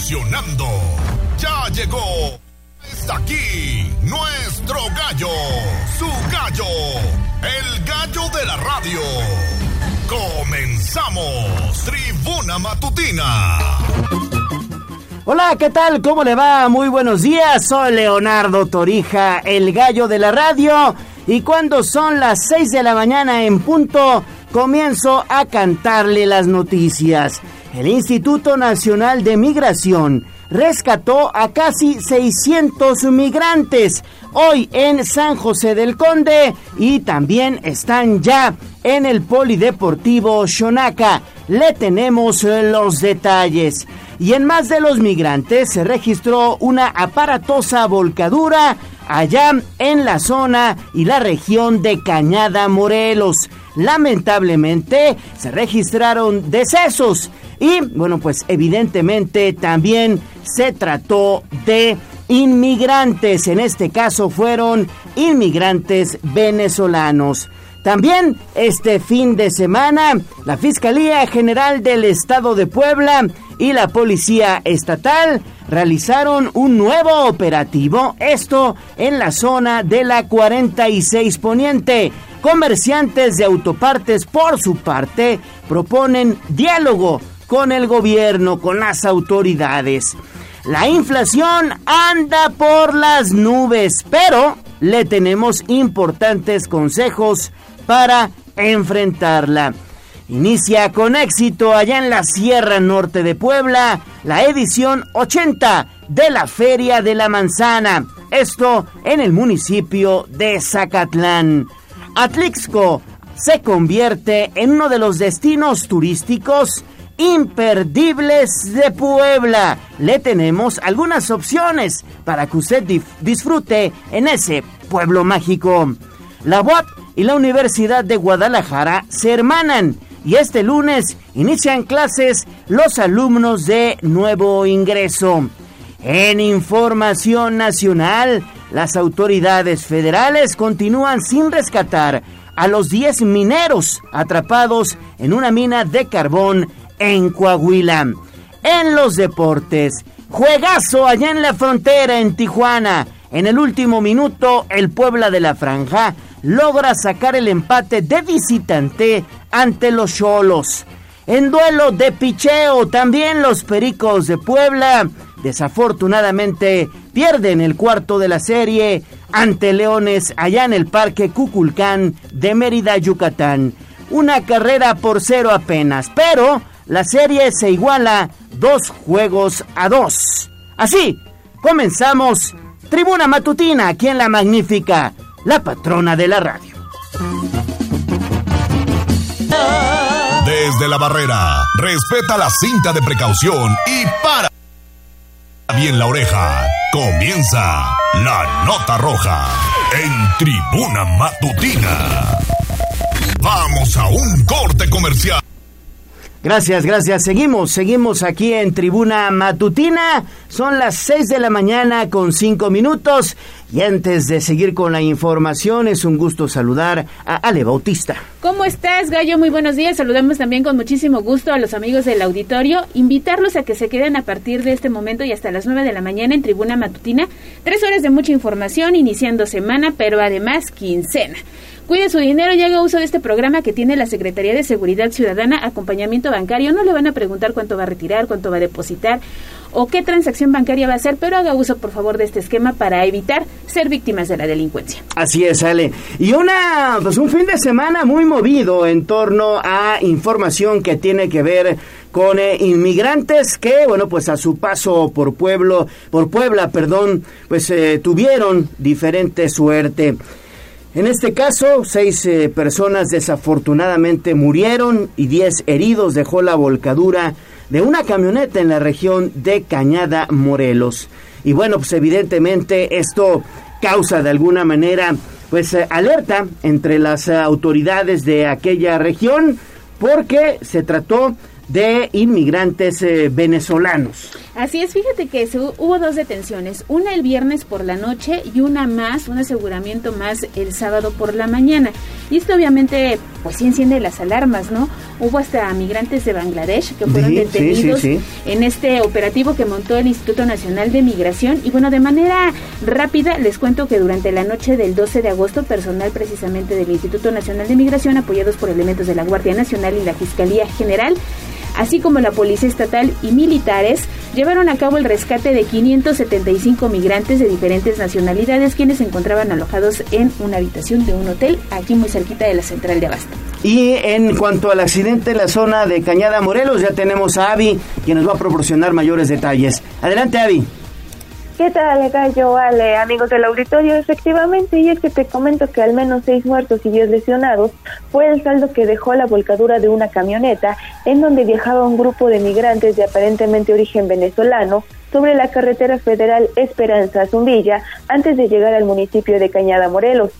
evolucionando. 0.00 0.66
Ya 1.38 1.68
llegó. 1.72 2.38
Está 2.90 3.16
aquí 3.16 3.90
nuestro 4.02 4.78
gallo. 4.96 5.28
Su 5.98 6.06
gallo. 6.30 6.64
El 7.42 7.84
gallo 7.84 8.28
de 8.30 8.46
la 8.46 8.56
radio. 8.56 9.00
Comenzamos. 10.08 11.84
Tribuna 11.84 12.58
Matutina. 12.58 13.58
Hola, 15.26 15.54
¿qué 15.58 15.70
tal? 15.70 16.00
¿Cómo 16.02 16.24
le 16.24 16.34
va? 16.34 16.68
Muy 16.68 16.88
buenos 16.88 17.22
días. 17.22 17.66
Soy 17.68 17.92
Leonardo 17.92 18.66
Torija, 18.66 19.38
el 19.38 19.72
gallo 19.72 20.08
de 20.08 20.18
la 20.18 20.32
radio. 20.32 20.94
Y 21.26 21.42
cuando 21.42 21.84
son 21.84 22.18
las 22.18 22.48
6 22.48 22.70
de 22.70 22.82
la 22.82 22.94
mañana 22.94 23.44
en 23.44 23.60
punto, 23.60 24.24
comienzo 24.50 25.24
a 25.28 25.44
cantarle 25.44 26.26
las 26.26 26.46
noticias. 26.46 27.40
El 27.74 27.86
Instituto 27.86 28.56
Nacional 28.56 29.22
de 29.22 29.36
Migración 29.36 30.26
rescató 30.50 31.30
a 31.34 31.52
casi 31.52 32.00
600 32.00 33.04
migrantes 33.04 34.02
hoy 34.32 34.68
en 34.72 35.04
San 35.04 35.36
José 35.36 35.76
del 35.76 35.96
Conde 35.96 36.52
y 36.78 36.98
también 37.00 37.60
están 37.62 38.22
ya 38.22 38.54
en 38.82 39.06
el 39.06 39.22
Polideportivo 39.22 40.48
Xonaca. 40.48 41.22
Le 41.46 41.72
tenemos 41.72 42.42
los 42.42 42.98
detalles. 42.98 43.86
Y 44.18 44.34
en 44.34 44.44
más 44.44 44.68
de 44.68 44.80
los 44.80 44.98
migrantes 44.98 45.72
se 45.72 45.84
registró 45.84 46.56
una 46.58 46.88
aparatosa 46.88 47.86
volcadura 47.86 48.76
allá 49.08 49.52
en 49.78 50.04
la 50.04 50.18
zona 50.18 50.76
y 50.92 51.04
la 51.04 51.20
región 51.20 51.82
de 51.82 52.02
Cañada 52.02 52.68
Morelos. 52.68 53.48
Lamentablemente 53.76 55.16
se 55.38 55.50
registraron 55.52 56.50
decesos 56.50 57.30
y 57.60 57.80
bueno 57.82 58.18
pues 58.18 58.44
evidentemente 58.48 59.52
también 59.52 60.20
se 60.42 60.72
trató 60.72 61.44
de 61.66 61.96
inmigrantes. 62.28 63.46
En 63.48 63.60
este 63.60 63.90
caso 63.90 64.30
fueron 64.30 64.88
inmigrantes 65.16 66.18
venezolanos. 66.22 67.50
También 67.82 68.36
este 68.54 69.00
fin 69.00 69.36
de 69.36 69.50
semana, 69.50 70.20
la 70.44 70.58
Fiscalía 70.58 71.26
General 71.26 71.82
del 71.82 72.04
Estado 72.04 72.54
de 72.54 72.66
Puebla 72.66 73.26
y 73.58 73.72
la 73.72 73.88
Policía 73.88 74.60
Estatal 74.64 75.40
realizaron 75.68 76.50
un 76.52 76.76
nuevo 76.76 77.26
operativo, 77.26 78.16
esto 78.18 78.76
en 78.96 79.18
la 79.18 79.32
zona 79.32 79.82
de 79.82 80.04
la 80.04 80.28
46 80.28 81.38
Poniente. 81.38 82.12
Comerciantes 82.42 83.36
de 83.36 83.44
autopartes, 83.44 84.24
por 84.26 84.60
su 84.60 84.76
parte, 84.76 85.40
proponen 85.68 86.38
diálogo 86.48 87.20
con 87.50 87.72
el 87.72 87.88
gobierno, 87.88 88.60
con 88.60 88.78
las 88.78 89.04
autoridades. 89.04 90.16
La 90.64 90.88
inflación 90.88 91.72
anda 91.84 92.50
por 92.56 92.94
las 92.94 93.32
nubes, 93.32 94.04
pero 94.08 94.56
le 94.78 95.04
tenemos 95.04 95.64
importantes 95.66 96.68
consejos 96.68 97.50
para 97.86 98.30
enfrentarla. 98.54 99.74
Inicia 100.28 100.92
con 100.92 101.16
éxito 101.16 101.74
allá 101.74 101.98
en 101.98 102.08
la 102.08 102.22
Sierra 102.22 102.78
Norte 102.78 103.24
de 103.24 103.34
Puebla 103.34 103.98
la 104.22 104.44
edición 104.44 105.04
80 105.14 105.88
de 106.06 106.30
la 106.30 106.46
Feria 106.46 107.02
de 107.02 107.16
la 107.16 107.28
Manzana, 107.28 108.06
esto 108.30 108.86
en 109.02 109.20
el 109.20 109.32
municipio 109.32 110.24
de 110.28 110.60
Zacatlán. 110.60 111.66
Atlixco 112.14 113.02
se 113.34 113.60
convierte 113.60 114.52
en 114.54 114.70
uno 114.70 114.88
de 114.88 115.00
los 115.00 115.18
destinos 115.18 115.88
turísticos 115.88 116.84
imperdibles 117.20 118.72
de 118.72 118.90
Puebla. 118.90 119.78
Le 119.98 120.18
tenemos 120.18 120.80
algunas 120.82 121.30
opciones 121.30 122.04
para 122.24 122.46
que 122.46 122.56
usted 122.56 122.82
disfrute 123.20 123.92
en 124.10 124.26
ese 124.26 124.64
pueblo 124.88 125.22
mágico. 125.22 125.94
La 126.44 126.62
UAP 126.62 126.86
y 127.16 127.24
la 127.24 127.34
Universidad 127.34 128.04
de 128.04 128.16
Guadalajara 128.16 129.04
se 129.10 129.32
hermanan 129.32 129.96
y 130.24 130.36
este 130.36 130.62
lunes 130.62 131.18
inician 131.34 131.82
clases 131.82 132.46
los 132.68 132.98
alumnos 132.98 133.66
de 133.66 133.98
nuevo 134.00 134.64
ingreso. 134.64 135.50
En 136.02 136.40
información 136.40 137.58
nacional, 137.58 138.42
las 138.72 138.96
autoridades 138.96 139.84
federales 139.84 140.56
continúan 140.56 141.20
sin 141.20 141.52
rescatar 141.52 142.22
a 142.56 142.68
los 142.68 142.88
10 142.88 143.22
mineros 143.22 144.00
atrapados 144.12 144.96
en 145.18 145.32
una 145.32 145.50
mina 145.50 145.84
de 145.84 146.06
carbón 146.06 146.68
en 147.00 147.30
Coahuila. 147.30 148.12
En 148.62 148.94
los 148.94 149.16
deportes, 149.16 150.04
juegazo 150.28 151.06
allá 151.06 151.32
en 151.32 151.42
la 151.42 151.54
frontera 151.54 152.20
en 152.20 152.36
Tijuana. 152.36 153.08
En 153.32 153.46
el 153.48 153.58
último 153.58 154.00
minuto, 154.00 154.66
el 154.68 154.90
Puebla 154.90 155.30
de 155.30 155.40
la 155.40 155.56
Franja 155.56 156.14
logra 156.42 156.94
sacar 156.94 157.34
el 157.34 157.48
empate 157.48 158.02
de 158.02 158.22
visitante 158.22 159.24
ante 159.50 159.90
los 159.90 160.14
Cholos. 160.14 160.84
En 161.26 161.50
duelo 161.50 161.92
de 161.92 162.12
picheo, 162.12 162.88
también 162.88 163.42
los 163.42 163.64
Pericos 163.64 164.26
de 164.26 164.38
Puebla 164.38 165.08
desafortunadamente 165.42 166.88
pierden 167.12 167.60
el 167.60 167.76
cuarto 167.76 168.18
de 168.18 168.28
la 168.28 168.40
serie 168.40 169.02
ante 169.32 169.72
Leones 169.72 170.34
allá 170.36 170.64
en 170.64 170.72
el 170.72 170.86
Parque 170.86 171.30
Cuculcán 171.30 172.14
de 172.32 172.54
Mérida, 172.54 172.96
Yucatán. 172.98 173.72
Una 174.10 174.44
carrera 174.44 174.96
por 174.96 175.20
cero 175.20 175.50
apenas, 175.52 176.10
pero 176.14 176.60
la 176.90 177.04
serie 177.04 177.52
se 177.52 177.70
iguala 177.70 178.28
dos 178.50 178.90
juegos 179.06 179.64
a 179.76 179.88
dos. 179.88 180.50
Así, 180.76 181.16
comenzamos 181.62 182.54
Tribuna 182.90 183.28
Matutina 183.28 183.88
aquí 183.88 184.08
en 184.08 184.18
La 184.18 184.28
Magnífica, 184.28 185.12
la 185.44 185.62
patrona 185.62 186.16
de 186.16 186.26
la 186.26 186.40
radio. 186.40 186.74
Desde 190.44 190.88
la 190.88 190.98
barrera, 190.98 191.62
respeta 191.78 192.36
la 192.36 192.50
cinta 192.50 192.92
de 192.92 193.02
precaución 193.02 193.76
y 193.86 194.04
para 194.20 194.50
bien 195.76 195.96
la 195.96 196.06
oreja. 196.06 196.66
Comienza 196.92 197.96
la 198.14 198.64
nota 198.66 198.98
roja 198.98 199.48
en 199.92 200.28
Tribuna 200.38 201.04
Matutina. 201.04 202.38
Vamos 203.40 203.96
a 203.96 204.08
un 204.08 204.44
corte 204.44 204.90
comercial. 204.90 205.40
Gracias, 206.42 206.86
gracias. 206.86 207.24
Seguimos, 207.24 207.70
seguimos 207.70 208.22
aquí 208.22 208.54
en 208.54 208.72
Tribuna 208.72 209.30
Matutina. 209.30 210.24
Son 210.48 210.78
las 210.78 210.94
6 210.96 211.28
de 211.28 211.38
la 211.38 211.50
mañana 211.50 212.08
con 212.08 212.32
5 212.32 212.70
minutos. 212.70 213.36
Y 213.70 213.82
antes 213.82 214.26
de 214.26 214.40
seguir 214.40 214.72
con 214.72 214.90
la 214.92 215.02
información, 215.02 215.86
es 215.86 216.06
un 216.06 216.16
gusto 216.16 216.48
saludar 216.48 217.04
a 217.26 217.36
Ale 217.36 217.62
Bautista. 217.62 218.16
¿Cómo 218.40 218.64
estás, 218.64 219.10
Gallo? 219.10 219.36
Muy 219.36 219.50
buenos 219.50 219.76
días. 219.76 219.98
Saludamos 219.98 220.38
también 220.38 220.64
con 220.64 220.76
muchísimo 220.76 221.20
gusto 221.20 221.52
a 221.52 221.58
los 221.58 221.74
amigos 221.74 222.06
del 222.06 222.22
auditorio. 222.22 222.86
Invitarlos 222.94 223.56
a 223.56 223.62
que 223.62 223.74
se 223.74 223.90
queden 223.90 224.16
a 224.16 224.22
partir 224.22 224.64
de 224.64 224.72
este 224.72 224.88
momento 224.88 225.24
y 225.24 225.32
hasta 225.32 225.52
las 225.52 225.66
9 225.66 225.84
de 225.84 225.92
la 225.92 226.00
mañana 226.00 226.34
en 226.34 226.40
Tribuna 226.40 226.74
Matutina. 226.74 227.28
Tres 227.64 227.82
horas 227.84 228.00
de 228.00 228.08
mucha 228.08 228.32
información, 228.32 228.96
iniciando 228.96 229.44
semana, 229.44 229.92
pero 229.94 230.22
además 230.22 230.70
quincena. 230.70 231.36
Cuide 231.90 232.08
su 232.08 232.18
dinero 232.18 232.54
y 232.54 232.62
haga 232.62 232.82
uso 232.82 232.98
de 232.98 233.04
este 233.04 233.18
programa 233.18 233.62
que 233.62 233.72
tiene 233.72 233.96
la 233.96 234.06
Secretaría 234.06 234.54
de 234.54 234.62
Seguridad 234.62 235.10
Ciudadana, 235.10 235.58
acompañamiento 235.66 236.30
bancario. 236.30 236.72
No 236.72 236.84
le 236.84 236.92
van 236.92 237.08
a 237.08 237.12
preguntar 237.12 237.52
cuánto 237.52 237.76
va 237.76 237.82
a 237.82 237.86
retirar, 237.86 238.28
cuánto 238.28 238.48
va 238.48 238.58
a 238.58 238.60
depositar 238.60 239.18
o 239.72 239.88
qué 239.88 240.02
transacción 240.02 240.52
bancaria 240.52 240.86
va 240.86 240.92
a 240.92 240.96
hacer, 240.96 241.16
pero 241.18 241.36
haga 241.36 241.52
uso, 241.52 241.78
por 241.78 241.90
favor, 241.90 242.16
de 242.16 242.22
este 242.22 242.38
esquema 242.38 242.74
para 242.74 243.04
evitar 243.06 243.44
ser 243.66 243.88
víctimas 243.88 244.28
de 244.28 244.36
la 244.36 244.46
delincuencia. 244.46 245.02
Así 245.16 245.44
es, 245.44 245.64
Ale. 245.64 245.90
Y 246.20 246.32
una, 246.32 247.00
pues 247.02 247.18
un 247.18 247.28
fin 247.28 247.44
de 247.44 247.58
semana 247.58 248.04
muy 248.04 248.24
movido 248.24 248.86
en 248.86 249.04
torno 249.04 249.58
a 249.58 249.98
información 250.00 250.84
que 250.84 250.94
tiene 250.94 251.28
que 251.28 251.42
ver 251.42 251.76
con 252.12 252.38
eh, 252.38 252.56
inmigrantes 252.60 253.58
que, 253.58 253.88
bueno, 253.88 254.08
pues 254.08 254.28
a 254.28 254.36
su 254.36 254.58
paso 254.58 255.10
por 255.12 255.34
pueblo, 255.34 255.88
por 256.10 256.30
Puebla, 256.30 256.70
perdón, 256.70 257.24
pues 257.48 257.68
eh, 257.70 257.98
tuvieron 258.00 258.68
diferente 258.78 259.48
suerte. 259.48 260.16
En 260.92 261.06
este 261.06 261.34
caso, 261.34 261.84
seis 261.84 262.26
eh, 262.26 262.48
personas 262.48 263.10
desafortunadamente 263.10 264.34
murieron 264.34 265.08
y 265.16 265.28
diez 265.28 265.62
heridos 265.68 266.14
dejó 266.14 266.42
la 266.42 266.56
volcadura 266.56 267.34
de 267.68 267.80
una 267.80 268.02
camioneta 268.02 268.58
en 268.58 268.70
la 268.70 268.80
región 268.80 269.30
de 269.36 269.62
Cañada, 269.62 270.26
Morelos. 270.30 271.08
Y 271.44 271.52
bueno, 271.52 271.76
pues 271.76 271.92
evidentemente 271.92 272.98
esto 272.98 273.44
causa 273.80 274.20
de 274.24 274.30
alguna 274.30 274.64
manera 274.64 275.14
pues 275.48 275.72
eh, 275.74 275.86
alerta 275.90 276.46
entre 276.64 276.98
las 276.98 277.28
autoridades 277.28 278.24
de 278.24 278.48
aquella 278.48 278.98
región 278.98 279.60
porque 280.00 280.58
se 280.62 280.82
trató 280.82 281.36
de 281.72 282.10
inmigrantes 282.12 283.02
eh, 283.02 283.28
venezolanos. 283.30 284.32
Así 284.56 284.82
es, 284.82 284.92
fíjate 284.92 285.28
que 285.28 285.48
hubo 285.78 285.98
dos 285.98 286.16
detenciones, 286.16 286.84
una 286.88 287.14
el 287.14 287.22
viernes 287.22 287.64
por 287.64 287.84
la 287.84 287.96
noche 287.96 288.42
y 288.52 288.60
una 288.60 288.86
más, 288.86 289.28
un 289.28 289.38
aseguramiento 289.38 290.12
más 290.12 290.46
el 290.56 290.74
sábado 290.74 291.12
por 291.12 291.34
la 291.34 291.46
mañana. 291.46 291.90
Y 292.30 292.38
esto 292.38 292.54
obviamente 292.54 293.18
pues 293.42 293.56
sí 293.56 293.66
enciende 293.66 294.00
las 294.00 294.20
alarmas, 294.20 294.70
¿no? 294.70 294.88
Hubo 295.18 295.38
hasta 295.38 295.72
migrantes 295.72 296.24
de 296.24 296.32
Bangladesh 296.32 296.94
que 296.94 297.06
fueron 297.06 297.34
detenidos 297.34 298.04
en 298.04 298.62
este 298.62 299.00
operativo 299.00 299.54
que 299.54 299.64
montó 299.64 299.96
el 299.96 300.08
Instituto 300.08 300.44
Nacional 300.44 300.92
de 300.92 301.02
Migración. 301.02 301.60
Y 301.64 301.70
bueno, 301.70 301.90
de 301.90 302.00
manera 302.00 302.52
rápida 302.84 303.38
les 303.38 303.58
cuento 303.58 303.88
que 303.88 303.98
durante 303.98 304.32
la 304.32 304.44
noche 304.44 304.76
del 304.76 304.94
12 304.94 305.22
de 305.22 305.28
agosto, 305.28 305.62
personal 305.62 306.10
precisamente 306.10 306.74
del 306.74 306.90
Instituto 306.90 307.30
Nacional 307.30 307.68
de 307.68 307.76
Migración, 307.76 308.16
apoyados 308.16 308.56
por 308.56 308.68
elementos 308.68 309.06
de 309.06 309.14
la 309.14 309.24
Guardia 309.24 309.54
Nacional 309.54 309.94
y 310.00 310.04
la 310.04 310.14
Fiscalía 310.14 310.66
General, 310.66 311.14
así 311.76 312.00
como 312.00 312.20
la 312.20 312.30
Policía 312.30 312.68
Estatal 312.68 313.12
y 313.22 313.32
militares, 313.32 314.02
llevaron 314.34 314.68
a 314.68 314.76
cabo 314.76 314.96
el 314.96 315.04
rescate 315.04 315.52
de 315.52 315.64
575 315.64 316.88
migrantes 316.88 317.38
de 317.38 317.48
diferentes 317.48 317.98
nacionalidades 317.98 318.74
quienes 318.74 318.98
se 318.98 319.04
encontraban 319.04 319.52
alojados 319.52 320.02
en 320.10 320.32
una 320.38 320.58
habitación 320.58 321.06
de 321.06 321.14
un 321.14 321.28
hotel 321.28 321.58
aquí 321.70 321.94
muy 321.94 322.08
cerquita 322.08 322.46
de 322.46 322.54
la 322.54 322.62
central 322.62 323.00
de 323.00 323.06
Abasto. 323.06 323.36
Y 323.62 323.92
en 323.92 324.36
cuanto 324.36 324.70
al 324.70 324.80
accidente 324.80 325.32
en 325.32 325.36
la 325.36 325.48
zona 325.48 325.86
de 325.86 326.02
Cañada 326.02 326.40
Morelos, 326.40 326.80
ya 326.80 326.90
tenemos 326.90 327.36
a 327.36 327.52
Avi, 327.52 327.78
quien 328.04 328.18
nos 328.18 328.26
va 328.26 328.32
a 328.32 328.38
proporcionar 328.38 328.92
mayores 328.92 329.28
detalles. 329.28 329.82
Adelante, 330.00 330.38
Avi. 330.38 330.64
¿Qué 331.60 331.70
tal, 331.70 332.08
Gallo? 332.08 332.54
Vale, 332.54 332.96
amigos 332.96 333.28
del 333.28 333.44
auditorio, 333.44 333.94
efectivamente, 333.94 334.78
y 334.80 334.88
es 334.88 334.98
que 334.98 335.10
te 335.10 335.26
comento 335.26 335.70
que 335.70 335.82
al 335.82 335.92
menos 335.92 336.22
seis 336.24 336.46
muertos 336.46 336.80
y 336.84 336.88
diez 336.88 337.10
lesionados 337.10 337.70
fue 338.10 338.28
el 338.28 338.42
saldo 338.42 338.72
que 338.72 338.86
dejó 338.86 339.12
la 339.12 339.26
volcadura 339.26 339.78
de 339.78 339.90
una 339.90 340.08
camioneta 340.08 340.78
en 341.04 341.20
donde 341.20 341.44
viajaba 341.44 341.86
un 341.86 341.98
grupo 341.98 342.28
de 342.28 342.40
migrantes 342.40 342.96
de 342.96 343.04
aparentemente 343.04 343.74
origen 343.74 344.08
venezolano 344.08 344.84
sobre 345.12 345.34
la 345.34 345.50
carretera 345.50 345.98
federal 345.98 346.48
Esperanza 346.56 347.26
Zumbilla 347.26 347.82
antes 348.08 348.38
de 348.38 348.48
llegar 348.48 348.72
al 348.72 348.86
municipio 348.86 349.38
de 349.38 349.50
Cañada 349.50 349.90
Morelos. 349.90 350.32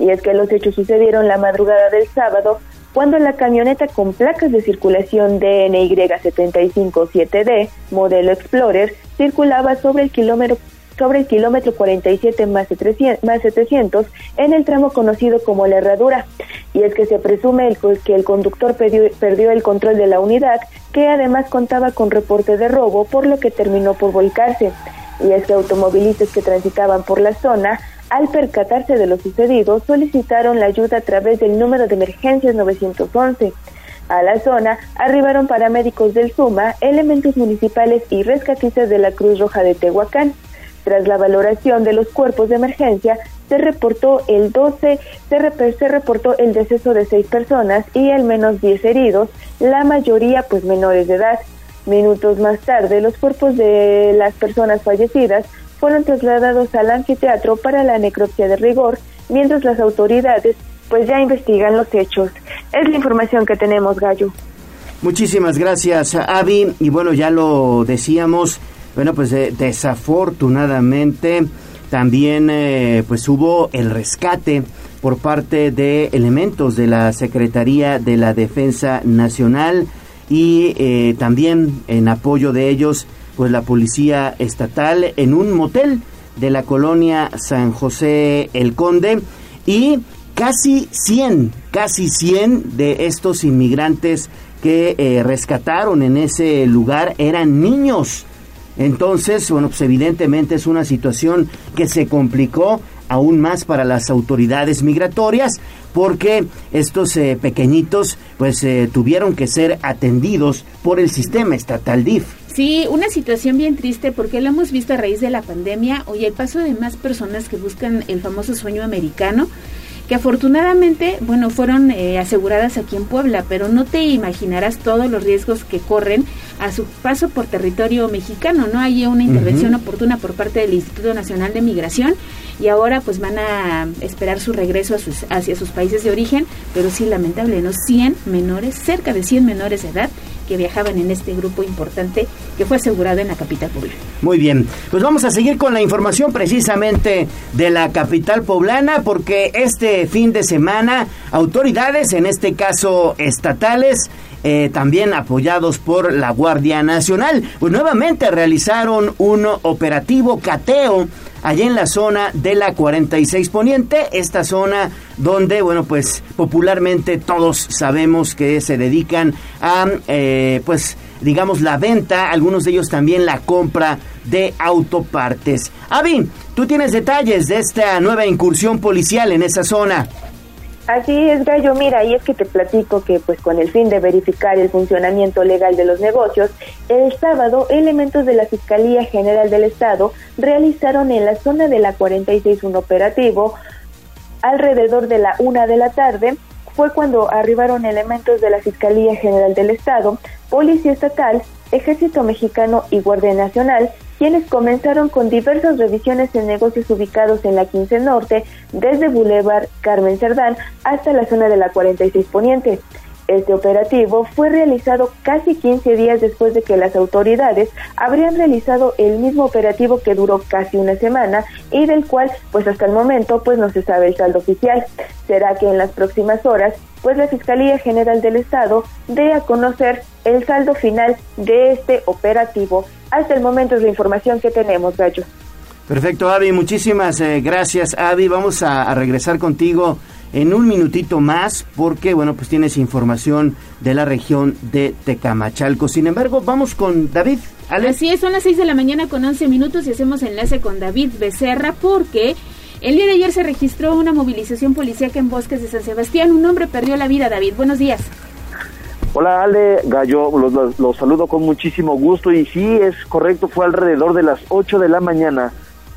Y 0.00 0.10
es 0.10 0.22
que 0.22 0.34
los 0.34 0.50
hechos 0.50 0.74
sucedieron 0.74 1.28
la 1.28 1.38
madrugada 1.38 1.88
del 1.90 2.08
sábado 2.08 2.58
cuando 2.94 3.18
la 3.18 3.34
camioneta 3.34 3.88
con 3.88 4.14
placas 4.14 4.50
de 4.52 4.62
circulación 4.62 5.38
DNY757D, 5.40 7.68
modelo 7.90 8.32
Explorer, 8.32 8.94
circulaba 9.16 9.74
sobre 9.76 10.04
el 10.04 10.10
kilómetro 10.10 10.56
sobre 10.96 11.18
el 11.18 11.26
kilómetro 11.26 11.74
47 11.74 12.46
más, 12.46 12.68
700 12.68 14.06
en 14.36 14.52
el 14.52 14.64
tramo 14.64 14.92
conocido 14.92 15.42
como 15.42 15.66
la 15.66 15.78
herradura. 15.78 16.26
Y 16.72 16.84
es 16.84 16.94
que 16.94 17.04
se 17.04 17.18
presume 17.18 17.76
que 18.04 18.14
el 18.14 18.22
conductor 18.22 18.76
perdió, 18.76 19.50
el 19.50 19.64
control 19.64 19.96
de 19.96 20.06
la 20.06 20.20
unidad, 20.20 20.60
que 20.92 21.08
además 21.08 21.48
contaba 21.48 21.90
con 21.90 22.12
reporte 22.12 22.56
de 22.56 22.68
robo, 22.68 23.06
por 23.06 23.26
lo 23.26 23.40
que 23.40 23.50
terminó 23.50 23.94
por 23.94 24.12
volcarse. 24.12 24.70
Y 25.18 25.32
es 25.32 25.44
que 25.46 25.54
automovilistas 25.54 26.28
que 26.28 26.42
transitaban 26.42 27.02
por 27.02 27.20
la 27.20 27.34
zona 27.34 27.80
al 28.14 28.28
percatarse 28.28 28.94
de 28.94 29.08
lo 29.08 29.16
sucedido, 29.18 29.80
solicitaron 29.80 30.60
la 30.60 30.66
ayuda 30.66 30.98
a 30.98 31.00
través 31.00 31.40
del 31.40 31.58
número 31.58 31.88
de 31.88 31.96
emergencias 31.96 32.54
911. 32.54 33.52
A 34.08 34.22
la 34.22 34.38
zona 34.38 34.78
arribaron 34.94 35.48
paramédicos 35.48 36.14
del 36.14 36.30
SUMA, 36.30 36.76
elementos 36.80 37.36
municipales 37.36 38.04
y 38.10 38.22
rescatistas 38.22 38.88
de 38.88 38.98
la 38.98 39.10
Cruz 39.10 39.40
Roja 39.40 39.64
de 39.64 39.74
Tehuacán. 39.74 40.32
Tras 40.84 41.08
la 41.08 41.16
valoración 41.16 41.82
de 41.82 41.92
los 41.92 42.06
cuerpos 42.06 42.50
de 42.50 42.54
emergencia, 42.54 43.18
se 43.48 43.58
reportó 43.58 44.20
el 44.28 44.52
12, 44.52 45.00
se, 45.28 45.88
reportó 45.88 46.38
el 46.38 46.52
deceso 46.52 46.94
de 46.94 47.06
seis 47.06 47.26
personas 47.26 47.84
y 47.94 48.12
al 48.12 48.22
menos 48.22 48.60
10 48.60 48.84
heridos, 48.84 49.28
la 49.58 49.82
mayoría 49.82 50.44
pues 50.48 50.62
menores 50.62 51.08
de 51.08 51.14
edad. 51.14 51.40
Minutos 51.86 52.38
más 52.38 52.60
tarde, 52.60 53.00
los 53.00 53.18
cuerpos 53.18 53.56
de 53.56 54.14
las 54.16 54.34
personas 54.34 54.82
fallecidas 54.82 55.46
fueron 55.84 56.02
trasladados 56.02 56.74
al 56.74 56.90
anfiteatro 56.90 57.56
para 57.56 57.84
la 57.84 57.98
necropsia 57.98 58.48
de 58.48 58.56
rigor, 58.56 58.98
mientras 59.28 59.64
las 59.64 59.78
autoridades 59.78 60.56
pues 60.88 61.06
ya 61.06 61.20
investigan 61.20 61.76
los 61.76 61.92
hechos. 61.92 62.30
Es 62.72 62.88
la 62.88 62.96
información 62.96 63.44
que 63.44 63.54
tenemos, 63.54 64.00
Gallo. 64.00 64.32
Muchísimas 65.02 65.58
gracias, 65.58 66.14
Avi. 66.14 66.74
Y 66.80 66.88
bueno, 66.88 67.12
ya 67.12 67.28
lo 67.28 67.84
decíamos, 67.86 68.60
bueno, 68.94 69.12
pues 69.12 69.30
eh, 69.34 69.52
desafortunadamente 69.58 71.44
también 71.90 72.48
eh, 72.48 73.04
pues 73.06 73.28
hubo 73.28 73.68
el 73.74 73.90
rescate 73.90 74.62
por 75.02 75.18
parte 75.18 75.70
de 75.70 76.08
elementos 76.12 76.76
de 76.76 76.86
la 76.86 77.12
Secretaría 77.12 77.98
de 77.98 78.16
la 78.16 78.32
Defensa 78.32 79.02
Nacional 79.04 79.86
y 80.30 80.74
eh, 80.78 81.14
también 81.18 81.82
en 81.88 82.08
apoyo 82.08 82.54
de 82.54 82.70
ellos 82.70 83.06
pues 83.36 83.50
la 83.50 83.62
policía 83.62 84.34
estatal 84.38 85.12
en 85.16 85.34
un 85.34 85.52
motel 85.52 86.00
de 86.36 86.50
la 86.50 86.62
colonia 86.62 87.30
San 87.36 87.72
José 87.72 88.50
el 88.52 88.74
Conde 88.74 89.20
y 89.66 90.00
casi 90.34 90.88
100, 90.90 91.52
casi 91.70 92.08
100 92.08 92.76
de 92.76 93.06
estos 93.06 93.44
inmigrantes 93.44 94.28
que 94.62 94.94
eh, 94.98 95.22
rescataron 95.22 96.02
en 96.02 96.16
ese 96.16 96.66
lugar 96.66 97.14
eran 97.18 97.60
niños. 97.60 98.24
Entonces, 98.76 99.48
bueno, 99.50 99.68
pues 99.68 99.80
evidentemente 99.82 100.56
es 100.56 100.66
una 100.66 100.84
situación 100.84 101.48
que 101.76 101.88
se 101.88 102.08
complicó 102.08 102.80
aún 103.08 103.40
más 103.40 103.64
para 103.64 103.84
las 103.84 104.10
autoridades 104.10 104.82
migratorias 104.82 105.60
porque 105.92 106.44
estos 106.72 107.16
eh, 107.16 107.38
pequeñitos 107.40 108.18
pues 108.36 108.64
eh, 108.64 108.88
tuvieron 108.92 109.36
que 109.36 109.46
ser 109.46 109.78
atendidos 109.82 110.64
por 110.82 110.98
el 110.98 111.10
sistema 111.10 111.54
estatal 111.54 112.02
DIF. 112.02 112.24
Sí, 112.54 112.86
una 112.88 113.08
situación 113.08 113.58
bien 113.58 113.74
triste 113.74 114.12
porque 114.12 114.40
lo 114.40 114.50
hemos 114.50 114.70
visto 114.70 114.94
a 114.94 114.96
raíz 114.96 115.20
de 115.20 115.28
la 115.28 115.42
pandemia. 115.42 116.04
Hoy 116.06 116.24
el 116.24 116.32
paso 116.32 116.60
de 116.60 116.72
más 116.74 116.94
personas 116.94 117.48
que 117.48 117.56
buscan 117.56 118.04
el 118.06 118.20
famoso 118.20 118.54
sueño 118.54 118.84
americano 118.84 119.48
que 120.08 120.14
afortunadamente, 120.14 121.16
bueno, 121.20 121.50
fueron 121.50 121.90
eh, 121.90 122.18
aseguradas 122.18 122.76
aquí 122.76 122.94
en 122.94 123.06
Puebla, 123.06 123.44
pero 123.48 123.68
no 123.68 123.84
te 123.86 124.04
imaginarás 124.04 124.76
todos 124.76 125.10
los 125.10 125.24
riesgos 125.24 125.64
que 125.64 125.78
corren 125.78 126.26
a 126.60 126.70
su 126.70 126.84
paso 126.84 127.30
por 127.30 127.46
territorio 127.46 128.08
mexicano, 128.08 128.66
¿no? 128.72 128.78
Hay 128.78 129.06
una 129.06 129.24
intervención 129.24 129.74
oportuna 129.74 130.18
por 130.18 130.34
parte 130.34 130.60
del 130.60 130.74
Instituto 130.74 131.14
Nacional 131.14 131.54
de 131.54 131.62
Migración 131.62 132.14
y 132.60 132.68
ahora 132.68 133.00
pues 133.00 133.18
van 133.18 133.38
a 133.38 133.88
esperar 134.00 134.40
su 134.40 134.52
regreso 134.52 134.94
a 134.94 134.98
sus, 134.98 135.24
hacia 135.30 135.56
sus 135.56 135.70
países 135.70 136.04
de 136.04 136.10
origen, 136.10 136.46
pero 136.74 136.90
sí 136.90 137.06
lamentable, 137.06 137.62
¿no? 137.62 137.72
100 137.72 138.14
menores, 138.26 138.74
cerca 138.74 139.14
de 139.14 139.22
100 139.22 139.44
menores 139.46 139.82
de 139.82 139.88
edad 139.88 140.10
que 140.46 140.56
viajaban 140.56 140.98
en 140.98 141.10
este 141.10 141.34
grupo 141.34 141.62
importante 141.62 142.26
que 142.56 142.64
fue 142.64 142.76
asegurado 142.76 143.20
en 143.20 143.28
la 143.28 143.34
capital 143.34 143.70
poblana. 143.70 143.94
Muy 144.22 144.38
bien, 144.38 144.66
pues 144.90 145.02
vamos 145.02 145.24
a 145.24 145.30
seguir 145.30 145.58
con 145.58 145.74
la 145.74 145.82
información 145.82 146.32
precisamente 146.32 147.26
de 147.52 147.70
la 147.70 147.92
capital 147.92 148.42
poblana 148.42 149.02
porque 149.02 149.50
este 149.54 150.06
fin 150.06 150.32
de 150.32 150.44
semana 150.44 151.06
autoridades, 151.30 152.12
en 152.12 152.26
este 152.26 152.54
caso 152.54 153.14
estatales, 153.18 154.10
eh, 154.46 154.70
también 154.72 155.14
apoyados 155.14 155.78
por 155.78 156.12
la 156.12 156.30
Guardia 156.30 156.82
Nacional, 156.82 157.42
pues 157.58 157.72
nuevamente 157.72 158.30
realizaron 158.30 159.14
un 159.16 159.46
operativo 159.62 160.38
cateo 160.38 161.08
allá 161.42 161.64
en 161.64 161.74
la 161.74 161.86
zona 161.86 162.30
de 162.34 162.54
la 162.54 162.74
46 162.74 163.48
Poniente, 163.48 164.08
esta 164.12 164.44
zona 164.44 164.90
donde, 165.16 165.62
bueno, 165.62 165.84
pues 165.84 166.22
popularmente 166.36 167.16
todos 167.16 167.68
sabemos 167.70 168.34
que 168.34 168.60
se 168.60 168.76
dedican 168.76 169.34
a, 169.62 169.86
eh, 170.08 170.60
pues, 170.66 170.98
digamos, 171.22 171.62
la 171.62 171.78
venta, 171.78 172.30
algunos 172.30 172.64
de 172.64 172.72
ellos 172.72 172.90
también 172.90 173.24
la 173.24 173.40
compra 173.40 173.98
de 174.24 174.52
autopartes. 174.58 175.72
Avi, 175.88 176.28
tú 176.54 176.66
tienes 176.66 176.92
detalles 176.92 177.46
de 177.46 177.60
esta 177.60 177.98
nueva 178.00 178.26
incursión 178.26 178.78
policial 178.78 179.32
en 179.32 179.42
esa 179.42 179.64
zona. 179.64 180.06
Así 180.86 181.30
es, 181.30 181.44
Gallo. 181.46 181.74
Mira, 181.74 182.04
y 182.04 182.14
es 182.14 182.22
que 182.22 182.34
te 182.34 182.44
platico 182.44 183.02
que, 183.02 183.18
pues, 183.18 183.40
con 183.40 183.58
el 183.58 183.70
fin 183.70 183.88
de 183.88 184.00
verificar 184.00 184.58
el 184.58 184.68
funcionamiento 184.68 185.42
legal 185.42 185.76
de 185.76 185.86
los 185.86 185.98
negocios, 185.98 186.50
el 186.90 187.16
sábado, 187.18 187.66
elementos 187.70 188.26
de 188.26 188.34
la 188.34 188.44
Fiscalía 188.44 189.04
General 189.04 189.48
del 189.48 189.64
Estado 189.64 190.12
realizaron 190.36 191.10
en 191.10 191.24
la 191.24 191.36
zona 191.36 191.68
de 191.68 191.78
la 191.78 191.94
46 191.94 192.64
un 192.64 192.76
operativo 192.76 193.54
alrededor 194.42 195.08
de 195.08 195.18
la 195.18 195.34
una 195.38 195.66
de 195.66 195.78
la 195.78 195.88
tarde. 195.90 196.36
Fue 196.74 196.92
cuando 196.92 197.32
arribaron 197.32 197.86
elementos 197.86 198.42
de 198.42 198.50
la 198.50 198.58
Fiscalía 198.58 199.16
General 199.16 199.54
del 199.54 199.70
Estado, 199.70 200.18
Policía 200.50 200.92
Estatal, 200.92 201.42
Ejército 201.72 202.22
Mexicano 202.24 202.84
y 202.90 203.00
Guardia 203.00 203.32
Nacional, 203.32 203.90
quienes 204.18 204.46
comenzaron 204.48 205.08
con 205.08 205.30
diversas 205.30 205.78
revisiones 205.78 206.34
en 206.34 206.46
negocios 206.46 206.88
ubicados 206.90 207.44
en 207.44 207.56
la 207.56 207.66
15 207.66 208.00
Norte, 208.00 208.44
desde 208.72 209.08
Boulevard 209.08 209.68
Carmen 209.80 210.18
Cerdán 210.18 210.56
hasta 210.84 211.12
la 211.12 211.26
zona 211.26 211.48
de 211.48 211.56
la 211.56 211.70
46 211.70 212.26
Poniente. 212.26 212.80
Este 213.26 213.54
operativo 213.54 214.24
fue 214.24 214.50
realizado 214.50 215.10
casi 215.22 215.54
15 215.54 215.96
días 215.96 216.20
después 216.20 216.52
de 216.52 216.62
que 216.62 216.76
las 216.76 216.94
autoridades 216.94 217.70
habrían 217.96 218.36
realizado 218.36 218.94
el 218.98 219.18
mismo 219.18 219.44
operativo 219.44 220.00
que 220.00 220.14
duró 220.14 220.42
casi 220.46 220.76
una 220.76 220.96
semana 220.96 221.44
y 221.70 221.86
del 221.86 222.04
cual 222.06 222.30
pues 222.52 222.66
hasta 222.66 222.86
el 222.86 222.92
momento 222.92 223.42
pues 223.42 223.58
no 223.58 223.70
se 223.70 223.82
sabe 223.82 224.08
el 224.08 224.16
saldo 224.16 224.40
oficial. 224.40 224.84
Será 225.26 225.54
que 225.54 225.66
en 225.66 225.78
las 225.78 225.90
próximas 225.90 226.44
horas 226.44 226.74
pues 227.02 227.16
la 227.16 227.28
Fiscalía 227.28 227.78
General 227.78 228.20
del 228.20 228.36
Estado 228.36 228.84
dé 229.08 229.32
a 229.32 229.40
conocer 229.40 230.02
el 230.24 230.44
saldo 230.46 230.74
final 230.74 231.16
de 231.36 231.72
este 231.72 232.02
operativo. 232.06 232.84
Hasta 233.10 233.34
el 233.34 233.40
momento 233.40 233.74
es 233.74 233.82
la 233.82 233.88
información 233.88 234.40
que 234.40 234.50
tenemos, 234.50 234.96
Gallo. 234.96 235.22
Perfecto, 235.86 236.30
Avi, 236.30 236.50
muchísimas 236.50 237.20
eh, 237.20 237.42
gracias, 237.42 237.94
Avi. 237.98 238.26
Vamos 238.26 238.62
a 238.62 238.94
regresar 238.94 239.38
contigo 239.38 239.98
en 240.34 240.52
un 240.52 240.66
minutito 240.66 241.20
más 241.20 241.64
porque, 241.76 242.12
bueno, 242.12 242.34
pues 242.34 242.48
tienes 242.48 242.76
información 242.76 243.56
de 243.80 243.94
la 243.94 244.04
región 244.04 244.56
de 244.72 244.92
Tecamachalco. 245.04 245.86
Sin 245.86 246.08
embargo, 246.08 246.40
vamos 246.40 246.74
con 246.74 247.12
David. 247.12 247.38
Así 247.70 248.08
es, 248.08 248.20
son 248.20 248.32
las 248.32 248.42
6 248.42 248.56
de 248.56 248.64
la 248.64 248.74
mañana 248.74 249.08
con 249.08 249.24
11 249.24 249.46
minutos 249.46 249.86
y 249.86 249.92
hacemos 249.92 250.22
enlace 250.24 250.60
con 250.60 250.80
David 250.80 251.12
Becerra 251.20 251.72
porque 251.80 252.34
el 252.80 252.96
día 252.96 253.06
de 253.06 253.12
ayer 253.12 253.32
se 253.32 253.44
registró 253.44 253.94
una 253.94 254.12
movilización 254.12 254.74
policíaca 254.74 255.20
en 255.20 255.30
Bosques 255.30 255.62
de 255.62 255.68
San 255.68 255.84
Sebastián. 255.84 256.32
Un 256.32 256.44
hombre 256.44 256.66
perdió 256.66 256.96
la 256.96 257.06
vida, 257.06 257.28
David. 257.28 257.54
Buenos 257.56 257.78
días. 257.78 258.00
Hola 259.12 259.44
Ale, 259.44 259.78
Gallo, 259.84 260.36
los, 260.36 260.76
los, 260.80 260.96
saludo 260.96 261.28
con 261.28 261.42
muchísimo 261.42 261.94
gusto 261.94 262.32
y 262.32 262.44
sí, 262.46 262.64
es 262.64 262.96
correcto, 263.08 263.46
fue 263.46 263.64
alrededor 263.64 264.12
de 264.12 264.24
las 264.24 264.40
8 264.48 264.80
de 264.80 264.88
la 264.88 264.98
mañana 264.98 265.52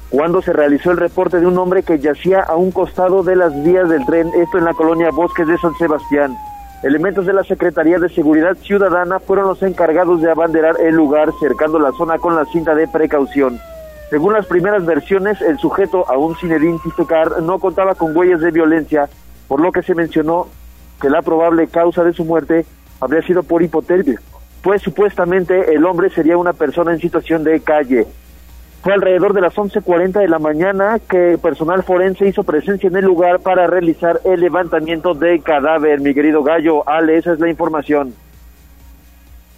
cuando 0.09 0.41
se 0.41 0.53
realizó 0.53 0.91
el 0.91 0.97
reporte 0.97 1.39
de 1.39 1.45
un 1.45 1.57
hombre 1.57 1.83
que 1.83 1.99
yacía 1.99 2.41
a 2.41 2.55
un 2.55 2.71
costado 2.71 3.23
de 3.23 3.35
las 3.35 3.53
vías 3.63 3.89
del 3.89 4.05
tren, 4.05 4.31
esto 4.35 4.57
en 4.57 4.65
la 4.65 4.73
colonia 4.73 5.11
Bosques 5.11 5.47
de 5.47 5.57
San 5.57 5.75
Sebastián. 5.75 6.35
Elementos 6.83 7.25
de 7.25 7.33
la 7.33 7.43
Secretaría 7.43 7.99
de 7.99 8.07
Seguridad 8.09 8.55
Ciudadana 8.55 9.19
fueron 9.19 9.47
los 9.47 9.61
encargados 9.63 10.21
de 10.21 10.31
abanderar 10.31 10.79
el 10.79 10.95
lugar 10.95 11.31
cercando 11.39 11.79
la 11.79 11.91
zona 11.91 12.19
con 12.19 12.35
la 12.35 12.45
cinta 12.45 12.75
de 12.75 12.87
precaución. 12.87 13.59
Según 14.09 14.33
las 14.33 14.45
primeras 14.45 14.85
versiones, 14.85 15.41
el 15.41 15.57
sujeto, 15.57 16.05
aún 16.07 16.37
sin 16.37 16.51
identificar, 16.51 17.41
no 17.41 17.59
contaba 17.59 17.95
con 17.95 18.15
huellas 18.15 18.39
de 18.39 18.51
violencia, 18.51 19.09
por 19.49 19.59
lo 19.59 19.71
que 19.71 19.83
se 19.83 19.95
mencionó 19.95 20.47
que 21.01 21.09
la 21.09 21.21
probable 21.21 21.67
causa 21.67 22.03
de 22.03 22.13
su 22.13 22.23
muerte 22.23 22.65
habría 23.01 23.21
sido 23.23 23.43
por 23.43 23.61
hipotermia, 23.61 24.19
pues 24.61 24.81
supuestamente 24.81 25.73
el 25.73 25.85
hombre 25.85 26.09
sería 26.09 26.37
una 26.37 26.53
persona 26.53 26.93
en 26.93 26.99
situación 26.99 27.43
de 27.43 27.59
calle. 27.59 28.07
Fue 28.81 28.93
alrededor 28.93 29.33
de 29.33 29.41
las 29.41 29.55
11.40 29.55 30.19
de 30.19 30.27
la 30.27 30.39
mañana 30.39 30.99
que 30.99 31.37
personal 31.41 31.83
forense 31.83 32.27
hizo 32.27 32.43
presencia 32.43 32.87
en 32.87 32.95
el 32.95 33.05
lugar 33.05 33.39
para 33.39 33.67
realizar 33.67 34.21
el 34.23 34.39
levantamiento 34.39 35.13
de 35.13 35.39
cadáver. 35.39 35.99
Mi 35.99 36.13
querido 36.13 36.43
Gallo, 36.43 36.87
Ale, 36.87 37.17
esa 37.17 37.33
es 37.33 37.39
la 37.39 37.49
información. 37.49 38.13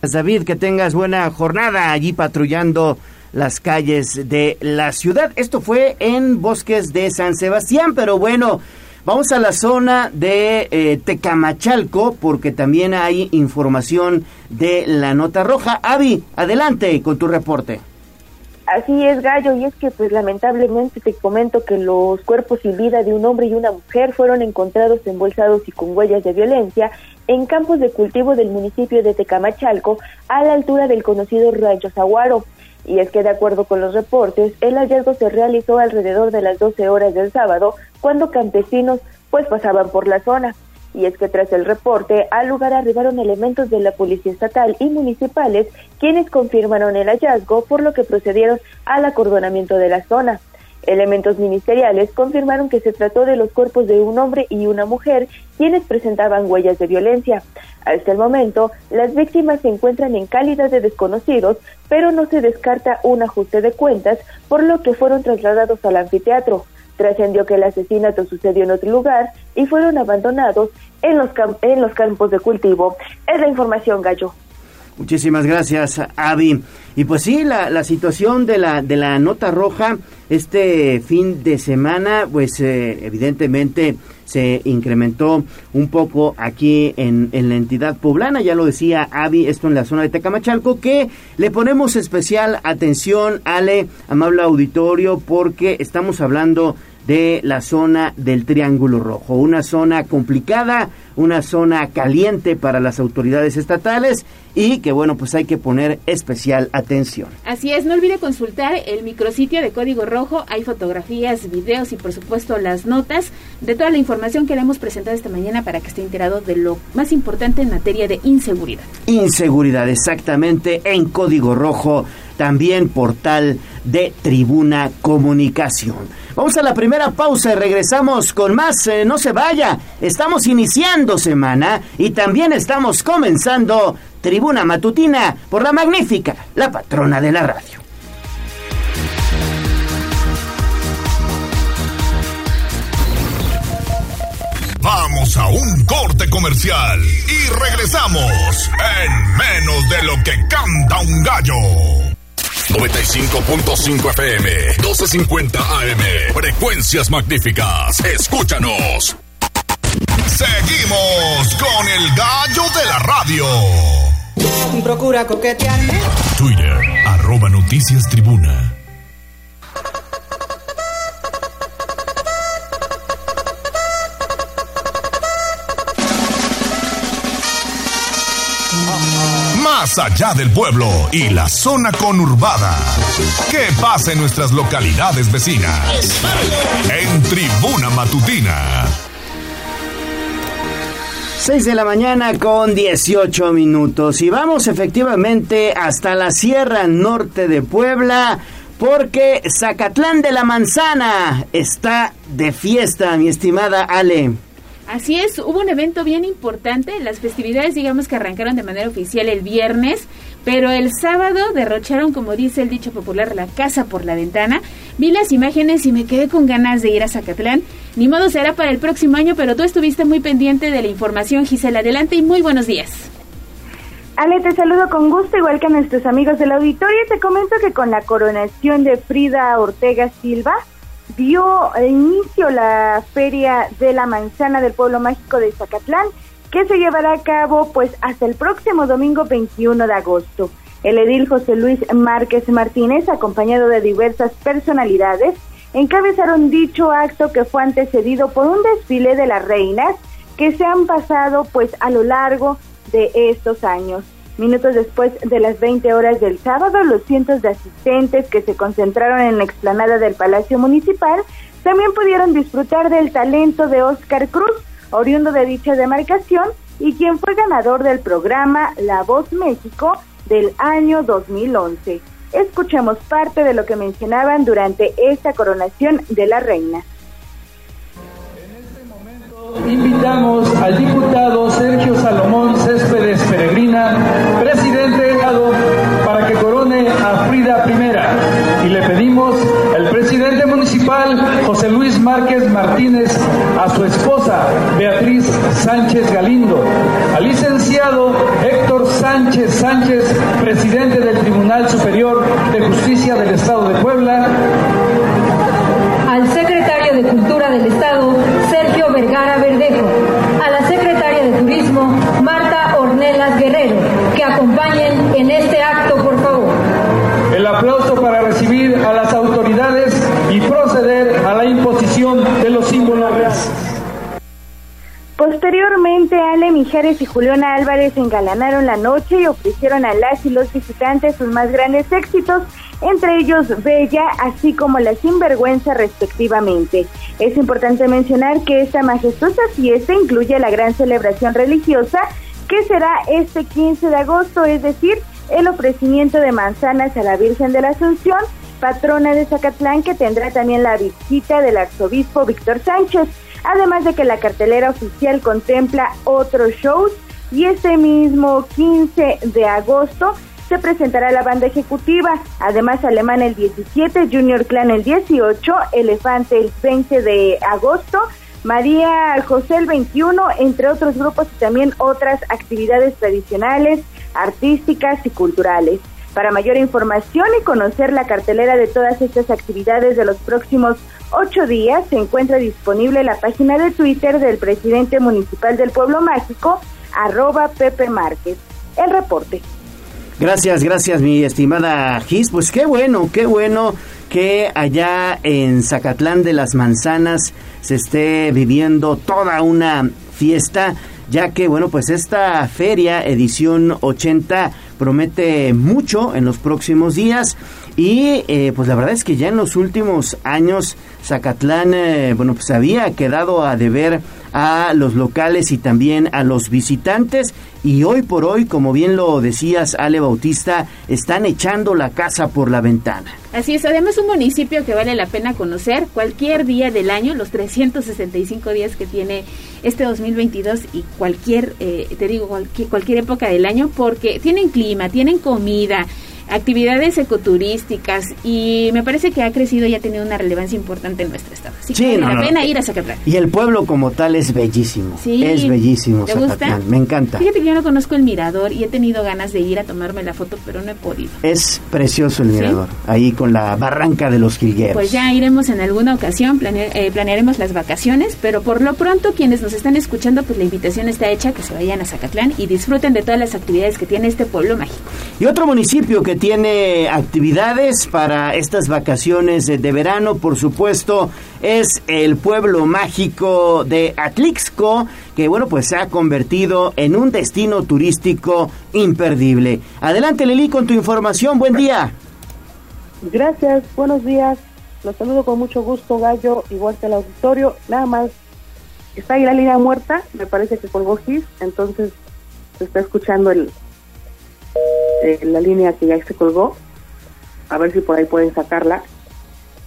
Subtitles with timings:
[0.01, 2.97] David, que tengas buena jornada allí patrullando
[3.33, 5.31] las calles de la ciudad.
[5.35, 8.61] Esto fue en Bosques de San Sebastián, pero bueno,
[9.05, 15.79] vamos a la zona de eh, Tecamachalco porque también hay información de la nota roja.
[15.83, 17.81] Avi, adelante con tu reporte.
[18.71, 23.01] Así es, Gallo, y es que pues lamentablemente te comento que los cuerpos sin vida
[23.01, 26.91] de un hombre y una mujer fueron encontrados embolsados y con huellas de violencia
[27.25, 29.97] en campos de cultivo del municipio de Tecamachalco,
[30.27, 32.45] a la altura del conocido Rancho Zaguaro.
[32.85, 36.59] Y es que de acuerdo con los reportes, el hallazgo se realizó alrededor de las
[36.59, 38.99] 12 horas del sábado, cuando campesinos
[39.31, 40.55] pues pasaban por la zona
[40.93, 44.89] y es que tras el reporte al lugar arribaron elementos de la Policía Estatal y
[44.89, 45.67] municipales
[45.99, 50.39] quienes confirmaron el hallazgo por lo que procedieron al acordonamiento de la zona.
[50.83, 55.27] Elementos ministeriales confirmaron que se trató de los cuerpos de un hombre y una mujer
[55.57, 57.43] quienes presentaban huellas de violencia.
[57.85, 61.57] Hasta el momento, las víctimas se encuentran en calidad de desconocidos,
[61.89, 66.65] pero no se descarta un ajuste de cuentas, por lo que fueron trasladados al anfiteatro.
[66.99, 70.69] Trascendió que el asesinato sucedió en otro lugar y fueron abandonados
[71.01, 71.29] en los,
[71.61, 72.97] en los campos de cultivo.
[73.25, 74.33] Es la información, Gallo.
[74.97, 76.61] Muchísimas gracias, Avi.
[76.97, 79.97] Y pues sí, la, la situación de la, de la nota roja
[80.29, 87.55] este fin de semana, pues eh, evidentemente se incrementó un poco aquí en, en, la
[87.55, 91.95] entidad poblana, ya lo decía Avi, esto en la zona de Tecamachalco, que le ponemos
[91.95, 96.75] especial atención, Ale, amable auditorio, porque estamos hablando
[97.07, 103.57] de la zona del Triángulo Rojo, una zona complicada, una zona caliente para las autoridades
[103.57, 104.25] estatales
[104.55, 107.29] y que bueno, pues hay que poner especial atención.
[107.45, 112.13] Así es, no olvide consultar el micrositio de Código Rojo, hay fotografías, videos y por
[112.13, 115.87] supuesto las notas de toda la información que le hemos presentado esta mañana para que
[115.87, 118.83] esté enterado de lo más importante en materia de inseguridad.
[119.07, 122.05] Inseguridad, exactamente, en Código Rojo
[122.39, 126.07] también portal de Tribuna Comunicación.
[126.37, 128.87] Vamos a la primera pausa y regresamos con más.
[128.87, 135.73] Eh, no se vaya, estamos iniciando semana y también estamos comenzando Tribuna Matutina por la
[135.73, 137.79] magnífica, la patrona de la radio.
[144.79, 148.71] Vamos a un corte comercial y regresamos
[149.03, 152.18] en menos de lo que canta un gallo.
[152.69, 156.33] 95.5 FM, 1250 AM.
[156.33, 157.99] Frecuencias magníficas.
[158.01, 159.15] Escúchanos.
[160.27, 163.45] Seguimos con el gallo de la radio.
[164.83, 165.99] Procura coquetearme.
[166.37, 168.78] Twitter, arroba noticias tribuna.
[179.79, 182.77] Más allá del pueblo y la zona conurbada.
[183.49, 186.21] ¿Qué pasa en nuestras localidades vecinas?
[186.91, 188.85] En Tribuna Matutina.
[191.39, 197.61] 6 de la mañana con 18 minutos y vamos efectivamente hasta la Sierra Norte de
[197.61, 198.39] Puebla
[198.79, 204.33] porque Zacatlán de la Manzana está de fiesta, mi estimada Ale.
[204.89, 209.29] Así es, hubo un evento bien importante, las festividades digamos que arrancaron de manera oficial
[209.29, 210.07] el viernes,
[210.43, 214.63] pero el sábado derrocharon, como dice el dicho popular, la casa por la ventana.
[214.97, 217.61] Vi las imágenes y me quedé con ganas de ir a Zacatlán.
[217.97, 221.45] Ni modo será para el próximo año, pero tú estuviste muy pendiente de la información,
[221.45, 221.81] Gisela.
[221.81, 223.11] Adelante y muy buenos días.
[224.15, 226.97] Ale, te saludo con gusto, igual que a nuestros amigos del auditorio.
[227.07, 230.55] Te comento que con la coronación de Frida Ortega Silva,
[231.15, 236.07] dio inicio la Feria de la Manzana del Pueblo Mágico de Zacatlán,
[236.51, 240.49] que se llevará a cabo pues hasta el próximo domingo 21 de agosto.
[240.83, 245.35] El edil José Luis Márquez Martínez, acompañado de diversas personalidades,
[245.73, 249.95] encabezaron dicho acto que fue antecedido por un desfile de las reinas
[250.37, 252.57] que se han pasado pues a lo largo
[252.91, 254.03] de estos años.
[254.39, 259.19] Minutos después de las 20 horas del sábado, los cientos de asistentes que se concentraron
[259.19, 261.23] en la explanada del Palacio Municipal
[261.61, 264.53] también pudieron disfrutar del talento de Oscar Cruz,
[264.91, 266.45] oriundo de dicha demarcación
[266.79, 271.99] y quien fue ganador del programa La Voz México del año 2011.
[272.31, 276.85] Escuchemos parte de lo que mencionaban durante esta coronación de la reina.
[279.67, 283.95] Invitamos al diputado Sergio Salomón Céspedes Peregrina,
[284.39, 285.51] presidente delegado,
[286.05, 288.67] para que corone a Frida I.
[288.67, 289.35] Y le pedimos
[289.75, 293.17] al presidente municipal José Luis Márquez Martínez,
[293.59, 295.25] a su esposa Beatriz
[295.55, 296.63] Sánchez Galindo,
[297.15, 298.13] al licenciado
[298.43, 300.03] Héctor Sánchez Sánchez,
[300.41, 304.27] presidente del Tribunal Superior de Justicia del Estado de Puebla,
[314.39, 316.53] acompañen en este acto, por favor.
[317.35, 319.93] El aplauso para recibir a las autoridades
[320.31, 323.51] y proceder a la imposición de los símbolos reales.
[325.17, 330.51] Posteriormente, Ale Mijares y Juliana Álvarez engalanaron la noche y ofrecieron a las y los
[330.53, 332.43] visitantes sus más grandes éxitos,
[332.79, 336.87] entre ellos Bella, así como La Sinvergüenza respectivamente.
[337.19, 341.99] Es importante mencionar que esta majestuosa fiesta incluye la gran celebración religiosa
[342.49, 344.97] que será este 15 de agosto, es decir,
[345.29, 348.19] el ofrecimiento de manzanas a la Virgen de la Asunción,
[348.59, 353.07] patrona de Zacatlán, que tendrá también la visita del arzobispo Víctor Sánchez
[353.43, 356.91] además de que la cartelera oficial contempla otros shows
[357.31, 360.15] y este mismo 15 de agosto
[360.47, 366.51] se presentará la banda ejecutiva, además Alemán el 17, Junior Clan el 18, Elefante el
[366.63, 367.99] 20 de agosto,
[368.43, 373.81] María José el 21, entre otros grupos y también otras actividades tradicionales,
[374.13, 375.79] artísticas y culturales.
[376.13, 380.77] Para mayor información y conocer la cartelera de todas estas actividades de los próximos
[381.11, 386.59] ocho días se encuentra disponible la página de Twitter del presidente municipal del Pueblo Mágico,
[386.95, 388.37] arroba Pepe Márquez.
[388.75, 389.41] El reporte.
[390.19, 392.31] Gracias, gracias mi estimada Gis.
[392.31, 393.73] Pues qué bueno, qué bueno
[394.09, 400.75] que allá en Zacatlán de las Manzanas se esté viviendo toda una fiesta,
[401.09, 407.37] ya que bueno, pues esta feria edición 80 promete mucho en los próximos días.
[407.77, 412.33] Y eh, pues la verdad es que ya en los últimos años Zacatlán, eh, bueno,
[412.33, 414.01] pues había quedado a deber
[414.33, 419.19] a los locales y también a los visitantes y hoy por hoy, como bien lo
[419.19, 423.13] decías Ale Bautista, están echando la casa por la ventana.
[423.33, 427.29] Así es, además un municipio que vale la pena conocer cualquier día del año, los
[427.31, 429.25] 365 días que tiene
[429.61, 434.89] este 2022 y cualquier, eh, te digo, cualquier, cualquier época del año, porque tienen clima,
[434.89, 435.85] tienen comida,
[436.29, 441.09] actividades ecoturísticas y me parece que ha crecido y ha tenido una relevancia importante en
[441.09, 441.55] nuestro estado.
[441.61, 442.97] Así que vale la pena ir a Zacatlán.
[443.05, 444.99] Y el pueblo como tal es bellísimo.
[445.03, 445.23] Sí.
[445.23, 446.59] Es bellísimo ¿Te Gusta?
[446.67, 447.19] Me encanta.
[447.19, 450.03] Fíjate que yo no conozco el mirador y he tenido ganas de ir a tomarme
[450.03, 451.09] la foto, pero no he podido.
[451.23, 454.73] Es precioso el mirador, ahí con la barranca de los Jilgueros.
[454.73, 459.41] Pues ya iremos en alguna ocasión, eh, planearemos las vacaciones, pero por lo pronto quienes
[459.41, 462.93] nos están escuchando, pues la invitación está hecha que se vayan a Zacatlán y disfruten
[462.93, 464.79] de todas las actividades que tiene este pueblo mágico.
[465.19, 471.09] Y otro municipio que tiene actividades para estas vacaciones de verano, por supuesto,
[471.41, 477.63] es el pueblo mágico de Atlixco, que bueno, pues se ha convertido en un destino
[477.63, 479.61] turístico imperdible.
[479.79, 481.91] Adelante Lili con tu información, buen día.
[483.01, 484.37] Gracias, buenos días.
[484.83, 487.55] Los saludo con mucho gusto, Gallo, igual que el auditorio.
[487.69, 488.11] Nada más,
[488.95, 491.93] está ahí la línea muerta, me parece que colgó GIS, entonces
[492.57, 493.49] se está escuchando el,
[495.03, 496.55] eh, la línea que ya se colgó.
[497.49, 498.83] A ver si por ahí pueden sacarla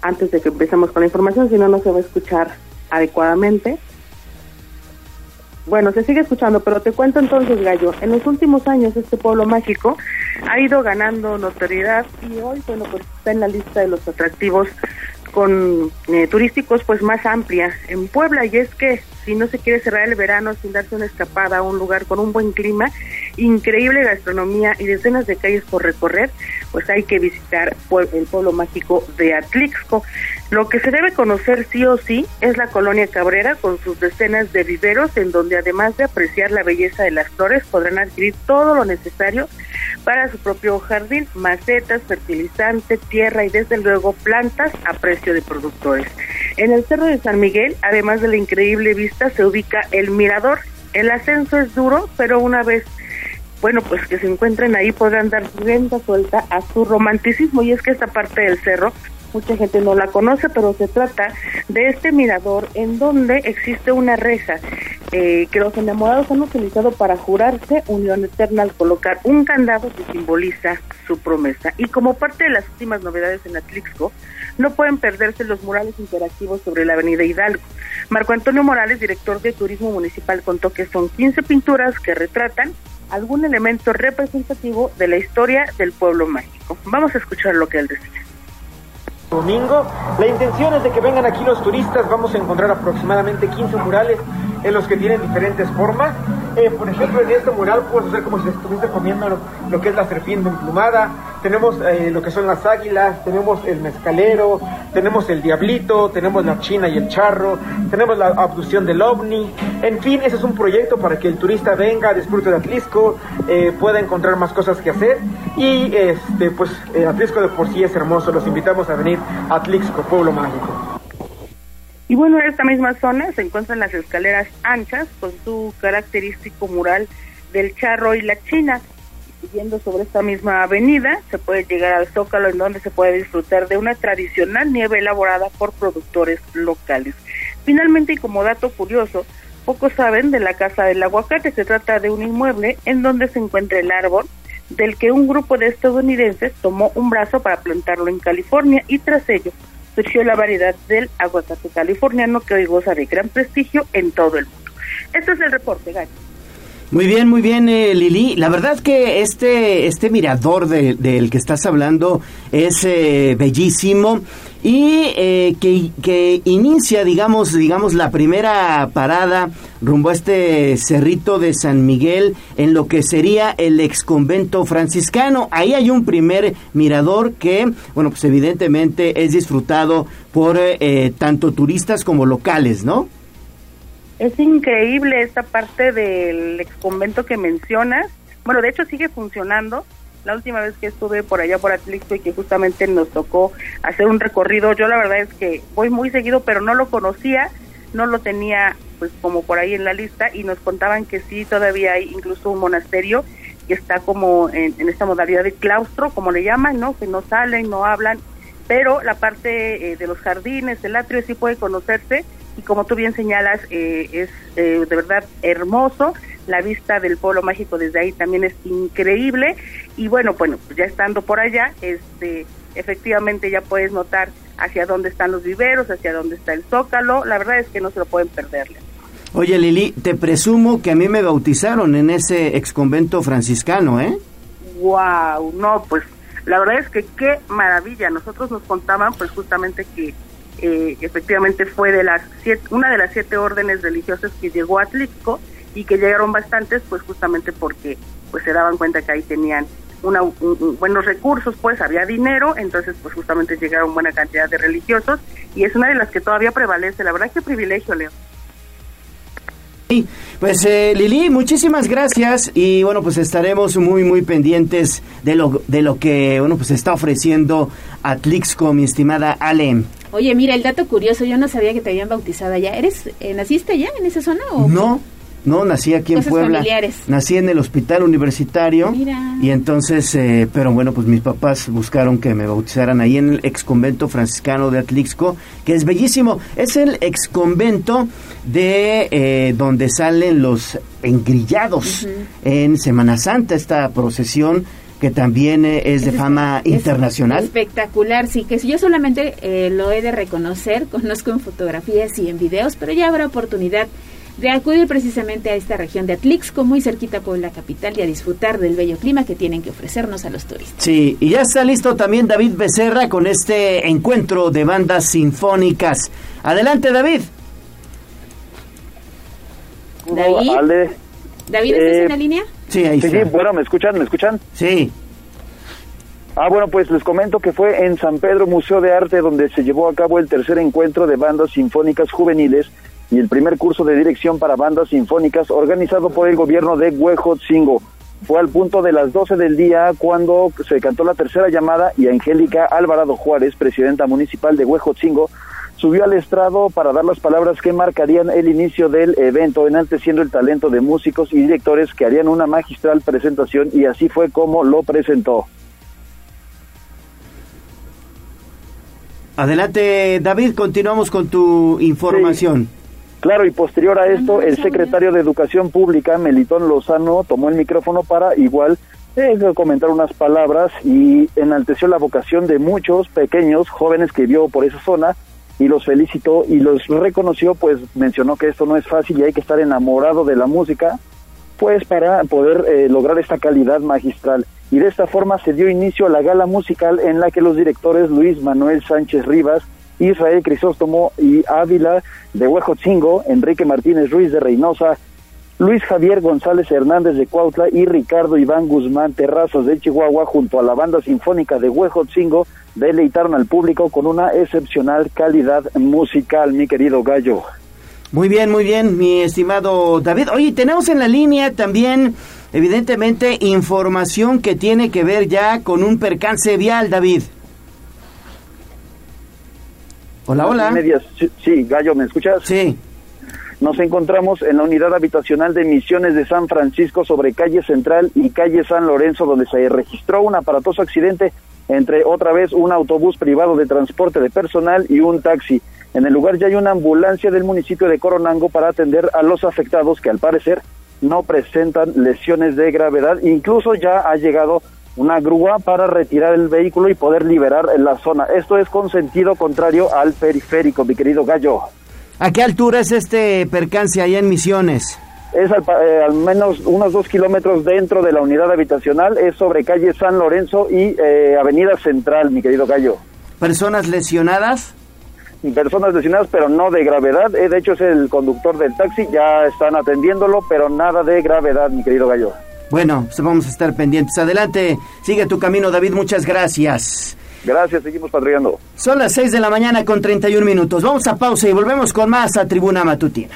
[0.02, 2.54] antes de que empecemos con la información, si no, no se va a escuchar
[2.90, 3.78] adecuadamente.
[5.66, 7.92] Bueno, se sigue escuchando, pero te cuento entonces, Gallo.
[8.00, 9.96] En los últimos años este pueblo mágico
[10.48, 14.68] ha ido ganando notoriedad y hoy, bueno, pues está en la lista de los atractivos
[15.32, 19.80] con eh, turísticos pues más amplia en Puebla y es que si no se quiere
[19.80, 22.90] cerrar el verano sin darse una escapada a un lugar con un buen clima,
[23.36, 26.30] increíble gastronomía y decenas de calles por recorrer,
[26.70, 27.76] pues hay que visitar
[28.12, 30.02] el pueblo mágico de Atlixco.
[30.52, 34.52] Lo que se debe conocer sí o sí es la colonia Cabrera con sus decenas
[34.52, 38.74] de viveros en donde además de apreciar la belleza de las flores podrán adquirir todo
[38.74, 39.48] lo necesario
[40.04, 46.06] para su propio jardín, macetas, fertilizantes, tierra y desde luego plantas a precio de productores.
[46.58, 50.58] En el Cerro de San Miguel, además de la increíble vista, se ubica el mirador.
[50.92, 52.84] El ascenso es duro, pero una vez
[53.62, 57.80] bueno, pues que se encuentren ahí podrán dar rienda suelta a su romanticismo y es
[57.80, 58.92] que esta parte del cerro
[59.32, 61.32] mucha gente no la conoce, pero se trata
[61.68, 64.60] de este mirador en donde existe una reja
[65.12, 70.10] eh, que los enamorados han utilizado para jurarse unión eterna al colocar un candado que
[70.10, 71.74] simboliza su promesa.
[71.76, 74.12] Y como parte de las últimas novedades en Atlixco,
[74.58, 77.62] no pueden perderse los murales interactivos sobre la avenida Hidalgo.
[78.08, 82.72] Marco Antonio Morales, director de Turismo Municipal, contó que son 15 pinturas que retratan
[83.10, 86.78] algún elemento representativo de la historia del pueblo mágico.
[86.86, 88.22] Vamos a escuchar lo que él decía
[89.32, 89.84] domingo.
[90.18, 94.18] La intención es de que vengan aquí los turistas, vamos a encontrar aproximadamente 15 murales
[94.62, 96.14] en los que tienen diferentes formas.
[96.54, 99.38] Eh, por ejemplo, en este mural puedes hacer como si estuviese comiendo
[99.70, 101.10] lo, que es la serpiente emplumada.
[101.42, 104.60] Tenemos eh, lo que son las águilas, tenemos el mezcalero,
[104.92, 107.58] tenemos el diablito, tenemos la china y el charro,
[107.90, 109.50] tenemos la abducción del ovni.
[109.80, 113.16] En fin, ese es un proyecto para que el turista venga, disfrute de Atlisco,
[113.48, 115.18] eh, pueda encontrar más cosas que hacer.
[115.56, 116.70] Y este, pues
[117.08, 119.18] Atlisco de por sí es hermoso, los invitamos a venir
[119.50, 121.00] Atlixco, pueblo mágico.
[122.08, 127.08] Y bueno, en esta misma zona se encuentran las escaleras anchas con su característico mural
[127.52, 128.80] del charro y la china.
[129.40, 133.66] Siguiendo sobre esta misma avenida se puede llegar al Zócalo en donde se puede disfrutar
[133.66, 137.14] de una tradicional nieve elaborada por productores locales.
[137.64, 139.24] Finalmente y como dato curioso,
[139.64, 141.50] pocos saben de la Casa del Aguacate.
[141.50, 144.26] Se trata de un inmueble en donde se encuentra el árbol
[144.70, 149.28] del que un grupo de estadounidenses tomó un brazo para plantarlo en California y tras
[149.28, 149.52] ello
[149.94, 154.46] surgió la variedad del aguacate californiano que hoy goza de gran prestigio en todo el
[154.46, 154.70] mundo.
[155.12, 156.08] Este es el reporte, Gaby.
[156.92, 158.36] Muy bien, muy bien, eh, Lili.
[158.36, 162.20] La verdad que este, este mirador del que estás hablando
[162.52, 164.20] es eh, bellísimo
[164.62, 169.48] y eh, que, que, inicia, digamos, digamos, la primera parada
[169.80, 175.48] rumbo a este cerrito de San Miguel en lo que sería el ex convento franciscano.
[175.50, 180.60] Ahí hay un primer mirador que, bueno, pues evidentemente es disfrutado por
[181.16, 183.08] tanto turistas como locales, ¿no?
[184.22, 188.06] Es increíble esta parte del ex convento que mencionas.
[188.44, 189.84] Bueno, de hecho sigue funcionando.
[190.24, 193.50] La última vez que estuve por allá por Atlixco y que justamente nos tocó
[193.82, 197.50] hacer un recorrido, yo la verdad es que voy muy seguido, pero no lo conocía,
[197.94, 201.44] no lo tenía pues como por ahí en la lista y nos contaban que sí,
[201.44, 203.24] todavía hay incluso un monasterio
[203.66, 206.96] que está como en, en esta modalidad de claustro, como le llaman, ¿no?
[206.96, 208.20] Que no salen, no hablan,
[208.68, 212.24] pero la parte eh, de los jardines, el atrio sí puede conocerse
[212.56, 216.14] y como tú bien señalas, eh, es eh, de verdad hermoso.
[216.46, 219.56] La vista del pueblo mágico desde ahí también es increíble.
[219.96, 225.08] Y bueno, bueno, pues ya estando por allá, este, efectivamente ya puedes notar hacia dónde
[225.08, 227.24] están los viveros, hacia dónde está el zócalo.
[227.24, 228.78] La verdad es que no se lo pueden perderle.
[229.34, 234.18] Oye Lili, te presumo que a mí me bautizaron en ese ex convento franciscano, ¿eh?
[234.78, 236.02] Wow, no, pues
[236.44, 238.10] la verdad es que qué maravilla.
[238.10, 240.12] Nosotros nos contaban pues justamente que
[240.62, 242.22] eh, efectivamente fue de las
[242.70, 245.40] una de las siete órdenes religiosas que llegó a Atlixco
[245.74, 247.98] y que llegaron bastantes pues justamente porque
[248.30, 249.66] pues se daban cuenta que ahí tenían
[250.02, 255.20] una, buenos recursos, pues había dinero, entonces pues justamente llegaron buena cantidad de religiosos
[255.54, 257.04] y es una de las que todavía prevalece.
[257.04, 258.10] La verdad que privilegio, Leo.
[260.40, 265.82] Pues eh, Lili, muchísimas gracias y bueno, pues estaremos muy muy pendientes de lo de
[265.82, 267.68] lo que bueno, pues está ofreciendo
[268.02, 269.84] Atlixco, mi estimada Ale.
[270.12, 272.76] Oye, mira, el dato curioso, yo no sabía que te habían bautizado allá.
[272.76, 275.00] ¿Eres eh, naciste allá en esa zona o No.
[275.44, 276.64] No, nací aquí en Puebla.
[277.08, 278.92] Nací en el hospital universitario.
[278.92, 279.36] Mira.
[279.42, 283.40] Y entonces, eh, pero bueno, pues mis papás buscaron que me bautizaran ahí en el
[283.42, 286.38] ex convento franciscano de Atlixco, que es bellísimo.
[286.54, 288.06] Es el ex convento
[288.44, 292.06] de eh, donde salen los engrillados
[292.44, 294.64] en Semana Santa, esta procesión
[295.02, 297.42] que también eh, es de fama internacional.
[297.44, 299.34] Espectacular, sí, que yo solamente
[299.70, 303.88] lo he de reconocer, conozco en fotografías y en videos, pero ya habrá oportunidad
[304.38, 308.06] de acudir precisamente a esta región de Atlixco, muy cerquita por la capital, y a
[308.06, 310.82] disfrutar del bello clima que tienen que ofrecernos a los turistas.
[310.82, 316.10] Sí, y ya está listo también David Becerra con este encuentro de bandas sinfónicas.
[316.44, 317.20] Adelante, David.
[320.06, 320.50] David.
[321.48, 322.42] David, ¿estás Eh, en la línea?
[322.72, 323.28] Sí, ahí sí, sí, está.
[323.30, 323.98] bueno, ¿me escuchan?
[323.98, 324.40] ¿Me escuchan?
[324.54, 324.90] Sí.
[326.34, 329.62] Ah, bueno, pues les comento que fue en San Pedro Museo de Arte donde se
[329.62, 332.70] llevó a cabo el tercer encuentro de bandas sinfónicas juveniles
[333.10, 337.82] y el primer curso de dirección para bandas sinfónicas organizado por el gobierno de Huejotzingo.
[338.26, 342.08] Fue al punto de las 12 del día cuando se cantó la tercera llamada y
[342.08, 345.28] Angélica Alvarado Juárez, presidenta municipal de Huejotzingo,
[345.82, 350.30] subió al estrado para dar las palabras que marcarían el inicio del evento, enalteciendo el
[350.30, 354.84] talento de músicos y directores que harían una magistral presentación y así fue como lo
[354.84, 355.46] presentó.
[359.36, 362.68] Adelante, David, continuamos con tu información.
[363.18, 368.04] Claro, y posterior a esto, el secretario de Educación Pública, Melitón Lozano, tomó el micrófono
[368.04, 368.78] para igual
[369.16, 374.64] eh, comentar unas palabras y enalteció la vocación de muchos pequeños jóvenes que vio por
[374.64, 375.16] esa zona
[375.62, 379.32] y los felicitó y los reconoció, pues mencionó que esto no es fácil y hay
[379.32, 380.98] que estar enamorado de la música,
[381.56, 384.44] pues para poder eh, lograr esta calidad magistral.
[384.72, 387.56] Y de esta forma se dio inicio a la gala musical en la que los
[387.56, 389.62] directores Luis Manuel Sánchez Rivas,
[390.00, 394.98] Israel Crisóstomo y Ávila de Huejotzingo, Enrique Martínez Ruiz de Reynosa,
[395.62, 400.62] Luis Javier González Hernández de Cuautla y Ricardo Iván Guzmán Terrazas de Chihuahua junto a
[400.64, 407.04] la banda sinfónica de Huejotzingo deleitaron al público con una excepcional calidad musical, mi querido
[407.04, 407.42] gallo.
[408.10, 410.30] Muy bien, muy bien, mi estimado David.
[410.34, 412.16] Oye, tenemos en la línea también,
[412.52, 417.22] evidentemente, información que tiene que ver ya con un percance vial, David.
[420.26, 420.74] Hola, hola.
[421.44, 422.42] Sí, gallo, ¿me escuchas?
[422.42, 422.76] Sí.
[423.62, 428.30] Nos encontramos en la unidad habitacional de Misiones de San Francisco sobre calle Central y
[428.30, 431.32] calle San Lorenzo, donde se registró un aparatoso accidente
[431.68, 435.62] entre otra vez un autobús privado de transporte de personal y un taxi.
[435.94, 439.44] En el lugar ya hay una ambulancia del municipio de Coronango para atender a los
[439.44, 440.60] afectados que al parecer
[441.00, 443.20] no presentan lesiones de gravedad.
[443.22, 444.60] Incluso ya ha llegado
[444.96, 448.24] una grúa para retirar el vehículo y poder liberar la zona.
[448.24, 451.60] Esto es con sentido contrario al periférico, mi querido Gallo.
[452.22, 454.96] ¿A qué altura es este percance allá en Misiones?
[455.32, 459.64] Es al, eh, al menos unos dos kilómetros dentro de la unidad habitacional, es sobre
[459.64, 462.98] calle San Lorenzo y eh, Avenida Central, mi querido Gallo.
[463.40, 464.72] ¿Personas lesionadas?
[465.52, 467.34] Personas lesionadas, pero no de gravedad.
[467.34, 471.70] Eh, de hecho, es el conductor del taxi, ya están atendiéndolo, pero nada de gravedad,
[471.70, 472.34] mi querido Gallo.
[472.70, 474.16] Bueno, pues vamos a estar pendientes.
[474.16, 477.16] Adelante, sigue tu camino, David, muchas gracias.
[477.44, 478.58] Gracias, seguimos patrullando.
[478.76, 480.82] Son las 6 de la mañana con 31 minutos.
[480.82, 483.34] Vamos a pausa y volvemos con más a Tribuna Matutina.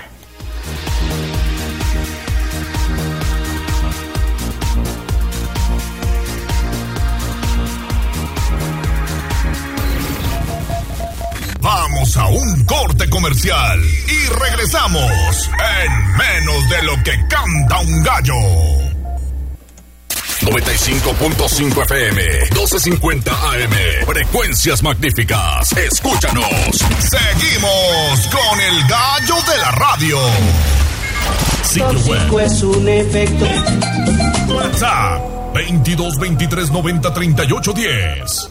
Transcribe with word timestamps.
Vamos 11.61 12.17
a 12.17 12.29
un 12.29 12.65
corte 12.65 13.11
comercial 13.11 13.81
y 13.83 14.29
regresamos 14.41 15.51
en 15.83 16.17
menos 16.17 16.71
de 16.71 16.83
lo 16.85 17.03
que 17.03 17.13
canta 17.29 17.81
un 17.81 18.03
gallo. 18.05 18.96
95.5 20.43 21.83
FM, 21.83 22.23
12.50 22.51 23.33
AM, 23.33 24.07
frecuencias 24.07 24.83
magníficas. 24.83 25.73
Escúchanos. 25.73 26.45
Seguimos 26.99 28.27
con 28.29 28.61
el 28.61 28.87
gallo 28.87 29.37
de 29.51 29.59
la 29.59 29.71
radio. 29.73 30.19
Sitio 31.63 31.99
web. 32.01 32.41
es 32.41 32.63
un 32.63 32.89
efecto. 32.89 33.47
WhatsApp 34.55 35.55
22 35.55 36.19
23 36.19 36.71
90 36.71 37.15
38 37.15 37.73
10. 37.73 38.51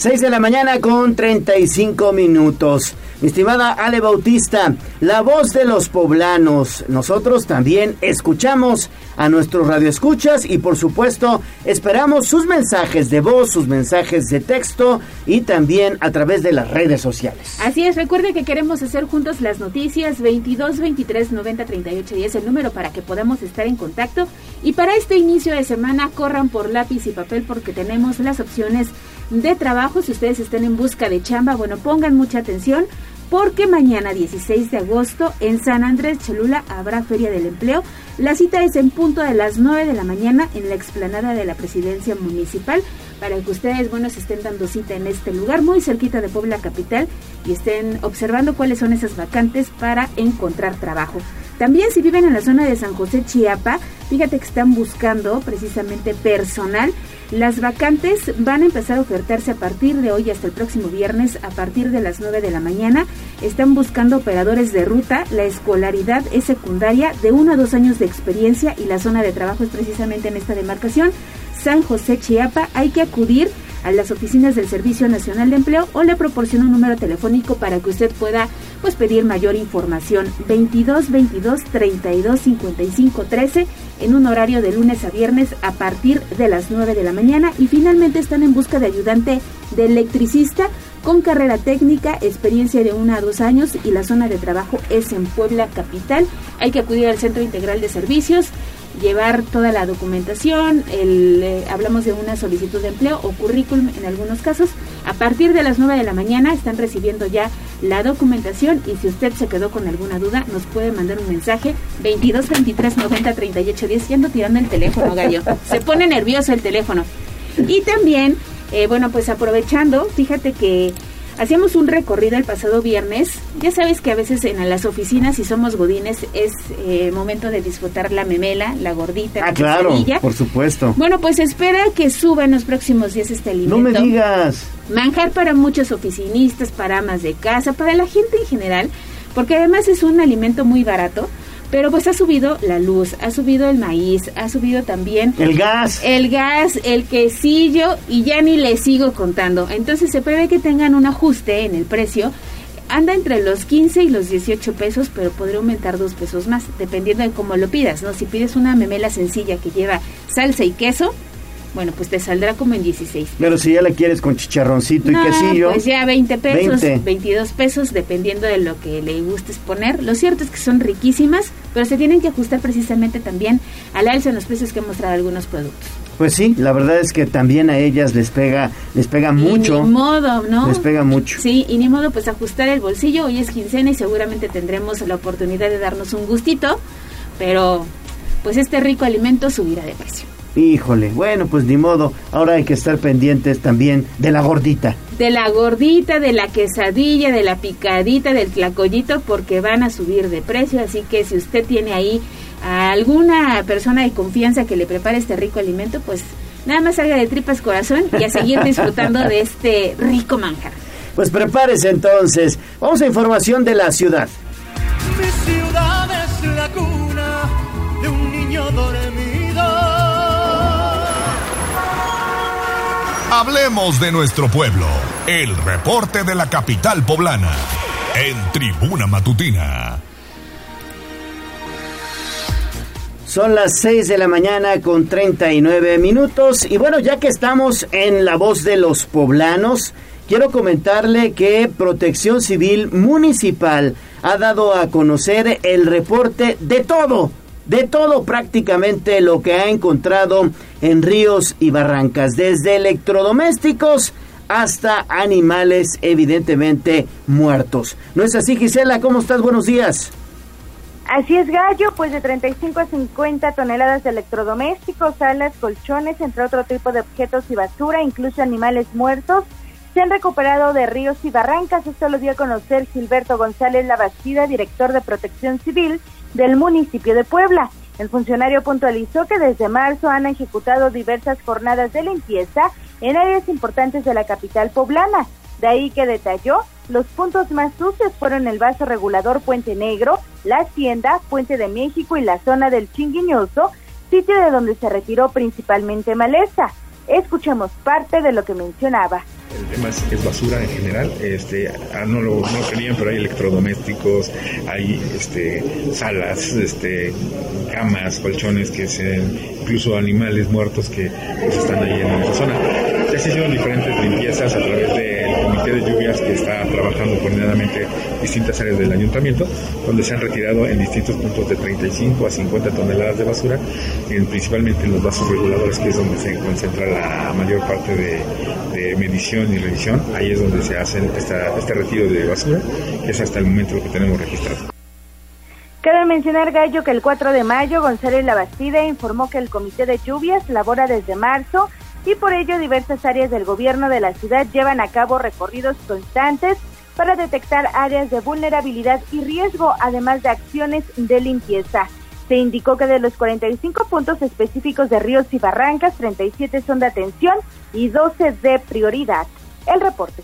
6 0.00 0.22
de 0.22 0.30
la 0.30 0.40
mañana 0.40 0.80
con 0.80 1.14
35 1.14 2.14
minutos. 2.14 2.94
Mi 3.20 3.28
estimada 3.28 3.72
Ale 3.72 4.00
Bautista, 4.00 4.74
la 5.00 5.20
voz 5.20 5.50
de 5.52 5.66
los 5.66 5.90
poblanos. 5.90 6.86
Nosotros 6.88 7.46
también 7.46 7.96
escuchamos 8.00 8.88
a 9.18 9.28
nuestros 9.28 9.66
radioescuchas 9.66 10.46
y 10.46 10.56
por 10.56 10.78
supuesto 10.78 11.42
esperamos 11.66 12.28
sus 12.28 12.46
mensajes 12.46 13.10
de 13.10 13.20
voz, 13.20 13.50
sus 13.50 13.68
mensajes 13.68 14.30
de 14.30 14.40
texto 14.40 15.02
y 15.26 15.42
también 15.42 15.98
a 16.00 16.10
través 16.10 16.42
de 16.42 16.52
las 16.52 16.70
redes 16.70 17.02
sociales. 17.02 17.58
Así 17.62 17.86
es, 17.86 17.94
recuerde 17.96 18.32
que 18.32 18.44
queremos 18.44 18.80
hacer 18.80 19.04
juntos 19.04 19.42
las 19.42 19.58
noticias 19.58 20.22
22 20.22 20.78
23 20.78 21.32
90 21.32 21.66
38 21.66 22.14
10 22.14 22.34
el 22.36 22.46
número 22.46 22.70
para 22.70 22.90
que 22.90 23.02
podamos 23.02 23.42
estar 23.42 23.66
en 23.66 23.76
contacto 23.76 24.28
y 24.62 24.72
para 24.72 24.96
este 24.96 25.18
inicio 25.18 25.54
de 25.54 25.64
semana 25.64 26.08
corran 26.14 26.48
por 26.48 26.70
lápiz 26.70 27.06
y 27.06 27.10
papel 27.10 27.44
porque 27.46 27.74
tenemos 27.74 28.18
las 28.18 28.40
opciones 28.40 28.88
de 29.30 29.54
trabajo 29.54 30.02
si 30.02 30.12
ustedes 30.12 30.40
están 30.40 30.64
en 30.64 30.76
busca 30.76 31.08
de 31.08 31.22
chamba, 31.22 31.54
bueno, 31.54 31.78
pongan 31.78 32.16
mucha 32.16 32.40
atención 32.40 32.86
porque 33.30 33.68
mañana 33.68 34.12
16 34.12 34.72
de 34.72 34.78
agosto 34.78 35.32
en 35.38 35.62
San 35.62 35.84
Andrés 35.84 36.18
Cholula 36.18 36.64
habrá 36.68 37.04
Feria 37.04 37.30
del 37.30 37.46
Empleo. 37.46 37.84
La 38.18 38.34
cita 38.34 38.64
es 38.64 38.74
en 38.74 38.90
punto 38.90 39.22
de 39.22 39.34
las 39.34 39.56
9 39.58 39.86
de 39.86 39.92
la 39.92 40.02
mañana 40.02 40.48
en 40.54 40.68
la 40.68 40.74
explanada 40.74 41.32
de 41.32 41.44
la 41.44 41.54
Presidencia 41.54 42.16
Municipal 42.16 42.82
para 43.20 43.38
que 43.38 43.50
ustedes, 43.52 43.88
bueno, 43.88 44.10
se 44.10 44.18
estén 44.18 44.42
dando 44.42 44.66
cita 44.66 44.94
en 44.94 45.06
este 45.06 45.32
lugar 45.32 45.62
muy 45.62 45.80
cerquita 45.80 46.20
de 46.20 46.28
Puebla 46.28 46.58
Capital 46.58 47.06
y 47.46 47.52
estén 47.52 48.00
observando 48.02 48.54
cuáles 48.54 48.80
son 48.80 48.92
esas 48.92 49.16
vacantes 49.16 49.68
para 49.78 50.08
encontrar 50.16 50.74
trabajo. 50.74 51.20
También 51.60 51.90
si 51.90 52.00
viven 52.00 52.24
en 52.24 52.32
la 52.32 52.40
zona 52.40 52.64
de 52.64 52.74
San 52.74 52.94
José 52.94 53.22
Chiapa, 53.22 53.80
fíjate 54.08 54.38
que 54.38 54.46
están 54.46 54.74
buscando 54.74 55.40
precisamente 55.40 56.14
personal. 56.14 56.90
Las 57.30 57.60
vacantes 57.60 58.32
van 58.38 58.62
a 58.62 58.64
empezar 58.64 58.96
a 58.96 59.02
ofertarse 59.02 59.50
a 59.50 59.56
partir 59.56 59.96
de 59.96 60.10
hoy 60.10 60.30
hasta 60.30 60.46
el 60.46 60.54
próximo 60.54 60.88
viernes 60.88 61.38
a 61.42 61.50
partir 61.50 61.90
de 61.90 62.00
las 62.00 62.18
9 62.18 62.40
de 62.40 62.50
la 62.50 62.60
mañana. 62.60 63.04
Están 63.42 63.74
buscando 63.74 64.16
operadores 64.16 64.72
de 64.72 64.86
ruta. 64.86 65.24
La 65.32 65.44
escolaridad 65.44 66.24
es 66.32 66.44
secundaria 66.44 67.12
de 67.20 67.30
uno 67.30 67.52
a 67.52 67.56
dos 67.56 67.74
años 67.74 67.98
de 67.98 68.06
experiencia 68.06 68.74
y 68.78 68.86
la 68.86 68.98
zona 68.98 69.22
de 69.22 69.32
trabajo 69.32 69.62
es 69.62 69.68
precisamente 69.68 70.28
en 70.28 70.38
esta 70.38 70.54
demarcación. 70.54 71.12
San 71.62 71.82
José 71.82 72.18
Chiapa. 72.18 72.70
Hay 72.72 72.88
que 72.88 73.02
acudir 73.02 73.50
a 73.84 73.92
las 73.92 74.10
oficinas 74.10 74.54
del 74.54 74.68
Servicio 74.68 75.08
Nacional 75.08 75.50
de 75.50 75.56
Empleo 75.56 75.88
o 75.92 76.02
le 76.02 76.16
proporciono 76.16 76.66
un 76.66 76.72
número 76.72 76.96
telefónico 76.96 77.56
para 77.56 77.80
que 77.80 77.90
usted 77.90 78.10
pueda 78.12 78.48
pues 78.80 78.94
pedir 78.94 79.24
mayor 79.24 79.54
información 79.54 80.26
22 80.48 81.10
22 81.10 81.64
32 81.64 82.40
55 82.40 83.24
13 83.24 83.66
en 84.00 84.14
un 84.14 84.26
horario 84.26 84.62
de 84.62 84.72
lunes 84.72 85.04
a 85.04 85.10
viernes 85.10 85.54
a 85.62 85.72
partir 85.72 86.20
de 86.38 86.48
las 86.48 86.70
9 86.70 86.94
de 86.94 87.04
la 87.04 87.12
mañana 87.12 87.52
y 87.58 87.66
finalmente 87.66 88.18
están 88.18 88.42
en 88.42 88.54
busca 88.54 88.78
de 88.78 88.86
ayudante 88.86 89.40
de 89.76 89.84
electricista 89.86 90.68
con 91.04 91.22
carrera 91.22 91.56
técnica, 91.56 92.18
experiencia 92.20 92.82
de 92.84 92.92
uno 92.92 93.14
a 93.14 93.20
dos 93.20 93.40
años 93.40 93.76
y 93.84 93.90
la 93.90 94.04
zona 94.04 94.28
de 94.28 94.36
trabajo 94.36 94.78
es 94.90 95.12
en 95.12 95.24
Puebla 95.24 95.68
Capital. 95.68 96.26
Hay 96.58 96.70
que 96.70 96.80
acudir 96.80 97.06
al 97.06 97.18
Centro 97.18 97.42
Integral 97.42 97.80
de 97.80 97.88
Servicios 97.88 98.48
llevar 99.00 99.42
toda 99.42 99.72
la 99.72 99.86
documentación, 99.86 100.84
eh, 100.88 101.64
hablamos 101.70 102.04
de 102.04 102.12
una 102.12 102.36
solicitud 102.36 102.80
de 102.80 102.88
empleo 102.88 103.20
o 103.22 103.32
currículum 103.32 103.88
en 103.96 104.04
algunos 104.04 104.40
casos. 104.42 104.70
A 105.04 105.14
partir 105.14 105.52
de 105.52 105.62
las 105.62 105.78
9 105.78 105.96
de 105.96 106.04
la 106.04 106.12
mañana 106.12 106.52
están 106.52 106.76
recibiendo 106.76 107.26
ya 107.26 107.50
la 107.82 108.02
documentación 108.02 108.82
y 108.86 108.96
si 108.96 109.08
usted 109.08 109.32
se 109.32 109.46
quedó 109.46 109.70
con 109.70 109.88
alguna 109.88 110.18
duda 110.18 110.44
nos 110.52 110.64
puede 110.64 110.92
mandar 110.92 111.18
un 111.18 111.28
mensaje 111.28 111.74
22 112.02 112.48
23 112.48 112.96
90 112.96 113.34
38 113.34 113.88
10 113.88 114.10
y 114.10 114.14
ando 114.14 114.28
tirando 114.28 114.58
el 114.58 114.68
teléfono 114.68 115.14
gallo. 115.14 115.42
Se 115.68 115.80
pone 115.80 116.06
nervioso 116.06 116.52
el 116.52 116.60
teléfono. 116.60 117.04
Y 117.56 117.80
también 117.82 118.36
eh, 118.72 118.86
bueno 118.86 119.10
pues 119.10 119.28
aprovechando 119.28 120.04
fíjate 120.04 120.52
que 120.52 120.92
Hacíamos 121.40 121.74
un 121.74 121.86
recorrido 121.88 122.36
el 122.36 122.44
pasado 122.44 122.82
viernes. 122.82 123.38
Ya 123.62 123.70
sabes 123.70 124.02
que 124.02 124.10
a 124.10 124.14
veces 124.14 124.44
en 124.44 124.68
las 124.68 124.84
oficinas, 124.84 125.36
si 125.36 125.44
somos 125.44 125.74
godines, 125.74 126.26
es 126.34 126.52
eh, 126.84 127.10
momento 127.14 127.50
de 127.50 127.62
disfrutar 127.62 128.12
la 128.12 128.26
memela, 128.26 128.74
la 128.74 128.92
gordita. 128.92 129.40
Ah, 129.46 129.54
claro, 129.54 129.94
por 130.20 130.34
supuesto. 130.34 130.92
Bueno, 130.98 131.18
pues 131.18 131.38
espera 131.38 131.84
que 131.94 132.10
suba 132.10 132.44
en 132.44 132.50
los 132.50 132.64
próximos 132.64 133.14
días 133.14 133.30
este 133.30 133.52
alimento. 133.52 133.78
No 133.78 133.82
me 133.82 133.98
digas. 133.98 134.66
Manjar 134.94 135.30
para 135.30 135.54
muchos 135.54 135.92
oficinistas, 135.92 136.72
para 136.72 136.98
amas 136.98 137.22
de 137.22 137.32
casa, 137.32 137.72
para 137.72 137.94
la 137.94 138.06
gente 138.06 138.36
en 138.36 138.46
general, 138.46 138.90
porque 139.34 139.56
además 139.56 139.88
es 139.88 140.02
un 140.02 140.20
alimento 140.20 140.66
muy 140.66 140.84
barato. 140.84 141.26
Pero 141.70 141.90
pues 141.90 142.06
ha 142.08 142.12
subido 142.12 142.58
la 142.62 142.78
luz, 142.78 143.14
ha 143.20 143.30
subido 143.30 143.70
el 143.70 143.78
maíz, 143.78 144.30
ha 144.34 144.48
subido 144.48 144.82
también... 144.82 145.34
El 145.38 145.56
gas. 145.56 146.00
El 146.04 146.28
gas, 146.28 146.80
el 146.84 147.04
quesillo 147.04 147.96
y 148.08 148.24
ya 148.24 148.42
ni 148.42 148.56
le 148.56 148.76
sigo 148.76 149.12
contando. 149.12 149.68
Entonces 149.70 150.10
se 150.10 150.20
prevé 150.20 150.48
que 150.48 150.58
tengan 150.58 150.94
un 150.94 151.06
ajuste 151.06 151.64
en 151.64 151.76
el 151.76 151.84
precio. 151.84 152.32
Anda 152.88 153.14
entre 153.14 153.40
los 153.40 153.66
15 153.66 154.02
y 154.02 154.08
los 154.08 154.30
18 154.30 154.72
pesos, 154.72 155.10
pero 155.14 155.30
podría 155.30 155.58
aumentar 155.58 155.96
dos 155.96 156.14
pesos 156.14 156.48
más, 156.48 156.64
dependiendo 156.76 157.22
de 157.22 157.30
cómo 157.30 157.56
lo 157.56 157.68
pidas, 157.68 158.02
¿no? 158.02 158.12
Si 158.14 158.24
pides 158.24 158.56
una 158.56 158.74
memela 158.74 159.10
sencilla 159.10 159.58
que 159.58 159.70
lleva 159.70 160.00
salsa 160.26 160.64
y 160.64 160.72
queso, 160.72 161.14
bueno, 161.74 161.92
pues 161.96 162.08
te 162.08 162.18
saldrá 162.18 162.54
como 162.54 162.74
en 162.74 162.82
16. 162.82 163.28
Pero 163.38 163.56
si 163.56 163.74
ya 163.74 163.82
la 163.82 163.90
quieres 163.90 164.20
con 164.20 164.36
chicharroncito 164.36 165.10
y 165.12 165.14
quesillo. 165.14 165.70
Pues 165.70 165.84
ya 165.84 166.04
20 166.04 166.38
pesos, 166.38 166.80
22 167.04 167.52
pesos, 167.52 167.92
dependiendo 167.92 168.46
de 168.46 168.58
lo 168.58 168.80
que 168.80 169.00
le 169.02 169.20
gustes 169.20 169.58
poner. 169.58 170.02
Lo 170.02 170.14
cierto 170.16 170.42
es 170.42 170.50
que 170.50 170.58
son 170.58 170.80
riquísimas, 170.80 171.52
pero 171.74 171.86
se 171.86 171.96
tienen 171.96 172.20
que 172.20 172.28
ajustar 172.28 172.60
precisamente 172.60 173.20
también 173.20 173.60
al 173.94 174.08
alza 174.08 174.30
en 174.30 174.34
los 174.34 174.44
precios 174.44 174.72
que 174.72 174.80
han 174.80 174.86
mostrado 174.86 175.14
algunos 175.14 175.46
productos. 175.46 175.88
Pues 176.18 176.34
sí, 176.34 176.54
la 176.58 176.72
verdad 176.72 177.00
es 177.00 177.12
que 177.12 177.24
también 177.24 177.70
a 177.70 177.78
ellas 177.78 178.14
les 178.14 178.30
pega, 178.30 178.70
les 178.94 179.06
pega 179.06 179.32
mucho. 179.32 179.82
Ni 179.82 179.90
modo, 179.90 180.42
¿no? 180.42 180.68
Les 180.68 180.78
pega 180.78 181.02
mucho. 181.02 181.40
Sí, 181.40 181.64
y 181.66 181.78
ni 181.78 181.88
modo, 181.88 182.10
pues 182.10 182.28
ajustar 182.28 182.68
el 182.68 182.80
bolsillo. 182.80 183.24
Hoy 183.24 183.38
es 183.38 183.50
quincena 183.50 183.90
y 183.90 183.94
seguramente 183.94 184.48
tendremos 184.48 185.00
la 185.00 185.14
oportunidad 185.14 185.70
de 185.70 185.78
darnos 185.78 186.12
un 186.12 186.26
gustito, 186.26 186.78
pero 187.38 187.86
pues 188.42 188.58
este 188.58 188.80
rico 188.80 189.06
alimento 189.06 189.48
subirá 189.48 189.82
de 189.84 189.94
precio. 189.94 190.26
Híjole, 190.56 191.10
bueno, 191.10 191.46
pues 191.46 191.64
ni 191.64 191.76
modo. 191.76 192.12
Ahora 192.32 192.54
hay 192.54 192.64
que 192.64 192.74
estar 192.74 192.98
pendientes 192.98 193.60
también 193.60 194.06
de 194.18 194.32
la 194.32 194.40
gordita. 194.40 194.96
De 195.18 195.30
la 195.30 195.48
gordita, 195.50 196.18
de 196.18 196.32
la 196.32 196.48
quesadilla, 196.48 197.30
de 197.30 197.42
la 197.42 197.56
picadita, 197.56 198.32
del 198.32 198.50
tlacoyito, 198.50 199.20
porque 199.20 199.60
van 199.60 199.82
a 199.82 199.90
subir 199.90 200.28
de 200.28 200.42
precio. 200.42 200.80
Así 200.80 201.02
que 201.08 201.24
si 201.24 201.36
usted 201.36 201.64
tiene 201.64 201.92
ahí 201.92 202.20
a 202.64 202.90
alguna 202.90 203.62
persona 203.66 204.02
de 204.02 204.10
confianza 204.10 204.64
que 204.64 204.76
le 204.76 204.86
prepare 204.86 205.18
este 205.18 205.36
rico 205.36 205.60
alimento, 205.60 206.00
pues 206.00 206.22
nada 206.66 206.80
más 206.80 206.96
salga 206.96 207.16
de 207.16 207.26
tripas 207.26 207.60
corazón 207.62 208.04
y 208.18 208.24
a 208.24 208.30
seguir 208.30 208.60
disfrutando 208.64 209.20
de 209.20 209.40
este 209.40 209.94
rico 209.98 210.36
manjar. 210.36 210.72
Pues 211.14 211.30
prepárese 211.30 211.90
entonces. 211.90 212.58
Vamos 212.80 213.00
a 213.02 213.06
información 213.06 213.64
de 213.64 213.74
la 213.74 213.92
ciudad. 213.92 214.28
Mi 215.18 215.52
ciudad 215.52 216.08
es 216.24 216.44
la 216.56 216.68
cuna 216.70 217.42
de 218.02 218.08
un 218.08 218.32
niño 218.32 218.70
Hablemos 223.32 224.00
de 224.00 224.10
nuestro 224.10 224.48
pueblo. 224.48 224.86
El 225.28 225.56
reporte 225.56 226.24
de 226.24 226.34
la 226.34 226.50
capital 226.50 227.04
poblana. 227.04 227.52
En 228.16 228.36
Tribuna 228.50 229.06
Matutina. 229.06 230.00
Son 233.26 233.54
las 233.54 233.78
6 233.78 234.08
de 234.08 234.18
la 234.18 234.26
mañana 234.26 234.80
con 234.80 235.06
39 235.06 235.98
minutos. 235.98 236.66
Y 236.68 236.76
bueno, 236.76 236.98
ya 236.98 237.20
que 237.20 237.28
estamos 237.28 237.86
en 237.92 238.24
la 238.24 238.34
voz 238.34 238.64
de 238.64 238.76
los 238.76 239.06
poblanos, 239.06 239.94
quiero 240.26 240.50
comentarle 240.50 241.30
que 241.30 241.70
Protección 241.78 242.42
Civil 242.42 242.90
Municipal 242.90 243.94
ha 244.22 244.38
dado 244.38 244.74
a 244.74 244.88
conocer 244.88 245.60
el 245.62 245.86
reporte 245.86 246.56
de 246.58 246.80
todo 246.80 247.30
de 247.70 247.84
todo 247.84 248.24
prácticamente 248.24 249.20
lo 249.20 249.42
que 249.42 249.52
ha 249.52 249.68
encontrado 249.68 250.50
en 250.82 251.02
ríos 251.02 251.54
y 251.60 251.70
barrancas, 251.70 252.32
desde 252.32 252.74
electrodomésticos 252.74 254.12
hasta 254.48 255.06
animales 255.08 255.96
evidentemente 256.02 257.06
muertos. 257.28 257.96
¿No 258.16 258.24
es 258.24 258.34
así, 258.34 258.56
Gisela? 258.56 259.00
¿Cómo 259.00 259.20
estás? 259.20 259.40
Buenos 259.40 259.66
días. 259.66 260.10
Así 261.08 261.36
es, 261.36 261.46
Gallo, 261.46 261.92
pues 261.96 262.10
de 262.10 262.20
35 262.20 262.80
a 262.80 262.86
50 262.86 263.52
toneladas 263.52 264.02
de 264.02 264.10
electrodomésticos, 264.10 265.14
salas, 265.16 265.52
colchones, 265.60 266.20
entre 266.20 266.42
otro 266.42 266.64
tipo 266.64 266.90
de 266.90 267.00
objetos 267.00 267.44
y 267.50 267.54
basura, 267.54 268.02
incluso 268.02 268.42
animales 268.42 268.88
muertos, 268.94 269.44
se 269.94 270.00
han 270.00 270.10
recuperado 270.10 270.72
de 270.72 270.86
ríos 270.86 271.18
y 271.22 271.30
barrancas. 271.30 271.86
Esto 271.86 272.08
lo 272.08 272.18
dio 272.18 272.32
a 272.32 272.36
conocer 272.36 272.86
Gilberto 272.92 273.38
González 273.38 273.86
Labastida, 273.86 274.48
director 274.48 274.92
de 274.92 275.00
Protección 275.00 275.60
Civil, 275.60 276.00
del 276.34 276.56
municipio 276.56 277.14
de 277.14 277.24
Puebla. 277.24 277.70
El 277.98 278.08
funcionario 278.08 278.62
puntualizó 278.62 279.26
que 279.26 279.38
desde 279.38 279.68
marzo 279.68 280.08
han 280.08 280.26
ejecutado 280.26 280.90
diversas 280.90 281.38
jornadas 281.42 281.92
de 281.92 282.02
limpieza 282.02 282.70
en 283.00 283.16
áreas 283.16 283.48
importantes 283.48 284.04
de 284.04 284.14
la 284.14 284.24
capital 284.24 284.70
poblana. 284.70 285.26
De 285.60 285.66
ahí 285.66 285.90
que 285.90 286.06
detalló, 286.06 286.60
los 286.88 287.06
puntos 287.06 287.50
más 287.50 287.72
sucios 287.74 288.12
fueron 288.18 288.48
el 288.48 288.58
vaso 288.58 288.86
regulador 288.86 289.40
Puente 289.42 289.74
Negro, 289.74 290.18
la 290.44 290.60
Hacienda, 290.60 291.20
Puente 291.28 291.56
de 291.58 291.68
México 291.68 292.16
y 292.16 292.22
la 292.22 292.38
zona 292.38 292.70
del 292.70 292.90
Chinguiñoso, 292.90 293.70
sitio 294.08 294.40
de 294.40 294.50
donde 294.50 294.74
se 294.76 294.88
retiró 294.88 295.28
principalmente 295.28 296.14
maleza. 296.14 296.72
Escuchemos 297.06 297.70
parte 297.84 298.22
de 298.22 298.32
lo 298.32 298.44
que 298.44 298.54
mencionaba. 298.54 299.22
El 299.58 299.66
tema 299.66 299.88
es, 299.88 300.24
basura 300.24 300.62
en 300.62 300.68
general, 300.68 301.12
este, 301.20 301.68
ah, 301.92 302.04
no, 302.06 302.20
lo, 302.20 302.36
no 302.36 302.60
creían, 302.70 302.94
pero 302.96 303.10
hay 303.10 303.16
electrodomésticos, 303.16 304.30
hay 304.68 305.00
este, 305.16 305.62
salas, 305.92 306.52
este, 306.52 307.12
camas, 307.72 308.20
colchones, 308.20 308.70
que 308.70 308.86
se, 308.86 309.20
incluso 309.60 309.96
animales 309.96 310.48
muertos 310.50 310.88
que 310.88 311.10
pues, 311.40 311.56
están 311.56 311.82
ahí 311.82 312.00
en 312.00 312.22
esa 312.22 312.34
zona. 312.34 312.54
Ya 313.12 313.18
se 313.18 313.28
hicieron 313.30 313.50
diferentes 313.50 314.00
limpiezas 314.00 314.54
a 314.54 314.58
través 314.58 314.94
del 314.94 315.34
comité 315.42 315.72
de 315.72 315.80
lluvias 315.80 316.20
que 316.20 316.32
está 316.32 316.64
trabajando 316.66 317.18
coordinadamente 317.18 317.86
distintas 318.22 318.60
áreas 318.60 318.78
del 318.78 318.92
ayuntamiento, 318.92 319.46
donde 319.84 320.02
se 320.04 320.14
han 320.14 320.20
retirado 320.20 320.66
en 320.66 320.78
distintos 320.78 321.16
puntos 321.16 321.48
de 321.48 321.56
35 321.56 322.26
a 322.26 322.30
50 322.30 322.70
toneladas 322.70 323.18
de 323.18 323.24
basura, 323.24 323.58
principalmente 324.06 324.84
en 324.84 324.92
los 324.92 325.02
vasos 325.02 325.28
reguladores, 325.28 325.78
que 325.80 325.88
es 325.88 325.96
donde 325.96 326.18
se 326.18 326.34
concentra 326.38 326.86
la 326.86 327.32
mayor 327.32 327.60
parte 327.66 327.96
de, 327.96 328.20
de 328.72 328.96
medición 328.96 329.39
y 329.48 329.58
revisión, 329.58 330.02
ahí 330.14 330.32
es 330.32 330.40
donde 330.40 330.62
se 330.62 330.76
hace 330.76 331.04
este 331.16 331.74
retiro 331.74 332.08
de 332.08 332.26
basura, 332.26 332.60
que 333.04 333.10
es 333.10 333.20
hasta 333.20 333.38
el 333.38 333.46
momento 333.46 333.74
lo 333.74 333.82
que 333.82 333.88
tenemos 333.88 334.18
registrado. 334.18 334.70
Cabe 335.80 336.04
mencionar, 336.04 336.52
Gallo, 336.52 336.84
que 336.84 336.90
el 336.90 337.00
4 337.00 337.32
de 337.32 337.42
mayo 337.42 337.80
González 337.80 338.22
Labastida 338.24 338.84
informó 338.84 339.30
que 339.30 339.38
el 339.38 339.48
Comité 339.48 339.86
de 339.86 339.98
Lluvias 339.98 340.48
labora 340.50 340.86
desde 340.86 341.16
marzo 341.16 341.70
y 342.04 342.14
por 342.16 342.34
ello 342.34 342.58
diversas 342.58 343.04
áreas 343.04 343.30
del 343.30 343.44
gobierno 343.44 343.88
de 343.88 344.00
la 344.00 344.12
ciudad 344.12 344.46
llevan 344.52 344.80
a 344.80 344.88
cabo 344.88 345.18
recorridos 345.18 345.76
constantes 345.88 346.58
para 346.96 347.16
detectar 347.16 347.68
áreas 347.72 348.10
de 348.10 348.20
vulnerabilidad 348.20 349.00
y 349.10 349.22
riesgo, 349.22 349.74
además 349.80 350.22
de 350.22 350.28
acciones 350.28 350.84
de 350.96 351.20
limpieza. 351.20 351.88
Se 352.30 352.36
indicó 352.36 352.76
que 352.76 352.86
de 352.86 353.00
los 353.00 353.14
45 353.14 353.86
puntos 353.86 354.22
específicos 354.22 354.88
de 354.88 355.00
ríos 355.00 355.26
y 355.32 355.40
barrancas, 355.40 355.96
37 355.96 356.62
son 356.64 356.78
de 356.78 356.86
atención 356.86 357.34
y 357.72 357.88
12 357.88 358.36
de 358.40 358.60
prioridad. 358.60 359.26
El 359.66 359.80
reporte. 359.80 360.22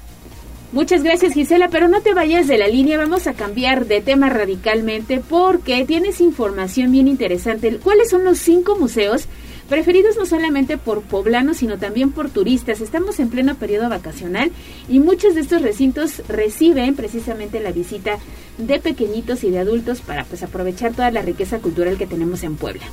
Muchas 0.71 1.03
gracias 1.03 1.33
Gisela, 1.33 1.69
pero 1.69 1.89
no 1.89 2.03
te 2.03 2.15
vayas 2.15 2.47
de 2.47 2.59
la 2.59 2.69
línea, 2.69 2.97
vamos 2.97 3.27
a 3.27 3.33
cambiar 3.33 3.87
de 3.87 4.03
tema 4.03 4.29
radicalmente 4.29 5.21
porque 5.29 5.85
tienes 5.85 6.21
información 6.21 6.93
bien 6.93 7.09
interesante. 7.09 7.77
¿Cuáles 7.83 8.09
son 8.09 8.23
los 8.23 8.39
cinco 8.39 8.77
museos 8.77 9.27
preferidos 9.69 10.17
no 10.17 10.27
solamente 10.27 10.79
por 10.79 11.03
poblanos, 11.03 11.59
sino 11.59 11.79
también 11.79 12.13
por 12.13 12.31
turistas. 12.31 12.81
Estamos 12.81 13.19
en 13.21 13.31
pleno 13.31 13.55
periodo 13.57 13.89
vacacional 13.89 14.51
y 14.89 15.01
muchos 15.01 15.35
de 15.35 15.41
estos 15.41 15.63
recintos 15.63 16.23
reciben 16.29 16.95
precisamente 16.95 17.61
la 17.61 17.73
visita 17.73 18.19
de 18.59 18.79
pequeñitos 18.81 19.45
y 19.45 19.51
de 19.51 19.59
adultos 19.59 20.01
para 20.01 20.25
pues 20.25 20.43
aprovechar 20.43 20.93
toda 20.93 21.11
la 21.11 21.23
riqueza 21.23 21.59
cultural 21.59 21.99
que 21.99 22.07
tenemos 22.07 22.43
en 22.43 22.57
Puebla. 22.57 22.85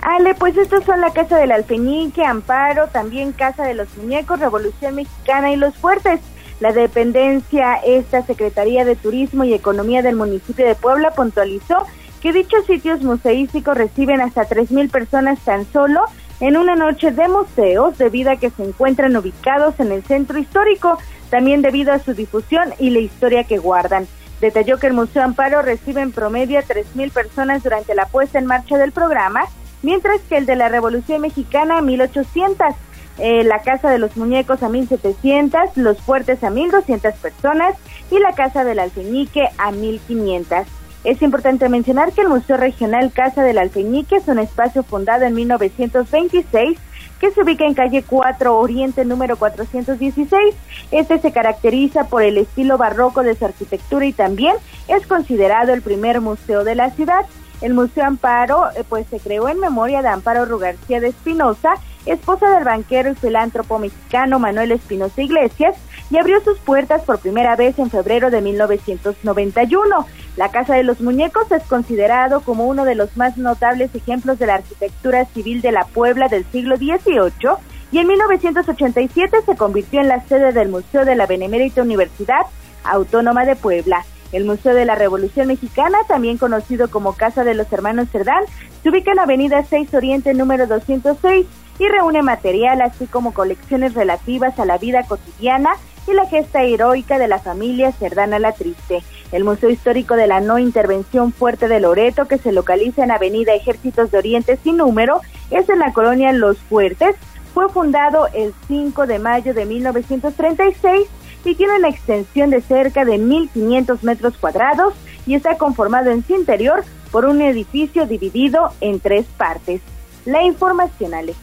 Ale, 0.00 0.34
pues 0.34 0.56
estos 0.58 0.84
son 0.84 1.00
la 1.00 1.14
Casa 1.14 1.38
del 1.38 1.50
Alfeñique, 1.50 2.24
Amparo, 2.24 2.88
también 2.88 3.32
Casa 3.32 3.64
de 3.64 3.72
los 3.72 3.88
Muñecos, 3.96 4.38
Revolución 4.38 4.96
Mexicana 4.96 5.50
y 5.50 5.56
Los 5.56 5.74
Fuertes. 5.76 6.20
La 6.60 6.72
dependencia, 6.72 7.76
esta 7.76 8.24
Secretaría 8.24 8.84
de 8.84 8.96
Turismo 8.96 9.44
y 9.44 9.54
Economía 9.54 10.02
del 10.02 10.14
municipio 10.14 10.66
de 10.66 10.74
Puebla 10.74 11.12
puntualizó 11.12 11.86
que 12.24 12.32
dichos 12.32 12.64
sitios 12.64 13.02
museísticos 13.02 13.76
reciben 13.76 14.22
hasta 14.22 14.48
3.000 14.48 14.90
personas 14.90 15.38
tan 15.40 15.70
solo 15.70 16.00
en 16.40 16.56
una 16.56 16.74
noche 16.74 17.10
de 17.10 17.28
museos 17.28 17.98
debido 17.98 18.30
a 18.30 18.36
que 18.36 18.48
se 18.48 18.64
encuentran 18.64 19.14
ubicados 19.14 19.78
en 19.78 19.92
el 19.92 20.02
centro 20.04 20.38
histórico, 20.38 20.96
también 21.28 21.60
debido 21.60 21.92
a 21.92 21.98
su 21.98 22.14
difusión 22.14 22.72
y 22.78 22.88
la 22.88 23.00
historia 23.00 23.44
que 23.44 23.58
guardan. 23.58 24.06
Detalló 24.40 24.78
que 24.78 24.86
el 24.86 24.94
Museo 24.94 25.22
Amparo 25.22 25.60
recibe 25.60 26.00
en 26.00 26.12
promedio 26.12 26.58
a 26.58 26.62
3.000 26.62 27.12
personas 27.12 27.62
durante 27.62 27.94
la 27.94 28.06
puesta 28.06 28.38
en 28.38 28.46
marcha 28.46 28.78
del 28.78 28.92
programa, 28.92 29.42
mientras 29.82 30.22
que 30.22 30.38
el 30.38 30.46
de 30.46 30.56
la 30.56 30.70
Revolución 30.70 31.20
Mexicana 31.20 31.76
a 31.76 31.82
1.800, 31.82 32.74
eh, 33.18 33.44
la 33.44 33.58
Casa 33.58 33.90
de 33.90 33.98
los 33.98 34.16
Muñecos 34.16 34.62
a 34.62 34.70
1.700, 34.70 35.72
los 35.74 36.00
Fuertes 36.00 36.42
a 36.42 36.48
1.200 36.48 37.16
personas 37.16 37.74
y 38.10 38.18
la 38.18 38.32
Casa 38.32 38.64
del 38.64 38.78
Alfeñique 38.78 39.46
a 39.58 39.72
1.500. 39.72 40.64
Es 41.04 41.20
importante 41.20 41.68
mencionar 41.68 42.12
que 42.12 42.22
el 42.22 42.28
Museo 42.28 42.56
Regional 42.56 43.12
Casa 43.12 43.42
del 43.42 43.58
Alfeñique 43.58 44.16
es 44.16 44.26
un 44.26 44.38
espacio 44.38 44.82
fundado 44.82 45.24
en 45.24 45.34
1926 45.34 46.78
que 47.20 47.30
se 47.30 47.42
ubica 47.42 47.66
en 47.66 47.74
calle 47.74 48.02
4 48.02 48.58
Oriente 48.58 49.04
número 49.04 49.36
416. 49.36 50.54
Este 50.90 51.18
se 51.18 51.30
caracteriza 51.30 52.04
por 52.04 52.22
el 52.22 52.38
estilo 52.38 52.78
barroco 52.78 53.22
de 53.22 53.34
su 53.34 53.44
arquitectura 53.44 54.06
y 54.06 54.14
también 54.14 54.56
es 54.88 55.06
considerado 55.06 55.74
el 55.74 55.82
primer 55.82 56.22
museo 56.22 56.64
de 56.64 56.74
la 56.74 56.90
ciudad. 56.90 57.26
El 57.60 57.74
Museo 57.74 58.04
Amparo 58.04 58.70
eh, 58.70 58.84
pues 58.88 59.06
se 59.08 59.20
creó 59.20 59.48
en 59.48 59.60
memoria 59.60 60.00
de 60.00 60.08
Amparo 60.08 60.46
Rugarcía 60.46 61.00
de 61.00 61.08
Espinosa, 61.08 61.74
esposa 62.06 62.50
del 62.50 62.64
banquero 62.64 63.10
y 63.10 63.14
filántropo 63.14 63.78
mexicano 63.78 64.38
Manuel 64.38 64.72
Espinosa 64.72 65.22
Iglesias, 65.22 65.76
y 66.10 66.18
abrió 66.18 66.40
sus 66.42 66.58
puertas 66.58 67.02
por 67.02 67.18
primera 67.18 67.56
vez 67.56 67.78
en 67.78 67.90
febrero 67.90 68.30
de 68.30 68.40
1991. 68.40 70.06
La 70.36 70.50
Casa 70.50 70.74
de 70.74 70.82
los 70.82 71.00
Muñecos 71.00 71.50
es 71.52 71.62
considerado 71.64 72.40
como 72.40 72.66
uno 72.66 72.84
de 72.84 72.94
los 72.94 73.16
más 73.16 73.36
notables 73.36 73.94
ejemplos 73.94 74.38
de 74.38 74.46
la 74.46 74.56
arquitectura 74.56 75.24
civil 75.26 75.62
de 75.62 75.72
la 75.72 75.84
Puebla 75.84 76.28
del 76.28 76.44
siglo 76.50 76.76
XVIII 76.76 77.56
y 77.92 77.98
en 77.98 78.08
1987 78.08 79.38
se 79.46 79.56
convirtió 79.56 80.00
en 80.00 80.08
la 80.08 80.20
sede 80.26 80.52
del 80.52 80.68
Museo 80.68 81.04
de 81.04 81.14
la 81.14 81.26
Benemérita 81.26 81.82
Universidad 81.82 82.46
Autónoma 82.82 83.44
de 83.44 83.56
Puebla. 83.56 84.04
El 84.32 84.44
Museo 84.44 84.74
de 84.74 84.84
la 84.84 84.96
Revolución 84.96 85.46
Mexicana, 85.46 85.98
también 86.08 86.38
conocido 86.38 86.90
como 86.90 87.12
Casa 87.12 87.44
de 87.44 87.54
los 87.54 87.72
Hermanos 87.72 88.08
Cerdán, 88.10 88.42
se 88.82 88.90
ubica 88.90 89.12
en 89.12 89.20
Avenida 89.20 89.64
6 89.64 89.94
Oriente 89.94 90.34
número 90.34 90.66
206 90.66 91.46
y 91.78 91.88
reúne 91.88 92.22
material 92.22 92.82
así 92.82 93.06
como 93.06 93.32
colecciones 93.32 93.94
relativas 93.94 94.58
a 94.58 94.64
la 94.64 94.78
vida 94.78 95.04
cotidiana 95.04 95.70
y 96.06 96.12
la 96.12 96.26
gesta 96.26 96.62
heroica 96.62 97.18
de 97.18 97.28
la 97.28 97.38
familia 97.38 97.92
Cerdana 97.92 98.38
la 98.38 98.52
Triste. 98.52 99.02
El 99.32 99.44
Museo 99.44 99.70
Histórico 99.70 100.16
de 100.16 100.26
la 100.26 100.40
No 100.40 100.58
Intervención 100.58 101.32
Fuerte 101.32 101.68
de 101.68 101.80
Loreto, 101.80 102.26
que 102.26 102.38
se 102.38 102.52
localiza 102.52 103.04
en 103.04 103.10
Avenida 103.10 103.54
Ejércitos 103.54 104.10
de 104.10 104.18
Oriente 104.18 104.58
sin 104.62 104.76
número, 104.76 105.20
es 105.50 105.68
en 105.68 105.78
la 105.78 105.92
colonia 105.92 106.32
Los 106.32 106.58
Fuertes. 106.58 107.16
Fue 107.52 107.68
fundado 107.68 108.28
el 108.34 108.52
5 108.68 109.06
de 109.06 109.18
mayo 109.18 109.54
de 109.54 109.64
1936 109.64 111.06
y 111.44 111.54
tiene 111.54 111.76
una 111.76 111.88
extensión 111.88 112.50
de 112.50 112.60
cerca 112.60 113.04
de 113.04 113.18
1.500 113.18 114.02
metros 114.02 114.36
cuadrados 114.38 114.94
y 115.26 115.34
está 115.34 115.56
conformado 115.56 116.10
en 116.10 116.24
su 116.24 116.34
interior 116.34 116.84
por 117.10 117.24
un 117.26 117.40
edificio 117.42 118.06
dividido 118.06 118.70
en 118.80 119.00
tres 119.00 119.26
partes. 119.36 119.80
La 120.24 120.42
información, 120.42 121.14
Alex. 121.14 121.38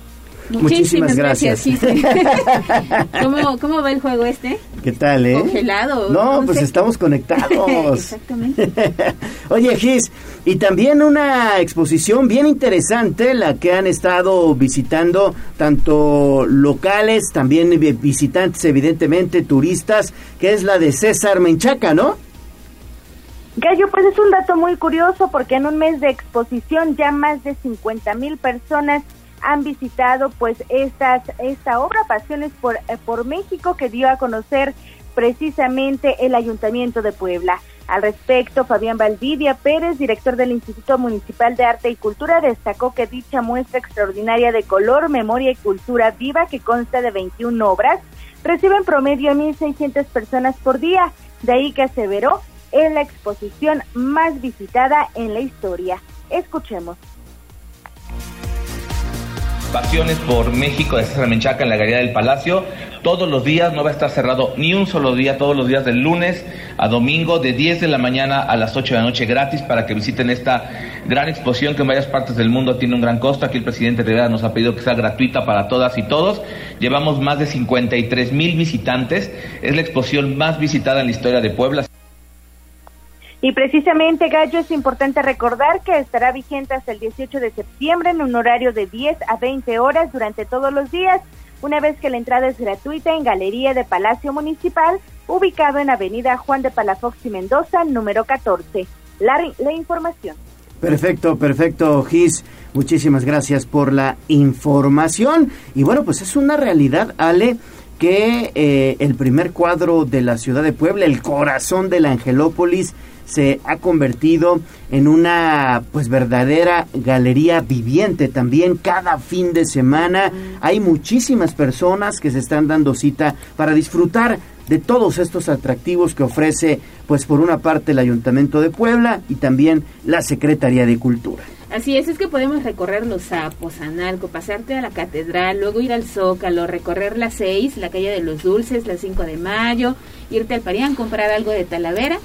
Muchísimas, 0.60 1.16
gracias. 1.16 1.64
¿Cómo, 3.62 3.82
va 3.82 3.92
el 3.92 4.02
juego 4.02 4.26
este? 4.26 4.60
¿Qué 4.84 4.92
tal, 4.92 5.26
eh? 5.26 5.40
Congelado. 5.40 6.10
No, 6.10 6.44
pues 6.46 6.62
estamos 6.62 6.98
conectados. 6.98 7.94
Exactamente. 7.94 8.72
Oye, 9.50 9.76
Gis, 9.76 10.12
y 10.46 10.56
también 10.56 11.02
una 11.02 11.60
exposición 11.60 12.28
bien 12.28 12.48
interesante, 12.48 13.34
la 13.34 13.56
que 13.56 13.74
han 13.74 13.88
estado 13.88 14.54
visitando 14.56 15.36
tanto 15.58 16.46
locales, 16.48 17.32
también 17.32 17.80
visitantes, 17.80 18.64
evidentemente, 18.66 19.44
turistas, 19.44 20.14
que 20.40 20.54
es 20.54 20.64
la 20.64 20.80
de 20.80 20.92
César 20.92 21.40
Menchaca, 21.40 21.94
¿no? 21.94 22.18
Gallo, 23.58 23.90
pues 23.92 24.06
es 24.06 24.18
un 24.18 24.32
dato 24.32 24.56
muy 24.56 24.78
curioso 24.78 25.30
porque 25.30 25.56
en 25.56 25.66
un 25.66 25.78
mes 25.78 26.00
de 26.00 26.10
exposición 26.10 26.96
ya 26.96 27.12
más 27.12 27.44
de 27.44 27.56
50 27.56 28.14
mil 28.16 28.38
personas 28.38 29.04
han 29.42 29.64
visitado 29.64 30.30
pues 30.32 30.64
estas, 30.70 31.24
esta 31.40 31.80
obra 31.80 32.02
Pasiones 32.08 32.52
por, 32.62 32.76
eh, 32.76 32.98
por 33.06 33.26
México 33.26 33.76
que 33.76 33.90
dio 33.90 34.10
a 34.10 34.18
conocer 34.18 34.74
precisamente 35.16 36.26
el 36.26 36.36
Ayuntamiento 36.36 37.02
de 37.02 37.12
Puebla. 37.12 37.60
Al 37.88 38.02
respecto, 38.02 38.64
Fabián 38.64 38.98
Valdivia 38.98 39.56
Pérez, 39.56 39.98
director 39.98 40.38
del 40.38 40.52
Instituto 40.52 40.98
Municipal 40.98 41.58
de 41.58 41.66
Arte 41.66 41.90
y 41.90 41.98
Cultura, 41.98 42.40
destacó 42.40 42.94
que 42.94 43.08
dicha 43.08 43.42
muestra 43.42 43.80
extraordinaria 43.80 44.52
de 44.52 44.64
color, 44.64 45.10
memoria 45.10 45.52
y 45.52 45.56
cultura 45.56 46.12
viva, 46.12 46.46
que 46.46 46.62
consta 46.62 47.02
de 47.02 47.12
21 47.12 47.70
obras, 47.70 48.00
recibe 48.44 48.78
en 48.78 48.86
promedio 48.86 49.34
1.600 49.34 50.06
personas 50.06 50.56
por 50.58 50.80
día. 50.80 51.12
De 51.42 51.54
ahí 51.54 51.74
que 51.74 51.84
aseveró 51.84 52.42
es 52.72 52.94
la 52.94 53.02
exposición 53.02 53.84
más 53.94 54.40
visitada 54.40 55.10
en 55.16 55.34
la 55.34 55.42
historia. 55.42 56.02
Escuchemos. 56.30 56.98
Pasiones 59.72 60.18
por 60.28 60.52
México 60.52 60.98
de 60.98 61.06
César 61.06 61.28
Menchaca 61.28 61.64
en 61.64 61.70
la 61.70 61.78
Galería 61.78 62.00
del 62.00 62.12
Palacio. 62.12 62.66
Todos 63.04 63.30
los 63.30 63.46
días, 63.46 63.72
no 63.72 63.86
va 63.86 63.92
a 63.92 63.94
estar 63.94 64.10
cerrado 64.10 64.54
ni 64.58 64.74
un 64.74 64.86
solo 64.86 65.16
día, 65.16 65.38
todos 65.38 65.56
los 65.56 65.66
días 65.66 65.86
del 65.86 66.02
lunes 66.02 66.46
a 66.78 66.90
domingo, 66.90 67.40
de 67.40 67.54
10 67.54 67.80
de 67.80 67.88
la 67.88 67.98
mañana 67.98 68.42
a 68.42 68.58
las 68.58 68.76
8 68.76 68.96
de 68.96 69.00
la 69.00 69.06
noche, 69.06 69.26
gratis 69.26 69.62
para 69.62 69.86
que 69.86 69.94
visiten 69.94 70.30
esta 70.30 70.70
gran 71.06 71.30
exposición 71.30 71.76
que 71.76 71.84
en 71.84 71.88
varias 71.88 72.06
partes 72.06 72.36
del 72.36 72.50
mundo 72.50 72.76
tiene 72.76 72.96
un 72.96 73.02
gran 73.02 73.20
costo. 73.20 73.46
Aquí 73.46 73.60
el 73.60 73.64
presidente 73.64 74.04
Rivera 74.04 74.28
nos 74.28 74.44
ha 74.44 74.54
pedido 74.54 74.76
que 74.76 74.82
sea 74.82 74.94
gratuita 74.94 75.46
para 75.46 75.70
todas 75.70 75.98
y 75.98 76.04
todos. 76.04 76.42
Llevamos 76.82 77.22
más 77.22 77.40
de 77.40 77.46
53 77.46 78.34
mil 78.34 78.58
visitantes. 78.58 79.32
Es 79.62 79.74
la 79.74 79.82
exposición 79.82 80.38
más 80.38 80.60
visitada 80.60 81.00
en 81.00 81.06
la 81.06 81.12
historia 81.12 81.40
de 81.40 81.50
Puebla. 81.50 81.86
Y 83.42 83.54
precisamente, 83.54 84.30
Gallo, 84.30 84.60
es 84.60 84.70
importante 84.70 85.22
recordar 85.24 85.82
que 85.82 85.98
estará 85.98 86.32
vigente 86.32 86.76
hasta 86.76 86.92
el 86.92 87.00
18 87.00 87.40
de 87.40 87.52
septiembre 87.52 88.12
en 88.12 88.22
un 88.22 88.36
horario 88.36 88.72
de 88.72 88.86
10 88.86 89.18
a 89.28 89.38
20 89.38 89.80
horas 89.80 90.14
durante 90.14 90.46
todos 90.46 90.72
los 90.72 90.92
días, 90.92 91.22
una 91.64 91.80
vez 91.80 92.00
que 92.00 92.12
la 92.12 92.18
entrada 92.18 92.48
es 92.48 92.60
gratuita 92.60 93.16
en 93.16 93.24
Galería 93.24 93.74
de 93.74 93.84
Palacio 93.84 94.32
Municipal, 94.32 95.00
ubicado 95.28 95.80
en 95.80 95.90
Avenida 95.90 96.38
Juan 96.38 96.62
de 96.62 96.70
Palafox 96.70 97.18
y 97.26 97.30
Mendoza, 97.30 97.84
número 97.84 98.26
14. 98.26 98.86
La, 99.20 99.40
la 99.58 99.72
información. 99.72 100.36
Perfecto, 100.80 101.36
perfecto, 101.38 102.04
Gis. 102.04 102.44
Muchísimas 102.74 103.26
gracias 103.26 103.66
por 103.66 103.92
la 103.92 104.18
información. 104.28 105.52
Y 105.76 105.84
bueno, 105.84 106.04
pues 106.04 106.22
es 106.22 106.36
una 106.36 106.58
realidad, 106.58 107.14
Ale, 107.18 107.58
que 108.00 108.52
eh, 108.56 108.96
el 109.00 109.14
primer 109.16 109.52
cuadro 109.52 110.06
de 110.06 110.22
la 110.22 110.38
ciudad 110.38 110.64
de 110.64 110.74
Puebla, 110.74 111.06
el 111.06 111.22
corazón 111.22 111.90
de 111.90 112.00
la 112.00 112.12
Angelópolis, 112.12 112.96
se 113.32 113.62
ha 113.64 113.78
convertido 113.78 114.60
en 114.92 115.08
una 115.08 115.84
pues 115.92 116.10
verdadera 116.10 116.88
galería 116.94 117.62
viviente 117.62 118.28
también 118.28 118.78
cada 118.78 119.18
fin 119.20 119.54
de 119.54 119.66
semana 119.66 120.32
hay 120.60 120.80
muchísimas 120.80 121.54
personas 121.54 122.20
que 122.20 122.32
se 122.32 122.40
están 122.40 122.68
dando 122.68 122.94
cita 122.94 123.36
para 123.56 123.74
disfrutar 123.74 124.40
de 124.68 124.80
todos 124.80 125.18
estos 125.18 125.50
atractivos 125.50 126.16
que 126.16 126.24
ofrece, 126.24 126.80
pues 127.06 127.26
por 127.26 127.42
una 127.42 127.58
parte 127.58 127.92
el 127.92 128.00
Ayuntamiento 128.00 128.62
de 128.62 128.70
Puebla 128.70 129.22
y 129.28 129.36
también 129.36 129.84
la 130.06 130.22
Secretaría 130.22 130.86
de 130.86 130.98
Cultura. 130.98 131.44
Así 131.74 131.98
es, 131.98 132.08
es 132.08 132.18
que 132.18 132.28
podemos 132.28 132.64
recorrer 132.64 133.06
los 133.06 133.22
sapos, 133.24 133.80
Analco, 133.82 134.28
pasarte 134.28 134.76
a 134.76 134.82
la 134.82 134.90
catedral, 134.90 135.60
luego 135.60 135.82
ir 135.82 135.92
al 135.92 136.04
Zócalo, 136.04 136.68
recorrer 136.68 137.18
la 137.18 137.32
6, 137.32 137.78
la 137.78 137.90
calle 137.90 138.10
de 138.10 138.22
los 138.22 138.44
Dulces, 138.44 138.88
la 138.88 138.98
5 138.98 139.24
de 139.24 139.38
mayo, 139.38 139.96
irte 140.30 140.54
al 140.54 140.62
Parián, 140.62 140.96
comprar 140.96 141.32
algo 141.32 141.52
de 141.52 141.64
Talavera. 141.66 142.20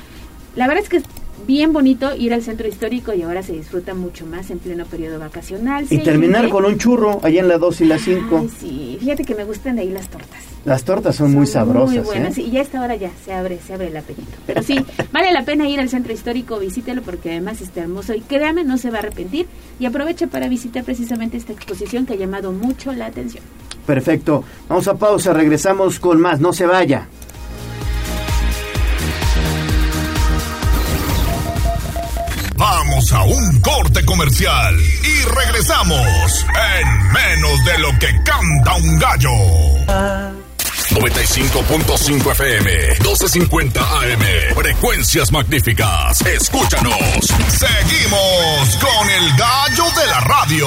La 0.57 0.66
verdad 0.66 0.82
es 0.82 0.88
que 0.88 1.02
bien 1.46 1.72
bonito 1.72 2.16
ir 2.16 2.32
al 2.32 2.42
centro 2.42 2.66
histórico 2.66 3.12
y 3.12 3.22
ahora 3.22 3.42
se 3.42 3.52
disfruta 3.52 3.94
mucho 3.94 4.26
más 4.26 4.50
en 4.50 4.59
pleno 4.59 4.86
periodo 4.86 5.18
vacacional. 5.18 5.86
Y 5.90 5.98
terminar 5.98 6.48
con 6.48 6.64
un 6.64 6.78
churro 6.78 7.20
allá 7.22 7.40
en 7.40 7.48
la 7.48 7.59
2 7.59 7.82
y 7.82 7.84
la 7.84 7.98
5. 7.98 8.46
Sí, 8.59 8.96
fíjate 8.98 9.24
que 9.24 9.34
me 9.34 9.44
gustan 9.44 9.78
ahí 9.78 9.90
las 9.90 10.09
tortas. 10.09 10.42
Las 10.64 10.84
tortas 10.84 11.14
son, 11.14 11.32
muy 11.32 11.46
sabrosas. 11.46 11.94
Muy 11.94 12.04
buenas, 12.04 12.38
¿eh? 12.38 12.42
y 12.42 12.50
ya 12.50 12.61
a 12.61 12.62
esta 12.62 12.80
hora 12.82 12.96
ya 12.96 13.11
se 13.24 13.32
abre, 13.32 13.61
se 13.64 13.74
abre 13.74 13.88
el 13.88 13.96
apetito. 13.96 14.32
Pero 14.46 14.62
sí, 14.62 14.84
vale 15.12 15.30
la 15.30 15.44
pena 15.44 15.68
ir 15.68 15.78
al 15.78 15.90
centro 15.90 16.12
histórico, 16.12 16.59
visítelo 16.59 17.02
porque 17.02 17.30
además 17.30 17.61
está 17.61 17.82
hermoso 17.82 18.14
y 18.14 18.22
créame, 18.22 18.64
no 18.64 18.78
se 18.78 18.90
va 18.90 18.96
a 18.96 19.00
arrepentir. 19.00 19.46
Y 19.78 19.84
aprovecha 19.84 20.26
para 20.26 20.48
visitar 20.48 20.84
precisamente 20.84 21.36
esta 21.36 21.52
exposición 21.52 22.07
que 22.07 22.14
ha 22.14 22.16
llamado 22.16 22.50
mucho 22.50 22.92
la 22.94 23.07
atención. 23.07 23.44
Perfecto, 23.86 24.42
vamos 24.68 24.88
a 24.88 24.94
pausa, 24.94 25.32
regresamos 25.32 26.00
con 26.00 26.20
más, 26.20 26.40
no 26.40 26.52
se 26.52 26.66
vaya. 26.66 27.07
Vamos 32.59 33.12
a 33.12 33.22
un 33.22 33.61
corte 33.61 34.02
comercial 34.07 34.74
y 34.78 35.24
regresamos 35.28 36.46
en 36.80 37.12
menos 37.12 37.64
de 37.66 37.78
lo 37.78 37.98
que 37.98 38.09
canta 38.24 38.76
un 38.76 38.98
gallo. 38.98 39.30
95.5 40.90 42.30
FM, 42.32 42.70
12.50 43.00 43.76
AM, 43.76 44.54
frecuencias 44.54 45.30
magníficas. 45.32 46.22
Escúchanos. 46.22 47.26
Seguimos 47.48 48.76
con 48.80 49.11
el 49.11 49.36
gallo 49.36 49.84
de 50.00 50.07
la 50.07 50.20
radio. 50.20 50.66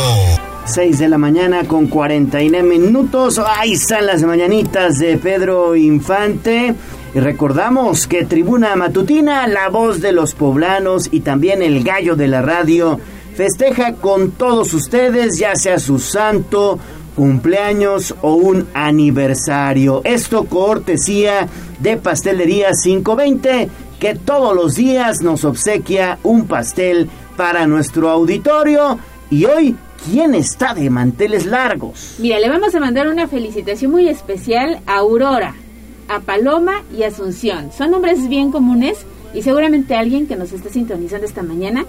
6 0.66 1.00
de 1.00 1.10
la 1.10 1.18
mañana 1.18 1.64
con 1.64 1.88
49 1.88 2.68
minutos. 2.68 3.40
Ahí 3.40 3.74
están 3.74 4.06
las 4.06 4.22
mañanitas 4.22 5.00
de 5.00 5.18
Pedro 5.18 5.76
Infante. 5.76 6.76
Y 7.14 7.20
recordamos 7.20 8.05
que 8.05 8.26
Tribuna 8.26 8.76
Matutina, 8.76 9.47
la 9.47 9.70
voz 9.70 9.99
de 9.99 10.12
los 10.12 10.36
poblanos 10.36 11.10
y 11.12 11.22
también 11.22 11.62
el 11.62 11.84
gallo 11.84 12.16
de 12.16 12.28
la 12.28 12.41
radio, 12.41 12.99
festeja 13.36 13.93
con 13.93 14.32
todos 14.32 14.74
ustedes, 14.74 15.39
ya 15.39 15.55
sea 15.55 15.80
su 15.80 15.97
santo, 15.97 16.78
cumpleaños 17.16 18.14
o 18.22 18.36
un 18.36 18.68
aniversario. 18.74 20.01
Esto 20.03 20.45
cortesía 20.45 21.47
de 21.80 21.97
Pastelería 21.97 22.70
520, 22.84 23.70
que 23.99 24.16
todos 24.16 24.55
los 24.55 24.76
días 24.76 25.22
nos 25.22 25.45
obsequia 25.45 26.20
un 26.24 26.45
pastel 26.47 27.10
para 27.36 27.66
nuestro 27.66 28.10
auditorio. 28.10 28.99
Y 29.32 29.45
hoy 29.45 29.76
¿Quién 30.05 30.34
está 30.34 30.74
de 30.74 30.89
manteles 30.89 31.45
largos? 31.45 32.16
Mira, 32.20 32.39
le 32.39 32.49
vamos 32.49 32.74
a 32.74 32.80
mandar 32.80 33.10
una 33.10 33.28
felicitación 33.28 33.91
muy 33.91 34.07
especial 34.07 34.80
a 34.86 34.99
Aurora, 34.99 35.55
a 36.10 36.20
Paloma 36.20 36.84
y 36.95 37.03
Asunción. 37.03 37.72
Son 37.72 37.91
nombres 37.91 38.28
bien 38.28 38.51
comunes 38.51 39.05
y 39.34 39.41
seguramente 39.43 39.95
alguien 39.95 40.28
que 40.28 40.36
nos 40.36 40.51
esté 40.51 40.70
sintonizando 40.70 41.26
esta 41.26 41.43
mañana 41.43 41.86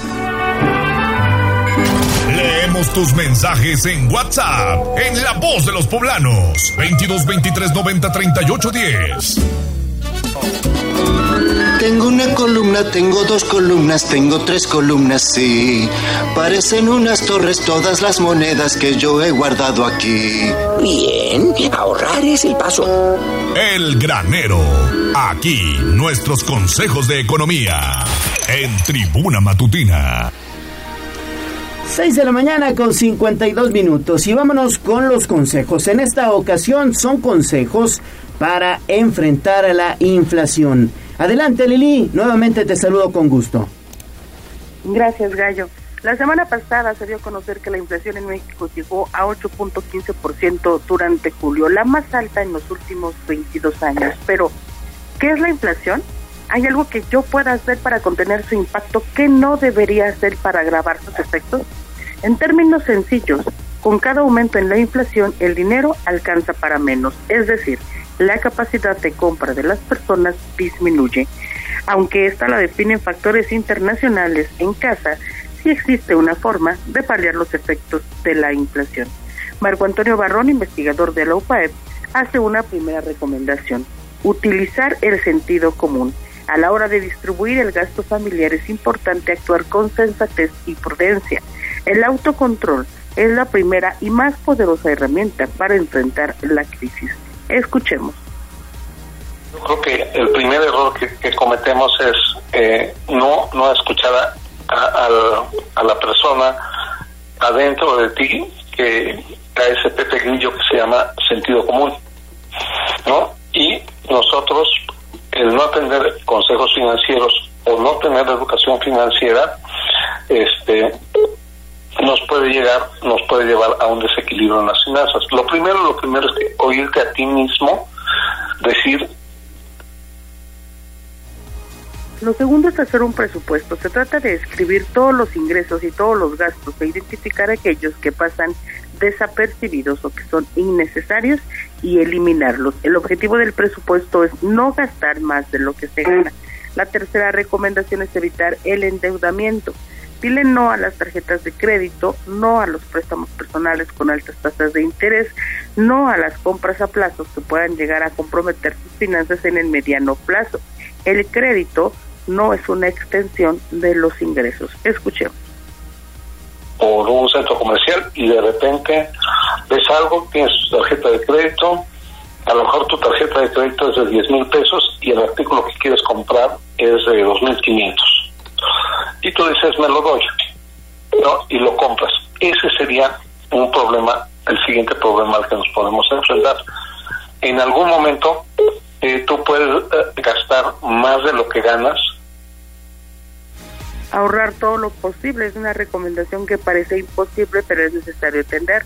Leemos 2.36 2.92
tus 2.92 3.14
mensajes 3.14 3.86
en 3.86 4.12
WhatsApp, 4.12 4.98
en 4.98 5.22
La 5.22 5.32
Voz 5.40 5.64
de 5.64 5.72
los 5.72 5.86
Poblanos, 5.86 6.74
22 6.76 7.24
23 7.24 7.72
90 7.72 8.12
38 8.12 8.70
10. 8.70 9.40
Tengo 11.80 12.08
una 12.08 12.34
columna, 12.34 12.84
tengo 12.90 13.24
dos 13.24 13.42
columnas, 13.42 14.06
tengo 14.06 14.44
tres 14.44 14.66
columnas, 14.66 15.32
sí. 15.32 15.88
Parecen 16.34 16.90
unas 16.90 17.24
torres 17.24 17.58
todas 17.60 18.02
las 18.02 18.20
monedas 18.20 18.76
que 18.76 18.96
yo 18.96 19.22
he 19.22 19.30
guardado 19.30 19.86
aquí. 19.86 20.42
Bien, 20.82 21.54
ahorrar 21.72 22.22
es 22.22 22.44
el 22.44 22.54
paso. 22.56 23.16
El 23.56 23.98
granero. 23.98 24.60
Aquí 25.14 25.78
nuestros 25.82 26.44
consejos 26.44 27.08
de 27.08 27.20
economía. 27.20 28.04
En 28.46 28.76
Tribuna 28.84 29.40
Matutina. 29.40 30.30
6 31.88 32.14
de 32.14 32.24
la 32.26 32.32
mañana 32.32 32.74
con 32.74 32.92
52 32.92 33.70
minutos 33.70 34.26
y 34.26 34.34
vámonos 34.34 34.78
con 34.78 35.08
los 35.08 35.26
consejos. 35.26 35.88
En 35.88 36.00
esta 36.00 36.32
ocasión 36.32 36.94
son 36.94 37.22
consejos 37.22 38.02
para 38.38 38.80
enfrentar 38.86 39.64
a 39.64 39.72
la 39.72 39.96
inflación. 39.98 40.92
Adelante 41.20 41.68
Lili, 41.68 42.10
nuevamente 42.14 42.64
te 42.64 42.74
saludo 42.76 43.12
con 43.12 43.28
gusto. 43.28 43.68
Gracias 44.84 45.34
Gallo. 45.34 45.68
La 46.02 46.16
semana 46.16 46.46
pasada 46.46 46.94
se 46.94 47.06
dio 47.06 47.16
a 47.16 47.18
conocer 47.18 47.60
que 47.60 47.68
la 47.68 47.76
inflación 47.76 48.16
en 48.16 48.24
México 48.24 48.70
llegó 48.74 49.06
a 49.12 49.26
8.15% 49.26 50.80
durante 50.88 51.30
julio, 51.30 51.68
la 51.68 51.84
más 51.84 52.14
alta 52.14 52.40
en 52.40 52.54
los 52.54 52.70
últimos 52.70 53.14
22 53.28 53.82
años. 53.82 54.14
Pero, 54.24 54.50
¿qué 55.18 55.32
es 55.32 55.40
la 55.40 55.50
inflación? 55.50 56.02
¿Hay 56.48 56.64
algo 56.66 56.88
que 56.88 57.04
yo 57.10 57.20
pueda 57.20 57.52
hacer 57.52 57.76
para 57.76 58.00
contener 58.00 58.42
su 58.42 58.54
impacto? 58.54 59.02
¿Qué 59.14 59.28
no 59.28 59.58
debería 59.58 60.06
hacer 60.06 60.38
para 60.38 60.60
agravar 60.60 61.02
sus 61.02 61.18
efectos? 61.18 61.60
En 62.22 62.38
términos 62.38 62.84
sencillos, 62.84 63.44
con 63.82 63.98
cada 63.98 64.22
aumento 64.22 64.56
en 64.56 64.70
la 64.70 64.78
inflación, 64.78 65.34
el 65.38 65.54
dinero 65.54 65.96
alcanza 66.06 66.54
para 66.54 66.78
menos. 66.78 67.12
Es 67.28 67.46
decir, 67.46 67.78
la 68.20 68.36
capacidad 68.36 68.98
de 68.98 69.12
compra 69.12 69.54
de 69.54 69.62
las 69.62 69.78
personas 69.78 70.34
disminuye. 70.58 71.26
Aunque 71.86 72.26
esta 72.26 72.48
la 72.48 72.58
definen 72.58 73.00
factores 73.00 73.50
internacionales 73.50 74.48
en 74.58 74.74
casa, 74.74 75.16
sí 75.62 75.70
existe 75.70 76.14
una 76.14 76.34
forma 76.34 76.76
de 76.86 77.02
paliar 77.02 77.34
los 77.34 77.54
efectos 77.54 78.02
de 78.22 78.34
la 78.34 78.52
inflación. 78.52 79.08
Marco 79.60 79.86
Antonio 79.86 80.18
Barrón, 80.18 80.50
investigador 80.50 81.14
de 81.14 81.24
la 81.24 81.34
UPAEP, 81.36 81.72
hace 82.12 82.38
una 82.38 82.62
primera 82.62 83.00
recomendación. 83.00 83.86
Utilizar 84.22 84.98
el 85.00 85.18
sentido 85.22 85.72
común. 85.72 86.14
A 86.46 86.58
la 86.58 86.72
hora 86.72 86.88
de 86.88 87.00
distribuir 87.00 87.58
el 87.58 87.72
gasto 87.72 88.02
familiar 88.02 88.52
es 88.52 88.68
importante 88.68 89.32
actuar 89.32 89.64
con 89.64 89.90
sensatez 89.90 90.50
y 90.66 90.74
prudencia. 90.74 91.40
El 91.86 92.04
autocontrol 92.04 92.86
es 93.16 93.30
la 93.30 93.46
primera 93.46 93.96
y 94.02 94.10
más 94.10 94.34
poderosa 94.44 94.92
herramienta 94.92 95.46
para 95.46 95.74
enfrentar 95.74 96.36
la 96.42 96.64
crisis. 96.64 97.10
Escuchemos. 97.50 98.14
Yo 99.52 99.58
creo 99.60 99.80
que 99.80 100.10
el 100.14 100.28
primer 100.30 100.62
error 100.62 100.92
que, 100.94 101.34
cometemos 101.34 101.92
es 102.00 102.16
eh, 102.52 102.94
no, 103.08 103.48
no 103.52 103.72
escuchar 103.72 104.12
a, 104.68 104.74
a, 104.74 105.42
a, 105.74 105.84
la 105.84 105.98
persona 105.98 106.56
adentro 107.40 107.96
de 107.96 108.10
ti 108.10 108.52
que 108.76 109.24
a 109.56 109.62
ese 109.62 109.90
pequeñillo 109.90 110.52
que 110.52 110.60
se 110.70 110.76
llama 110.76 111.10
sentido 111.28 111.66
común. 111.66 111.92
¿no? 113.06 113.32
Y 113.52 113.82
nosotros, 114.08 114.68
el 115.32 115.54
no 115.54 115.68
tener 115.70 116.24
consejos 116.24 116.72
financieros 116.74 117.50
o 117.64 117.80
no 117.80 117.96
tener 117.96 118.26
educación 118.28 118.80
financiera, 118.80 119.58
este 120.28 120.92
nos 122.02 122.20
puede 122.28 122.50
llegar, 122.50 122.88
nos 123.02 123.20
puede 123.28 123.46
llevar 123.46 123.76
a 123.80 123.86
un 123.86 124.00
desequilibrio 124.00 124.60
en 124.60 124.66
las 124.66 124.84
finanzas. 124.84 125.22
Lo 125.32 125.46
primero, 125.46 125.82
lo 125.82 125.96
primero 125.96 126.26
es 126.28 126.54
oírte 126.58 127.00
a 127.00 127.12
ti 127.12 127.26
mismo 127.26 127.88
decir 128.62 129.08
Lo 132.20 132.34
segundo 132.34 132.68
es 132.68 132.78
hacer 132.78 133.02
un 133.02 133.14
presupuesto. 133.14 133.76
Se 133.76 133.88
trata 133.88 134.20
de 134.20 134.34
escribir 134.34 134.84
todos 134.92 135.14
los 135.14 135.34
ingresos 135.36 135.82
y 135.82 135.90
todos 135.90 136.18
los 136.18 136.36
gastos 136.36 136.74
e 136.78 136.86
identificar 136.86 137.50
aquellos 137.50 137.94
que 137.96 138.12
pasan 138.12 138.54
desapercibidos 139.00 140.04
o 140.04 140.10
que 140.10 140.24
son 140.24 140.46
innecesarios 140.54 141.40
y 141.82 141.98
eliminarlos. 141.98 142.74
El 142.82 142.96
objetivo 142.96 143.38
del 143.38 143.54
presupuesto 143.54 144.24
es 144.24 144.42
no 144.42 144.74
gastar 144.74 145.20
más 145.20 145.50
de 145.50 145.60
lo 145.60 145.72
que 145.72 145.88
se 145.88 146.02
gana. 146.02 146.30
La 146.76 146.84
tercera 146.84 147.32
recomendación 147.32 148.02
es 148.02 148.14
evitar 148.14 148.58
el 148.64 148.84
endeudamiento. 148.84 149.72
Dile 150.20 150.44
no 150.44 150.70
a 150.70 150.76
las 150.76 150.94
tarjetas 150.94 151.44
de 151.44 151.52
crédito, 151.52 152.14
no 152.26 152.60
a 152.60 152.66
los 152.66 152.82
préstamos 152.84 153.30
personales 153.30 153.90
con 153.92 154.10
altas 154.10 154.36
tasas 154.36 154.72
de 154.72 154.82
interés, 154.82 155.28
no 155.76 156.08
a 156.08 156.16
las 156.16 156.38
compras 156.38 156.80
a 156.80 156.86
plazos 156.88 157.26
que 157.34 157.40
puedan 157.40 157.76
llegar 157.76 158.02
a 158.02 158.10
comprometer 158.10 158.74
sus 158.74 158.92
finanzas 158.98 159.44
en 159.44 159.56
el 159.56 159.66
mediano 159.68 160.14
plazo. 160.14 160.60
El 161.04 161.26
crédito 161.26 161.92
no 162.26 162.52
es 162.52 162.68
una 162.68 162.88
extensión 162.88 163.60
de 163.70 163.94
los 163.94 164.20
ingresos. 164.20 164.70
Escuchemos 164.84 165.36
por 166.80 167.08
un 167.08 167.28
centro 167.28 167.58
comercial 167.58 168.10
y 168.14 168.28
de 168.28 168.40
repente 168.40 169.08
ves 169.68 169.90
algo, 170.00 170.26
tienes 170.32 170.50
tu 170.70 170.78
tarjeta 170.78 171.10
de 171.10 171.20
crédito, 171.26 171.84
a 172.46 172.54
lo 172.54 172.64
mejor 172.64 172.86
tu 172.86 172.96
tarjeta 172.96 173.40
de 173.42 173.52
crédito 173.52 173.90
es 173.90 173.96
de 173.96 174.06
10 174.10 174.30
mil 174.30 174.46
pesos 174.46 174.98
y 175.02 175.10
el 175.10 175.18
artículo 175.18 175.64
que 175.66 175.74
quieres 175.74 176.02
comprar 176.02 176.56
es 176.78 177.04
de 177.06 177.24
2.500. 177.24 178.19
Y 179.22 179.32
tú 179.32 179.46
dices, 179.46 179.78
me 179.78 179.88
lo 179.88 180.00
doy. 180.00 180.20
Y 181.48 181.58
lo 181.58 181.76
compras. 181.76 182.12
Ese 182.40 182.70
sería 182.78 183.18
un 183.50 183.70
problema, 183.70 184.26
el 184.46 184.58
siguiente 184.64 184.94
problema 184.94 185.36
al 185.36 185.48
que 185.48 185.56
nos 185.56 185.68
podemos 185.74 186.06
enfrentar. 186.10 186.56
En 187.42 187.60
algún 187.60 187.88
momento 187.88 188.44
eh, 189.00 189.24
tú 189.26 189.42
puedes 189.44 189.84
eh, 189.84 190.22
gastar 190.22 190.66
más 190.82 191.22
de 191.24 191.32
lo 191.32 191.48
que 191.48 191.60
ganas 191.60 191.98
ahorrar 194.12 194.52
todo 194.52 194.76
lo 194.76 194.90
posible. 194.90 195.46
Es 195.46 195.56
una 195.56 195.72
recomendación 195.72 196.46
que 196.46 196.58
parece 196.58 196.98
imposible, 196.98 197.62
pero 197.66 197.82
es 197.82 197.92
necesario 197.92 198.40
atender. 198.40 198.84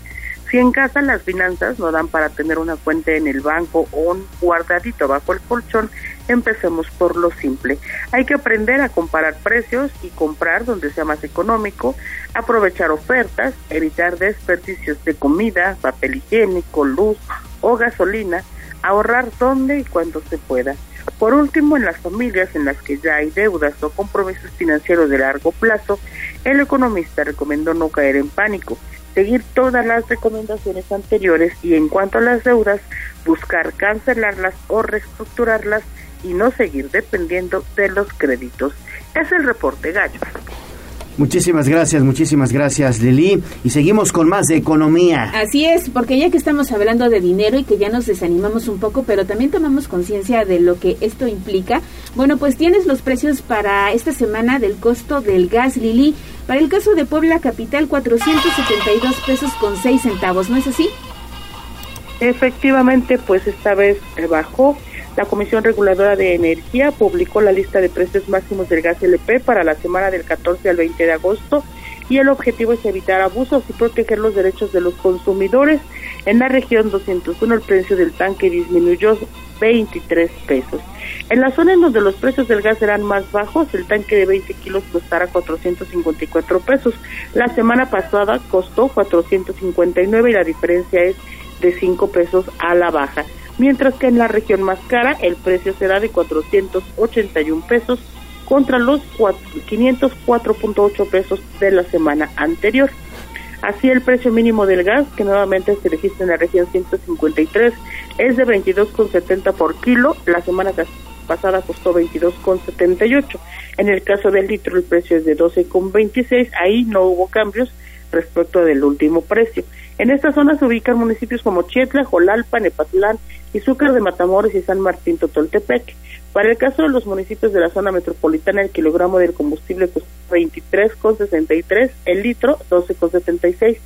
Si 0.49 0.57
en 0.57 0.71
casa 0.71 1.01
las 1.01 1.23
finanzas 1.23 1.79
no 1.79 1.91
dan 1.91 2.07
para 2.07 2.29
tener 2.29 2.59
una 2.59 2.75
cuenta 2.75 3.11
en 3.11 3.27
el 3.27 3.41
banco 3.41 3.87
o 3.91 4.11
un 4.11 4.27
guardadito 4.39 5.07
bajo 5.07 5.33
el 5.33 5.41
colchón, 5.41 5.89
empecemos 6.27 6.87
por 6.91 7.15
lo 7.15 7.31
simple. 7.31 7.77
Hay 8.11 8.25
que 8.25 8.35
aprender 8.35 8.81
a 8.81 8.89
comparar 8.89 9.35
precios 9.43 9.91
y 10.03 10.09
comprar 10.09 10.65
donde 10.65 10.91
sea 10.91 11.05
más 11.05 11.23
económico, 11.23 11.95
aprovechar 12.33 12.91
ofertas, 12.91 13.53
evitar 13.69 14.17
desperdicios 14.17 15.03
de 15.05 15.15
comida, 15.15 15.77
papel 15.81 16.15
higiénico, 16.15 16.85
luz 16.85 17.17
o 17.61 17.77
gasolina, 17.77 18.43
ahorrar 18.81 19.29
donde 19.39 19.79
y 19.79 19.83
cuando 19.83 20.21
se 20.29 20.37
pueda. 20.37 20.75
Por 21.19 21.33
último, 21.33 21.77
en 21.77 21.85
las 21.85 21.97
familias 21.97 22.55
en 22.55 22.65
las 22.65 22.77
que 22.81 22.97
ya 22.97 23.15
hay 23.15 23.29
deudas 23.29 23.81
o 23.81 23.89
compromisos 23.89 24.49
financieros 24.51 25.09
de 25.09 25.19
largo 25.19 25.51
plazo, 25.51 25.99
el 26.43 26.59
economista 26.59 27.23
recomendó 27.23 27.73
no 27.73 27.89
caer 27.89 28.15
en 28.15 28.29
pánico, 28.29 28.77
seguir 29.13 29.43
todas 29.53 29.85
las 29.85 30.07
recomendaciones 30.09 30.91
anteriores 30.91 31.53
y 31.63 31.75
en 31.75 31.87
cuanto 31.89 32.17
a 32.17 32.21
las 32.21 32.43
deudas, 32.43 32.81
buscar 33.25 33.73
cancelarlas 33.73 34.55
o 34.67 34.81
reestructurarlas 34.81 35.83
y 36.25 36.33
no 36.33 36.51
seguir 36.51 36.89
dependiendo 36.89 37.63
de 37.75 37.89
los 37.89 38.07
créditos. 38.13 38.73
Es 39.13 39.31
el 39.31 39.43
reporte 39.43 39.91
Gallo. 39.91 40.19
Muchísimas 41.17 41.69
gracias, 41.69 42.03
muchísimas 42.03 42.51
gracias 42.51 43.01
Lili. 43.01 43.41
Y 43.63 43.69
seguimos 43.69 44.11
con 44.11 44.27
más 44.27 44.47
de 44.47 44.57
economía. 44.57 45.31
Así 45.33 45.65
es, 45.65 45.89
porque 45.89 46.17
ya 46.17 46.29
que 46.29 46.37
estamos 46.37 46.73
hablando 46.73 47.09
de 47.09 47.21
dinero 47.21 47.57
y 47.57 47.63
que 47.63 47.77
ya 47.77 47.87
nos 47.87 48.05
desanimamos 48.05 48.67
un 48.67 48.79
poco, 48.79 49.03
pero 49.03 49.25
también 49.25 49.49
tomamos 49.49 49.87
conciencia 49.87 50.43
de 50.43 50.59
lo 50.59 50.77
que 50.77 50.97
esto 50.99 51.25
implica, 51.27 51.81
bueno, 52.15 52.37
pues 52.37 52.57
tienes 52.57 52.85
los 52.85 53.01
precios 53.01 53.41
para 53.41 53.93
esta 53.93 54.11
semana 54.11 54.59
del 54.59 54.75
costo 54.75 55.21
del 55.21 55.47
gas 55.47 55.77
Lili. 55.77 56.15
Para 56.47 56.59
el 56.59 56.67
caso 56.69 56.93
de 56.95 57.05
Puebla 57.05 57.39
Capital, 57.39 57.87
472 57.87 59.15
pesos 59.25 59.51
con 59.53 59.77
6 59.77 60.01
centavos, 60.01 60.49
¿no 60.49 60.57
es 60.57 60.67
así? 60.67 60.89
Efectivamente, 62.19 63.17
pues 63.17 63.47
esta 63.47 63.73
vez 63.73 63.97
bajó 64.29 64.77
la 65.15 65.25
Comisión 65.25 65.63
Reguladora 65.63 66.15
de 66.15 66.35
Energía 66.35 66.91
publicó 66.91 67.39
la 67.39 67.53
lista 67.53 67.79
de 67.79 67.89
precios 67.89 68.27
máximos 68.27 68.67
del 68.67 68.81
gas 68.81 69.01
LP 69.01 69.39
para 69.39 69.63
la 69.63 69.75
semana 69.75 70.11
del 70.11 70.25
14 70.25 70.69
al 70.69 70.75
20 70.75 71.05
de 71.05 71.11
agosto 71.13 71.63
y 72.09 72.17
el 72.17 72.27
objetivo 72.27 72.73
es 72.73 72.85
evitar 72.85 73.21
abusos 73.21 73.63
y 73.69 73.73
proteger 73.73 74.19
los 74.19 74.35
derechos 74.35 74.73
de 74.73 74.81
los 74.81 74.93
consumidores. 74.95 75.79
En 76.25 76.39
la 76.39 76.49
región 76.49 76.91
201 76.91 77.53
el 77.53 77.61
precio 77.61 77.95
del 77.95 78.11
tanque 78.11 78.49
disminuyó 78.49 79.17
23 79.59 80.29
pesos. 80.45 80.81
En 81.29 81.39
la 81.39 81.49
zona 81.51 81.73
en 81.73 81.81
donde 81.81 82.01
los 82.01 82.15
precios 82.15 82.47
del 82.49 82.61
gas 82.61 82.77
serán 82.77 83.01
más 83.01 83.31
bajos, 83.31 83.73
el 83.73 83.87
tanque 83.87 84.17
de 84.17 84.25
20 84.25 84.53
kilos 84.55 84.83
costará 84.91 85.27
454 85.27 86.59
pesos. 86.59 86.93
La 87.33 87.47
semana 87.47 87.89
pasada 87.89 88.39
costó 88.51 88.89
459 88.89 90.29
y 90.29 90.33
la 90.33 90.43
diferencia 90.43 91.03
es 91.03 91.15
de 91.61 91.73
5 91.79 92.11
pesos 92.11 92.45
a 92.59 92.75
la 92.75 92.91
baja 92.91 93.23
mientras 93.57 93.93
que 93.95 94.07
en 94.07 94.17
la 94.17 94.27
región 94.27 94.63
más 94.63 94.79
cara 94.87 95.17
el 95.21 95.35
precio 95.35 95.73
será 95.73 95.99
de 95.99 96.09
481 96.09 97.65
pesos 97.67 97.99
contra 98.45 98.79
los 98.79 99.01
504.8 99.17 101.09
pesos 101.09 101.39
de 101.59 101.71
la 101.71 101.83
semana 101.83 102.29
anterior. 102.35 102.89
Así 103.61 103.89
el 103.89 104.01
precio 104.01 104.31
mínimo 104.31 104.65
del 104.65 104.83
gas, 104.83 105.07
que 105.17 105.23
nuevamente 105.23 105.75
se 105.81 105.89
registra 105.89 106.23
en 106.23 106.29
la 106.29 106.37
región 106.37 106.67
153, 106.71 107.73
es 108.19 108.37
de 108.37 108.45
22,70 108.45 109.53
por 109.53 109.75
kilo. 109.81 110.15
La 110.27 110.41
semana 110.41 110.71
pasada 111.25 111.61
costó 111.61 111.93
22,78. 111.93 113.39
En 113.77 113.89
el 113.89 114.03
caso 114.03 114.29
del 114.29 114.47
litro 114.47 114.77
el 114.77 114.83
precio 114.83 115.17
es 115.17 115.25
de 115.25 115.35
12,26. 115.35 116.51
Ahí 116.61 116.83
no 116.83 117.03
hubo 117.03 117.27
cambios 117.27 117.71
respecto 118.11 118.63
del 118.63 118.83
último 118.83 119.21
precio. 119.21 119.63
En 119.97 120.11
esta 120.11 120.31
zona 120.31 120.57
se 120.59 120.65
ubican 120.65 120.97
municipios 120.97 121.41
como 121.41 121.63
Chietla, 121.63 122.03
Jolalpa, 122.03 122.59
Nepatlán, 122.59 123.17
Izúcar 123.55 123.93
de 123.93 124.01
Matamoros 124.01 124.53
y 124.53 124.61
San 124.61 124.81
Martín 124.81 125.17
Totoltepec. 125.17 125.95
Para 126.33 126.51
el 126.51 126.57
caso 126.57 126.81
de 126.81 126.89
los 126.89 127.05
municipios 127.05 127.53
de 127.53 127.61
la 127.61 127.69
zona 127.69 127.89
metropolitana, 127.89 128.61
el 128.61 128.69
kilogramo 128.69 129.17
del 129.17 129.33
combustible 129.33 129.87
cuesta 129.87 130.11
23,63, 130.29 131.91
el 132.03 132.21
litro 132.21 132.59
12,76. 132.69 133.77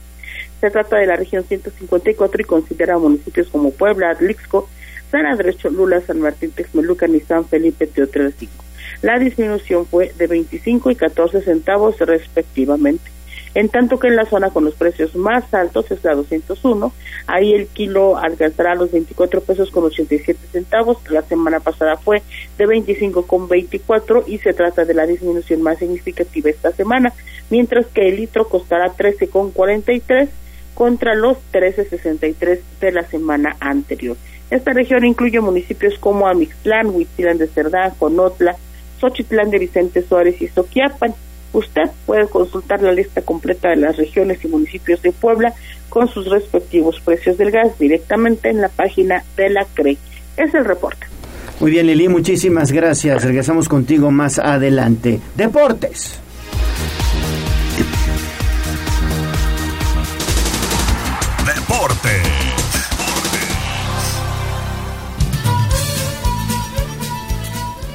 Se 0.59 0.71
trata 0.71 0.97
de 0.97 1.05
la 1.05 1.17
región 1.17 1.43
154 1.43 2.41
y 2.41 2.45
considera 2.45 2.97
municipios 2.97 3.47
como 3.49 3.69
Puebla, 3.69 4.09
Atlixco, 4.09 4.67
San 5.11 5.27
Andrés 5.27 5.57
Cholula, 5.57 6.01
San 6.01 6.19
Martín 6.19 6.49
Texmelucan 6.49 7.13
y 7.13 7.19
San 7.19 7.45
Felipe 7.45 7.85
Teotelcinco. 7.85 8.63
La 9.03 9.19
disminución 9.19 9.85
fue 9.85 10.11
de 10.17 10.25
25 10.25 10.89
y 10.89 10.95
14 10.95 11.41
centavos 11.41 11.99
respectivamente 11.99 13.18
en 13.55 13.69
tanto 13.69 13.99
que 13.99 14.07
en 14.07 14.15
la 14.15 14.25
zona 14.25 14.49
con 14.49 14.65
los 14.65 14.75
precios 14.75 15.15
más 15.15 15.53
altos 15.53 15.89
es 15.91 16.03
la 16.03 16.15
201, 16.15 16.93
ahí 17.27 17.53
el 17.53 17.67
kilo 17.67 18.17
alcanzará 18.17 18.75
los 18.75 18.91
24 18.91 19.41
pesos 19.41 19.71
con 19.71 19.85
87 19.85 20.39
centavos, 20.51 20.97
la 21.09 21.21
semana 21.23 21.59
pasada 21.59 21.97
fue 21.97 22.21
de 22.57 22.65
25 22.65 23.25
con 23.25 23.47
24 23.47 24.25
y 24.27 24.37
se 24.39 24.53
trata 24.53 24.85
de 24.85 24.93
la 24.93 25.05
disminución 25.05 25.61
más 25.61 25.79
significativa 25.79 26.49
esta 26.49 26.71
semana, 26.71 27.13
mientras 27.49 27.87
que 27.87 28.09
el 28.09 28.17
litro 28.17 28.47
costará 28.47 28.93
13 28.93 29.29
con 29.29 29.51
43 29.51 30.29
contra 30.73 31.13
los 31.15 31.37
13.63 31.51 32.59
de 32.79 32.91
la 32.91 33.03
semana 33.03 33.55
anterior. 33.59 34.15
Esta 34.49 34.73
región 34.73 35.05
incluye 35.05 35.39
municipios 35.41 35.99
como 35.99 36.27
Amixtlán, 36.27 36.87
Huitzilán 36.87 37.37
de 37.37 37.47
Cerdán, 37.47 37.93
Conotla, 37.99 38.55
Xochitlán 38.99 39.51
de 39.51 39.59
Vicente 39.59 40.01
Suárez 40.01 40.41
y 40.41 40.47
Soquiapan. 40.47 41.13
Usted 41.53 41.89
puede 42.05 42.27
consultar 42.27 42.81
la 42.81 42.91
lista 42.91 43.21
completa 43.21 43.69
de 43.69 43.77
las 43.77 43.97
regiones 43.97 44.43
y 44.43 44.47
municipios 44.47 45.01
de 45.01 45.11
Puebla 45.11 45.53
con 45.89 46.07
sus 46.07 46.27
respectivos 46.27 46.99
precios 46.99 47.37
del 47.37 47.51
gas 47.51 47.77
directamente 47.79 48.49
en 48.49 48.61
la 48.61 48.69
página 48.69 49.23
de 49.35 49.49
la 49.49 49.65
CRE. 49.73 49.97
Es 50.37 50.53
el 50.53 50.65
reporte. 50.65 51.07
Muy 51.59 51.71
bien, 51.71 51.87
Lili, 51.87 52.07
muchísimas 52.07 52.71
gracias. 52.71 53.23
Regresamos 53.23 53.67
contigo 53.67 54.11
más 54.11 54.39
adelante. 54.39 55.19
Deportes. 55.35 56.19
Deportes. 61.45 62.38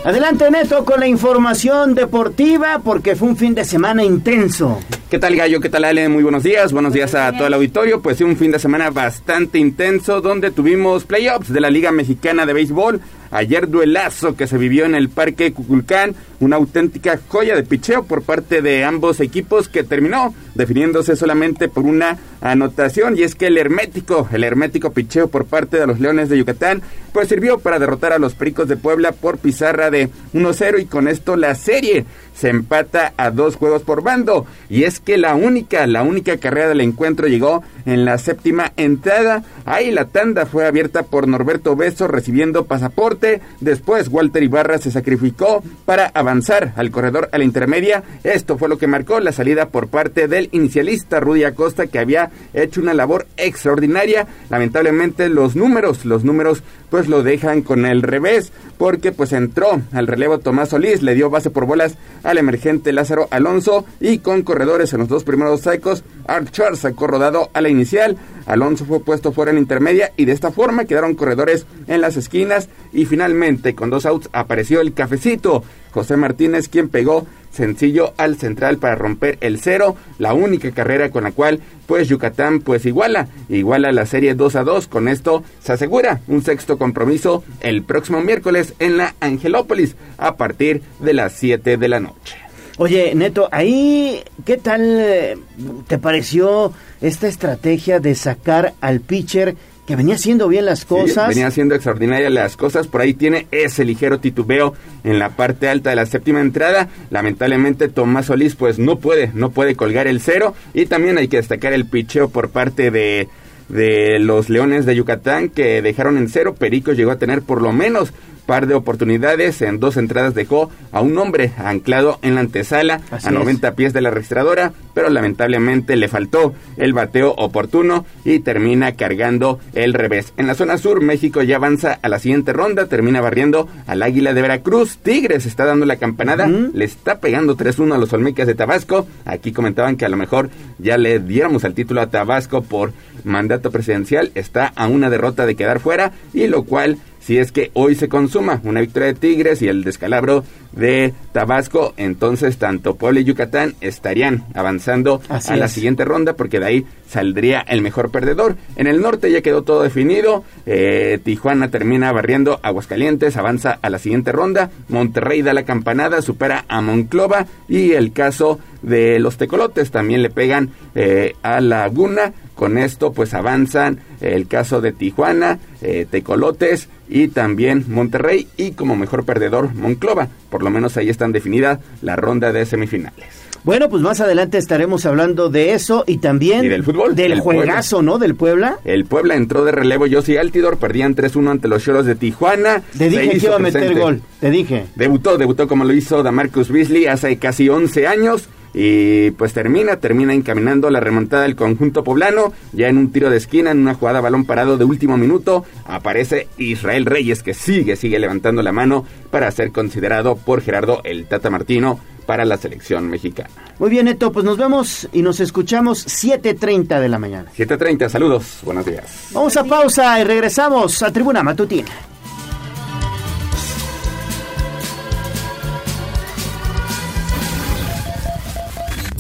Adelante 0.05 0.51
Neto 0.51 0.85
con 0.85 1.01
la 1.01 1.07
información 1.07 1.95
deportiva 1.95 2.83
porque 2.85 3.17
fue 3.17 3.27
un 3.27 3.39
fin 3.39 3.55
de 3.55 3.65
semana 3.65 4.05
intenso. 4.05 4.79
¿Qué 5.15 5.21
tal 5.21 5.37
Gallo? 5.37 5.61
¿Qué 5.61 5.69
tal 5.69 5.85
Ale? 5.85 6.09
Muy 6.09 6.25
buenos 6.25 6.43
días. 6.43 6.73
Buenos 6.73 6.93
días 6.93 7.15
a 7.15 7.31
todo 7.31 7.47
el 7.47 7.55
auditorio. 7.55 8.03
Pues 8.03 8.17
sí, 8.17 8.25
un 8.25 8.37
fin 8.37 8.51
de 8.51 8.59
semana 8.59 8.91
bastante 8.91 9.61
intenso 9.61 10.21
donde 10.21 10.51
tuvimos 10.51 11.05
playoffs 11.05 11.53
de 11.53 11.61
la 11.61 11.71
Liga 11.71 11.93
Mexicana 11.93 12.45
de 12.47 12.53
Béisbol. 12.53 13.01
Ayer 13.31 13.69
duelazo 13.69 14.37
que 14.37 14.47
se 14.49 14.59
vivió 14.59 14.85
en 14.85 14.95
el 14.95 15.09
Parque 15.09 15.53
Cuculcán, 15.53 16.15
una 16.41 16.57
auténtica 16.57 17.19
joya 17.29 17.57
de 17.57 17.63
picheo 17.63 18.05
por 18.05 18.23
parte 18.23 18.63
de 18.63 18.85
ambos 18.85 19.21
equipos 19.21 19.69
que 19.69 19.83
terminó 19.83 20.35
definiéndose 20.55 21.17
solamente 21.17 21.69
por 21.69 21.85
una 21.85 22.17
anotación 22.41 23.19
y 23.19 23.23
es 23.23 23.35
que 23.35 23.49
el 23.49 23.59
hermético, 23.59 24.29
el 24.33 24.45
hermético 24.45 24.93
picheo 24.93 25.29
por 25.29 25.47
parte 25.47 25.79
de 25.79 25.87
los 25.87 25.99
Leones 25.99 26.29
de 26.29 26.39
Yucatán, 26.39 26.83
pues 27.13 27.29
sirvió 27.29 27.59
para 27.59 27.79
derrotar 27.79 28.13
a 28.13 28.19
los 28.19 28.35
Pericos 28.35 28.69
de 28.69 28.77
Puebla 28.77 29.13
por 29.13 29.39
pizarra 29.39 29.91
de 29.91 30.11
1-0 30.33 30.83
y 30.83 30.85
con 30.85 31.09
esto 31.09 31.37
la 31.37 31.55
serie 31.55 32.05
se 32.35 32.49
empata 32.49 33.13
a 33.17 33.31
dos 33.31 33.57
juegos 33.57 33.83
por 33.83 34.03
bando. 34.03 34.47
Y 34.69 34.85
es 34.85 35.01
que 35.01 35.17
la 35.17 35.35
única, 35.35 35.87
la 35.87 36.03
única 36.03 36.37
carrera 36.37 36.69
del 36.69 36.81
encuentro 36.81 37.29
llegó 37.29 37.63
en 37.87 38.05
la 38.05 38.19
séptima 38.19 38.73
entrada. 38.77 39.43
Ahí 39.65 39.91
la 39.91 40.07
tanda 40.07 40.47
fue 40.47 40.67
abierta 40.67 41.05
por 41.05 41.29
Norberto 41.29 41.77
Beso 41.77 42.09
recibiendo 42.09 42.67
pasaporte. 42.67 43.41
Después 43.61 44.09
Walter 44.09 44.43
Ibarra 44.43 44.79
se 44.79 44.91
sacrificó 44.91 45.63
para 45.85 46.07
avanzar 46.15 46.73
al 46.77 46.91
corredor 46.91 47.29
a 47.33 47.39
la 47.39 47.45
intermedia. 47.45 48.03
Esto 48.25 48.59
fue 48.59 48.69
lo 48.69 48.79
que 48.79 48.87
marcó 48.87 49.21
la 49.21 49.33
salida 49.33 49.69
por 49.69 49.89
parte 49.89 50.29
del 50.29 50.49
inicialista 50.53 51.21
Rudy 51.21 51.45
Acosta 51.45 51.87
que 51.87 51.99
había 51.99 52.31
hecho 52.53 52.81
una 52.81 52.95
labor 52.95 53.27
extraordinaria. 53.37 54.27
Lamentablemente 54.51 55.29
los 55.29 55.57
números, 55.57 56.05
los 56.05 56.25
números 56.25 56.63
pues 56.91 57.09
lo 57.09 57.23
dejan 57.23 57.63
con 57.63 57.87
el 57.87 58.03
revés 58.03 58.53
porque 58.79 59.13
pues 59.13 59.33
entró 59.33 59.81
al 59.93 60.07
relevo 60.07 60.39
Tomás 60.39 60.71
Solís, 60.71 61.03
le 61.03 61.15
dio 61.15 61.31
base 61.31 61.51
por 61.51 61.67
bolas 61.67 61.97
al 62.25 62.39
emergente 62.39 62.93
Lázaro 62.93 63.29
Alonso 63.31 63.85
y 64.01 64.19
con 64.19 64.43
corredores 64.43 64.93
en 64.93 65.01
los 65.01 65.09
dos 65.09 65.25
primeros 65.25 65.61
sacos, 65.61 66.03
Archer 66.27 66.77
sacó 66.77 67.07
rodado 67.07 67.51
a 67.53 67.61
la 67.61 67.69
inicial, 67.69 68.17
Alonso 68.47 68.85
fue 68.85 69.01
puesto 69.01 69.33
fuera 69.33 69.51
en 69.51 69.59
intermedia 69.59 70.13
y 70.17 70.25
de 70.25 70.33
esta 70.33 70.51
forma 70.51 70.85
quedaron 70.85 71.15
corredores 71.15 71.67
en 71.87 72.01
las 72.01 72.17
esquinas 72.17 72.69
y 72.93 73.07
finalmente 73.07 73.75
con 73.75 73.91
dos 73.91 74.07
outs 74.07 74.29
apareció 74.33 74.81
el 74.81 74.95
cafecito, 74.95 75.63
José 75.91 76.17
Martínez 76.17 76.69
quien 76.69 76.89
pegó 76.89 77.27
sencillo 77.51 78.15
al 78.17 78.37
central 78.37 78.79
para 78.79 78.97
romper 78.97 79.39
el 79.41 79.61
cero, 79.61 79.97
la 80.19 80.35
única 80.35 80.71
carrera 80.73 81.11
con 81.11 81.25
la 81.25 81.33
cual 81.33 81.61
pues 81.87 82.09
Yucatán 82.09 82.61
pues 82.61 82.85
iguala, 82.85 83.29
iguala 83.49 83.93
la 83.93 84.07
serie 84.07 84.35
2 84.35 84.57
a 84.57 84.65
2, 84.65 84.89
con 84.89 85.09
esto 85.09 85.45
se 85.61 85.73
asegura 85.73 86.21
un 86.27 86.43
sexto 86.43 86.79
compromiso 86.79 87.45
el 87.61 87.83
próximo 87.83 88.21
miércoles 88.21 88.75
en 88.79 88.97
la 88.97 89.15
Angelópolis 89.21 89.97
a 90.19 90.37
partir 90.37 90.83
de 91.01 91.15
las 91.15 91.33
7 91.35 91.77
de 91.77 91.89
la 91.89 92.01
noche. 92.01 92.44
Oye, 92.77 93.15
Neto, 93.15 93.49
ahí, 93.53 94.23
¿qué 94.45 94.57
tal 94.57 94.83
eh, 94.83 95.39
te 95.87 95.99
pareció 95.99 96.73
esta 97.01 97.29
estrategia 97.29 98.01
de 98.01 98.15
sacar 98.15 98.75
al 98.81 99.01
pitcher 99.01 99.55
que 99.87 99.97
venía 99.97 100.15
haciendo 100.15 100.49
bien 100.49 100.65
las 100.65 100.87
cosas. 100.87 101.29
venía 101.29 101.47
haciendo 101.47 101.75
extraordinarias 101.75 102.33
las 102.33 102.57
cosas. 102.57 102.87
Por 102.87 103.03
ahí 103.03 103.13
tiene 103.13 103.47
ese 103.51 103.85
ligero 103.85 104.19
titubeo 104.19 104.73
en 105.05 105.19
la 105.19 105.37
parte 105.37 105.69
alta 105.69 105.91
de 105.91 105.97
la 105.97 106.07
séptima 106.07 106.41
entrada. 106.41 106.89
Lamentablemente 107.11 107.89
Tomás 107.89 108.27
Solís 108.27 108.55
pues 108.55 108.79
no 108.79 108.99
puede, 108.99 109.31
no 109.35 109.51
puede 109.51 109.77
colgar 109.77 110.07
el 110.07 110.21
cero. 110.21 110.55
Y 110.73 110.87
también 110.87 111.19
hay 111.19 111.29
que 111.29 111.37
destacar 111.37 111.75
el 111.75 111.85
picheo 111.85 112.31
por 112.31 112.51
parte 112.51 112.91
de 112.91 113.29
de 113.69 114.19
los 114.19 114.51
Leones 114.51 114.85
de 114.85 114.95
Yucatán 114.95 115.49
que 115.49 115.83
dejaron 115.83 116.17
en 116.17 116.29
cero. 116.29 116.55
Perico 116.55 116.93
llegó 116.93 117.11
a 117.11 117.19
tener 117.19 117.43
por 117.43 117.63
lo 117.63 117.73
menos 117.73 118.13
par 118.47 118.67
de 118.67 118.75
oportunidades. 118.75 119.61
En 119.63 119.81
dos 119.81 119.97
entradas 119.97 120.35
dejó 120.35 120.71
a 120.93 121.01
un 121.01 121.17
hombre 121.19 121.53
anclado 121.57 122.19
en 122.23 122.35
la 122.35 122.41
antesala 122.43 123.01
a 123.11 123.31
90 123.31 123.75
pies 123.75 123.93
de 123.93 124.01
la 124.01 124.11
registradora, 124.11 124.73
pero 124.95 125.11
lamentablemente 125.11 125.97
le 125.97 126.09
faltó 126.09 126.55
el 126.77 126.93
bateo 126.93 127.35
oportuno 127.37 128.07
y 128.25 128.41
termina 128.41 128.93
cargando 128.93 129.59
el 129.75 129.95
revés. 129.95 130.33
En 130.37 130.47
la 130.47 130.55
zona 130.55 130.79
sur, 130.79 131.01
México 131.01 131.43
ya 131.43 131.57
avanza 131.57 131.99
a 132.03 132.09
la 132.09 132.19
siguiente 132.19 132.53
ronda, 132.53 132.87
termina 132.87 133.21
barriendo 133.21 133.69
al 133.87 134.03
Águila 134.03 134.35
de 134.35 134.43
Veracruz. 134.43 134.99
Tigres 134.99 135.47
está 135.47 135.65
dando 135.65 135.87
la 135.87 135.97
campanada, 135.97 136.47
le 136.47 136.85
está 136.85 137.19
pegando 137.19 137.57
3-1 137.57 137.95
a 137.95 137.99
los 137.99 138.13
Olmecas 138.13 138.47
de 138.47 138.55
Tabasco. 138.55 139.07
Aquí 139.25 139.53
comentaban 139.53 139.97
que 139.97 140.05
a 140.05 140.09
lo 140.09 140.17
mejor 140.17 140.51
ya 140.79 140.97
le 140.97 141.19
diéramos 141.19 141.65
el 141.65 141.75
título 141.75 142.01
a 142.01 142.11
Tabasco 142.11 142.63
por 142.63 142.93
mandato 143.25 143.71
presidencial. 143.71 144.31
Está 144.35 144.73
a 144.77 144.87
una 144.87 145.11
derrota 145.11 145.47
de 145.47 145.57
quedar 145.57 145.81
fuera 145.81 146.13
y 146.33 146.47
lo 146.47 146.65
cual 146.65 146.99
si 147.25 147.39
es 147.39 147.53
que 147.53 147.71
hoy 147.73 147.95
se 147.95 148.09
consuma 148.09 148.61
una 148.65 148.81
victoria 148.81 149.09
de 149.09 149.15
Tigres 149.15 149.63
y 149.63 149.69
el 149.69 149.83
descalabro 149.83 150.45
de 150.73 151.15
Tabasco, 151.33 151.95
entonces 151.97 152.59
tanto 152.59 152.97
Puebla 152.97 153.21
y 153.21 153.25
Yucatán 153.25 153.75
estarían 153.81 154.45
avanzando 154.55 155.23
a 155.29 155.57
la 155.57 155.69
siguiente 155.69 156.05
ronda 156.05 156.35
porque 156.35 156.61
de 156.61 156.67
ahí 156.67 156.87
saldría 157.09 157.61
el 157.61 157.81
mejor 157.81 158.11
perdedor. 158.11 158.57
En 158.77 158.87
el 158.87 159.01
norte 159.01 159.31
ya 159.31 159.41
quedó 159.41 159.63
todo 159.63 159.83
definido, 159.83 160.45
eh, 160.67 161.19
Tijuana 161.23 161.71
termina 161.71 162.13
barriendo 162.13 162.61
Aguascalientes, 162.63 163.37
avanza 163.37 163.79
a 163.81 163.89
la 163.89 163.99
siguiente 163.99 164.33
ronda, 164.33 164.71
Monterrey 164.89 165.41
da 165.41 165.55
la 165.55 165.65
campanada, 165.65 166.21
supera 166.21 166.65
a 166.69 166.83
Monclova. 166.83 167.47
Y 167.69 167.93
el 167.93 168.13
caso 168.13 168.59
de 168.85 169.19
los 169.19 169.37
tecolotes 169.37 169.91
también 169.91 170.23
le 170.23 170.31
pegan 170.31 170.71
eh, 170.95 171.35
a 171.43 171.61
Laguna, 171.61 172.33
con 172.55 172.79
esto 172.79 173.13
pues 173.13 173.35
avanzan 173.35 173.99
el 174.21 174.47
caso 174.47 174.81
de 174.81 174.93
Tijuana, 174.93 175.59
eh, 175.83 176.07
Tecolotes 176.09 176.89
y 177.09 177.29
también 177.29 177.85
Monterrey 177.89 178.47
y 178.57 178.73
como 178.73 178.97
mejor 178.97 179.25
perdedor 179.25 179.75
Monclova. 179.75 180.29
Por 180.51 180.63
lo 180.63 180.71
menos 180.71 180.97
ahí 180.97 181.09
están 181.09 181.33
definidas 181.33 181.81
la 182.03 182.17
ronda 182.17 182.53
de 182.53 182.65
semifinales. 182.65 183.45
Bueno, 183.65 183.89
pues 183.89 184.03
más 184.03 184.21
adelante 184.21 184.59
estaremos 184.59 185.07
hablando 185.07 185.49
de 185.49 185.73
eso 185.73 186.05
y 186.07 186.19
también 186.19 186.69
del 186.69 186.85
fútbol. 186.85 187.17
Del 187.17 187.41
juegazo, 187.41 188.03
¿no? 188.03 188.19
Del 188.19 188.35
Puebla. 188.35 188.79
El 188.85 189.07
Puebla 189.07 189.37
entró 189.37 189.65
de 189.65 189.73
relevo 189.73 190.07
Yossi 190.07 190.37
Altidor, 190.37 190.77
perdían 190.77 191.17
3-1 191.17 191.51
ante 191.51 191.69
los 191.69 191.83
Cholos 191.83 192.05
de 192.05 192.15
Tijuana. 192.15 192.83
Te 192.97 193.09
dije 193.09 193.31
que 193.31 193.47
iba 193.47 193.57
a 193.57 193.59
meter 193.59 193.99
gol, 193.99 194.21
te 194.39 194.51
dije. 194.51 194.85
Debutó, 194.97 195.39
debutó 195.39 195.67
como 195.67 195.85
lo 195.85 195.95
hizo 195.95 196.23
Damarcus 196.23 196.71
Beasley 196.71 197.07
hace 197.07 197.39
casi 197.39 197.71
11 197.71 198.07
años 198.07 198.51
y 198.75 199.31
pues 199.33 199.53
termina, 199.53 199.97
termina 199.97 200.35
encaminando 200.35 200.91
la 200.91 201.01
remontada 201.01 201.45
del 201.45 201.57
conjunto 201.57 202.03
poblano, 202.03 202.53
ya 202.73 202.89
en 202.89 202.99
un 202.99 203.13
tiro 203.13 203.31
de 203.31 203.37
esquina, 203.37 203.71
en 203.71 203.79
una 203.79 203.95
jugada 203.95 204.21
balón 204.21 204.45
parado 204.45 204.77
de 204.77 204.85
último 204.85 205.17
minuto, 205.17 205.65
aparece 205.87 206.49
Israel 206.59 207.07
Reyes 207.07 207.43
que 207.43 207.55
sigue, 207.55 207.97
sigue 207.97 208.19
levantando 208.19 208.63
la 208.63 208.73
mano 208.73 209.07
para 209.31 209.51
ser 209.53 209.71
considerado 209.71 210.37
por 210.37 210.61
Gerardo 210.61 211.01
el 211.05 211.27
Tata 211.27 211.51
Martino 211.51 212.01
para 212.27 212.45
la 212.45 212.57
selección 212.57 213.09
mexicana. 213.09 213.51
Muy 213.79 213.91
bien, 213.91 214.07
Neto, 214.07 214.33
pues 214.33 214.45
nos 214.45 214.57
vemos 214.57 215.09
y 215.13 215.23
nos 215.23 215.41
escuchamos 215.41 216.07
7.30 216.07 217.01
de 217.01 217.09
la 217.09 217.19
mañana. 217.19 217.51
7.30, 217.57 218.09
saludos, 218.09 218.61
buenos 218.63 218.87
días. 218.87 219.29
Vamos 219.33 219.57
a 219.57 219.65
pausa 219.65 220.19
y 220.21 220.25
regresamos 220.25 221.03
a 221.03 221.13
Tribuna 221.13 221.43
Matutina. 221.43 222.14